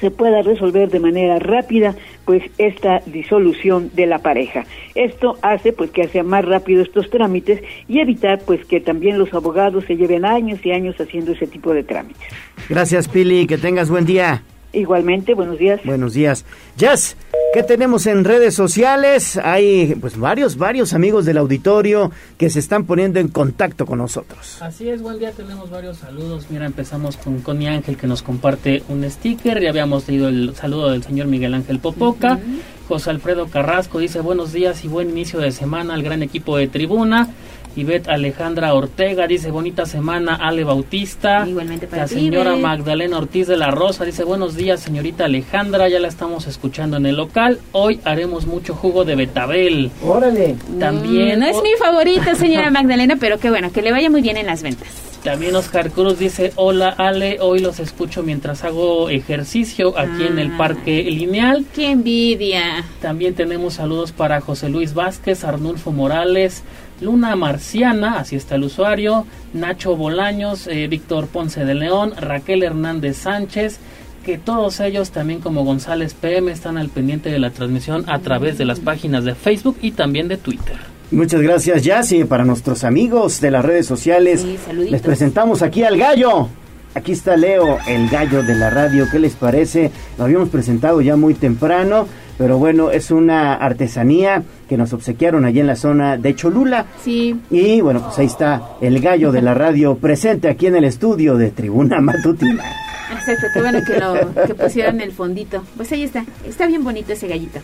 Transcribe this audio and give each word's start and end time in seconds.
se 0.00 0.10
pueda 0.10 0.42
resolver 0.42 0.88
de 0.88 1.00
manera 1.00 1.38
rápida 1.38 1.94
pues 2.24 2.42
esta 2.58 3.00
disolución 3.06 3.90
de 3.94 4.06
la 4.06 4.18
pareja. 4.18 4.64
Esto 4.94 5.36
hace 5.42 5.72
pues 5.72 5.90
que 5.90 6.08
sea 6.08 6.22
más 6.22 6.44
rápido 6.44 6.82
estos 6.82 7.10
trámites 7.10 7.62
y 7.88 8.00
evitar 8.00 8.40
pues 8.44 8.64
que 8.66 8.80
también 8.80 9.18
los 9.18 9.32
abogados 9.34 9.84
se 9.86 9.96
lleven 9.96 10.24
años 10.24 10.64
y 10.64 10.72
años 10.72 10.96
haciendo 11.00 11.32
ese 11.32 11.46
tipo 11.46 11.72
de 11.72 11.82
trámites. 11.82 12.28
Gracias 12.68 13.08
Pili, 13.08 13.46
que 13.46 13.58
tengas 13.58 13.90
buen 13.90 14.06
día. 14.06 14.42
Igualmente, 14.72 15.34
buenos 15.34 15.58
días. 15.58 15.80
Buenos 15.84 16.14
días. 16.14 16.44
Jazz, 16.76 17.16
¿qué 17.52 17.62
tenemos 17.64 18.06
en 18.06 18.24
redes 18.24 18.54
sociales? 18.54 19.36
Hay 19.36 19.96
pues 20.00 20.16
varios, 20.16 20.56
varios 20.56 20.94
amigos 20.94 21.24
del 21.24 21.38
auditorio 21.38 22.12
que 22.38 22.50
se 22.50 22.60
están 22.60 22.84
poniendo 22.84 23.18
en 23.18 23.28
contacto 23.28 23.84
con 23.84 23.98
nosotros. 23.98 24.58
Así 24.62 24.88
es, 24.88 25.02
buen 25.02 25.18
día, 25.18 25.32
tenemos 25.32 25.70
varios 25.70 25.98
saludos. 25.98 26.46
Mira, 26.50 26.66
empezamos 26.66 27.16
con 27.16 27.40
Connie 27.40 27.66
Ángel 27.66 27.96
que 27.96 28.06
nos 28.06 28.22
comparte 28.22 28.84
un 28.88 29.08
sticker. 29.10 29.60
Ya 29.60 29.70
habíamos 29.70 30.06
leído 30.06 30.28
el 30.28 30.54
saludo 30.54 30.90
del 30.90 31.02
señor 31.02 31.26
Miguel 31.26 31.54
Ángel 31.54 31.80
Popoca. 31.80 32.38
José 32.86 33.10
Alfredo 33.10 33.46
Carrasco 33.48 33.98
dice 33.98 34.20
buenos 34.20 34.52
días 34.52 34.84
y 34.84 34.88
buen 34.88 35.10
inicio 35.10 35.38
de 35.38 35.52
semana 35.52 35.94
al 35.94 36.02
gran 36.02 36.22
equipo 36.22 36.56
de 36.56 36.68
tribuna. 36.68 37.28
Ivette 37.76 38.08
Alejandra 38.10 38.74
Ortega 38.74 39.26
dice 39.26 39.50
bonita 39.50 39.86
semana, 39.86 40.34
Ale 40.36 40.64
Bautista. 40.64 41.46
Igualmente 41.48 41.86
para 41.86 42.02
La 42.02 42.08
ti, 42.08 42.14
señora 42.14 42.50
Ivette. 42.50 42.62
Magdalena 42.62 43.18
Ortiz 43.18 43.46
de 43.46 43.56
la 43.56 43.70
Rosa 43.70 44.04
dice 44.04 44.24
buenos 44.24 44.56
días 44.56 44.80
señorita 44.80 45.26
Alejandra, 45.26 45.88
ya 45.88 46.00
la 46.00 46.08
estamos 46.08 46.46
escuchando 46.46 46.96
en 46.96 47.06
el 47.06 47.16
local. 47.16 47.58
Hoy 47.72 48.00
haremos 48.04 48.46
mucho 48.46 48.74
jugo 48.74 49.04
de 49.04 49.14
betabel. 49.14 49.90
Órale. 50.04 50.56
También, 50.78 51.38
Mm, 51.38 51.40
no 51.42 51.46
es 51.46 51.56
mi 51.62 51.70
favorita, 51.78 52.34
señora 52.34 52.70
Magdalena, 52.70 53.16
pero 53.20 53.38
qué 53.38 53.50
bueno, 53.50 53.70
que 53.72 53.82
le 53.82 53.92
vaya 53.92 54.10
muy 54.10 54.22
bien 54.22 54.36
en 54.36 54.46
las 54.46 54.62
ventas. 54.62 54.88
también 55.22 55.54
Oscar 55.54 55.90
Cruz 55.90 56.18
dice 56.18 56.52
hola 56.56 56.88
Ale, 56.96 57.38
hoy 57.40 57.58
los 57.60 57.78
escucho 57.78 58.22
mientras 58.22 58.64
hago 58.64 59.10
ejercicio 59.10 59.96
aquí 59.98 60.24
en 60.26 60.38
el 60.38 60.52
Ah. 60.52 60.58
Parque 60.58 61.02
Lineal. 61.04 61.66
¡Qué 61.74 61.90
envidia! 61.90 62.84
También 63.02 63.34
tenemos 63.34 63.74
saludos 63.74 64.12
para 64.12 64.40
José 64.40 64.70
Luis 64.70 64.94
Vázquez, 64.94 65.44
Arnulfo 65.44 65.92
Morales, 65.92 66.62
Luna 67.00 67.34
Marciana, 67.36 68.18
así 68.18 68.36
está 68.36 68.56
el 68.56 68.64
usuario, 68.64 69.26
Nacho 69.54 69.96
Bolaños, 69.96 70.66
eh, 70.66 70.86
Víctor 70.88 71.26
Ponce 71.28 71.64
de 71.64 71.74
León, 71.74 72.12
Raquel 72.18 72.62
Hernández 72.62 73.16
Sánchez, 73.16 73.78
que 74.24 74.36
todos 74.38 74.80
ellos 74.80 75.10
también 75.10 75.40
como 75.40 75.64
González 75.64 76.14
PM 76.14 76.52
están 76.52 76.76
al 76.76 76.90
pendiente 76.90 77.30
de 77.30 77.38
la 77.38 77.50
transmisión 77.50 78.04
a 78.08 78.18
través 78.18 78.58
de 78.58 78.66
las 78.66 78.80
páginas 78.80 79.24
de 79.24 79.34
Facebook 79.34 79.78
y 79.80 79.92
también 79.92 80.28
de 80.28 80.36
Twitter. 80.36 80.76
Muchas 81.10 81.40
gracias, 81.40 81.82
Jazz, 81.82 82.12
y 82.12 82.24
para 82.24 82.44
nuestros 82.44 82.84
amigos 82.84 83.40
de 83.40 83.50
las 83.50 83.64
redes 83.64 83.86
sociales, 83.86 84.42
Sí, 84.42 84.56
les 84.90 85.00
presentamos 85.02 85.62
aquí 85.62 85.82
al 85.82 85.96
gallo. 85.96 86.48
Aquí 86.94 87.12
está 87.12 87.36
Leo, 87.36 87.78
el 87.88 88.08
gallo 88.08 88.42
de 88.42 88.54
la 88.54 88.68
radio. 88.70 89.06
¿Qué 89.10 89.18
les 89.18 89.34
parece? 89.34 89.90
Lo 90.18 90.24
habíamos 90.24 90.48
presentado 90.50 91.00
ya 91.00 91.16
muy 91.16 91.34
temprano, 91.34 92.06
pero 92.40 92.56
bueno, 92.56 92.90
es 92.90 93.10
una 93.10 93.52
artesanía 93.52 94.42
que 94.66 94.78
nos 94.78 94.94
obsequiaron 94.94 95.44
allí 95.44 95.60
en 95.60 95.66
la 95.66 95.76
zona 95.76 96.16
de 96.16 96.34
Cholula. 96.34 96.86
Sí. 97.04 97.38
Y 97.50 97.82
bueno, 97.82 98.00
pues 98.02 98.18
ahí 98.18 98.24
está 98.24 98.62
el 98.80 98.98
gallo 98.98 99.30
de 99.30 99.42
la 99.42 99.52
radio 99.52 99.96
presente 99.96 100.48
aquí 100.48 100.66
en 100.66 100.76
el 100.76 100.84
estudio 100.84 101.36
de 101.36 101.50
Tribuna 101.50 102.00
Matutina. 102.00 102.64
Exacto, 103.12 103.46
qué 103.52 103.60
bueno 103.60 103.80
que 103.86 104.00
lo 104.00 104.46
que 104.46 104.54
pusieron 104.54 105.02
el 105.02 105.12
fondito. 105.12 105.62
Pues 105.76 105.92
ahí 105.92 106.04
está, 106.04 106.24
está 106.48 106.66
bien 106.66 106.82
bonito 106.82 107.12
ese 107.12 107.28
gallito. 107.28 107.60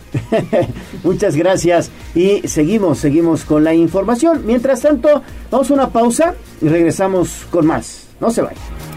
Muchas 1.03 1.35
gracias 1.35 1.89
y 2.13 2.47
seguimos, 2.47 2.99
seguimos 2.99 3.45
con 3.45 3.63
la 3.63 3.73
información. 3.73 4.43
Mientras 4.45 4.81
tanto, 4.81 5.23
vamos 5.49 5.71
a 5.71 5.73
una 5.73 5.89
pausa 5.89 6.35
y 6.61 6.67
regresamos 6.67 7.47
con 7.49 7.65
más. 7.65 8.09
No 8.19 8.29
se 8.29 8.43
vayan. 8.43 8.96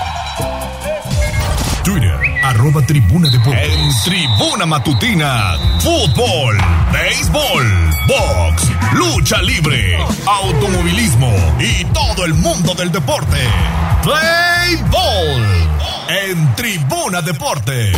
Twitter, 2.61 2.69
arroba 2.69 2.85
Tribuna 2.85 3.29
Deportes. 3.29 3.69
En 3.73 3.89
Tribuna 4.03 4.65
Matutina, 4.65 5.57
fútbol, 5.79 6.57
béisbol, 6.91 7.65
box, 8.07 8.71
lucha 8.93 9.41
libre, 9.41 9.97
automovilismo 10.25 11.31
y 11.59 11.85
todo 11.85 12.25
el 12.25 12.33
mundo 12.35 12.73
del 12.75 12.91
deporte. 12.91 13.37
Play 14.03 14.77
Ball 14.91 15.45
en 16.09 16.55
Tribuna 16.55 17.21
Deportes. 17.21 17.95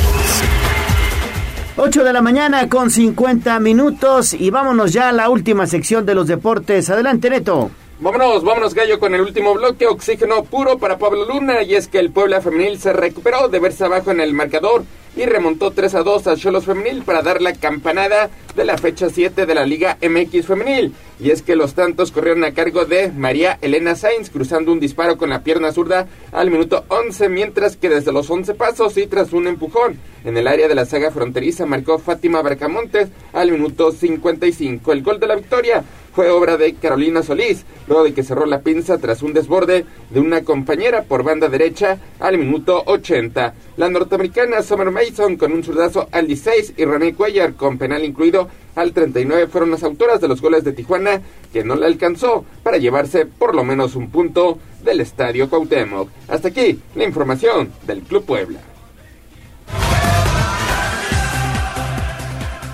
8 1.75 2.03
de 2.03 2.13
la 2.13 2.21
mañana 2.21 2.69
con 2.69 2.91
50 2.91 3.59
minutos 3.59 4.33
y 4.33 4.51
vámonos 4.51 4.93
ya 4.93 5.09
a 5.09 5.11
la 5.11 5.29
última 5.29 5.65
sección 5.67 6.05
de 6.05 6.15
los 6.15 6.27
deportes. 6.27 6.89
Adelante, 6.89 7.29
Neto. 7.29 7.71
Vámonos, 7.99 8.43
vámonos 8.43 8.73
Gallo 8.73 8.99
con 8.99 9.13
el 9.13 9.21
último 9.21 9.53
bloque, 9.53 9.85
oxígeno 9.85 10.43
puro 10.43 10.79
para 10.79 10.97
Pablo 10.97 11.25
Luna 11.25 11.61
y 11.61 11.75
es 11.75 11.87
que 11.87 11.99
el 11.99 12.11
Puebla 12.11 12.41
femenil 12.41 12.79
se 12.79 12.91
recuperó 12.91 13.49
de 13.49 13.59
verse 13.59 13.85
abajo 13.85 14.09
en 14.09 14.19
el 14.19 14.33
marcador 14.33 14.83
y 15.15 15.25
remontó 15.25 15.71
3 15.71 15.95
a 15.95 16.03
2 16.03 16.27
a 16.27 16.35
Cholos 16.35 16.65
femenil 16.65 17.03
para 17.03 17.21
dar 17.21 17.39
la 17.39 17.53
campanada 17.53 18.31
de 18.55 18.65
la 18.65 18.79
fecha 18.79 19.09
7 19.09 19.45
de 19.45 19.55
la 19.55 19.65
Liga 19.65 19.99
MX 20.01 20.47
femenil. 20.47 20.93
Y 21.19 21.29
es 21.29 21.43
que 21.43 21.55
los 21.55 21.75
tantos 21.75 22.11
corrieron 22.11 22.43
a 22.43 22.53
cargo 22.53 22.85
de 22.85 23.11
María 23.11 23.59
Elena 23.61 23.95
Sainz 23.95 24.31
cruzando 24.31 24.71
un 24.71 24.79
disparo 24.79 25.17
con 25.17 25.29
la 25.29 25.43
pierna 25.43 25.71
zurda 25.71 26.07
al 26.31 26.49
minuto 26.49 26.85
11, 26.87 27.29
mientras 27.29 27.77
que 27.77 27.89
desde 27.89 28.11
los 28.11 28.29
11 28.29 28.55
pasos 28.55 28.97
y 28.97 29.05
tras 29.05 29.33
un 29.33 29.47
empujón 29.47 29.99
en 30.25 30.35
el 30.35 30.47
área 30.47 30.67
de 30.67 30.75
la 30.75 30.85
saga 30.85 31.11
fronteriza 31.11 31.67
marcó 31.67 31.99
Fátima 31.99 32.41
Barcamontes 32.41 33.09
al 33.33 33.51
minuto 33.51 33.91
55. 33.91 34.91
El 34.91 35.03
gol 35.03 35.19
de 35.19 35.27
la 35.27 35.35
victoria 35.35 35.83
fue 36.13 36.29
obra 36.29 36.57
de 36.57 36.75
Carolina 36.75 37.23
Solís, 37.23 37.65
luego 37.87 38.03
de 38.03 38.13
que 38.13 38.23
cerró 38.23 38.45
la 38.45 38.61
pinza 38.61 38.97
tras 38.97 39.23
un 39.23 39.33
desborde 39.33 39.85
de 40.09 40.19
una 40.19 40.43
compañera 40.43 41.03
por 41.03 41.23
banda 41.23 41.49
derecha 41.49 41.97
al 42.19 42.37
minuto 42.37 42.83
80. 42.85 43.53
La 43.77 43.89
norteamericana 43.89 44.61
Summer 44.61 44.91
Mason 44.91 45.37
con 45.37 45.51
un 45.51 45.63
zurdazo 45.63 46.07
al 46.11 46.27
16 46.27 46.73
y 46.77 46.85
René 46.85 47.13
Cuellar 47.13 47.53
con 47.55 47.77
penal 47.77 48.03
incluido 48.03 48.47
al 48.75 48.93
39 48.93 49.47
fueron 49.47 49.71
las 49.71 49.83
autoras 49.83 50.21
de 50.21 50.27
los 50.27 50.41
goles 50.41 50.63
de 50.63 50.73
Tijuana 50.73 51.21
que 51.51 51.63
no 51.63 51.75
le 51.75 51.85
alcanzó 51.85 52.45
para 52.63 52.77
llevarse 52.77 53.25
por 53.25 53.55
lo 53.55 53.63
menos 53.63 53.95
un 53.95 54.09
punto 54.09 54.59
del 54.83 55.01
Estadio 55.01 55.49
Cuauhtémoc. 55.49 56.09
Hasta 56.27 56.49
aquí 56.49 56.79
la 56.95 57.03
información 57.03 57.71
del 57.85 58.01
Club 58.01 58.25
Puebla. 58.25 58.72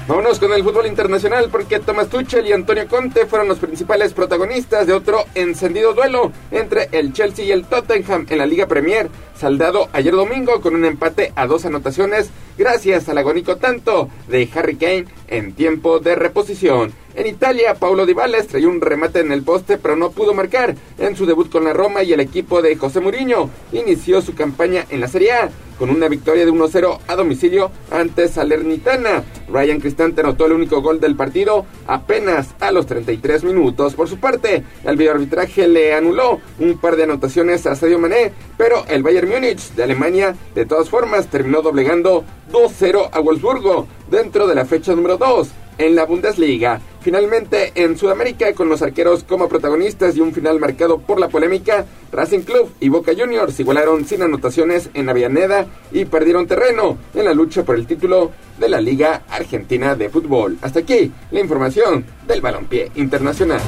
Vámonos 0.10 0.40
con 0.40 0.52
el 0.54 0.64
fútbol 0.64 0.88
internacional 0.88 1.50
porque 1.52 1.78
Tomás 1.78 2.10
Tuchel 2.10 2.48
y 2.48 2.52
Antonio 2.52 2.88
Conte 2.88 3.28
fueron 3.28 3.48
los 3.48 3.60
principales 3.60 4.12
protagonistas 4.12 4.88
de 4.88 4.94
otro 4.94 5.24
encendido 5.36 5.94
duelo 5.94 6.32
entre 6.50 6.90
el 6.94 7.14
Chelsea 7.14 7.46
y 7.46 7.52
el 7.52 7.66
Tottenham 7.66 8.26
en 8.28 8.40
la 8.40 8.48
Liga 8.48 8.66
Premier, 8.66 9.08
saldado 9.40 9.88
ayer 9.94 10.14
domingo 10.14 10.60
con 10.60 10.76
un 10.76 10.86
empate 10.86 11.32
a 11.36 11.48
dos 11.48 11.66
anotaciones 11.66 12.30
gracias 12.58 13.08
al 13.08 13.18
agónico 13.18 13.56
tanto 13.56 14.10
de 14.28 14.50
Harry 14.54 14.76
Kane 14.76 15.06
en 15.30 15.54
tiempo 15.54 16.00
de 16.00 16.16
reposición. 16.16 16.92
En 17.16 17.26
Italia, 17.26 17.76
Paulo 17.76 18.06
Dybala 18.06 18.38
estrelló 18.38 18.70
un 18.70 18.82
remate 18.82 19.20
en 19.20 19.32
el 19.32 19.44
poste, 19.44 19.78
pero 19.78 19.96
no 19.96 20.12
pudo 20.12 20.34
marcar 20.34 20.76
en 20.98 21.16
su 21.16 21.26
debut 21.26 21.50
con 21.50 21.64
la 21.64 21.74
Roma 21.74 22.04
y 22.04 22.14
el 22.14 22.20
equipo 22.20 22.62
de 22.62 22.76
José 22.76 23.00
Mourinho 23.00 23.50
inició 23.72 24.22
su 24.22 24.36
campaña 24.36 24.86
en 24.90 25.02
la 25.02 25.08
Serie 25.08 25.32
A 25.34 25.50
con 25.80 25.90
una 25.90 26.10
victoria 26.10 26.46
de 26.46 26.52
1-0 26.52 27.00
a 27.08 27.16
domicilio 27.16 27.72
ante 27.90 28.28
Salernitana. 28.28 29.24
Ryan 29.48 29.80
Cristante 29.80 30.22
anotó 30.22 30.46
el 30.46 30.52
único 30.52 30.82
gol 30.82 31.00
del 31.00 31.16
partido 31.16 31.66
apenas 31.88 32.54
a 32.60 32.72
los 32.72 32.86
33 32.86 33.46
minutos. 33.46 33.96
Por 33.96 34.10
su 34.10 34.20
parte, 34.20 34.64
el 34.84 34.98
videoarbitraje 34.98 35.70
le 35.70 35.94
anuló 35.94 36.42
un 36.60 36.78
par 36.78 36.98
de 36.98 37.04
anotaciones 37.04 37.66
a 37.66 37.76
Sadio 37.76 37.98
Mané, 37.98 38.34
pero 38.58 38.86
el 38.90 39.04
Bayern 39.04 39.29
Múnich 39.30 39.74
de 39.76 39.84
Alemania 39.84 40.36
de 40.56 40.66
todas 40.66 40.90
formas 40.90 41.28
terminó 41.28 41.62
doblegando 41.62 42.24
2-0 42.52 43.10
a 43.12 43.20
Wolfsburgo 43.20 43.88
dentro 44.10 44.48
de 44.48 44.56
la 44.56 44.66
fecha 44.66 44.96
número 44.96 45.18
2 45.18 45.50
en 45.78 45.96
la 45.96 46.06
Bundesliga. 46.06 46.82
Finalmente, 47.02 47.72
en 47.76 47.98
Sudamérica, 47.98 48.54
con 48.54 48.68
los 48.68 48.82
arqueros 48.82 49.24
como 49.24 49.48
protagonistas 49.48 50.16
y 50.18 50.20
un 50.20 50.34
final 50.34 50.60
marcado 50.60 51.00
por 51.00 51.20
la 51.20 51.30
polémica, 51.30 51.86
Racing 52.12 52.42
Club 52.42 52.72
y 52.80 52.90
Boca 52.90 53.14
Juniors 53.18 53.60
igualaron 53.60 54.06
sin 54.06 54.22
anotaciones 54.22 54.90
en 54.94 55.10
Avellaneda 55.10 55.66
y 55.92 56.06
perdieron 56.06 56.48
terreno 56.48 56.98
en 57.14 57.26
la 57.26 57.34
lucha 57.34 57.64
por 57.64 57.76
el 57.76 57.88
título 57.88 58.32
de 58.60 58.68
la 58.68 58.82
Liga 58.82 59.24
Argentina 59.30 59.96
de 59.96 60.10
Fútbol. 60.10 60.58
Hasta 60.62 60.80
aquí 60.80 61.12
la 61.32 61.40
información 61.40 62.06
del 62.28 62.42
balompié 62.42 62.92
internacional. 62.96 63.62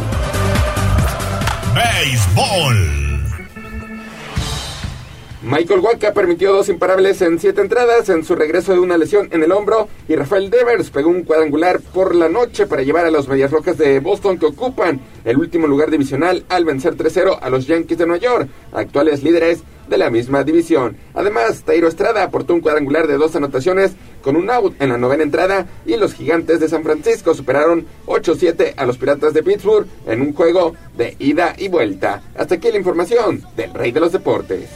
Béisbol. 1.73 3.00
Michael 5.43 5.79
Waka 5.79 6.13
permitió 6.13 6.53
dos 6.53 6.69
imparables 6.69 7.19
en 7.23 7.39
siete 7.39 7.61
entradas 7.61 8.09
en 8.09 8.23
su 8.23 8.35
regreso 8.35 8.73
de 8.73 8.79
una 8.79 8.95
lesión 8.95 9.27
en 9.31 9.41
el 9.41 9.51
hombro 9.51 9.87
y 10.07 10.15
Rafael 10.15 10.51
Devers 10.51 10.91
pegó 10.91 11.09
un 11.09 11.23
cuadrangular 11.23 11.81
por 11.81 12.13
la 12.13 12.29
noche 12.29 12.67
para 12.67 12.83
llevar 12.83 13.07
a 13.07 13.11
los 13.11 13.27
Medias 13.27 13.49
Rojas 13.49 13.75
de 13.79 13.99
Boston 14.01 14.37
que 14.37 14.45
ocupan 14.45 15.01
el 15.25 15.37
último 15.37 15.67
lugar 15.67 15.91
divisional 15.91 16.45
al 16.49 16.65
vencer 16.65 16.95
3-0 16.95 17.39
a 17.41 17.49
los 17.49 17.67
Yankees 17.67 17.97
de 17.97 18.05
Nueva 18.05 18.21
York, 18.21 18.49
actuales 18.73 19.23
líderes 19.23 19.63
de 19.87 19.97
la 19.97 20.09
misma 20.09 20.43
división. 20.43 20.95
Además, 21.13 21.63
Tairo 21.63 21.87
Estrada 21.87 22.23
aportó 22.23 22.53
un 22.53 22.61
cuadrangular 22.61 23.07
de 23.07 23.17
dos 23.17 23.35
anotaciones 23.35 23.91
con 24.21 24.35
un 24.35 24.49
out 24.49 24.81
en 24.81 24.89
la 24.89 24.97
novena 24.97 25.23
entrada 25.23 25.67
y 25.85 25.97
los 25.97 26.13
Gigantes 26.13 26.59
de 26.59 26.69
San 26.69 26.83
Francisco 26.83 27.33
superaron 27.33 27.85
8-7 28.05 28.73
a 28.77 28.85
los 28.85 28.97
Piratas 28.97 29.33
de 29.33 29.43
Pittsburgh 29.43 29.87
en 30.07 30.21
un 30.21 30.33
juego 30.33 30.75
de 30.97 31.15
ida 31.19 31.55
y 31.57 31.67
vuelta. 31.67 32.23
Hasta 32.37 32.55
aquí 32.55 32.71
la 32.71 32.77
información 32.77 33.43
del 33.55 33.73
Rey 33.73 33.91
de 33.91 33.99
los 33.99 34.11
Deportes. 34.13 34.69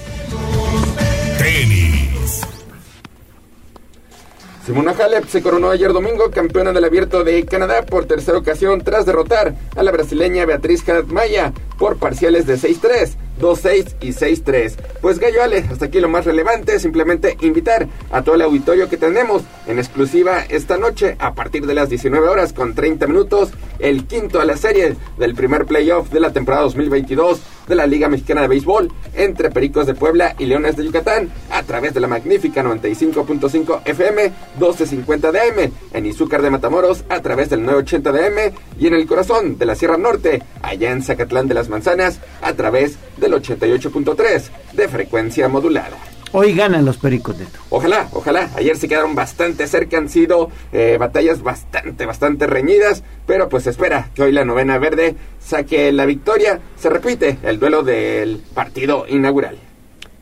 Simona 4.66 4.96
Halep 5.00 5.28
se 5.28 5.44
coronó 5.44 5.70
ayer 5.70 5.94
domingo 5.94 6.32
campeona 6.32 6.74
del 6.74 6.86
Abierto 6.86 7.24
de 7.24 7.46
Canadá 7.46 7.86
por 7.86 8.06
tercera 8.06 8.40
ocasión 8.40 8.82
tras 8.82 9.06
derrotar 9.06 9.54
a 9.76 9.84
la 9.84 9.92
brasileña 9.92 10.44
Beatriz 10.48 10.82
Haddad 10.90 11.06
Maya 11.06 11.54
por 11.78 11.98
parciales 11.98 12.48
de 12.48 12.56
6-3, 12.56 13.16
2-6 13.40 13.96
y 14.02 14.10
6-3. 14.10 14.76
Pues 15.02 15.20
Gallo 15.20 15.44
Ale, 15.44 15.66
hasta 15.70 15.86
aquí 15.86 16.00
lo 16.00 16.10
más 16.10 16.26
relevante, 16.26 16.80
simplemente 16.80 17.38
invitar 17.42 17.88
a 18.12 18.22
todo 18.22 18.36
el 18.36 18.42
auditorio 18.42 18.90
que 18.90 18.98
tenemos 18.98 19.44
en 19.68 19.80
exclusiva 19.80 20.44
esta 20.50 20.78
noche 20.78 21.16
a 21.20 21.34
partir 21.34 21.66
de 21.66 21.74
las 21.74 21.90
19 21.90 22.28
horas 22.28 22.54
con 22.54 22.76
30 22.76 23.08
minutos, 23.08 23.52
el 23.80 24.06
quinto 24.06 24.40
a 24.40 24.46
la 24.46 24.58
serie 24.58 24.96
del 25.18 25.36
primer 25.36 25.66
playoff 25.66 26.10
de 26.10 26.20
la 26.20 26.32
temporada 26.32 26.64
2022 26.64 27.42
de 27.68 27.76
la 27.76 27.88
Liga 27.88 28.10
Mexicana 28.10 28.42
de 28.42 28.48
Béisbol 28.48 28.92
entre 29.16 29.50
Pericos 29.50 29.88
de 29.88 29.96
Puebla 29.96 30.36
y 30.38 30.46
Leones 30.46 30.76
de 30.76 30.86
Yucatán 30.86 31.30
a 31.50 31.64
través 31.64 31.94
de 31.94 32.00
la 32.00 32.08
magnífica 32.08 32.64
95.5 32.64 33.82
FM 33.86 34.24
1250 34.60 35.32
DM 35.32 35.72
en 35.94 36.06
Izúcar 36.06 36.42
de 36.42 36.52
Matamoros 36.52 37.04
a 37.10 37.22
través 37.22 37.50
del 37.50 37.66
980 37.66 38.12
DM 38.12 38.54
y 38.80 38.88
en 38.88 38.94
el 38.94 39.08
corazón 39.08 39.58
de 39.58 39.66
la 39.66 39.76
Sierra 39.76 39.98
Norte 39.98 40.44
allá 40.62 40.92
en 40.92 41.04
Zacatlán 41.04 41.48
de 41.48 41.54
las 41.54 41.70
Manzanas 41.70 42.20
a 42.42 42.54
través 42.54 42.98
del 43.26 43.42
88.3 43.42 44.50
de 44.74 44.88
frecuencia 44.88 45.48
modulada. 45.48 45.98
Hoy 46.32 46.54
ganan 46.54 46.84
los 46.84 46.98
Pericos 46.98 47.38
de 47.38 47.46
Ojalá, 47.70 48.10
ojalá. 48.12 48.50
Ayer 48.56 48.76
se 48.78 48.88
quedaron 48.88 49.16
bastante 49.16 49.68
cerca, 49.68 49.98
han 49.98 50.10
sido 50.10 50.50
eh, 50.74 50.98
batallas 51.00 51.42
bastante, 51.42 52.06
bastante 52.06 52.46
reñidas, 52.46 53.04
pero 53.26 53.48
pues 53.48 53.68
espera 53.68 54.10
que 54.14 54.24
hoy 54.24 54.32
la 54.32 54.44
novena 54.44 54.78
verde 54.78 55.16
saque 55.40 55.92
la 55.92 56.06
victoria. 56.06 56.60
Se 56.78 56.90
repite 56.90 57.38
el 57.44 57.60
duelo 57.60 57.84
del 57.84 58.42
partido 58.54 59.06
inaugural. 59.08 59.58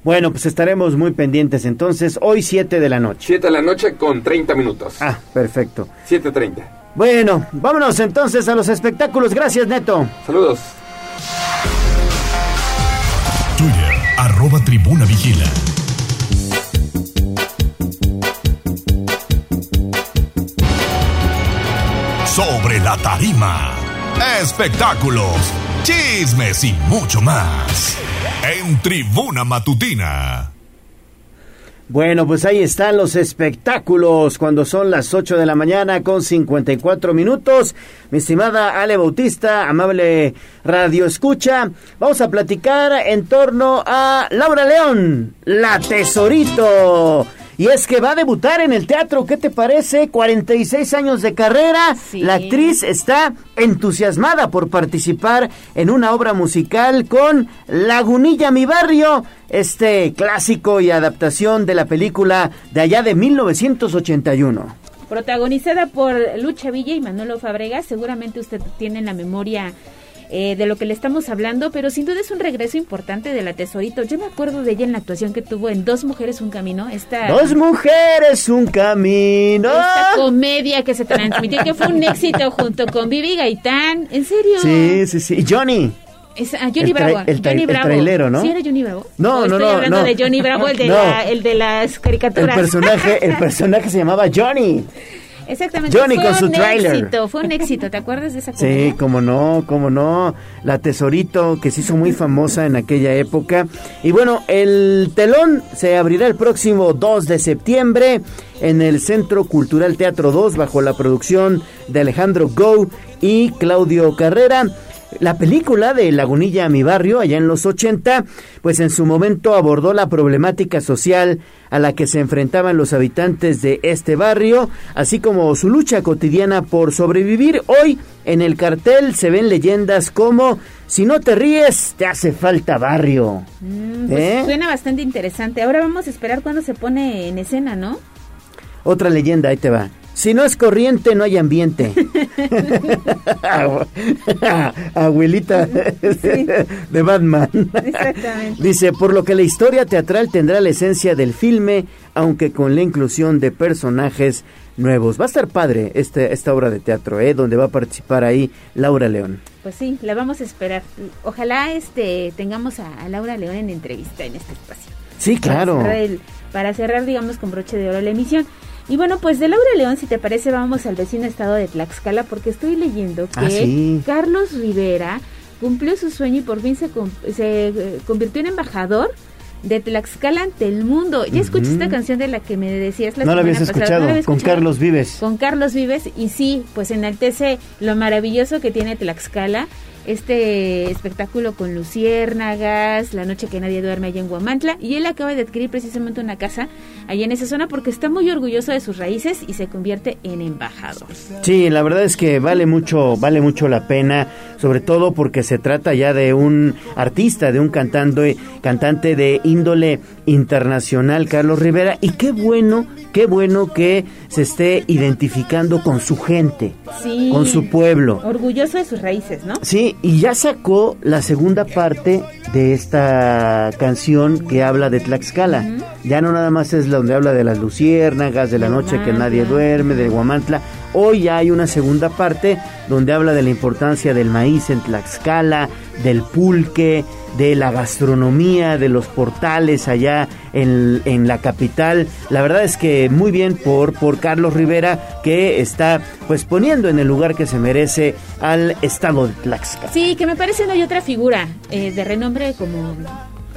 Bueno, 0.04 0.32
pues 0.32 0.46
estaremos 0.46 0.96
muy 0.96 1.12
pendientes 1.12 1.66
entonces. 1.66 2.20
Hoy 2.22 2.42
7 2.42 2.80
de 2.80 2.90
la 2.90 3.00
noche. 3.00 3.26
7 3.28 3.48
de 3.48 3.52
la 3.52 3.62
noche 3.62 3.96
con 3.96 4.22
30 4.22 4.54
minutos. 4.54 4.98
Ah, 5.02 5.18
perfecto. 5.34 5.88
7.30. 6.08 6.92
Bueno, 6.96 7.48
vámonos 7.54 8.00
entonces 8.00 8.48
a 8.48 8.56
los 8.56 8.70
espectáculos. 8.70 9.34
Gracias, 9.34 9.66
Neto. 9.66 10.08
Saludos. 10.28 10.60
Arroba 14.44 14.60
tribuna 14.60 15.06
vigila. 15.06 15.46
Sobre 22.26 22.80
la 22.80 22.98
tarima. 22.98 23.72
Espectáculos, 24.42 25.38
chismes 25.84 26.64
y 26.66 26.74
mucho 26.90 27.22
más. 27.22 27.98
En 28.44 28.82
Tribuna 28.82 29.46
Matutina. 29.46 30.53
Bueno, 31.94 32.26
pues 32.26 32.44
ahí 32.44 32.58
están 32.58 32.98
los 32.98 33.16
espectáculos 33.16 34.40
cuando 34.40 34.66
son 34.66 34.90
las 34.90 35.14
8 35.14 35.38
de 35.38 35.46
la 35.46 35.54
mañana 35.54 36.02
con 36.02 36.24
54 36.24 37.14
minutos. 37.14 37.76
Mi 38.10 38.18
estimada 38.18 38.82
Ale 38.82 38.98
Bautista, 38.98 39.70
amable 39.70 40.34
radio 40.64 41.06
escucha, 41.06 41.70
vamos 42.00 42.20
a 42.20 42.32
platicar 42.32 42.94
en 43.06 43.28
torno 43.28 43.84
a 43.86 44.28
Laura 44.32 44.66
León, 44.66 45.36
la 45.46 45.80
tesorito. 45.80 47.28
Y 47.58 47.68
es 47.68 47.86
que 47.86 48.00
va 48.00 48.12
a 48.12 48.16
debutar 48.16 48.62
en 48.62 48.74
el 48.74 48.88
teatro, 48.88 49.26
¿qué 49.26 49.38
te 49.38 49.50
parece? 49.50 50.10
46 50.10 50.94
años 50.94 51.22
de 51.22 51.34
carrera. 51.34 51.96
La 52.14 52.36
actriz 52.36 52.84
está 52.84 53.34
entusiasmada 53.56 54.50
por 54.50 54.70
participar 54.70 55.50
en 55.76 55.90
una 55.90 56.14
obra 56.14 56.34
musical 56.34 57.06
con 57.06 57.48
Lagunilla, 57.68 58.50
mi 58.52 58.66
barrio, 58.66 59.24
este 59.50 60.14
clásico 60.14 60.82
y 60.82 60.90
adaptación 60.90 61.66
de 61.66 61.76
la 61.76 61.86
película 61.86 62.52
de 62.72 62.82
allá 62.82 63.04
de 63.04 63.14
1981. 63.14 64.76
Protagonizada 65.08 65.88
por 65.88 66.16
Lucha 66.40 66.72
Villa 66.72 66.96
y 66.96 67.02
Manolo 67.02 67.38
Fabregas, 67.38 67.86
seguramente 67.86 68.40
usted 68.40 68.62
tiene 68.80 69.00
en 69.00 69.06
la 69.06 69.14
memoria 69.14 69.74
eh, 70.36 70.56
de 70.56 70.66
lo 70.66 70.78
que 70.78 70.86
le 70.86 70.94
estamos 70.96 71.30
hablando, 71.30 71.70
pero 71.70 71.92
sin 71.92 72.06
duda 72.06 72.20
es 72.20 72.32
un 72.32 72.40
regreso 72.40 72.76
importante 72.78 73.32
de 73.34 73.42
la 73.44 73.54
Tesorito. 73.54 74.02
Yo 74.02 74.18
me 74.18 74.26
acuerdo 74.26 74.64
de 74.64 74.72
ella 74.72 74.84
en 74.84 74.92
la 74.92 74.98
actuación 74.98 75.32
que 75.32 75.44
tuvo 75.44 75.70
en 75.70 75.86
Dos 75.86 76.04
Mujeres, 76.06 76.42
Un 76.42 76.50
Camino. 76.50 76.90
Esta, 76.90 77.28
Dos 77.28 77.54
Mujeres, 77.56 78.50
Un 78.50 78.66
Camino. 78.66 79.70
Esta 79.70 80.08
comedia 80.16 80.84
que 80.84 80.96
se 80.96 81.06
transmitió, 81.06 81.64
que 81.64 81.76
fue 81.76 81.86
un 81.88 82.02
éxito 82.02 82.50
junto 82.50 82.88
con 82.88 83.10
Vivi 83.10 83.36
Gaitán. 83.36 84.08
¿En 84.10 84.26
serio? 84.26 84.60
Sí, 84.62 85.06
sí, 85.06 85.20
sí. 85.20 85.46
Johnny. 85.48 85.92
Es, 86.36 86.56
ah, 86.56 86.72
Johnny 86.74 86.80
El 86.90 86.94
Bravo. 86.94 87.20
el 87.28 87.42
Johnny 87.46 87.62
el 87.62 87.68
Bravo. 87.68 87.86
trailero, 87.86 88.30
¿no? 88.32 88.42
¿Sí 88.42 88.48
era 88.50 88.60
Johnny 88.66 88.82
Bravo? 88.82 89.06
No, 89.20 89.36
¿O 89.42 89.48
no, 89.48 89.58
estoy 89.58 89.60
no, 89.60 89.70
hablando 89.70 89.98
no. 90.00 90.04
de 90.04 90.16
Johnny 90.18 90.42
Bravo, 90.42 90.68
el 90.68 90.78
de, 90.78 90.86
No. 90.88 90.96
la- 90.96 91.24
el 91.30 91.44
de 91.44 91.54
las 91.54 92.00
caricaturas. 92.00 92.58
El 92.58 92.62
personaje, 92.64 93.24
el 93.24 93.38
personaje 93.38 93.90
se 93.92 94.00
llamaba 94.00 94.26
Johnny. 94.34 94.84
Exactamente. 95.48 95.98
Johnny 95.98 96.16
fue 96.16 96.24
con 96.26 96.36
su 96.36 96.46
un 96.46 96.56
éxito, 96.56 97.28
fue 97.28 97.44
un 97.44 97.52
éxito. 97.52 97.90
¿Te 97.90 97.98
acuerdas 97.98 98.34
de 98.34 98.40
esa 98.40 98.54
comedia? 98.54 98.92
Sí, 98.92 98.98
como 98.98 99.22
no, 99.22 99.64
como 99.66 99.90
no. 99.90 100.36
La 100.64 100.80
Tesorito, 100.80 101.60
que 101.62 101.72
se 101.72 101.82
hizo 101.82 101.96
muy 101.96 102.12
famosa 102.12 102.66
en 102.66 102.76
aquella 102.76 103.14
época. 103.16 103.68
Y 104.04 104.12
bueno, 104.12 104.44
el 104.48 105.12
telón 105.16 105.64
se 105.76 105.98
abrirá 105.98 106.28
el 106.28 106.36
próximo 106.36 106.94
2 106.94 107.26
de 107.26 107.40
septiembre 107.40 108.22
en 108.62 108.82
el 108.82 109.00
Centro 109.00 109.46
Cultural 109.46 109.98
Teatro 109.98 110.32
2 110.32 110.56
bajo 110.56 110.82
la 110.82 110.94
producción 110.94 111.62
de 111.88 112.02
Alejandro 112.02 112.50
Go 112.50 112.88
y 113.22 113.52
Claudio 113.52 114.16
Carrera. 114.16 114.66
La 115.20 115.38
película 115.38 115.94
de 115.94 116.12
Lagunilla 116.12 116.70
Mi 116.70 116.84
Barrio, 116.84 117.20
allá 117.20 117.38
en 117.38 117.48
los 117.48 117.66
80, 117.66 118.26
pues 118.62 118.80
en 118.80 118.90
su 118.90 119.06
momento 119.06 119.56
abordó 119.56 119.94
la 119.94 120.10
problemática 120.10 120.82
social 120.82 121.40
a 121.70 121.80
la 121.80 121.94
que 121.94 122.08
se 122.08 122.20
enfrentaban 122.20 122.78
los 122.78 122.94
habitantes 122.94 123.62
de 123.62 123.80
este 123.84 124.16
barrio, 124.16 124.70
así 124.96 125.20
como 125.20 125.56
su 125.56 125.70
lucha 125.70 126.02
cotidiana 126.04 126.62
por 126.62 126.94
sobrevivir. 126.94 127.62
Hoy 127.68 127.98
en 128.26 128.42
el 128.42 128.56
cartel 128.56 129.16
se 129.16 129.30
ven 129.30 129.50
leyendas 129.50 130.12
como 130.12 130.60
Si 130.88 131.06
no 131.06 131.20
te 131.20 131.36
ríes, 131.36 131.96
te 131.98 132.06
hace 132.06 132.32
falta 132.32 132.78
barrio. 132.78 133.44
Mm, 133.62 134.08
pues 134.08 134.20
¿Eh? 134.20 134.42
Suena 134.46 134.68
bastante 134.68 135.02
interesante. 135.02 135.64
Ahora 135.64 135.80
vamos 135.80 136.06
a 136.06 136.10
esperar 136.10 136.42
cuándo 136.44 136.62
se 136.62 136.74
pone 136.74 137.28
en 137.28 137.40
escena, 137.40 137.76
¿no? 137.76 138.00
Otra 138.84 139.10
leyenda, 139.10 139.50
ahí 139.50 139.58
te 139.58 139.70
va. 139.70 139.90
Si 140.14 140.34
no 140.34 140.44
es 140.44 140.56
corriente, 140.58 141.16
no 141.16 141.24
hay 141.24 141.38
ambiente. 141.38 141.92
Abuelita 144.96 145.66
de 145.66 147.02
Batman. 147.02 147.50
Exactamente. 147.54 148.62
Dice, 148.64 148.94
por 148.94 149.14
lo 149.14 149.24
que 149.24 149.36
la 149.36 149.42
historia 149.42 149.86
teatral 149.86 150.30
tendrá 150.32 150.62
la 150.62 150.70
esencia 150.70 151.16
del 151.16 151.34
filme, 151.34 151.86
aunque 152.14 152.52
con 152.52 152.76
la 152.76 152.82
inclusión 152.82 153.40
de 153.40 153.52
personajes 153.52 154.44
nuevos. 154.78 155.20
Va 155.20 155.26
a 155.26 155.28
estar 155.28 155.48
padre 155.48 155.92
este, 155.96 156.34
esta 156.34 156.54
obra 156.54 156.70
de 156.70 156.80
teatro, 156.80 157.20
¿eh? 157.20 157.34
Donde 157.34 157.56
va 157.58 157.66
a 157.66 157.70
participar 157.70 158.24
ahí 158.24 158.52
Laura 158.76 159.08
León. 159.10 159.40
Pues 159.62 159.76
sí, 159.76 159.98
la 160.02 160.14
vamos 160.16 160.42
a 160.42 160.44
esperar. 160.44 160.84
Ojalá 161.24 161.72
este 161.74 162.34
tengamos 162.36 162.80
a, 162.80 162.94
a 163.02 163.10
Laura 163.10 163.38
León 163.38 163.56
en 163.56 163.70
entrevista 163.70 164.24
en 164.26 164.36
este 164.36 164.54
espacio. 164.54 164.92
Sí, 165.20 165.38
claro. 165.38 165.78
Para 165.78 165.84
cerrar, 165.92 166.02
el- 166.04 166.20
para 166.52 166.74
cerrar, 166.74 167.06
digamos, 167.06 167.38
con 167.38 167.52
broche 167.52 167.78
de 167.78 167.90
oro 167.90 168.02
la 168.02 168.10
emisión. 168.12 168.46
Y 168.90 168.98
bueno, 168.98 169.18
pues 169.20 169.40
de 169.40 169.48
Laura 169.48 169.64
León, 169.78 169.98
si 169.98 170.06
te 170.08 170.20
parece, 170.20 170.52
vamos 170.52 170.86
al 170.86 170.96
vecino 170.96 171.26
estado 171.26 171.54
de 171.54 171.68
Tlaxcala, 171.68 172.24
porque 172.24 172.50
estoy 172.50 172.76
leyendo 172.76 173.28
que 173.28 173.40
Ah, 173.40 173.50
sí. 173.50 174.02
Carlos 174.06 174.52
Rivera 174.52 175.22
cumplió 175.62 175.96
su 175.96 176.10
sueño 176.12 176.40
y 176.40 176.42
por 176.42 176.62
fin 176.62 176.76
se, 176.76 176.90
se 177.34 177.68
eh, 177.70 178.00
convirtió 178.06 178.42
en 178.42 178.48
embajador 178.48 179.14
de 179.64 179.80
Tlaxcala 179.80 180.42
ante 180.44 180.68
el 180.68 180.84
mundo. 180.84 181.26
Ya 181.26 181.40
escuché 181.40 181.72
esta 181.72 181.88
canción 181.88 182.20
de 182.20 182.28
la 182.28 182.42
que 182.42 182.58
me 182.58 182.70
decías 182.70 183.18
la 183.18 183.24
No 183.24 183.32
la 183.36 183.42
semana 183.44 183.56
habías 183.56 183.60
pasada, 183.60 183.78
escuchado, 183.86 184.00
¿no 184.02 184.06
la 184.08 184.12
habías 184.12 184.26
con 184.26 184.36
escuchado? 184.36 184.56
Carlos 184.58 184.80
Vives. 184.80 185.18
Con 185.22 185.38
Carlos 185.38 185.74
Vives, 185.74 186.10
y 186.18 186.28
sí, 186.28 186.66
pues 186.76 186.92
enaltece 186.92 187.60
lo 187.80 187.96
maravilloso 187.96 188.60
que 188.60 188.72
tiene 188.72 188.98
Tlaxcala, 188.98 189.68
este 190.06 190.90
espectáculo 190.92 191.54
con 191.54 191.74
luciérnagas, 191.76 193.14
la 193.14 193.26
noche 193.26 193.48
que 193.48 193.60
nadie 193.60 193.82
duerme 193.82 194.08
allá 194.08 194.22
en 194.22 194.28
Guamantla, 194.28 194.78
y 194.80 194.96
él 194.96 195.06
acaba 195.06 195.34
de 195.34 195.42
adquirir 195.42 195.70
precisamente 195.70 196.22
una 196.22 196.38
casa 196.38 196.68
allá 197.08 197.26
en 197.26 197.32
esa 197.32 197.46
zona 197.46 197.68
porque 197.68 197.90
está 197.90 198.10
muy 198.10 198.30
orgulloso 198.30 198.72
de 198.72 198.80
sus 198.80 198.98
raíces 198.98 199.40
y 199.48 199.54
se 199.54 199.68
convierte 199.68 200.18
en 200.24 200.42
embajador. 200.42 201.08
Sí, 201.42 201.70
la 201.70 201.82
verdad 201.84 202.04
es 202.04 202.18
que 202.18 202.40
vale 202.40 202.66
mucho, 202.66 203.18
vale 203.18 203.42
mucho 203.42 203.68
la 203.68 203.88
pena, 203.88 204.28
sobre 204.60 204.80
todo 204.82 205.14
porque 205.14 205.44
se 205.44 205.58
trata 205.58 205.94
ya 205.94 206.14
de 206.14 206.34
un 206.34 206.76
artista, 206.96 207.52
de 207.52 207.60
un 207.60 207.70
cantante, 207.70 208.38
cantante 208.62 209.16
de 209.16 209.42
índole 209.44 210.00
internacional, 210.26 211.28
Carlos 211.28 211.60
Rivera, 211.60 211.98
y 212.02 212.12
qué 212.12 212.32
bueno, 212.32 212.86
qué 213.12 213.26
bueno 213.26 213.72
que 213.74 214.06
se 214.28 214.42
esté 214.44 214.84
identificando 214.88 215.82
con 215.84 216.00
su 216.00 216.18
gente, 216.18 216.74
Sí. 217.02 217.30
con 217.32 217.46
su 217.46 217.70
pueblo. 217.70 218.22
Orgulloso 218.24 218.78
de 218.78 218.86
sus 218.86 219.02
raíces, 219.02 219.44
¿no? 219.46 219.56
Sí, 219.62 219.93
y 220.02 220.20
ya 220.20 220.36
sacó 220.36 220.98
la 221.02 221.22
segunda 221.22 221.66
parte 221.66 222.24
de 222.54 222.74
esta 222.74 223.72
canción 223.78 224.48
que 224.48 224.64
habla 224.64 224.90
de 224.90 225.00
Tlaxcala. 225.00 225.93
Ya 226.04 226.20
no 226.20 226.34
nada 226.34 226.52
más 226.52 226.74
es 226.74 226.90
donde 226.90 227.14
habla 227.14 227.34
de 227.34 227.46
las 227.46 227.60
luciérnagas, 227.60 228.52
de 228.52 228.60
la 228.60 228.68
noche 228.68 229.02
que 229.04 229.14
nadie 229.14 229.46
duerme, 229.46 229.96
de 229.96 230.10
Guamantla. 230.10 230.62
Hoy 230.94 231.22
ya 231.24 231.38
hay 231.38 231.50
una 231.50 231.66
segunda 231.66 232.10
parte 232.10 232.58
donde 232.90 233.14
habla 233.14 233.32
de 233.34 233.42
la 233.42 233.50
importancia 233.50 234.14
del 234.14 234.30
maíz 234.30 234.70
en 234.70 234.82
Tlaxcala, 234.82 235.70
del 236.04 236.22
pulque, 236.22 237.06
de 237.38 237.56
la 237.56 237.72
gastronomía, 237.72 238.78
de 238.78 238.90
los 238.90 239.08
portales 239.08 239.88
allá 239.88 240.28
en, 240.52 241.02
en 241.06 241.28
la 241.28 241.40
capital. 241.40 242.08
La 242.30 242.42
verdad 242.42 242.64
es 242.64 242.78
que 242.78 243.10
muy 243.10 243.32
bien 243.32 243.56
por, 243.56 243.94
por 243.94 244.20
Carlos 244.20 244.54
Rivera 244.54 245.22
que 245.24 245.62
está 245.62 246.02
pues 246.28 246.44
poniendo 246.44 246.90
en 246.90 247.00
el 247.00 247.08
lugar 247.08 247.34
que 247.34 247.48
se 247.48 247.58
merece 247.58 248.16
al 248.42 248.76
estado 248.82 249.28
de 249.28 249.34
Tlaxcala. 249.34 249.92
Sí, 249.92 250.16
que 250.16 250.26
me 250.26 250.36
parece 250.36 250.68
no 250.68 250.74
hay 250.74 250.84
otra 250.84 251.02
figura 251.02 251.48
eh, 251.72 251.92
de 251.92 252.04
renombre 252.04 252.54
como, 252.58 252.94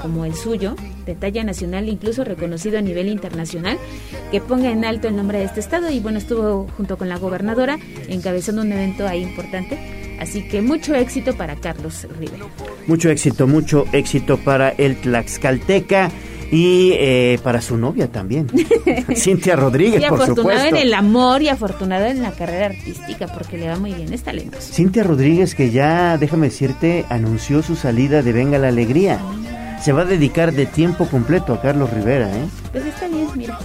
como 0.07 0.25
el 0.25 0.37
suyo, 0.37 0.77
de 1.05 1.17
talla 1.17 1.43
nacional, 1.43 1.89
incluso 1.89 2.23
reconocido 2.23 2.79
a 2.79 2.81
nivel 2.81 3.09
internacional, 3.09 3.77
que 4.31 4.41
ponga 4.41 4.71
en 4.71 4.85
alto 4.85 5.09
el 5.09 5.17
nombre 5.17 5.39
de 5.39 5.47
este 5.47 5.59
estado. 5.59 5.91
Y 5.91 5.99
bueno, 5.99 6.19
estuvo 6.19 6.69
junto 6.77 6.97
con 6.97 7.09
la 7.09 7.19
gobernadora 7.19 7.77
encabezando 8.09 8.63
un 8.63 8.71
evento 8.71 9.05
ahí 9.05 9.25
importante. 9.25 9.77
Así 10.21 10.47
que 10.47 10.63
mucho 10.63 10.95
éxito 10.95 11.37
para 11.37 11.57
Carlos 11.57 12.07
Rivera. 12.21 12.45
Mucho 12.87 13.11
éxito, 13.11 13.49
mucho 13.49 13.85
éxito 13.93 14.39
para 14.39 14.69
el 14.69 14.97
Tlaxcalteca 14.97 16.13
y 16.53 16.93
eh, 16.95 17.39
para 17.43 17.61
su 17.61 17.77
novia 17.77 18.07
también, 18.07 18.47
Cintia 19.17 19.57
Rodríguez, 19.57 20.01
y 20.01 20.07
por 20.07 20.23
afortunado 20.23 20.59
supuesto. 20.59 20.77
en 20.77 20.83
el 20.83 20.95
amor 20.95 21.43
y 21.43 21.49
afortunado 21.49 22.07
en 22.07 22.23
la 22.23 22.31
carrera 22.31 22.67
artística, 22.67 23.27
porque 23.27 23.59
le 23.59 23.69
va 23.69 23.77
muy 23.77 23.93
bien, 23.93 24.13
es 24.13 24.23
talentoso. 24.23 24.73
Cintia 24.73 25.03
Rodríguez 25.03 25.57
que 25.57 25.71
ya, 25.71 26.17
déjame 26.19 26.47
decirte, 26.47 27.05
anunció 27.09 27.63
su 27.63 27.75
salida 27.75 28.23
de 28.23 28.33
Venga 28.33 28.59
la 28.59 28.69
Alegría. 28.69 29.19
Se 29.83 29.93
va 29.93 30.03
a 30.03 30.05
dedicar 30.05 30.53
de 30.53 30.67
tiempo 30.67 31.07
completo 31.07 31.53
a 31.55 31.61
Carlos 31.61 31.91
Rivera, 31.93 32.29
¿eh? 32.29 32.45
Pues 32.73 32.85
está 32.87 33.07
bien, 33.09 33.27
mira. 33.37 33.59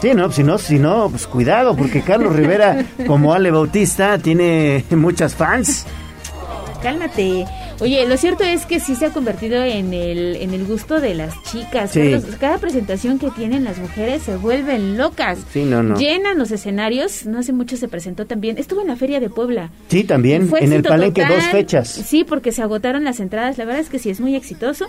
Sí, 0.00 0.12
no, 0.14 0.30
si 0.30 0.42
no, 0.42 0.58
si 0.58 0.78
no, 0.78 1.08
pues 1.10 1.26
cuidado, 1.26 1.74
porque 1.74 2.02
Carlos 2.02 2.36
Rivera, 2.36 2.84
como 3.06 3.32
Ale 3.32 3.50
Bautista, 3.50 4.18
tiene 4.18 4.84
muchas 4.90 5.34
fans. 5.34 5.86
Cálmate. 6.82 7.46
Oye, 7.80 8.06
lo 8.06 8.16
cierto 8.16 8.44
es 8.44 8.66
que 8.66 8.78
sí 8.78 8.94
se 8.94 9.06
ha 9.06 9.10
convertido 9.10 9.64
en 9.64 9.92
el, 9.94 10.36
en 10.36 10.52
el 10.52 10.64
gusto 10.66 11.00
de 11.00 11.14
las 11.14 11.32
chicas. 11.44 11.90
Sí. 11.90 12.12
Carlos, 12.12 12.36
cada 12.38 12.58
presentación 12.58 13.18
que 13.18 13.30
tienen 13.30 13.64
las 13.64 13.78
mujeres 13.78 14.22
se 14.22 14.36
vuelven 14.36 14.96
locas. 14.98 15.38
Sí, 15.52 15.64
no, 15.64 15.82
no. 15.82 15.96
Llenan 15.96 16.38
los 16.38 16.50
escenarios. 16.50 17.24
No 17.26 17.38
hace 17.38 17.52
mucho 17.52 17.76
se 17.76 17.88
presentó 17.88 18.26
también. 18.26 18.58
Estuvo 18.58 18.82
en 18.82 18.88
la 18.88 18.96
Feria 18.96 19.18
de 19.18 19.30
Puebla. 19.30 19.70
Sí, 19.88 20.04
también, 20.04 20.48
Fue 20.48 20.62
en 20.62 20.72
el 20.74 20.82
palenque 20.82 21.22
total. 21.22 21.36
dos 21.40 21.46
fechas. 21.46 21.88
Sí, 21.88 22.22
porque 22.24 22.52
se 22.52 22.62
agotaron 22.62 23.02
las 23.02 23.18
entradas. 23.18 23.56
La 23.58 23.64
verdad 23.64 23.80
es 23.80 23.88
que 23.88 23.98
sí 23.98 24.10
es 24.10 24.20
muy 24.20 24.36
exitoso. 24.36 24.86